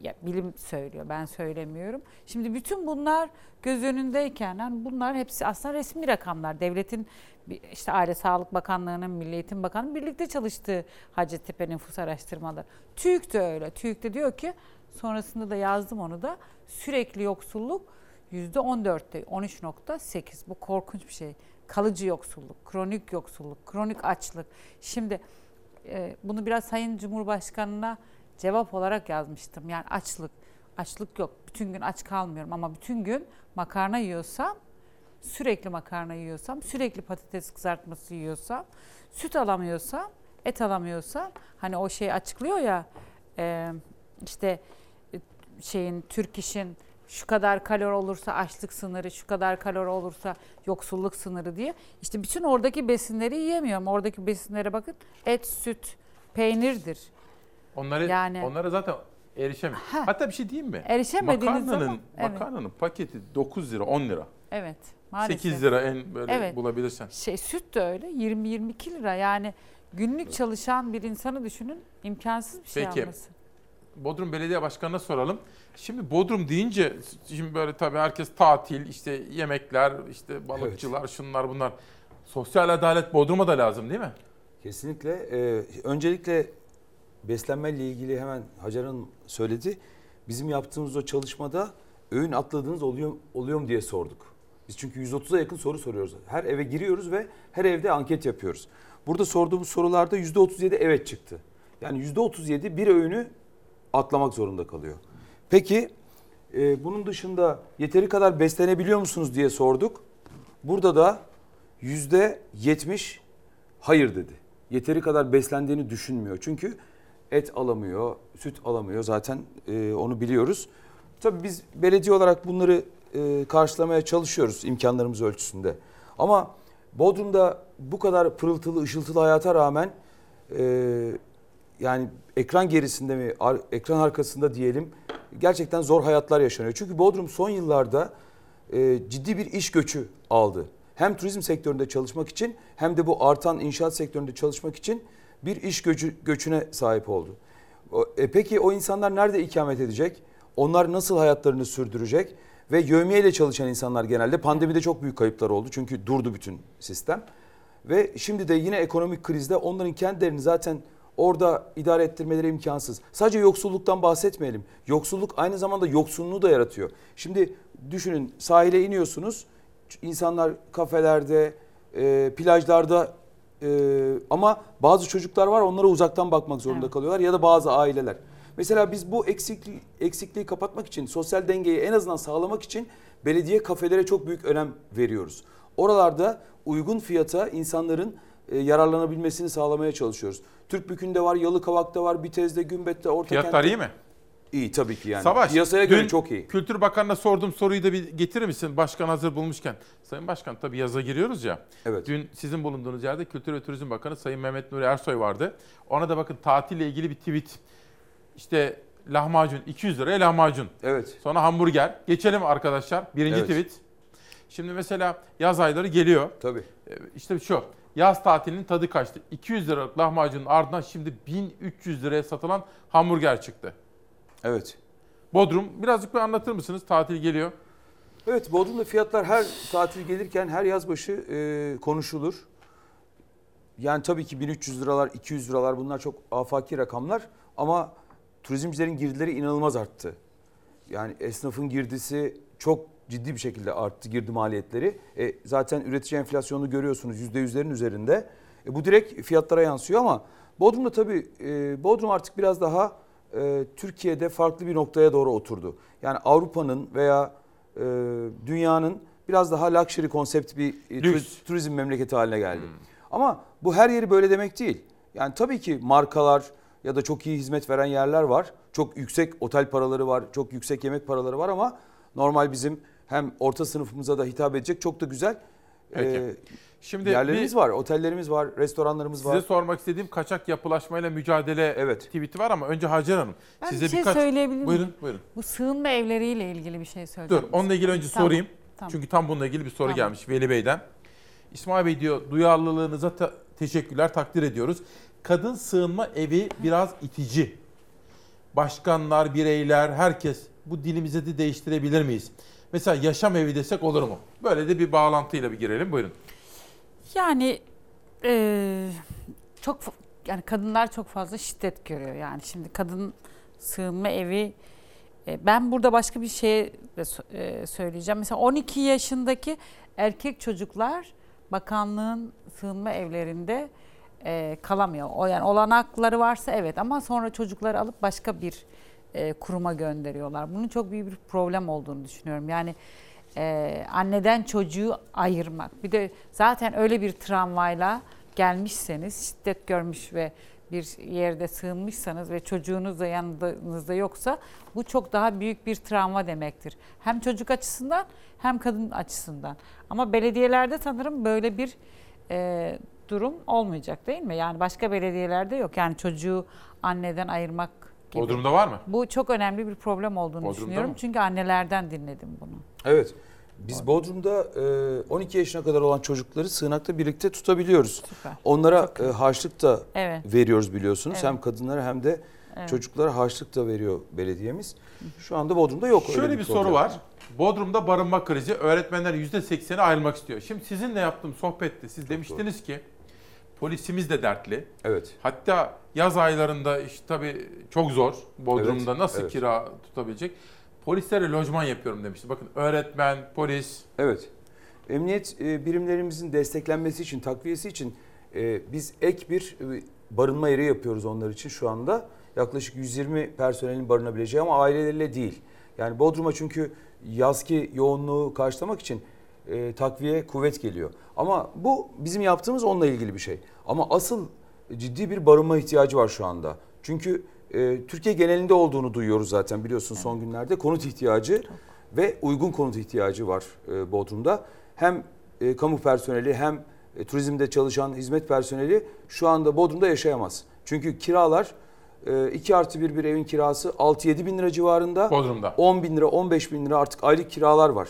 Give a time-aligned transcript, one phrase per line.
[0.01, 2.01] ya bilim söylüyor ben söylemiyorum.
[2.25, 3.29] Şimdi bütün bunlar
[3.61, 6.59] göz önündeyken yani bunlar hepsi aslında resmi rakamlar.
[6.59, 7.07] Devletin
[7.71, 12.65] işte Aile Sağlık Bakanlığı'nın, Milli Eğitim Bakanlığı'nın birlikte çalıştığı Hacettepe nüfus araştırmaları.
[12.95, 13.69] TÜİK de öyle.
[13.69, 14.53] TÜİK de diyor ki
[14.91, 16.37] sonrasında da yazdım onu da
[16.67, 17.93] sürekli yoksulluk
[18.33, 21.35] %14'te 13.8 bu korkunç bir şey.
[21.67, 24.45] Kalıcı yoksulluk, kronik yoksulluk, kronik açlık.
[24.81, 25.21] Şimdi
[25.85, 27.97] e, bunu biraz Sayın Cumhurbaşkanı'na
[28.37, 29.69] cevap olarak yazmıştım.
[29.69, 30.31] Yani açlık,
[30.77, 31.31] açlık yok.
[31.47, 34.57] Bütün gün aç kalmıyorum ama bütün gün makarna yiyorsam,
[35.21, 38.65] sürekli makarna yiyorsam, sürekli patates kızartması yiyorsam,
[39.11, 40.11] süt alamıyorsam,
[40.45, 42.85] et alamıyorsam, hani o şey açıklıyor ya,
[43.37, 43.71] e,
[44.21, 44.59] işte
[45.13, 45.19] e,
[45.61, 46.77] şeyin Türk işin
[47.07, 50.35] şu kadar kalor olursa açlık sınırı, şu kadar kalor olursa
[50.65, 51.73] yoksulluk sınırı diye.
[52.01, 53.87] İşte bütün oradaki besinleri yiyemiyorum.
[53.87, 54.95] Oradaki besinlere bakın.
[55.25, 55.97] Et, süt,
[56.33, 56.99] peynirdir.
[57.75, 58.95] Onları Yani- onlara zaten
[59.37, 59.81] erişemiyor.
[59.81, 60.03] Ha.
[60.05, 60.83] Hatta bir şey diyeyim mi?
[60.87, 62.31] Erişemediğiniz makarnanın, zaman- evet.
[62.31, 64.27] Makarnanın paketi 9 lira 10 lira.
[64.51, 64.77] Evet.
[65.11, 65.41] Maalesef.
[65.41, 66.55] 8 lira en böyle Evet.
[66.55, 67.07] bulabilirsen.
[67.11, 69.53] Şey süt de öyle 20-22 lira yani
[69.93, 73.01] günlük çalışan bir insanı düşünün imkansız bir şey Peki.
[73.03, 73.29] alması.
[73.95, 75.39] Bodrum Belediye Başkanı'na soralım.
[75.75, 76.93] Şimdi Bodrum deyince
[77.27, 81.73] şimdi böyle tabii herkes tatil, işte yemekler, işte balıkçılar, şunlar bunlar.
[82.25, 84.11] Sosyal adalet Bodrum'a da lazım değil mi?
[84.63, 85.11] Kesinlikle.
[85.31, 86.47] Ee, öncelikle
[87.23, 89.77] beslenmeyle ilgili hemen Hacer Hanım söyledi.
[90.27, 91.73] Bizim yaptığımız o çalışmada
[92.11, 94.33] öğün atladığınız oluyor, oluyor mu diye sorduk.
[94.67, 96.15] Biz çünkü 130'a yakın soru soruyoruz.
[96.25, 98.67] Her eve giriyoruz ve her evde anket yapıyoruz.
[99.07, 101.41] Burada sorduğumuz sorularda %37 evet çıktı.
[101.81, 103.27] Yani %37 bir öğünü
[103.93, 104.97] atlamak zorunda kalıyor.
[105.49, 105.89] Peki
[106.53, 110.03] e, bunun dışında yeteri kadar beslenebiliyor musunuz diye sorduk.
[110.63, 111.19] Burada da
[111.81, 113.17] %70
[113.79, 114.33] hayır dedi.
[114.69, 116.37] Yeteri kadar beslendiğini düşünmüyor.
[116.41, 116.77] Çünkü
[117.33, 120.69] et alamıyor, süt alamıyor zaten e, onu biliyoruz.
[121.21, 122.83] Tabii biz belediye olarak bunları
[123.13, 125.75] e, karşılamaya çalışıyoruz imkanlarımız ölçüsünde.
[126.19, 126.51] Ama
[126.93, 129.91] Bodrum'da bu kadar pırıltılı, ışıltılı hayata rağmen
[130.57, 130.63] e,
[131.79, 132.07] yani
[132.37, 134.89] ekran gerisinde mi, ar- ekran arkasında diyelim
[135.39, 136.73] gerçekten zor hayatlar yaşanıyor.
[136.73, 138.13] Çünkü Bodrum son yıllarda
[138.73, 140.65] e, ciddi bir iş göçü aldı.
[140.95, 145.03] Hem turizm sektöründe çalışmak için hem de bu artan inşaat sektöründe çalışmak için
[145.45, 147.35] bir iş göçü, göçüne sahip oldu.
[148.17, 150.23] E, peki o insanlar nerede ikamet edecek?
[150.55, 152.35] Onlar nasıl hayatlarını sürdürecek?
[152.71, 155.67] Ve yövmiyeyle çalışan insanlar genelde pandemide çok büyük kayıplar oldu.
[155.71, 157.25] Çünkü durdu bütün sistem.
[157.85, 160.77] Ve şimdi de yine ekonomik krizde onların kendilerini zaten
[161.17, 163.01] orada idare ettirmeleri imkansız.
[163.11, 164.63] Sadece yoksulluktan bahsetmeyelim.
[164.87, 166.89] Yoksulluk aynı zamanda yoksunluğu da yaratıyor.
[167.15, 167.53] Şimdi
[167.91, 169.45] düşünün sahile iniyorsunuz.
[170.01, 171.53] İnsanlar kafelerde,
[171.95, 173.13] e, plajlarda
[173.63, 178.15] e, ama bazı çocuklar var onlara uzaktan bakmak zorunda kalıyorlar ya da bazı aileler.
[178.57, 182.87] Mesela biz bu eksikliği, eksikliği kapatmak için, sosyal dengeyi en azından sağlamak için
[183.25, 185.43] belediye kafelere çok büyük önem veriyoruz.
[185.77, 188.15] Oralarda uygun fiyata insanların
[188.49, 190.41] e, yararlanabilmesini sağlamaya çalışıyoruz.
[190.69, 193.41] Türkbükü'nde var, Yalıkavak'ta var, Bitez'de, Gümbet'te, Ortakent'te.
[193.41, 193.89] Fiyatlar iyi mi?
[194.53, 195.23] İyi tabii ki yani.
[195.23, 196.47] Savaş, Piyasaya göre çok iyi.
[196.47, 198.77] Kültür Bakanı'na sorduğum soruyu da bir getirir misin?
[198.77, 199.75] Başkan hazır bulmuşken.
[200.03, 201.59] Sayın Başkan tabii yaza giriyoruz ya.
[201.85, 202.07] Evet.
[202.07, 205.55] Dün sizin bulunduğunuz yerde Kültür ve Turizm Bakanı Sayın Mehmet Nuri Ersoy vardı.
[205.89, 207.59] Ona da bakın tatille ilgili bir tweet.
[208.35, 210.67] İşte lahmacun 200 liraya lahmacun.
[210.83, 211.17] Evet.
[211.23, 211.95] Sonra hamburger.
[212.07, 213.03] Geçelim arkadaşlar.
[213.15, 213.47] Birinci Evet.
[213.49, 213.71] tweet.
[214.49, 216.29] Şimdi mesela yaz ayları geliyor.
[216.41, 216.63] Tabii.
[216.89, 217.63] Ee, İşte şu.
[217.95, 219.19] Yaz tatilinin tadı kaçtı.
[219.31, 223.73] 200 liralık lahmacunun ardından şimdi 1300 liraya satılan hamburger çıktı.
[224.43, 224.77] Evet.
[225.33, 226.85] Bodrum birazcık bir anlatır mısınız?
[226.85, 227.51] Tatil geliyor.
[228.27, 232.35] Evet Bodrum'da fiyatlar her tatil gelirken her yaz başı e, konuşulur.
[233.77, 237.93] Yani tabii ki 1300 liralar, 200 liralar bunlar çok afaki rakamlar ama
[238.43, 240.15] turizmcilerin girdileri inanılmaz arttı.
[240.89, 244.99] Yani esnafın girdisi çok ciddi bir şekilde arttı girdi maliyetleri.
[245.17, 248.29] E, zaten üretici enflasyonunu görüyorsunuz %100'lerin üzerinde.
[248.65, 250.23] E, bu direkt fiyatlara yansıyor ama
[250.59, 253.02] Bodrum'da tabii e, Bodrum artık biraz daha
[253.35, 255.75] e, Türkiye'de farklı bir noktaya doğru oturdu.
[256.01, 257.31] Yani Avrupa'nın veya
[257.77, 257.81] e,
[258.45, 258.97] dünyanın
[259.29, 261.43] biraz daha luxury konsept bir e, Lüks.
[261.45, 262.61] turizm memleketi haline geldi.
[263.11, 264.81] Ama bu her yeri böyle demek değil.
[265.13, 266.43] Yani tabii ki markalar
[266.83, 268.53] ya da çok iyi hizmet veren yerler var.
[268.71, 271.77] Çok yüksek otel paraları var, çok yüksek yemek paraları var ama
[272.15, 275.37] normal bizim hem orta sınıfımıza da hitap edecek çok da güzel
[275.91, 276.19] Peki.
[276.19, 276.35] e,
[276.83, 279.41] Şimdi yerlerimiz bir- var, otellerimiz var, restoranlarımız Size var.
[279.41, 283.35] sormak istediğim kaçak yapılaşmayla mücadele tweet'i var ama önce Hacer Hanım.
[283.61, 284.13] Ben size bir şey birkaç...
[284.13, 284.67] söyleyebilir miyim?
[284.67, 285.21] Buyurun, buyurun.
[285.35, 287.45] Bu sığınma evleriyle ilgili bir şey Dur, söyleyeceğim.
[287.51, 288.47] onunla ilgili önce Tamam, sorayım.
[288.77, 288.91] tamam.
[288.91, 289.95] Çünkü tam bununla ilgili bir soru Tamam.
[289.95, 290.81] gelmiş Veli Bey'den.
[291.53, 294.77] İsmail Bey diyor, duyarlılığınıza ta- teşekkürler, takdir ediyoruz.
[295.23, 297.55] Kadın sığınma evi biraz itici.
[298.55, 302.31] Başkanlar, bireyler, herkes bu dilimizi de değiştirebilir miyiz?
[302.73, 304.19] Mesela yaşam evi desek olur mu?
[304.43, 305.91] Böyle de bir bağlantıyla bir girelim.
[305.91, 306.11] Buyurun.
[307.15, 307.59] Yani
[308.23, 308.89] eee,
[309.61, 309.79] çok
[310.27, 312.15] yani kadınlar çok fazla şiddet görüyor.
[312.15, 313.13] Yani şimdi kadın
[313.59, 314.53] sığınma evi
[315.27, 317.03] e, ben burada başka bir şey de
[317.33, 318.19] e, söyleyeceğim.
[318.19, 319.57] Mesela 12 yaşındaki
[319.97, 321.13] erkek çocuklar
[321.51, 323.69] bakanlığın sığınma evlerinde
[324.25, 325.09] e, kalamıyor.
[325.15, 328.65] O yani olanakları varsa evet ama sonra çocukları alıp başka bir
[329.13, 330.55] e, kuruma gönderiyorlar.
[330.55, 332.49] Bunun çok büyük bir problem olduğunu düşünüyorum.
[332.49, 332.75] Yani
[333.37, 335.83] e, anneden çocuğu ayırmak.
[335.83, 338.01] Bir de zaten öyle bir travmayla
[338.35, 340.31] gelmişseniz, şiddet görmüş ve
[340.71, 344.37] bir yerde sığınmışsanız ve çocuğunuz da yanınızda yoksa
[344.75, 346.77] bu çok daha büyük bir travma demektir.
[346.99, 348.05] Hem çocuk açısından
[348.37, 349.57] hem kadın açısından.
[349.89, 351.77] Ama belediyelerde sanırım böyle bir
[352.31, 352.79] e,
[353.09, 354.35] durum olmayacak değil mi?
[354.35, 355.77] Yani başka belediyelerde yok.
[355.77, 356.45] Yani çocuğu
[356.83, 357.69] anneden ayırmak
[358.13, 358.23] gibi.
[358.23, 358.79] Bodrum'da var mı?
[358.87, 360.89] Bu çok önemli bir problem olduğunu Bodrum'da düşünüyorum.
[360.89, 360.95] mı?
[360.97, 362.51] Çünkü annelerden dinledim bunu.
[362.85, 363.13] Evet.
[363.59, 368.03] Biz Bodrum'da e, 12 yaşına kadar olan çocukları sığınakta birlikte tutabiliyoruz.
[368.09, 368.31] Süper.
[368.43, 370.33] Onlara e, harçlık da Evet.
[370.33, 371.17] veriyoruz biliyorsunuz.
[371.17, 371.25] Evet.
[371.27, 372.21] Hem kadınlara hem de
[372.57, 372.69] Evet.
[372.69, 374.75] çocuklara harçlık da veriyor belediyemiz.
[375.19, 376.91] Şu anda Bodrum'da yok öyle Şöyle bir soru var.
[377.37, 378.53] Bodrum'da barınma krizi.
[378.53, 380.41] Öğretmenler %80'i ayrılmak istiyor.
[380.41, 382.79] Şimdi sizinle yaptığım sohbette siz demiştiniz ki
[383.63, 384.65] Polisimiz de dertli.
[384.83, 385.15] Evet.
[385.21, 388.13] Hatta yaz aylarında işte tabii çok zor.
[388.37, 389.31] Bodrum'da Evet, nasıl evet.
[389.31, 390.31] kira tutabilecek?
[390.85, 392.29] Polislere lojman yapıyorum demişti.
[392.29, 393.81] Bakın öğretmen, polis.
[393.97, 394.29] Evet.
[394.89, 397.95] Emniyet e, birimlerimizin desteklenmesi için, takviyesi için
[398.35, 399.81] e, biz ek bir e,
[400.11, 402.09] barınma yeri yapıyoruz onlar için şu anda.
[402.35, 405.41] Yaklaşık 120 personelin barınabileceği ama aileleriyle değil.
[405.77, 406.71] Yani Bodrum'a çünkü
[407.09, 409.01] yazki yoğunluğu karşılamak için
[409.75, 410.91] takviye kuvvet geliyor.
[411.17, 413.39] Ama bu bizim yaptığımız onunla ilgili bir şey.
[413.67, 414.25] Ama asıl
[414.77, 416.57] ciddi bir barınma ihtiyacı var şu anda.
[416.83, 417.23] Çünkü
[417.53, 420.55] e, Türkiye genelinde olduğunu duyuyoruz zaten biliyorsun son günlerde.
[420.55, 421.43] Konut ihtiyacı
[421.97, 424.45] ve uygun konut ihtiyacı var e, Bodrum'da.
[424.75, 425.03] Hem
[425.41, 426.63] e, kamu personeli hem
[426.97, 430.43] e, turizmde çalışan hizmet personeli şu anda Bodrum'da yaşayamaz.
[430.65, 431.55] Çünkü kiralar
[432.33, 435.11] 2 artı 1 bir evin kirası 6-7 bin lira civarında.
[435.11, 435.53] Bodrum'da.
[435.57, 437.89] 10 bin lira 15 bin lira artık aylık kiralar var.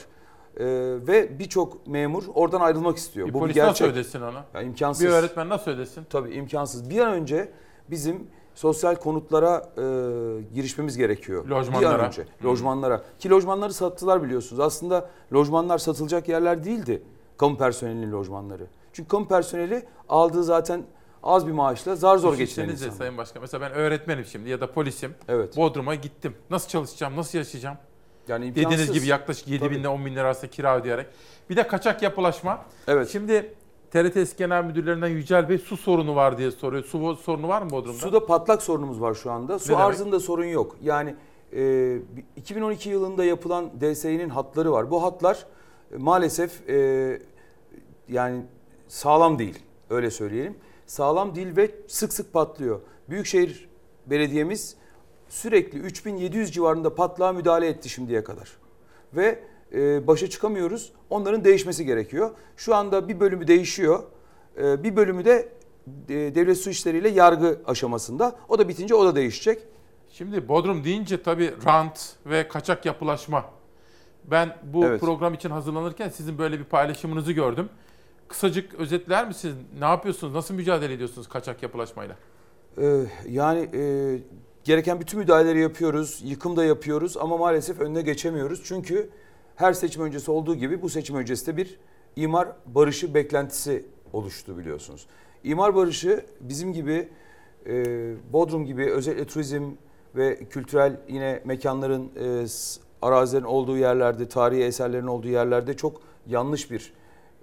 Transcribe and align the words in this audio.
E, 0.60 0.66
ve 1.08 1.40
birçok 1.40 1.88
memur 1.88 2.24
oradan 2.34 2.62
ayrılmak 2.62 2.98
istiyor. 2.98 3.28
Bir 3.28 3.34
Bu 3.34 3.40
polis 3.40 3.56
bir 3.56 3.62
nasıl 3.62 3.70
gerçek. 3.86 3.88
ödesin 3.88 4.22
onu? 4.22 4.40
Ya 4.54 4.62
imkansız. 4.62 5.04
Bir 5.06 5.10
öğretmen 5.10 5.50
nasıl 5.50 5.72
ödesin? 5.72 6.04
Tabii 6.10 6.34
imkansız. 6.34 6.90
Bir 6.90 7.00
an 7.00 7.14
önce 7.14 7.52
bizim 7.90 8.28
sosyal 8.56 8.96
konutlara 8.96 9.58
e, 9.78 9.82
girişmemiz 10.54 10.98
gerekiyor. 10.98 11.46
Bir 11.46 11.50
Lojmanlara. 11.50 12.02
an 12.02 12.08
önce. 12.08 12.26
Lojmanlara. 12.46 13.02
Ki 13.20 13.30
lojmanları 13.30 13.74
sattılar 13.74 14.24
biliyorsunuz. 14.24 14.60
Aslında 14.60 15.10
lojmanlar 15.34 15.78
satılacak 15.78 16.30
yerler 16.30 16.64
değildi. 16.64 17.04
Kamu 17.38 17.58
personelinin 17.58 18.12
lojmanları. 18.12 18.68
Çünkü 18.94 19.10
kamu 19.10 19.28
personeli 19.28 19.84
aldığı 20.10 20.44
zaten 20.44 20.84
az 21.24 21.48
bir 21.48 21.52
maaşla 21.52 21.96
zar 21.96 22.18
zor 22.18 22.36
geçinen 22.38 22.70
insanlar. 22.70 22.92
Sayın 22.94 23.18
Başkan. 23.18 23.42
Mesela 23.42 23.62
ben 23.62 23.72
öğretmenim 23.72 24.26
şimdi 24.26 24.50
ya 24.50 24.62
da 24.62 24.72
polisim. 24.72 25.16
Evet. 25.28 25.58
Bodrum'a 25.58 25.96
gittim. 25.96 26.36
Nasıl 26.50 26.70
çalışacağım, 26.70 27.16
nasıl 27.18 27.38
yaşayacağım? 27.38 27.78
Yani 28.28 28.52
Dediğiniz 28.52 28.72
imkansız. 28.74 28.96
gibi 28.96 29.08
yaklaşık 29.08 29.48
7 29.48 29.60
Tabii. 29.60 29.76
bin 29.76 29.80
ile 29.80 29.88
10 29.88 30.06
bin 30.06 30.12
lira 30.16 30.22
arasında 30.22 30.52
kira 30.52 30.78
ödeyerek. 30.78 31.08
Bir 31.50 31.56
de 31.56 31.68
kaçak 31.68 32.02
yapılaşma. 32.02 32.66
Evet. 32.88 33.10
Şimdi 33.10 33.54
TRT 33.92 34.18
eski 34.18 34.38
genel 34.38 34.64
müdürlerinden 34.64 35.08
Yücel 35.08 35.50
Bey 35.50 35.58
su 35.58 35.78
sorunu 35.78 36.16
var 36.16 36.38
diye 36.38 36.52
soruyor. 36.52 36.84
Su 36.84 37.16
sorunu 37.16 37.48
var 37.48 37.62
mı 37.62 37.70
Bodrum'da? 37.70 37.98
Suda 38.00 38.26
patlak 38.26 38.62
sorunumuz 38.64 39.02
var 39.02 39.14
şu 39.14 39.32
anda. 39.32 39.60
Su 39.60 39.66
Ne 39.72 39.76
demek? 39.76 39.86
arzında 39.90 40.20
sorun 40.20 40.46
yok. 40.46 40.76
Yani 40.82 41.16
e, 41.56 41.98
2012 42.36 42.90
yılında 42.90 43.26
yapılan 43.26 43.72
DSİ'nin 43.82 44.30
hatları 44.30 44.72
var. 44.72 44.92
Bu 44.92 45.04
hatlar 45.04 45.46
e, 45.94 45.98
maalesef 45.98 46.70
e, 46.70 47.20
yani 48.10 48.42
sağlam 48.88 49.40
değil. 49.40 49.60
Öyle 49.90 50.12
söyleyelim. 50.12 50.56
Sağlam 50.86 51.36
değil 51.36 51.56
ve 51.58 51.72
sık 51.88 52.14
sık 52.14 52.34
patlıyor. 52.34 52.80
Büyükşehir 53.10 53.70
Belediyemiz 54.08 54.76
sürekli 55.34 55.80
3700 55.80 56.52
civarında 56.52 56.96
patlağa 56.96 57.34
müdahale 57.34 57.68
etti 57.68 57.90
şimdiye 57.90 58.24
kadar. 58.24 58.52
Ve 59.14 59.40
e, 59.74 60.08
başa 60.08 60.30
çıkamıyoruz. 60.30 60.92
Onların 61.10 61.44
değişmesi 61.44 61.86
gerekiyor. 61.86 62.32
Şu 62.58 62.76
anda 62.76 63.08
bir 63.08 63.20
bölümü 63.20 63.48
değişiyor. 63.48 64.04
E, 64.58 64.84
bir 64.84 64.96
bölümü 64.96 65.26
de 65.26 65.50
e, 66.10 66.16
devlet 66.16 66.58
su 66.58 66.70
işleriyle 66.70 67.10
yargı 67.10 67.62
aşamasında. 67.66 68.36
O 68.50 68.60
da 68.60 68.68
bitince 68.68 68.96
o 68.96 69.06
da 69.06 69.16
değişecek. 69.16 69.62
Şimdi 70.10 70.48
Bodrum 70.48 70.84
deyince 70.84 71.24
tabii 71.24 71.54
rant 71.66 72.16
ve 72.26 72.48
kaçak 72.48 72.86
yapılaşma. 72.86 73.46
Ben 74.24 74.58
bu 74.64 74.86
Evet. 74.86 75.00
program 75.02 75.34
için 75.34 75.50
hazırlanırken 75.50 76.10
sizin 76.10 76.38
böyle 76.38 76.60
bir 76.60 76.64
paylaşımınızı 76.64 77.32
gördüm. 77.32 77.70
Kısacık 78.28 78.74
özetler 78.74 79.28
misiniz? 79.28 79.56
Ne 79.80 79.86
yapıyorsunuz? 79.86 80.34
Nasıl 80.34 80.54
mücadele 80.54 80.94
ediyorsunuz 80.94 81.28
kaçak 81.28 81.64
yapılaşmayla? 81.64 82.16
Ee, 82.78 83.06
yani 83.30 83.70
e, 83.74 83.82
gereken 84.64 85.00
bütün 85.00 85.20
müdahaleleri 85.20 85.60
yapıyoruz, 85.62 86.22
yıkım 86.24 86.56
da 86.56 86.66
yapıyoruz 86.66 87.18
ama 87.18 87.38
maalesef 87.38 87.80
önüne 87.80 88.02
geçemiyoruz. 88.02 88.62
Çünkü 88.64 89.10
her 89.56 89.74
seçim 89.74 90.04
öncesi 90.04 90.32
olduğu 90.32 90.56
gibi 90.56 90.82
bu 90.82 90.90
seçim 90.90 91.16
öncesi 91.16 91.48
de 91.48 91.58
bir 91.58 91.80
imar 92.16 92.48
barışı 92.66 93.14
beklentisi 93.14 93.86
oluştu 94.14 94.58
biliyorsunuz. 94.58 95.08
İmar 95.44 95.76
barışı 95.76 96.26
bizim 96.40 96.74
gibi 96.74 97.10
e, 97.66 97.84
Bodrum 98.34 98.66
gibi 98.66 98.92
özellikle 98.92 99.26
turizm 99.26 99.64
ve 100.16 100.40
kültürel 100.50 101.00
yine 101.10 101.42
mekanların, 101.46 102.12
e, 102.20 102.46
arazilerin 103.02 103.46
olduğu 103.46 103.78
yerlerde, 103.78 104.28
tarihi 104.28 104.64
eserlerin 104.64 105.08
olduğu 105.08 105.28
yerlerde 105.28 105.74
çok 105.74 106.02
yanlış 106.28 106.72
bir 106.72 106.94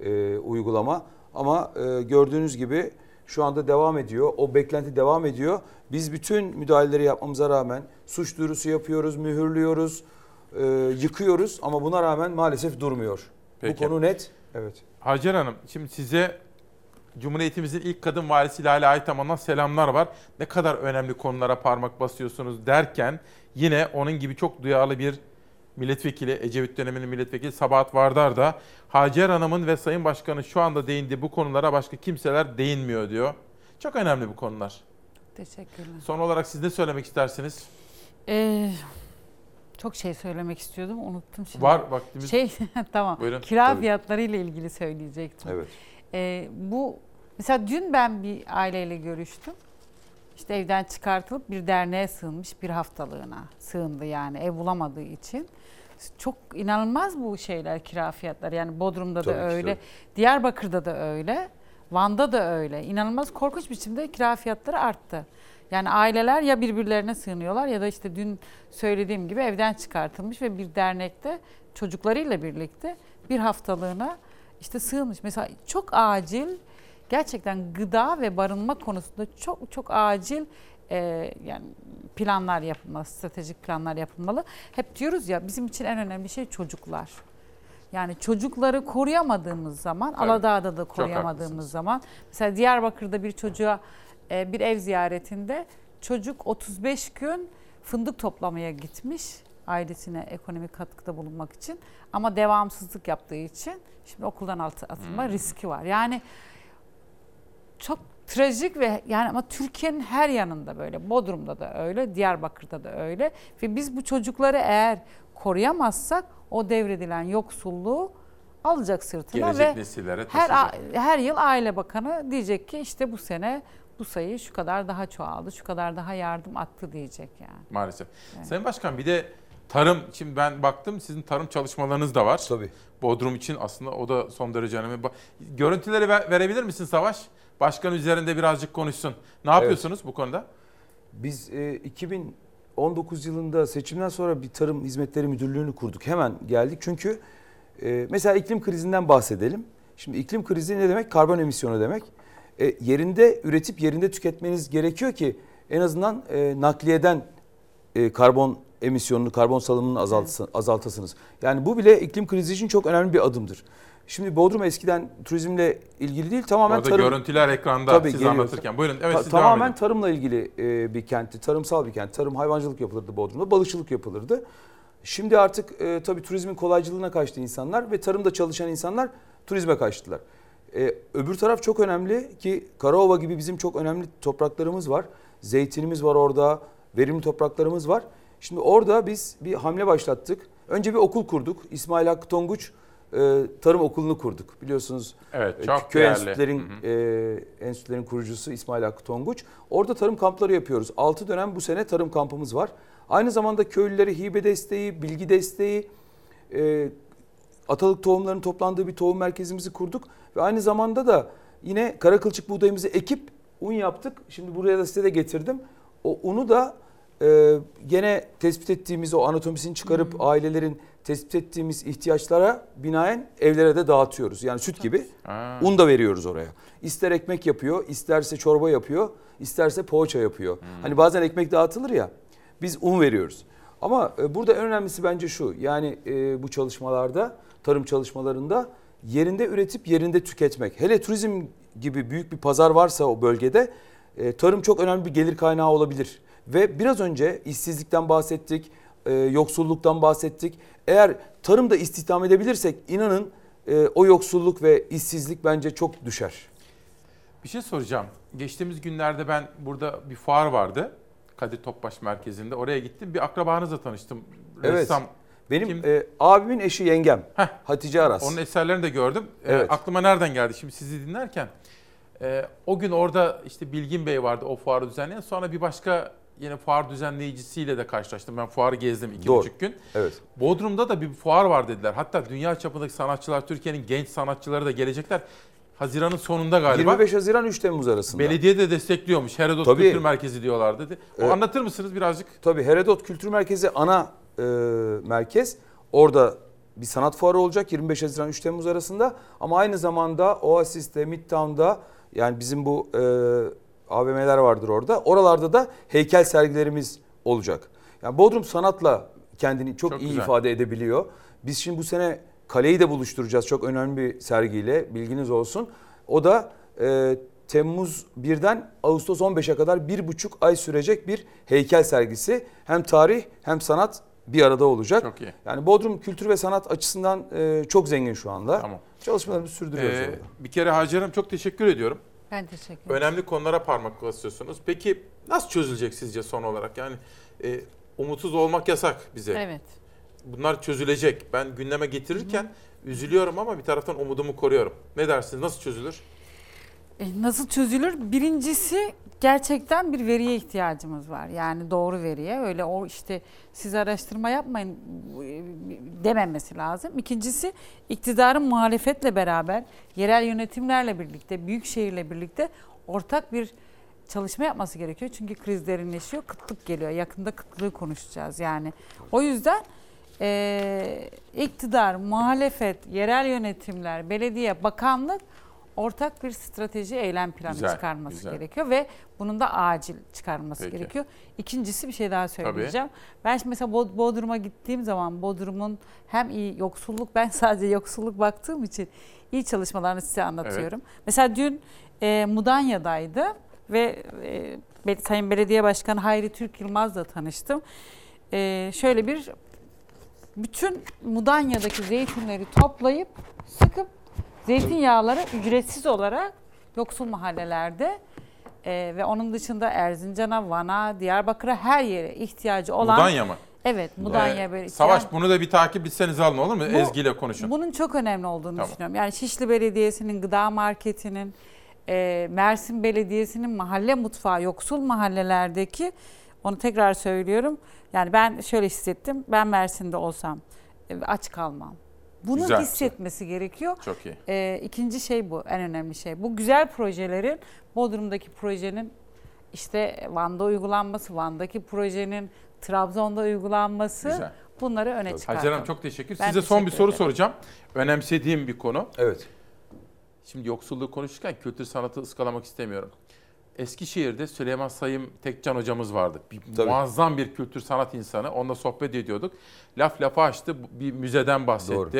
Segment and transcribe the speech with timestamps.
[0.00, 1.06] e, uygulama.
[1.34, 2.90] Ama e, gördüğünüz gibi
[3.30, 4.32] şu anda devam ediyor.
[4.36, 5.60] O beklenti devam ediyor.
[5.92, 10.04] Biz bütün müdahaleleri yapmamıza rağmen suç duyurusu yapıyoruz, mühürlüyoruz,
[10.56, 10.66] e,
[11.00, 13.20] yıkıyoruz ama buna rağmen maalesef durmuyor.
[13.60, 13.84] Peki.
[13.84, 14.30] Bu konu net.
[14.54, 14.74] Evet.
[15.00, 16.38] Hacer Hanım, şimdi size
[17.18, 20.08] Cumhuriyetimizin ilk kadın valisi Lale Aytaman'dan selamlar var.
[20.40, 23.20] Ne kadar önemli konulara parmak basıyorsunuz derken
[23.54, 25.20] yine onun gibi çok duyarlı bir
[25.76, 31.22] milletvekili, Ecevit döneminin milletvekili Sabahat Vardar da Hacer Hanım'ın ve Sayın Başkan'ın şu anda değindiği
[31.22, 33.34] bu konulara başka kimseler değinmiyor diyor.
[33.78, 34.80] Çok önemli bu konular.
[35.36, 36.00] Teşekkürler.
[36.04, 37.68] Son olarak siz ne söylemek istersiniz?
[38.28, 38.70] Ee,
[39.78, 41.64] çok şey söylemek istiyordum unuttum şimdi.
[41.64, 42.52] Var, vaktimiz- Şey
[42.92, 43.18] tamam.
[43.20, 43.40] Buyurun.
[43.40, 43.80] Kira Tabii.
[43.80, 45.50] fiyatları ile ilgili söyleyecektim.
[45.54, 45.68] Evet.
[46.14, 46.98] Ee, bu
[47.38, 49.54] mesela dün ben bir aileyle görüştüm.
[50.40, 55.48] İşte evden çıkartılıp bir derneğe sığınmış bir haftalığına sığındı yani ev bulamadığı için.
[56.18, 59.84] Çok inanılmaz bu şeyler kira fiyatları yani Bodrum'da Tabii da öyle, tabii.
[60.16, 61.48] Diyarbakır'da da öyle,
[61.92, 62.84] Van'da da öyle.
[62.84, 65.26] İnanılmaz korkunç biçimde kira fiyatları arttı.
[65.70, 68.40] Yani aileler ya birbirlerine sığınıyorlar ya da işte dün
[68.70, 71.38] söylediğim gibi evden çıkartılmış ve bir dernekte
[71.74, 72.96] çocuklarıyla birlikte
[73.30, 74.18] bir haftalığına
[74.60, 75.22] işte sığınmış.
[75.22, 76.48] Mesela çok acil
[77.10, 80.44] gerçekten gıda ve barınma konusunda çok çok acil
[80.90, 81.64] e, yani
[82.16, 84.44] planlar yapılmalı, stratejik planlar yapılmalı.
[84.72, 87.10] Hep diyoruz ya bizim için en önemli şey çocuklar.
[87.92, 90.24] Yani çocukları koruyamadığımız zaman, Tabii.
[90.30, 93.80] Aladağ'da da koruyamadığımız zaman, mesela Diyarbakır'da bir çocuğa
[94.30, 95.66] e, bir ev ziyaretinde
[96.00, 97.50] çocuk 35 gün
[97.82, 99.24] fındık toplamaya gitmiş
[99.66, 101.80] ailesine ekonomik katkıda bulunmak için
[102.12, 105.32] ama devamsızlık yaptığı için şimdi okuldan atılma Hmm.
[105.32, 105.82] riski var.
[105.82, 106.22] Yani
[107.80, 111.10] çok trajik ve yani ama Türkiye'nin her yanında böyle.
[111.10, 113.30] Bodrum'da da öyle, Diyarbakır'da da öyle
[113.62, 114.98] ve biz bu çocukları eğer
[115.34, 118.12] koruyamazsak o devredilen yoksulluğu
[118.64, 120.96] alacak sırtına Gelecek ve nesillere her taşıyacak.
[120.96, 123.62] her yıl aile bakanı diyecek ki işte bu sene
[123.98, 127.64] bu sayı şu kadar daha çoğaldı, şu kadar daha yardım attı diyecek yani.
[127.70, 128.08] Maalesef.
[128.36, 128.46] Evet.
[128.46, 129.24] Sayın Başkan bir de
[129.68, 132.40] tarım, şimdi ben baktım sizin tarım çalışmalarınız da var.
[132.48, 132.70] Tabii.
[133.02, 134.94] Bodrum için aslında o da son derece önemli.
[135.02, 137.20] Ba- Görüntüleri ver- verebilir misin Savaş?
[137.60, 139.14] Başkan üzerinde birazcık konuşsun.
[139.44, 140.46] Ne yapıyorsunuz bu konuda?
[141.12, 146.06] Biz e, 2019 yılında seçimden sonra bir tarım hizmetleri müdürlüğünü kurduk.
[146.06, 147.20] Hemen geldik çünkü
[147.82, 149.64] e, mesela iklim krizinden bahsedelim.
[149.96, 151.12] Şimdi iklim krizi ne demek?
[151.12, 152.02] Karbon emisyonu demek.
[152.60, 155.36] E, yerinde üretip yerinde tüketmeniz gerekiyor ki
[155.70, 157.24] en azından e, nakliyeden
[157.94, 161.14] e, karbon emisyonunu, karbon salımını azaltsın, azaltasınız.
[161.42, 163.64] Yani bu bile iklim krizi için çok önemli bir adımdır.
[164.06, 167.10] Şimdi Bodrum eskiden turizmle ilgili değil tamamen Orada tarım.
[167.10, 168.34] görüntüler ekranda Tabii, siz geliyor.
[168.34, 168.78] anlatırken.
[168.78, 168.96] Buyurun.
[169.02, 172.14] Evet Ta- siz tamamen tarımla ilgili e, bir kentti, tarımsal bir kent.
[172.14, 174.44] Tarım hayvancılık yapılırdı Bodrum'da, balıkçılık yapılırdı.
[175.04, 179.08] Şimdi artık e, tabii turizmin kolaycılığına kaçtı insanlar ve tarımda çalışan insanlar
[179.46, 180.20] turizme kaçtılar.
[180.74, 185.04] E, öbür taraf çok önemli ki Karaova gibi bizim çok önemli topraklarımız var.
[185.40, 186.60] Zeytinimiz var orada,
[186.96, 188.02] verimli topraklarımız var.
[188.40, 190.46] Şimdi orada biz bir hamle başlattık.
[190.68, 191.62] Önce bir okul kurduk.
[191.70, 192.72] İsmail Hakkı Tonguç
[193.12, 194.62] e, Tarım Okulu'nu kurduk.
[194.62, 196.12] Biliyorsunuz Evet, e, çok köy değerli.
[196.12, 199.44] enstitülerin e, enstitülerin kurucusu İsmail Hakkı Tonguç.
[199.70, 200.90] Orada tarım kampları yapıyoruz.
[200.96, 202.70] 6 dönem bu sene tarım kampımız var.
[203.08, 205.88] Aynı zamanda köylülere hibe desteği, bilgi desteği,
[206.54, 206.88] e,
[207.68, 210.04] atalık tohumlarının toplandığı bir tohum merkezimizi kurduk.
[210.36, 211.26] Ve aynı zamanda da
[211.62, 213.30] yine kara kılçık buğdayımızı ekip
[213.60, 214.22] un yaptık.
[214.28, 215.62] Şimdi buraya da size de getirdim.
[216.04, 216.76] O unu da
[217.22, 224.42] e, gene tespit ettiğimiz o anatomisini çıkarıp ailelerin tespit ettiğimiz ihtiyaçlara binaen evlere de dağıtıyoruz.
[224.42, 225.58] Yani süt gibi Ha.
[225.62, 226.48] un da veriyoruz oraya.
[226.82, 229.10] İster ekmek yapıyor, isterse çorba yapıyor,
[229.40, 230.58] isterse poğaça yapıyor.
[230.82, 232.10] Hani bazen ekmek dağıtılır ya.
[232.62, 233.44] Biz un veriyoruz.
[233.82, 235.54] Ama e, burada en önemlisi bence şu.
[235.60, 238.68] Yani e, bu çalışmalarda, tarım çalışmalarında
[239.04, 240.80] yerinde üretip yerinde tüketmek.
[240.80, 241.42] Hele turizm
[241.80, 243.72] gibi büyük bir pazar varsa o bölgede
[244.16, 246.18] e, tarım çok önemli bir gelir kaynağı olabilir.
[246.48, 248.70] Ve biraz önce işsizlikten bahsettik,
[249.06, 250.58] e, yoksulluktan bahsettik.
[250.88, 253.30] Eğer tarımda istihdam edebilirsek inanın
[253.66, 256.34] e, o yoksulluk ve işsizlik bence çok düşer.
[257.44, 258.06] Bir şey soracağım.
[258.36, 260.92] Geçtiğimiz günlerde ben burada bir fuar vardı.
[261.36, 262.54] Kadir Topbaş Merkezi'nde.
[262.54, 263.14] Oraya gittim.
[263.14, 264.24] Bir akrabanızla tanıştım.
[264.62, 264.74] Evet.
[264.74, 265.02] Ressam.
[265.50, 265.82] Benim Kim?
[265.84, 267.22] e, abimin eşi yengem
[267.64, 268.22] Hatice Aras.
[268.22, 269.26] Onun eserlerini de gördüm.
[269.44, 269.72] Ee, Evet.
[269.72, 271.48] aklıma nereden geldi şimdi sizi dinlerken?
[272.22, 275.20] Ee, o gün orada işte Bilgin Bey vardı o fuarı düzenleyen.
[275.20, 278.36] Sonra bir başka yine fuar düzenleyicisiyle de karşılaştım.
[278.36, 279.40] Ben fuarı gezdim iki Doğru.
[279.40, 279.76] buçuk gün.
[279.94, 280.12] Evet.
[280.36, 281.92] Bodrum'da da bir fuar var dediler.
[281.96, 285.20] Hatta dünya çapındaki sanatçılar, Türkiye'nin genç sanatçıları da gelecekler.
[285.78, 286.90] Haziran'ın sonunda galiba.
[286.90, 288.22] 25 Haziran 3 Temmuz arasında.
[288.22, 289.38] Belediye de destekliyormuş.
[289.38, 289.82] Herodot Tabii.
[289.82, 290.98] Kültür Merkezi diyorlar dedi.
[291.18, 291.32] O Evet.
[291.32, 292.26] anlatır mısınız birazcık?
[292.42, 294.42] Tabii Herodot Kültür Merkezi ana e,
[295.08, 295.56] merkez.
[295.92, 296.34] Orada
[296.76, 299.14] bir sanat fuarı olacak 25 Haziran 3 Temmuz arasında.
[299.40, 301.80] Ama aynı zamanda Oasis'te, Midtown'da
[302.14, 303.00] yani bizim bu e,
[303.90, 305.00] AVM'ler vardır orada.
[305.00, 307.70] Oralarda da heykel sergilerimiz olacak.
[308.02, 309.08] Yani Bodrum sanatla
[309.38, 310.22] kendini çok, Çok iyi güzel.
[310.22, 311.04] ifade edebiliyor.
[311.42, 315.68] Biz şimdi bu sene kaleyi de buluşturacağız çok önemli bir sergiyle bilginiz olsun.
[316.08, 317.16] O da e,
[317.48, 322.46] Temmuz 1'den Ağustos 15'e kadar bir buçuk ay sürecek bir heykel sergisi.
[322.64, 325.02] Hem tarih hem sanat bir arada olacak.
[325.02, 325.32] Çok iyi.
[325.46, 328.60] Yani Bodrum kültür ve sanat açısından e, çok zengin şu anda.
[328.60, 328.78] Tamam.
[329.00, 330.16] Çalışmalarımızı sürdürüyoruz Ee, orada.
[330.38, 331.98] bir kere Hacer Hanım çok teşekkür ediyorum.
[332.30, 332.96] Ben teşekkür ederim.
[332.96, 334.58] Önemli konulara parmak basıyorsunuz.
[334.66, 336.78] Peki nasıl çözülecek sizce son olarak?
[336.78, 336.96] Yani
[337.44, 337.60] e,
[337.98, 339.32] umutsuz olmak yasak bize.
[339.32, 339.60] Evet.
[340.24, 341.32] Bunlar çözülecek.
[341.32, 342.52] Ben gündeme getirirken
[342.84, 344.72] üzülüyorum ama bir taraftan umudumu koruyorum.
[344.96, 345.42] Ne dersiniz?
[345.42, 346.00] Nasıl çözülür?
[347.00, 348.12] E, Nasıl çözülür?
[348.12, 351.28] Birincisi gerçekten bir veriye ihtiyacımız var.
[351.28, 352.40] Yani doğru veriye.
[352.40, 353.22] Öyle o işte
[353.52, 354.78] siz araştırma yapmayın
[355.22, 355.42] e,
[356.04, 356.98] dememesi lazım.
[356.98, 357.52] İkincisi
[357.88, 359.64] iktidarın muhalefetle beraber,
[359.96, 362.48] yerel yönetimlerle birlikte, büyükşehirle birlikte
[362.86, 363.50] ortak bir
[364.08, 365.10] çalışma yapması gerekiyor.
[365.14, 366.90] Çünkü kriz derinleşiyor, kıtlık geliyor.
[366.90, 368.72] Yakında kıtlığı konuşacağız yani.
[369.12, 369.62] O yüzden
[370.20, 375.20] e, iktidar, muhalefet, yerel yönetimler, belediye, bakanlık
[375.80, 378.32] ortak bir strateji eylem planı Güzel, çıkarması güzel.
[378.32, 378.86] gerekiyor ve
[379.18, 380.78] bunun da acil çıkarılması Peki.
[380.78, 381.04] gerekiyor.
[381.38, 382.88] İkincisi bir şey daha söyleyeceğim.
[383.24, 388.64] Ben şimdi mesela Bod- Bodrum'a gittiğim zaman Bodrum'un hem iyi yoksulluk ben sadece yoksulluk baktığım
[388.64, 388.88] için
[389.32, 390.82] iyi çalışmalarını size anlatıyorum.
[391.06, 391.60] Mesela dün
[392.02, 393.24] e, Mudanya'daydı
[393.70, 394.02] ve
[394.86, 397.62] e, Sayın Belediye Başkanı Hayri Türk Yılmaz'la tanıştım.
[398.32, 399.30] E, şöyle bir
[400.36, 403.08] bütün Mudanya'daki zeytinleri toplayıp
[403.46, 403.88] sıkıp
[404.46, 406.32] zeytinyağları ücretsiz olarak
[406.76, 407.98] yoksul mahallelerde
[408.64, 413.34] e, ve onun dışında Erzincan'a, Van'a, Diyarbakır'a her yere ihtiyacı olan Mudanya mı?
[413.64, 414.68] Evet, Mudanya Ee, böyle.
[414.68, 416.60] Savaş Yani bunu da bir takip etseniz alın olur mu?
[416.60, 417.50] Bu- Ezgi ile konuşun.
[417.50, 418.70] Bunun çok önemli olduğunu Tamam.
[418.70, 418.94] düşünüyorum.
[418.94, 421.34] Yani Şişli Belediyesi'nin gıda marketinin,
[421.88, 425.92] e, Mersin Belediyesi'nin mahalle mutfağı, yoksul mahallelerdeki
[426.44, 427.58] onu tekrar söylüyorum.
[427.92, 429.24] Yani ben şöyle hissettim.
[429.28, 430.38] Ben Mersin'de olsam
[430.90, 431.74] e, aç kalmam.
[432.24, 432.60] Bunu Güzel.
[432.60, 433.76] hissetmesi gerekiyor.
[433.84, 434.14] Çok iyi.
[434.28, 436.22] Ee, ikinci şey bu, en önemli şey.
[436.22, 437.40] Bu güzel projelerin,
[437.76, 438.92] Bodrum'daki projenin
[439.52, 442.30] işte Van'da uygulanması, Van'daki projenin
[442.60, 444.32] Trabzon'da uygulanması Güzel.
[444.60, 445.36] bunları öne çıkartalım.
[445.38, 446.18] Hacer Hanım çok teşekkür.
[446.18, 446.98] Ben Size son bir teşekkür soru ederim.
[446.98, 447.32] soracağım.
[447.74, 448.88] Önemsediğim bir konu.
[448.98, 449.28] Evet.
[450.24, 452.90] Şimdi yoksulluğu konuşurken kültür sanatı ıskalamak istemiyorum.
[453.60, 456.20] Eskişehir'de Süleyman Sayım Tekcan hocamız vardı.
[456.30, 458.32] Bir, muazzam bir kültür sanat insanı.
[458.32, 459.32] Onunla sohbet ediyorduk.
[459.78, 460.56] Laf lafa açtı.
[460.70, 461.74] Bir müzeden bahsetti.
[461.74, 461.90] Doğru.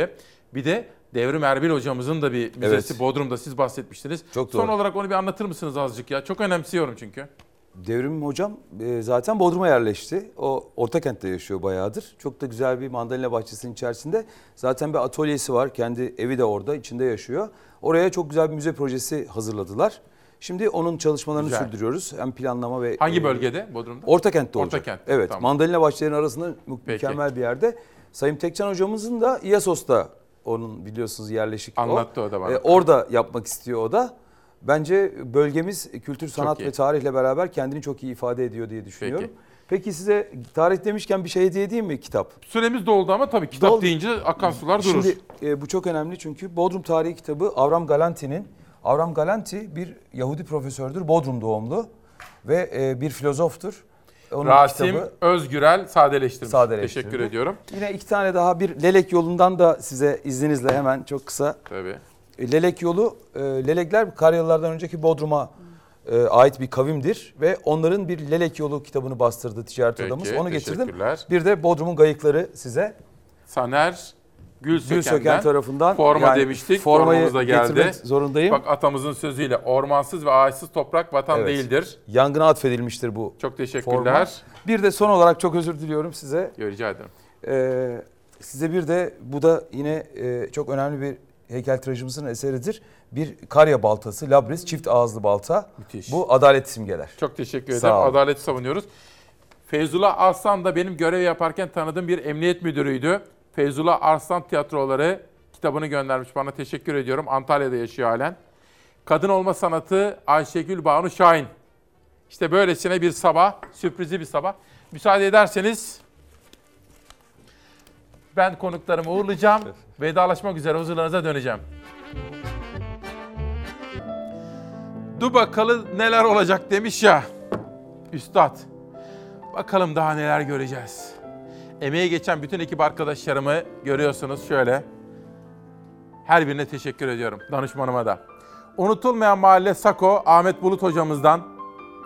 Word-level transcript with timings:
Bir 0.55 0.65
de 0.65 0.89
Devrim 1.15 1.45
Erbil 1.45 1.71
hocamızın 1.71 2.23
da 2.23 2.33
bir 2.33 2.57
müzesi 2.57 2.93
Evet. 2.93 3.01
Bodrum'da 3.01 3.37
siz 3.37 3.59
bahsetmiştiniz. 3.59 4.25
Çok 4.35 4.51
Son 4.51 4.69
doğru. 4.69 4.75
olarak 4.75 4.97
onu 4.97 5.11
bir 5.11 5.15
anlatır 5.15 5.45
mısınız 5.45 5.77
azıcık 5.77 6.11
ya? 6.11 6.25
Çok 6.25 6.41
önemsiyorum 6.41 6.95
çünkü. 6.99 7.29
Devrim 7.75 8.23
hocam 8.23 8.57
e, 8.81 9.03
zaten 9.03 9.41
Bodrum'a 9.41 9.69
yerleşti. 9.69 10.31
O 10.37 10.69
Ortakent'te 10.77 11.29
yaşıyor 11.29 11.63
bayağıdır. 11.63 12.17
Çok 12.19 12.41
da 12.41 12.47
güzel 12.47 12.81
bir 12.81 12.89
mandalina 12.89 13.33
bahçesinin 13.33 13.73
içerisinde. 13.73 14.27
Zaten 14.57 14.93
bir 14.93 14.99
atölyesi 14.99 15.53
var. 15.53 15.75
Kendi 15.75 16.15
evi 16.19 16.39
de 16.39 16.45
orada, 16.45 16.77
içinde 16.77 17.05
yaşıyor. 17.05 17.49
Oraya 17.83 18.11
çok 18.11 18.31
güzel 18.31 18.51
bir 18.51 18.55
müze 18.55 18.73
projesi 18.73 19.27
hazırladılar. 19.27 20.01
Şimdi 20.41 20.69
onun 20.69 20.99
çalışmalarını 20.99 21.49
Güzel. 21.49 21.65
sürdürüyoruz. 21.65 22.13
Hem 22.19 22.33
planlama 22.33 22.83
ve... 22.83 22.97
Hangi 23.01 23.19
e, 23.21 23.25
bölgede 23.25 23.69
Bodrum'da? 23.75 24.07
Ortakent'te 24.07 24.59
olacak. 24.59 24.81
Ortakent'te, 24.81 25.13
Evet. 25.13 25.29
tamam. 25.29 25.43
Mandalina 25.43 25.81
bahçelerinin 25.81 26.17
arasında 26.19 26.47
mü- 26.49 26.55
Peki. 26.67 26.93
mükemmel 27.07 27.37
bir 27.37 27.41
yerde. 27.41 27.79
Sayın 28.13 28.37
Tekcan 28.37 28.69
hocamızın 28.69 29.21
da 29.21 29.39
İasos'ta 29.43 30.09
onun 30.45 30.87
biliyorsunuz 30.87 31.31
yerleşik 31.31 31.75
Anlattı 31.79 32.23
o 32.23 32.31
da 32.33 32.41
bana. 32.41 32.53
E, 32.53 32.59
orada 32.59 33.07
yapmak 33.11 33.47
istiyor 33.47 33.83
o 33.83 33.93
da. 33.93 34.15
Bence 34.63 35.13
bölgemiz 35.35 35.91
kültür, 36.05 36.29
sanat 36.29 36.61
ve 36.61 36.71
tarihle 36.71 37.15
beraber 37.15 37.53
kendini 37.53 37.83
çok 37.83 38.03
iyi 38.03 38.13
ifade 38.13 38.45
ediyor 38.45 38.71
diye 38.71 38.85
düşünüyorum. 38.85 39.31
Peki, 39.69 39.93
size 39.93 40.33
tarih 40.55 40.85
demişken 40.85 41.25
bir 41.25 41.29
şey 41.29 41.45
hediye 41.45 41.65
edeyim 41.65 41.87
mi 41.87 42.01
kitap? 42.01 42.33
Süremiz 42.47 42.87
doldu 42.87 43.13
ama 43.13 43.31
tabii 43.31 43.51
kitap 43.51 43.71
Doldu. 43.71 43.83
deyince 43.83 44.11
akan 44.11 44.51
sular 44.51 44.83
durur. 44.83 45.03
Şimdi 45.03 45.19
e, 45.43 45.61
bu 45.61 45.67
çok 45.69 45.87
önemli 45.87 46.19
çünkü 46.19 46.57
Bodrum 46.57 46.83
Tarihi 46.83 47.17
kitabı 47.17 47.49
Avram 47.49 47.87
Galanti'nin. 47.87 48.49
Avram 48.85 49.15
Galanti 49.15 49.77
bir 49.77 49.97
Yahudi 50.13 50.45
profesördür, 50.45 51.09
Bodrum 51.09 51.41
doğumlu 51.41 51.87
ve 52.45 52.71
e, 52.75 53.01
bir 53.01 53.11
filozoftur. 53.11 53.85
Onun 54.33 54.47
Rasim 54.47 54.87
kitabı 54.87 55.13
Özgürel 55.21 55.87
sadeleştirmiş. 55.89 56.51
sadeleştirdi. 56.51 57.03
Teşekkür 57.05 57.25
ediyorum. 57.25 57.57
Yine 57.75 57.93
iki 57.93 58.07
tane 58.07 58.35
daha 58.35 58.61
bir 58.61 58.83
Lelek 58.83 59.13
yolundan 59.13 59.59
da 59.59 59.75
size 59.81 60.21
izninizle 60.25 60.75
hemen 60.77 61.03
çok 61.03 61.27
kısa. 61.27 61.57
Tabii. 61.69 61.97
E, 62.39 62.53
Lelek 62.53 62.83
yolu, 62.83 63.17
e, 63.35 63.41
Lelekler 63.41 64.15
Karyalılardan 64.15 64.73
önceki 64.73 65.03
Bodrum'a 65.03 65.51
e, 66.13 66.23
ait 66.23 66.61
bir 66.61 66.71
kavimdir 66.71 67.35
ve 67.41 67.57
onların 67.65 68.09
bir 68.09 68.31
Lelek 68.31 68.59
yolu 68.59 68.83
kitabını 68.83 69.19
bastırdı 69.19 69.65
ticaret 69.65 69.97
Peki, 69.97 70.07
odamız. 70.07 70.33
Onu 70.33 70.51
getirdim. 70.51 70.89
Bir 71.31 71.45
de 71.45 71.63
Bodrum'un 71.63 71.97
gayıkları 71.97 72.51
size. 72.55 72.95
Saner 73.47 74.15
Gülsöken'den 74.63 74.97
Gülsöken 75.03 75.41
tarafından 75.43 75.97
forma 75.97 76.27
yani 76.27 76.41
demiştik. 76.41 76.81
formayı 76.81 77.35
da 77.35 77.43
geldi. 77.43 77.91
zorundayım. 78.05 78.51
Bak 78.53 78.69
atamızın 78.69 79.13
sözüyle 79.13 79.57
ormansız 79.57 80.27
ve 80.27 80.31
ağaçsız 80.31 80.73
toprak 80.73 81.13
vatan 81.15 81.39
Evet. 81.39 81.49
değildir. 81.49 81.99
Yangına 82.09 82.49
atfedilmiştir 82.49 83.17
bu 83.17 83.35
Çok 83.39 83.51
forma. 83.53 83.57
teşekkürler. 83.57 84.43
Bir 84.67 84.83
de 84.83 84.91
son 84.91 85.11
olarak 85.11 85.41
çok 85.41 85.55
özür 85.55 85.79
diliyorum 85.79 86.13
size. 86.13 86.53
Rica 86.59 86.91
ederim. 86.91 87.11
Ee, 87.47 88.03
size 88.41 88.73
bir 88.73 88.89
de 88.89 89.15
bu 89.21 89.43
da 89.43 89.65
yine 89.73 90.07
e, 90.17 90.49
çok 90.53 90.69
önemli 90.69 91.01
bir 91.01 91.17
heykeltıraşımızın 91.55 92.27
eseridir. 92.27 92.83
Bir 93.13 93.37
karya 93.49 93.83
baltası, 93.83 94.31
labris, 94.31 94.67
çift 94.67 94.89
ağızlı 94.89 95.23
balta. 95.23 95.71
Müthiş. 95.79 96.13
Bu 96.13 96.33
adalet 96.33 96.69
simgeler. 96.69 97.11
Çok 97.21 97.37
teşekkür 97.37 97.73
ederim. 97.73 97.95
Adaleti 97.95 98.41
savunuyoruz. 98.41 98.85
Feyzullah 99.67 100.19
Arslan 100.21 100.65
da 100.65 100.77
benim 100.77 100.97
görev 100.97 101.21
yaparken 101.21 101.69
tanıdığım 101.69 102.09
bir 102.09 102.25
emniyet 102.25 102.63
müdürüydü. 102.63 103.21
Feyzullah 103.61 103.99
Arslan 104.01 104.43
tiyatroları 104.43 105.23
kitabını 105.53 105.87
göndermiş 105.87 106.37
bana. 106.37 106.51
Teşekkür 106.51 106.95
ediyorum. 106.95 107.29
Antalya'da 107.29 107.77
yaşıyor 107.77 108.09
halen. 108.09 108.37
Kadın 109.05 109.29
olma 109.29 109.55
sanatı 109.55 110.21
Ayşegül 110.27 110.85
Banu 110.85 111.11
Şahin. 111.11 111.47
İşte 112.31 112.53
böylesine 112.53 113.03
bir 113.03 113.11
sabah, 113.11 113.55
sürprizi 113.73 114.21
bir 114.21 114.25
sabah. 114.25 114.55
Müsaade 114.93 115.27
ederseniz 115.27 116.01
ben 118.37 118.59
konuklarımı 118.59 119.11
uğurlayacağım. 119.11 119.63
Vedalaşmak 120.01 120.57
üzere 120.57 120.79
huzurlarınıza 120.79 121.25
döneceğim. 121.25 121.61
Dur 125.21 125.35
bakalım 125.35 125.87
neler 125.97 126.25
olacak 126.25 126.71
demiş 126.71 127.03
ya. 127.03 127.23
Üstad. 128.13 128.57
Bakalım 129.55 129.97
daha 129.97 130.15
neler 130.15 130.41
göreceğiz. 130.41 131.20
Emeği 131.81 132.11
geçen 132.11 132.43
bütün 132.43 132.61
ekip 132.61 132.81
arkadaşlarımı 132.81 133.63
görüyorsunuz 133.85 134.49
şöyle. 134.49 134.85
Her 136.27 136.47
birine 136.47 136.67
teşekkür 136.67 137.09
ediyorum. 137.09 137.39
Danışmanıma 137.53 138.07
da. 138.07 138.19
Unutulmayan 138.77 139.39
mahalle 139.39 139.75
Sako, 139.75 140.23
Ahmet 140.27 140.63
Bulut 140.63 140.83
hocamızdan, 140.83 141.41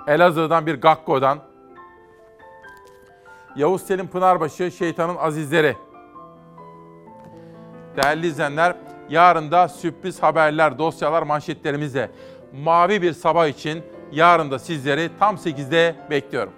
Elazığ'dan 0.09 0.67
bir 0.67 0.81
Gakko'dan, 0.81 1.39
Yavuz 3.57 3.83
Selim 3.83 4.09
Pınarbaşı, 4.09 4.71
Şeytanın 4.71 5.17
Azizleri. 5.17 5.77
Değerli 7.97 8.27
izleyenler, 8.27 8.77
yarın 9.09 9.51
da 9.51 9.69
sürpriz 9.69 10.23
haberler, 10.23 10.79
dosyalar, 10.79 11.23
manşetlerimizle 11.23 12.11
mavi 12.53 13.03
bir 13.03 13.13
sabah 13.13 13.47
için 13.47 13.83
yarın 14.13 14.51
da 14.51 14.59
sizleri 14.59 15.11
tam 15.19 15.37
8'de 15.37 15.95
bekliyorum. 16.11 16.53